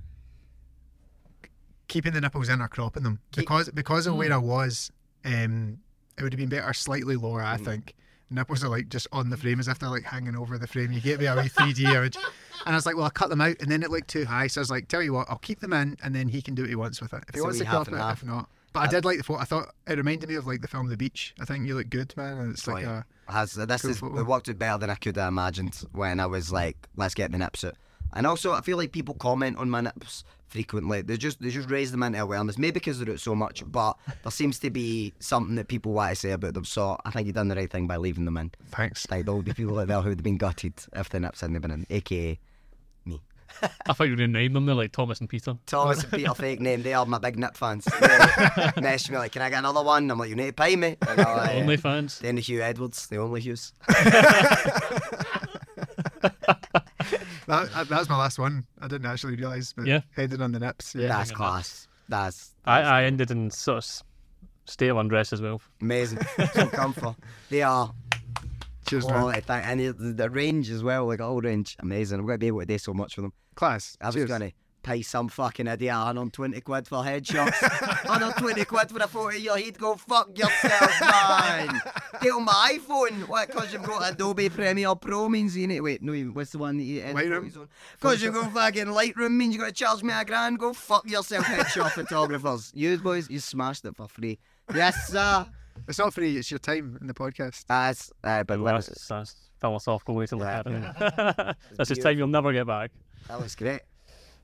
keeping 1.89 2.13
the 2.13 2.21
nipples 2.21 2.49
in 2.49 2.61
or 2.61 2.69
cropping 2.69 3.03
them 3.03 3.21
because 3.37 3.69
because 3.71 4.07
of 4.07 4.17
where 4.17 4.33
I 4.33 4.37
was, 4.39 4.91
um, 5.25 5.79
it 6.19 6.23
would 6.23 6.33
have 6.33 6.39
been 6.39 6.49
better 6.49 6.73
slightly 6.73 7.17
lower. 7.17 7.43
I 7.43 7.57
Mm. 7.57 7.65
think 7.65 7.95
nipples 8.35 8.63
are 8.65 8.69
like 8.69 8.89
just 8.89 9.07
on 9.13 9.31
the 9.31 9.37
frame 9.37 9.61
as 9.61 9.69
if 9.69 9.79
they're 9.79 9.89
like 9.89 10.05
hanging 10.05 10.37
over 10.37 10.59
the 10.59 10.67
frame. 10.67 10.93
You 10.93 11.01
get 11.01 11.19
me 11.21 11.27
a 11.27 11.37
wee 11.37 11.49
three 11.49 11.73
D 11.73 11.85
image, 11.95 12.17
and 12.67 12.75
I 12.75 12.77
was 12.77 12.85
like, 12.87 12.97
well, 12.97 13.05
I'll 13.05 13.11
cut 13.11 13.31
them 13.31 13.41
out, 13.41 13.57
and 13.61 13.71
then 13.71 13.83
it 13.83 13.91
looked 13.91 14.09
too 14.09 14.25
high. 14.25 14.47
So 14.49 14.61
I 14.61 14.63
was 14.63 14.71
like, 14.71 14.89
tell 14.89 15.03
you 15.03 15.13
what, 15.15 15.29
I'll 15.31 15.39
keep 15.39 15.61
them 15.61 15.73
in, 15.73 15.97
and 16.03 16.15
then 16.15 16.29
he 16.29 16.43
can 16.43 16.55
do 16.55 16.63
what 16.63 16.69
he 16.69 16.75
wants 16.77 17.01
with 17.01 17.13
it. 17.15 17.25
If 17.29 17.35
he 17.35 17.41
wants 17.41 17.59
to 17.59 17.65
crop 17.65 17.89
it, 17.89 17.95
half. 17.95 18.23
if 18.23 18.29
not. 18.29 18.49
But 18.73 18.81
I 18.81 18.85
Uh, 18.85 18.89
did 18.89 19.05
like 19.05 19.19
the 19.19 19.23
photo. 19.25 19.41
I 19.41 19.45
thought 19.45 19.69
it 19.87 19.97
reminded 19.97 20.29
me 20.29 20.35
of 20.35 20.47
like 20.47 20.61
the 20.61 20.69
film 20.69 20.89
The 20.89 20.97
Beach. 20.97 21.35
I 21.41 21.45
think 21.45 21.67
you 21.67 21.77
look 21.77 21.91
good, 21.91 22.13
man. 22.17 22.39
And 22.39 22.53
it's 22.53 22.67
Oh, 22.67 22.73
like 22.73 22.85
a 22.85 23.07
Has 23.29 23.55
this 23.55 23.83
Cool 23.83 23.91
is 23.93 23.99
photo. 24.01 24.19
it 24.19 24.27
worked 24.27 24.49
out 24.49 24.59
better 24.59 24.79
than 24.79 24.91
I 24.91 24.97
could 24.97 25.17
have 25.17 25.29
imagined 25.29 25.81
when 25.93 26.19
I 26.19 26.27
was 26.27 26.51
like, 26.53 26.77
let's 26.97 27.15
get 27.15 27.31
the 27.31 27.39
nips 27.39 27.63
out. 27.65 27.75
And 28.13 28.27
also, 28.27 28.53
I 28.53 28.61
feel 28.63 28.77
like 28.77 28.91
people 28.93 29.15
comment 29.15 29.59
on 29.59 29.71
my 29.71 29.81
nips 29.81 30.25
frequently. 30.55 31.03
They 31.03 31.17
just 31.17 31.43
they 31.43 31.51
just 31.51 31.69
raise 31.69 31.91
them 31.91 32.05
into 32.05 32.23
awareness. 32.23 32.57
Maybe 32.57 32.75
because 32.75 33.01
they're 33.01 33.13
it 33.13 33.21
so 33.21 33.35
much, 33.35 33.65
but 33.67 33.99
there 34.23 34.31
seems 34.31 34.61
to 34.61 34.71
be 34.71 35.13
something 35.19 35.57
that 35.57 35.67
people 35.67 35.93
want 35.93 36.11
to 36.11 36.17
say 36.17 36.31
about 36.31 36.55
them. 36.55 36.65
So 36.65 36.97
I 37.05 37.11
think 37.11 37.27
you've 37.27 37.35
done 37.35 37.49
the 37.49 37.57
right 37.57 37.71
thing 37.71 37.89
by 37.89 37.97
leaving 37.97 38.25
them 38.25 38.37
in. 38.37 38.53
Thanks. 38.71 39.05
Like 39.11 39.27
there'll 39.27 39.43
be 39.43 39.53
people 39.53 39.81
out 39.81 39.89
there 39.89 40.01
who'd 40.01 40.19
have 40.19 40.23
been 40.23 40.37
gutted 40.37 40.75
if 40.95 41.09
the 41.09 41.19
nips 41.19 41.41
hadn't 41.41 41.59
been 41.59 41.73
in, 41.73 41.87
aka 41.91 42.39
me. 43.05 43.21
I 43.87 43.93
thought 43.93 44.05
you 44.05 44.13
were 44.13 44.17
going 44.17 44.33
to 44.33 44.39
name 44.39 44.53
them. 44.53 44.67
They're 44.67 44.77
like 44.77 44.93
Thomas 44.93 45.19
and 45.19 45.29
Peter. 45.29 45.59
Thomas 45.67 46.05
and 46.05 46.13
Peter 46.13 46.35
fake 46.35 46.61
name. 46.61 46.83
They 46.83 46.95
are 46.95 47.05
my 47.05 47.19
big 47.19 47.37
nip 47.37 47.57
fans. 47.57 47.87
They 47.87 48.71
message 48.81 49.11
me 49.11 49.19
like, 49.19 49.33
"Can 49.33 49.43
I 49.43 49.51
get 49.51 49.59
another 49.59 49.83
one?" 49.83 50.09
I'm 50.09 50.19
like, 50.19 50.31
"You 50.31 50.37
need 50.37 50.47
to 50.47 50.53
pay 50.53 50.77
me." 50.77 50.97
And 51.09 51.19
they're 51.19 51.37
like, 51.37 51.57
Only 51.57 51.77
fans. 51.77 52.21
Then 52.21 52.37
the 52.37 52.43
Huw 52.43 52.61
Edwards, 52.61 53.09
the 53.09 53.17
only 53.17 53.41
Hughes. 53.41 53.73
That, 57.47 57.71
that 57.73 57.89
that 57.89 57.99
was 57.99 58.09
my 58.09 58.17
last 58.17 58.39
one. 58.39 58.67
I 58.81 58.89
didn't 58.89 59.07
actually 59.07 59.37
realise, 59.37 59.73
but 59.73 59.87
Yeah. 59.87 60.01
headed 60.17 60.41
on 60.41 60.53
the 60.53 60.61
nips. 60.61 60.95
Yeah. 60.95 61.09
That's 61.09 61.31
class. 61.31 61.89
That's 62.09 62.55
I, 62.65 62.81
I 62.83 63.05
ended 63.05 63.31
in 63.31 63.51
sort 63.51 63.79
of 63.79 63.85
s- 63.85 64.03
state 64.67 64.89
of 64.89 64.97
undress 64.97 65.33
as 65.33 65.41
well. 65.43 65.61
amazing. 65.81 66.19
Some 66.53 66.71
comfort. 66.71 67.17
They 67.51 67.63
are 67.63 67.93
Cheers, 68.87 69.07
man. 69.07 69.15
quality 69.21 69.41
thing. 69.41 69.63
And 69.65 69.81
the, 69.81 69.93
the 70.13 70.31
range 70.31 70.71
as 70.71 70.83
well, 70.83 71.07
like 71.07 71.21
all 71.21 71.41
range, 71.41 71.77
amazing. 71.81 72.19
I'm 72.21 72.27
going 72.27 72.35
to 72.37 72.39
be 72.39 72.49
able 72.49 72.61
to 72.61 72.67
do 72.67 72.79
so 72.79 72.93
much 72.93 73.15
for 73.15 73.23
them. 73.23 73.33
Class. 73.55 73.97
I 74.01 74.07
was 74.07 74.15
Cheers. 74.15 74.29
going 74.29 74.41
to 74.43 74.53
pay 74.85 75.03
some 75.03 75.29
fucking 75.29 75.67
idiot 75.67 75.95
120 75.95 76.61
quid 76.61 76.87
for 76.87 76.99
headshots. 76.99 77.61
120 78.07 78.65
quid 78.67 78.91
for 78.91 78.99
a 79.03 79.09
photo 79.09 79.29
of 79.37 79.43
your 79.43 79.59
head. 79.59 79.79
Go 79.79 79.97
fuck 79.97 80.37
yourself, 80.39 81.01
man. 81.01 81.81
Get 82.21 82.33
on 82.33 82.45
my 82.45 82.79
iPhone. 82.79 83.27
What? 83.27 83.49
Because 83.49 83.73
you've 83.73 83.83
got 83.83 84.13
Adobe 84.13 84.49
Premiere 84.51 84.95
Pro 84.95 85.29
means 85.29 85.57
you 85.57 85.67
need. 85.67 85.81
Wait, 85.81 86.03
no, 86.03 86.13
what's 86.33 86.53
the 86.53 86.59
one 86.59 86.77
that 86.77 86.85
you 86.85 87.01
edit 87.03 87.17
Lightroom? 87.17 87.33
photos 87.41 87.57
on? 87.57 87.69
Because 88.01 88.23
you've 88.23 88.35
got 88.35 88.53
fucking 88.53 88.87
Lightroom 88.87 89.33
means 89.33 89.55
you 89.55 89.61
got 89.61 89.69
to 89.69 89.73
charge 89.73 90.03
me 90.03 90.13
a 90.13 90.25
grand. 90.25 90.59
Go 90.59 90.73
fuck 90.73 91.09
yourself, 91.11 91.45
headshot 91.47 91.91
photographers. 91.93 92.71
You 92.75 92.97
boys, 92.99 93.29
you 93.31 93.41
smashed 93.41 93.85
it 93.87 93.97
for 93.97 94.07
free. 94.07 94.39
Yes, 94.75 95.09
sir. 95.09 95.47
It's 95.89 95.99
not 95.99 96.15
free. 96.15 96.37
It's 96.37 96.51
your 96.51 96.59
time 96.59 96.99
in 97.01 97.07
the 97.07 97.15
podcast. 97.15 97.65
That's 97.67 98.13
uh, 98.23 98.45
but 98.45 98.61
Well, 98.61 98.75
let 98.75 98.85
that's, 98.87 99.09
that's 99.09 99.33
a 99.33 99.61
philosophical 99.61 100.15
way 100.15 100.27
to 100.27 100.37
look 100.37 100.47
at 100.49 100.67
it. 100.67 101.57
that's 101.77 101.89
just 101.89 102.03
time 102.03 102.17
you'll 102.19 102.29
never 102.29 102.53
get 102.53 102.67
back. 102.67 102.91
that 103.29 103.41
was 103.41 103.55
great. 103.55 103.81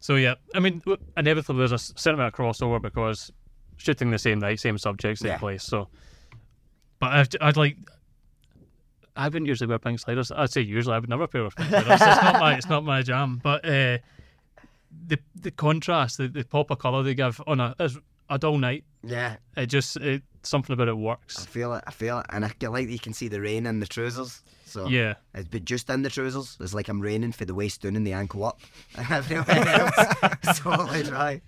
So 0.00 0.16
yeah, 0.16 0.34
I 0.54 0.60
mean, 0.60 0.82
inevitably 1.16 1.58
there's 1.60 1.72
a 1.72 1.78
certain 1.78 2.14
amount 2.14 2.34
of 2.34 2.38
crossover 2.40 2.80
because 2.80 3.30
shooting 3.76 4.10
the 4.10 4.18
same 4.18 4.38
night, 4.38 4.58
same 4.60 4.78
subjects, 4.78 5.20
same 5.20 5.32
Yeah. 5.32 5.38
place. 5.38 5.62
So, 5.62 5.88
but 6.98 7.12
I'd, 7.12 7.36
I'd 7.40 7.56
like. 7.56 7.76
I 9.16 9.24
wouldn't 9.26 9.46
usually 9.46 9.68
wear 9.68 9.78
pink 9.78 9.98
sliders. 10.00 10.30
I'd 10.32 10.50
say 10.50 10.62
usually 10.62 10.94
I 10.94 10.98
would 10.98 11.08
never 11.10 11.26
wear 11.32 11.50
pink 11.50 11.68
sliders. 11.68 12.00
it's 12.00 12.22
not 12.22 12.40
my 12.40 12.54
it's 12.56 12.68
not 12.68 12.84
my 12.84 13.02
jam. 13.02 13.40
But 13.42 13.64
uh, 13.64 13.98
the 15.06 15.18
the 15.34 15.50
contrast, 15.50 16.18
the, 16.18 16.28
the 16.28 16.44
pop 16.44 16.70
of 16.70 16.78
colour 16.78 17.02
they 17.02 17.14
give 17.14 17.40
on 17.46 17.60
a 17.60 17.74
a 18.30 18.38
dull 18.38 18.56
night, 18.58 18.84
Yeah, 19.02 19.36
it 19.56 19.66
just 19.66 19.96
it, 19.96 20.22
something 20.44 20.72
about 20.72 20.88
it 20.88 20.96
works. 20.96 21.42
I 21.42 21.46
feel 21.46 21.74
it. 21.74 21.84
I 21.86 21.90
feel 21.90 22.20
it, 22.20 22.26
and 22.30 22.44
I 22.44 22.52
like 22.68 22.88
you 22.88 22.98
can 22.98 23.12
see 23.12 23.28
the 23.28 23.40
rain 23.40 23.66
in 23.66 23.80
the 23.80 23.86
trousers. 23.86 24.42
So 24.70 24.86
Yeah, 24.88 25.14
It's 25.34 25.48
but 25.48 25.64
just 25.64 25.90
in 25.90 26.02
the 26.02 26.10
trousers. 26.10 26.56
It's 26.60 26.74
like 26.74 26.88
I'm 26.88 27.00
raining 27.00 27.32
for 27.32 27.44
the 27.44 27.54
waist 27.54 27.82
down 27.82 27.96
and 27.96 28.06
the 28.06 28.12
ankle 28.12 28.44
up. 28.44 28.60
And 28.96 29.06
everywhere 29.10 29.68
else, 29.68 30.58
totally 30.60 31.02
dry. 31.02 31.40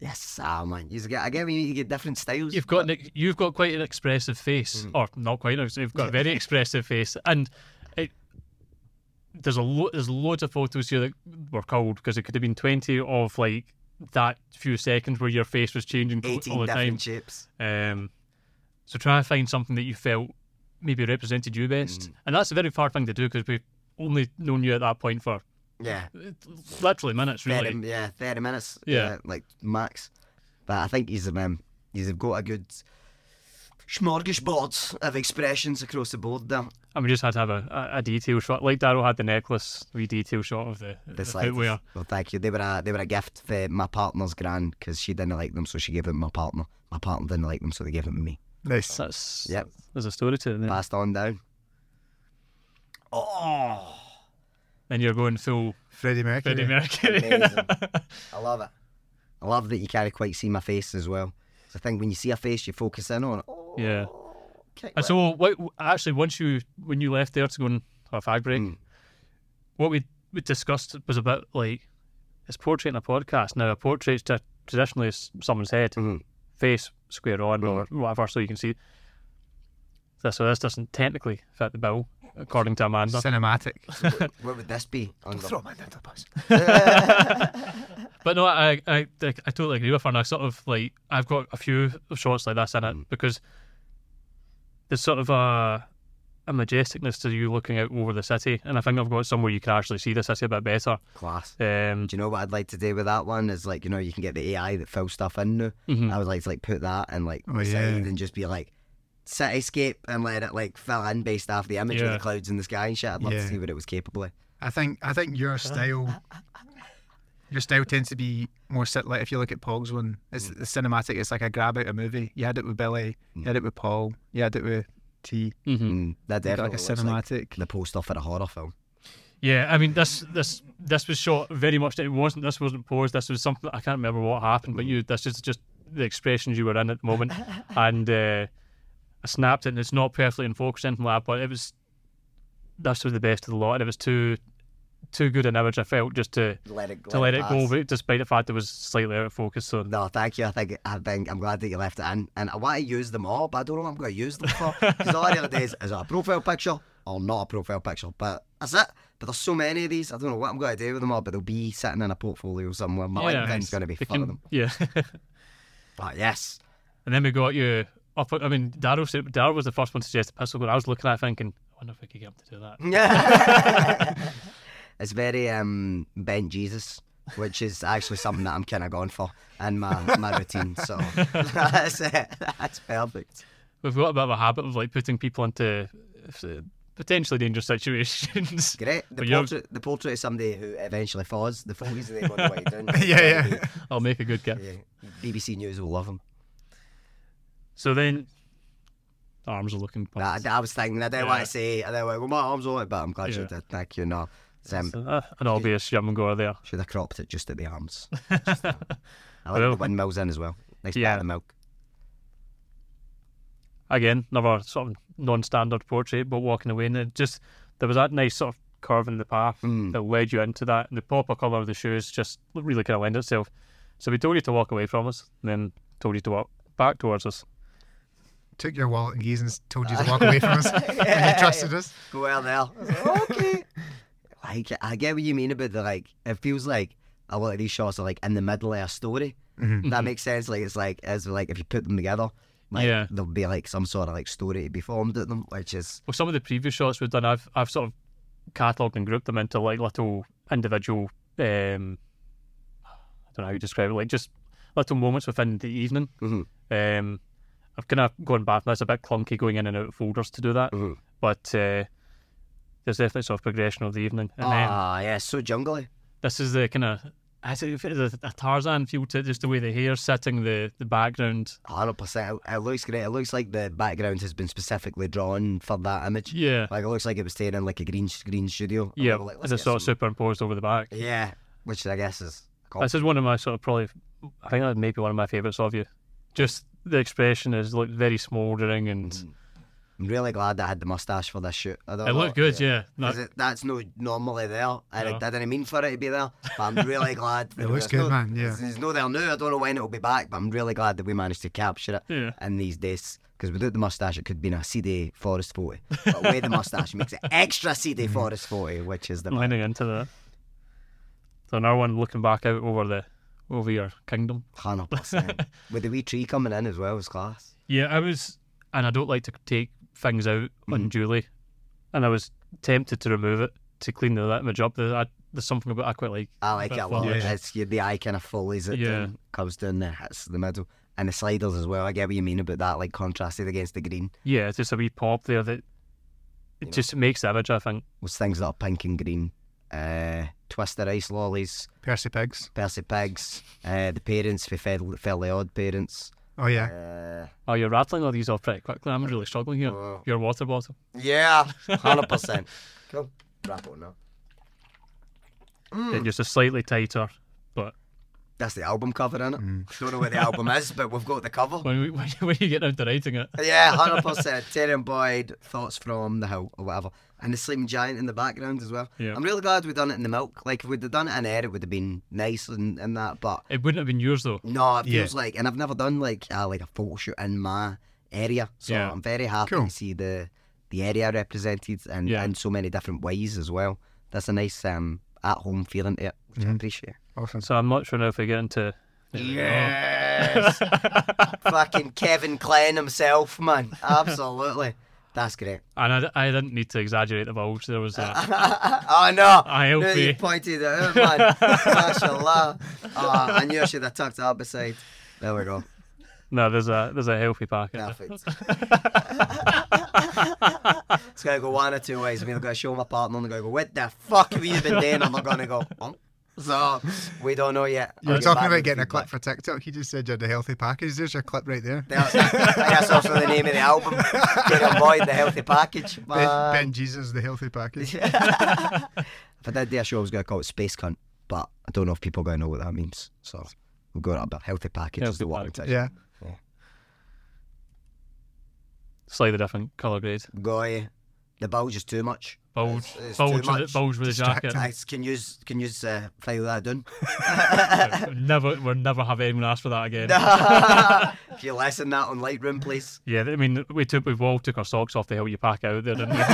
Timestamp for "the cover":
361.24-361.58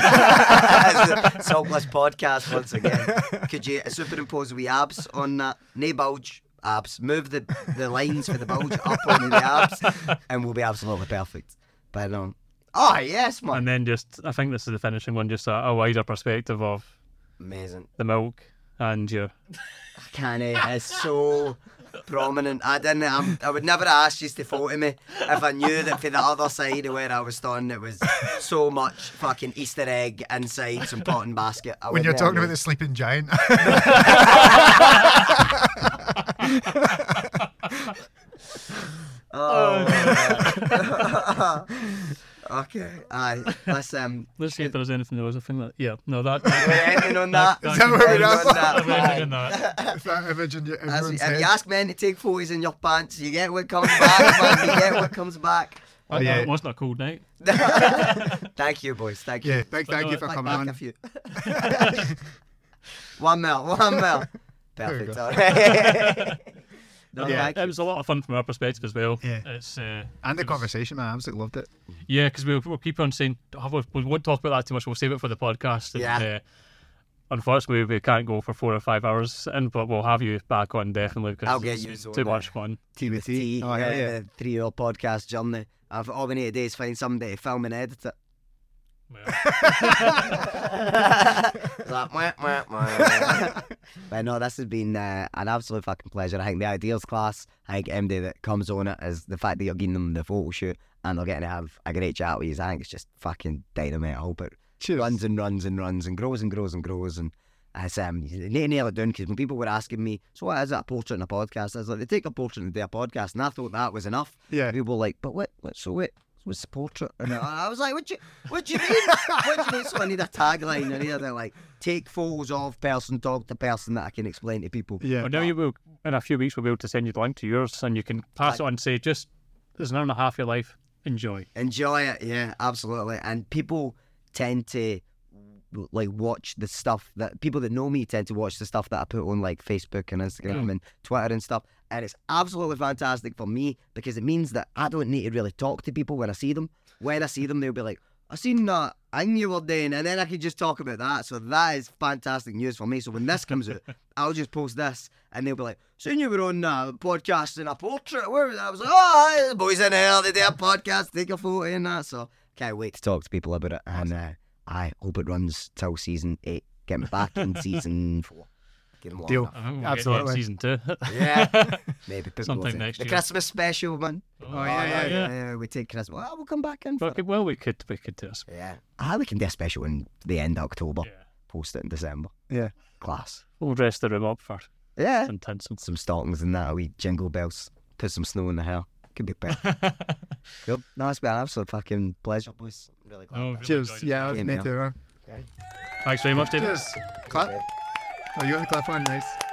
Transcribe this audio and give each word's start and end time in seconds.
Saltless 1.43 1.87
podcast 1.87 2.53
once 2.53 2.73
again. 2.73 3.07
Could 3.51 3.67
you 3.67 3.81
superimpose 3.87 4.55
wee 4.55 4.69
abs 4.69 5.07
on 5.09 5.37
that? 5.37 5.59
No 5.75 5.93
bulge, 5.93 6.43
abs. 6.65 7.01
Move 7.01 7.29
the, 7.31 7.45
the 7.77 7.91
lines 7.91 8.27
for 8.27 8.39
the 8.39 8.47
bulge 8.47 8.73
up 8.85 8.99
on 9.07 9.29
the 9.31 9.37
abs, 9.37 10.19
and 10.31 10.45
we'll 10.45 10.55
be 10.55 10.63
absolutely 10.63 11.07
perfect. 11.07 11.57
But 11.93 12.13
um, 12.15 12.35
oh 12.77 12.99
yes, 12.99 13.43
man, 13.43 13.59
and 13.59 13.69
then 13.69 13.87
just, 13.87 14.21
I 14.25 14.33
think 14.33 14.53
this 14.53 14.67
is 14.67 14.73
the 14.73 14.79
finishing 14.79 15.15
one, 15.15 15.29
just 15.29 15.47
a, 15.47 15.55
a 15.55 15.75
wider 15.75 16.05
perspective 16.05 16.63
of 16.63 16.85
amazing. 17.41 17.89
the 17.97 18.05
milk 18.05 18.43
and 18.79 19.11
your. 19.11 19.31
Canny 20.13 20.55
eh, 20.55 20.75
is 20.75 20.85
so 20.85 21.57
prominent. 22.07 22.61
I 22.65 22.79
didn't. 22.79 23.05
I'm, 23.05 23.39
I 23.43 23.51
would 23.51 23.65
never 23.65 23.85
ask 23.87 24.21
you 24.21 24.29
to 24.29 24.45
photo 24.45 24.77
me 24.77 24.95
if 25.21 25.43
I 25.43 25.53
knew 25.53 25.83
that 25.83 26.01
for 26.01 26.11
the 26.11 26.19
other 26.19 26.49
side 26.49 26.85
of 26.87 26.95
where 26.95 27.11
I 27.11 27.21
was 27.21 27.37
standing, 27.37 27.75
it 27.75 27.81
was 27.81 27.99
so 28.41 28.71
much 28.71 29.11
fucking 29.11 29.55
Easter 29.57 29.85
egg 29.87 30.23
inside 30.31 30.89
some 30.89 31.01
pot 31.01 31.27
and 31.27 31.35
basket. 31.35 31.77
I 31.81 31.91
When 31.91 32.05
you're 32.05 32.13
talking 32.13 32.39
about 32.39 32.49
the 32.49 32.57
sleeping 32.57 32.95
giant. 32.95 33.31
Oh. 39.39 41.67
okay. 42.51 42.91
Aye. 43.11 43.55
Let's 43.67 43.93
um. 43.95 44.27
Let's 44.39 44.57
see 44.57 44.65
if 44.65 44.73
there's 44.73 44.91
anything 44.91 45.17
there 45.17 45.25
was. 45.25 45.37
I 45.37 45.41
think 45.41 45.61
that. 45.61 45.73
Yeah. 45.79 45.97
No, 46.07 46.23
that. 46.23 46.47
Anything 46.47 47.17
on 47.17 47.31
that? 47.33 47.59
Is 47.65 47.79
that 47.79 47.91
where 47.91 47.99
we're 47.99 48.25
at? 48.25 48.47
on 48.47 48.55
that? 48.55 48.77
Everything 48.79 49.23
in 49.23 49.31
that. 49.31 49.97
Is 49.97 50.03
that 50.05 50.31
image 50.31 50.57
in 50.57 50.67
your, 50.67 50.81
As, 50.91 51.11
if 51.11 51.21
head? 51.21 51.41
you 51.41 51.45
ask 51.47 51.67
men 51.69 51.89
to 51.89 51.95
take 51.95 52.17
photos 52.19 52.51
in 52.51 52.63
your 52.63 52.73
pants, 52.73 53.19
you 53.21 53.31
get 53.31 53.53
what 53.53 53.69
comes 53.69 53.89
back, 53.89 54.41
man. 54.43 54.69
You 54.69 54.81
get 54.81 54.95
what 54.95 55.13
comes 55.21 55.37
back. 55.39 55.81
Oh, 56.09 56.21
yeah. 56.21 56.37
It 56.39 56.49
wasn't 56.49 56.71
a 56.71 56.75
cold 56.75 56.99
night. 57.01 57.23
Thank 58.57 58.85
you, 58.85 58.95
boys. 58.95 59.23
Thank 59.23 59.45
you. 59.45 59.53
Yeah, 59.53 59.63
big 59.69 59.87
thank 59.89 60.07
no, 60.07 60.13
you 60.13 60.19
for 60.19 60.27
Back, 60.29 60.37
coming 60.37 60.53
on. 60.53 60.69
a 60.69 60.73
few. 60.75 60.93
one 63.19 63.41
mil, 63.41 63.65
one 63.77 63.97
mil. 64.01 64.25
Perfect. 64.77 65.17
all 65.19 65.31
right. 65.33 66.39
No, 67.17 67.27
Yeah, 67.27 67.45
thank 67.45 67.57
It 67.59 67.67
was 67.67 67.79
a 67.79 67.85
lot 67.85 67.99
of 67.99 68.07
fun 68.07 68.23
from 68.23 68.35
our 68.37 68.43
perspective 68.43 68.85
as 68.85 68.95
well. 68.95 69.19
Yeah. 69.23 69.41
It's 69.47 69.79
uh, 69.79 70.05
And 70.23 70.39
the 70.39 70.43
it 70.43 70.47
was- 70.49 70.55
conversation, 70.55 70.97
man. 70.99 71.07
I 71.07 71.13
absolutely 71.15 71.41
loved 71.41 71.57
it. 71.57 71.69
Yeah, 72.07 72.27
because 72.29 72.45
we'll, 72.45 72.63
we'll 72.65 72.79
keep 72.79 73.01
on 73.01 73.11
saying 73.13 73.37
"Oh, 73.57 73.69
we 73.69 73.83
we 73.95 74.05
won't 74.05 74.23
talk 74.25 74.41
about 74.41 74.51
that 74.51 74.67
too 74.67 74.75
much. 74.75 74.87
We'll 74.87 74.95
save 74.95 75.13
it 75.13 75.21
for 75.21 75.29
the 75.29 75.37
podcast. 75.37 75.95
And, 75.95 76.03
Yeah. 76.03 76.19
Uh, 76.37 76.39
unfortunately, 77.31 77.85
we 77.85 78.01
can't 78.01 78.27
go 78.27 78.41
for 78.41 78.55
four 78.55 78.75
or 78.75 78.81
five 78.81 79.05
hours, 79.05 79.49
in, 79.53 79.69
but 79.69 79.89
we'll 79.89 80.03
have 80.03 80.23
you 80.23 80.39
back 80.49 80.75
on 80.75 80.93
definitely 80.93 81.33
because 81.33 81.49
I'll 81.49 81.61
get 81.61 81.75
it's 81.85 82.05
you 82.07 82.13
too 82.13 82.21
on 82.21 82.27
much 82.27 82.49
fun. 82.51 82.79
TBT. 82.97 83.63
Oh, 83.63 83.75
yeah, 83.77 83.95
yeah. 83.95 84.07
uh, 84.19 84.21
Three-year 84.37 84.71
podcast 84.71 85.27
journey. 85.29 85.67
I've 85.91 86.09
all 86.11 86.27
we 86.27 86.35
need 86.37 86.45
to 86.47 86.53
do 86.53 86.61
is 86.61 86.75
find 86.75 86.97
somebody 86.99 87.33
to 87.33 87.37
film 87.37 87.65
and 87.65 87.75
edit 87.75 88.05
it. 88.05 88.15
Like, 91.89 92.11
but 94.11 94.25
no, 94.25 94.39
this 94.39 94.57
has 94.57 94.67
been 94.67 94.97
uh, 94.97 95.29
an 95.35 95.49
absolute 95.49 95.85
fucking 95.85 96.11
pleasure. 96.11 96.41
I 96.41 96.47
think 96.47 96.61
the 96.61 96.67
ideals 96.67 97.05
class, 97.05 97.47
I 97.69 97.75
think 97.75 97.87
MD 97.87 98.23
that 98.23 98.43
comes 98.43 98.71
on 98.71 98.89
it 98.89 98.99
is 99.03 99.25
the 99.25 99.39
fact 99.39 99.59
that 99.59 99.65
you're 99.65 99.75
giving 99.75 99.95
them 99.95 100.15
the 100.15 100.25
photo 100.25 100.51
shoot 100.51 100.77
and 101.05 101.19
they're 101.19 101.27
getting 101.27 101.43
to 101.43 101.49
have 101.49 101.79
a 101.87 101.93
great 101.93 102.17
chat 102.17 102.39
with 102.39 102.49
you. 102.49 102.55
I 102.63 102.69
think 102.69 102.81
it's 102.83 102.91
just 102.91 103.09
fucking 103.17 103.65
dynamite. 103.75 104.17
I 104.17 104.21
hope 104.21 104.41
it 104.41 104.53
Cheers. 104.81 104.99
runs 104.99 105.25
and 105.25 105.39
runs 105.39 105.65
and 105.65 105.79
runs 105.79 106.07
and 106.07 106.17
grows 106.17 106.43
and 106.43 106.51
grows 106.51 106.75
and 106.75 106.83
grows 106.83 107.19
and 107.19 107.33
it's 107.79 107.99
um 107.99 108.23
you 108.25 108.49
nail 108.69 108.87
it 108.87 108.95
down 108.95 109.09
because 109.09 109.27
when 109.27 109.37
people 109.37 109.57
were 109.57 109.69
asking 109.69 110.03
me, 110.03 110.21
so 110.33 110.47
what 110.47 110.63
is 110.63 110.73
it, 110.73 110.77
a 110.77 110.83
portrait 110.83 111.17
in 111.17 111.23
a 111.23 111.27
podcast? 111.27 111.77
I 111.77 111.81
was 111.81 111.89
like, 111.89 111.99
they 111.99 112.07
take 112.07 112.25
a 112.25 112.31
portrait 112.31 112.63
and 112.63 112.73
do 112.73 112.81
a 112.81 112.89
podcast, 112.89 113.35
and 113.35 113.43
I 113.43 113.51
thought 113.51 113.73
that 113.73 113.93
was 113.93 114.07
enough. 114.07 114.35
Yeah. 114.51 114.73
People 114.73 114.95
were 114.95 115.01
like, 115.01 115.17
but 115.21 115.35
what? 115.35 115.51
what 115.61 115.77
so 115.77 115.93
what? 115.93 116.11
What's 116.47 116.61
the 116.61 116.69
portrait? 116.69 117.11
And 117.19 117.35
I 117.35 117.67
I 117.67 117.69
was 117.69 117.79
like, 117.81 117.93
what 117.93 118.09
you, 118.09 118.17
what 118.49 118.65
do 118.65 118.73
you 118.75 118.79
mean? 118.79 118.89
what 119.47 119.57
do 119.57 119.63
you 119.65 119.73
mean? 119.83 119.85
So 119.91 119.99
I 119.99 120.07
need 120.07 120.21
a 120.21 120.25
tagline. 120.29 120.95
I 120.95 120.99
need 120.99 121.09
to 121.19 121.33
like 121.33 121.55
take 121.81 122.09
photos 122.09 122.51
of 122.51 122.81
person, 122.81 123.19
talk 123.21 123.49
to 123.49 123.55
person 123.57 123.95
that 123.95 124.05
I 124.05 124.11
can 124.11 124.27
explain 124.27 124.63
to 124.63 124.71
people. 124.71 125.01
Yeah. 125.03 125.23
Well, 125.23 125.31
now 125.31 125.41
you 125.43 125.57
will 125.57 125.73
in 126.05 126.15
a 126.15 126.21
few 126.21 126.39
weeks 126.39 126.57
we'll 126.57 126.63
be 126.65 126.71
able 126.71 126.77
to 126.79 126.89
send 126.89 127.07
you 127.07 127.13
the 127.13 127.21
link 127.21 127.37
to 127.39 127.47
yours, 127.49 127.83
and 127.83 127.97
you 127.97 128.03
can 128.05 128.23
pass 128.37 128.55
it 128.61 128.63
on. 128.63 128.69
and 128.69 128.81
Say 128.81 128.97
just 128.99 129.29
there's 129.77 129.91
an 129.91 129.97
hour 129.97 130.03
and 130.03 130.11
a 130.13 130.15
half 130.15 130.35
of 130.35 130.39
your 130.39 130.47
life. 130.47 130.77
Enjoy. 131.05 131.47
enjoy 131.55 132.03
it 132.03 132.23
yeah 132.23 132.55
absolutely 132.59 133.19
and 133.23 133.49
people 133.51 133.95
tend 134.33 134.67
to 134.69 134.99
like 135.93 136.09
watch 136.11 136.55
the 136.59 136.67
stuff 136.67 137.13
that 137.17 137.41
people 137.41 137.61
that 137.61 137.71
know 137.73 137.91
me 137.91 138.05
tend 138.07 138.27
to 138.29 138.35
watch 138.35 138.59
the 138.59 138.67
stuff 138.67 138.89
that 138.89 139.01
I 139.01 139.05
put 139.05 139.23
on 139.29 139.41
like 139.41 139.65
Facebook 139.65 140.11
and 140.13 140.23
Instagram 140.23 140.65
Mm. 140.67 140.71
and 140.73 140.81
Twitter 141.03 141.33
and 141.33 141.43
stuff 141.43 141.65
and 141.91 142.05
it's 142.05 142.15
absolutely 142.29 142.77
fantastic 142.77 143.37
for 143.37 143.47
me 143.47 143.77
because 143.95 144.17
it 144.17 144.25
means 144.25 144.53
that 144.53 144.69
I 144.77 144.89
don't 144.89 145.09
need 145.11 145.25
to 145.25 145.31
really 145.31 145.53
talk 145.53 145.83
to 145.83 145.93
people 145.93 146.17
when 146.17 146.31
I 146.31 146.35
see 146.35 146.53
them. 146.53 146.71
When 147.01 147.23
I 147.23 147.27
see 147.27 147.47
them 147.47 147.61
they'll 147.61 147.73
be 147.73 147.83
like 147.83 148.01
I 148.29 148.35
seen 148.35 148.65
that 148.67 148.97
and 149.13 149.39
you 149.39 149.51
were 149.51 149.61
doing 149.61 149.93
and 149.93 150.07
then 150.07 150.19
I 150.19 150.25
can 150.25 150.41
just 150.41 150.59
talk 150.59 150.81
about 150.81 150.99
that. 150.99 151.27
So 151.27 151.39
that 151.39 151.77
is 151.77 151.91
fantastic 152.01 152.55
news 152.55 152.77
for 152.77 152.87
me. 152.87 153.01
So 153.01 153.11
when 153.13 153.27
this 153.27 153.45
comes 153.45 153.69
out 153.69 153.83
I'll 154.17 154.33
just 154.33 154.51
post 154.51 154.77
this 154.77 155.11
and 155.33 155.47
they'll 155.47 155.57
be 155.57 155.63
like 155.63 155.79
seen 155.99 156.19
you 156.19 156.31
were 156.31 156.41
on 156.43 156.65
a 156.65 156.93
podcast 156.99 157.59
in 157.61 157.69
a 157.69 157.75
portrait 157.75 158.31
where 158.31 158.47
was 158.47 158.57
that?" 158.57 158.65
I 158.65 158.71
was 158.71 158.81
like 158.81 158.89
oh 158.91 159.47
the 159.51 159.55
boys 159.55 159.81
in 159.81 159.93
here 159.93 160.21
they 160.23 160.33
do 160.33 160.41
a 160.41 160.53
podcast 160.53 161.13
take 161.13 161.31
a 161.31 161.37
photo 161.37 161.63
and 161.63 161.87
that. 161.87 162.07
So 162.07 162.29
can't 162.57 162.77
wait 162.77 162.95
to 162.95 163.01
talk 163.01 163.25
to 163.25 163.31
people 163.31 163.55
about 163.55 163.73
it 163.73 163.83
and 163.87 164.13
uh, 164.13 164.31
I 164.67 164.93
hope 165.01 165.19
it 165.19 165.29
runs 165.29 165.71
till 165.77 165.97
season 165.97 166.39
8 166.45 166.65
get 166.87 167.01
me 167.01 167.07
back 167.11 167.37
in 167.37 167.55
season 167.61 168.23
4 168.23 168.47
Get 169.01 169.13
'em 169.13 169.25
Deal. 169.27 169.43
locked 169.45 169.57
up. 169.57 169.63
I 169.63 169.69
think 169.69 169.81
we'll 169.83 169.91
Absolutely. 169.93 170.27
Get 170.27 170.35
season 170.35 170.57
two. 170.57 170.79
yeah 171.15 171.77
maybe 172.09 172.31
put 172.31 172.45
Sometime 172.45 172.65
both 172.65 172.73
in. 172.75 172.79
next 172.79 172.99
the 172.99 173.05
year. 173.05 173.09
Christmas 173.11 173.45
special 173.47 173.99
man 173.99 174.23
oh, 174.47 174.65
yeah, 174.65 175.07
yeah, 175.07 175.29
yeah. 175.29 175.55
we 175.55 175.67
take 175.67 175.89
Christmas 175.91 176.11
well 176.17 176.35
we'll 176.37 176.47
come 176.47 176.63
back 176.63 176.87
in 176.87 176.99
for 176.99 177.07
Well, 177.07 177.15
it. 177.17 177.27
well, 177.27 177.45
we 177.45 177.57
could 177.57 177.85
we 177.89 177.97
could 177.97 178.17
do 178.17 178.29
this. 178.29 178.45
yeah 178.51 178.77
ah, 178.99 179.17
we 179.19 179.25
can 179.27 179.39
do 179.39 179.45
a 179.47 179.51
special 179.51 179.85
in 179.85 180.07
the 180.25 180.39
end 180.41 180.59
of 180.59 180.65
October 180.65 181.03
Yeah. 181.05 181.13
post 181.49 181.77
it 181.77 181.83
in 181.85 181.89
December 181.89 182.29
Yeah. 182.51 182.71
class 183.01 183.45
We'll 183.61 183.75
dress 183.75 183.99
the 183.99 184.09
room 184.09 184.25
up 184.25 184.41
for 184.41 184.59
yeah 184.97 185.27
some 185.27 185.39
tinsel. 185.39 185.77
some 185.79 185.97
stockings 185.97 186.43
and 186.43 186.55
that, 186.55 186.75
We 186.75 186.93
jingle 186.99 187.29
bells, 187.31 187.71
put 187.99 188.11
some 188.11 188.25
snow 188.25 188.49
in 188.49 188.57
the 188.57 188.63
hair. 188.63 188.83
Could 189.15 189.25
be 189.27 189.33
better. 189.33 189.75
cool. 190.67 190.83
No, 190.95 191.09
it's 191.09 191.21
been 191.21 191.31
an 191.33 191.39
absolute 191.39 191.71
fucking 191.71 192.17
pleasure, 192.23 192.53
boys. 192.53 192.91
Really 193.09 193.25
glad. 193.25 193.41
Oh, 193.41 193.53
really 193.53 193.65
Cheers. 193.65 194.03
Yeah, 194.03 194.27
Yeah, 194.33 194.43
me 194.43 194.57
man. 194.57 194.63
too. 194.63 194.77
man. 194.77 194.95
Thanks 196.05 196.23
very 196.23 196.35
much, 196.35 196.51
David. 196.51 196.67
Cheers. 196.67 196.87
Clap. 197.31 197.49
Oh, 198.39 198.45
you 198.45 198.55
want 198.55 198.69
to 198.69 198.73
clap 198.75 198.89
on. 198.91 199.03
Nice. 199.05 199.46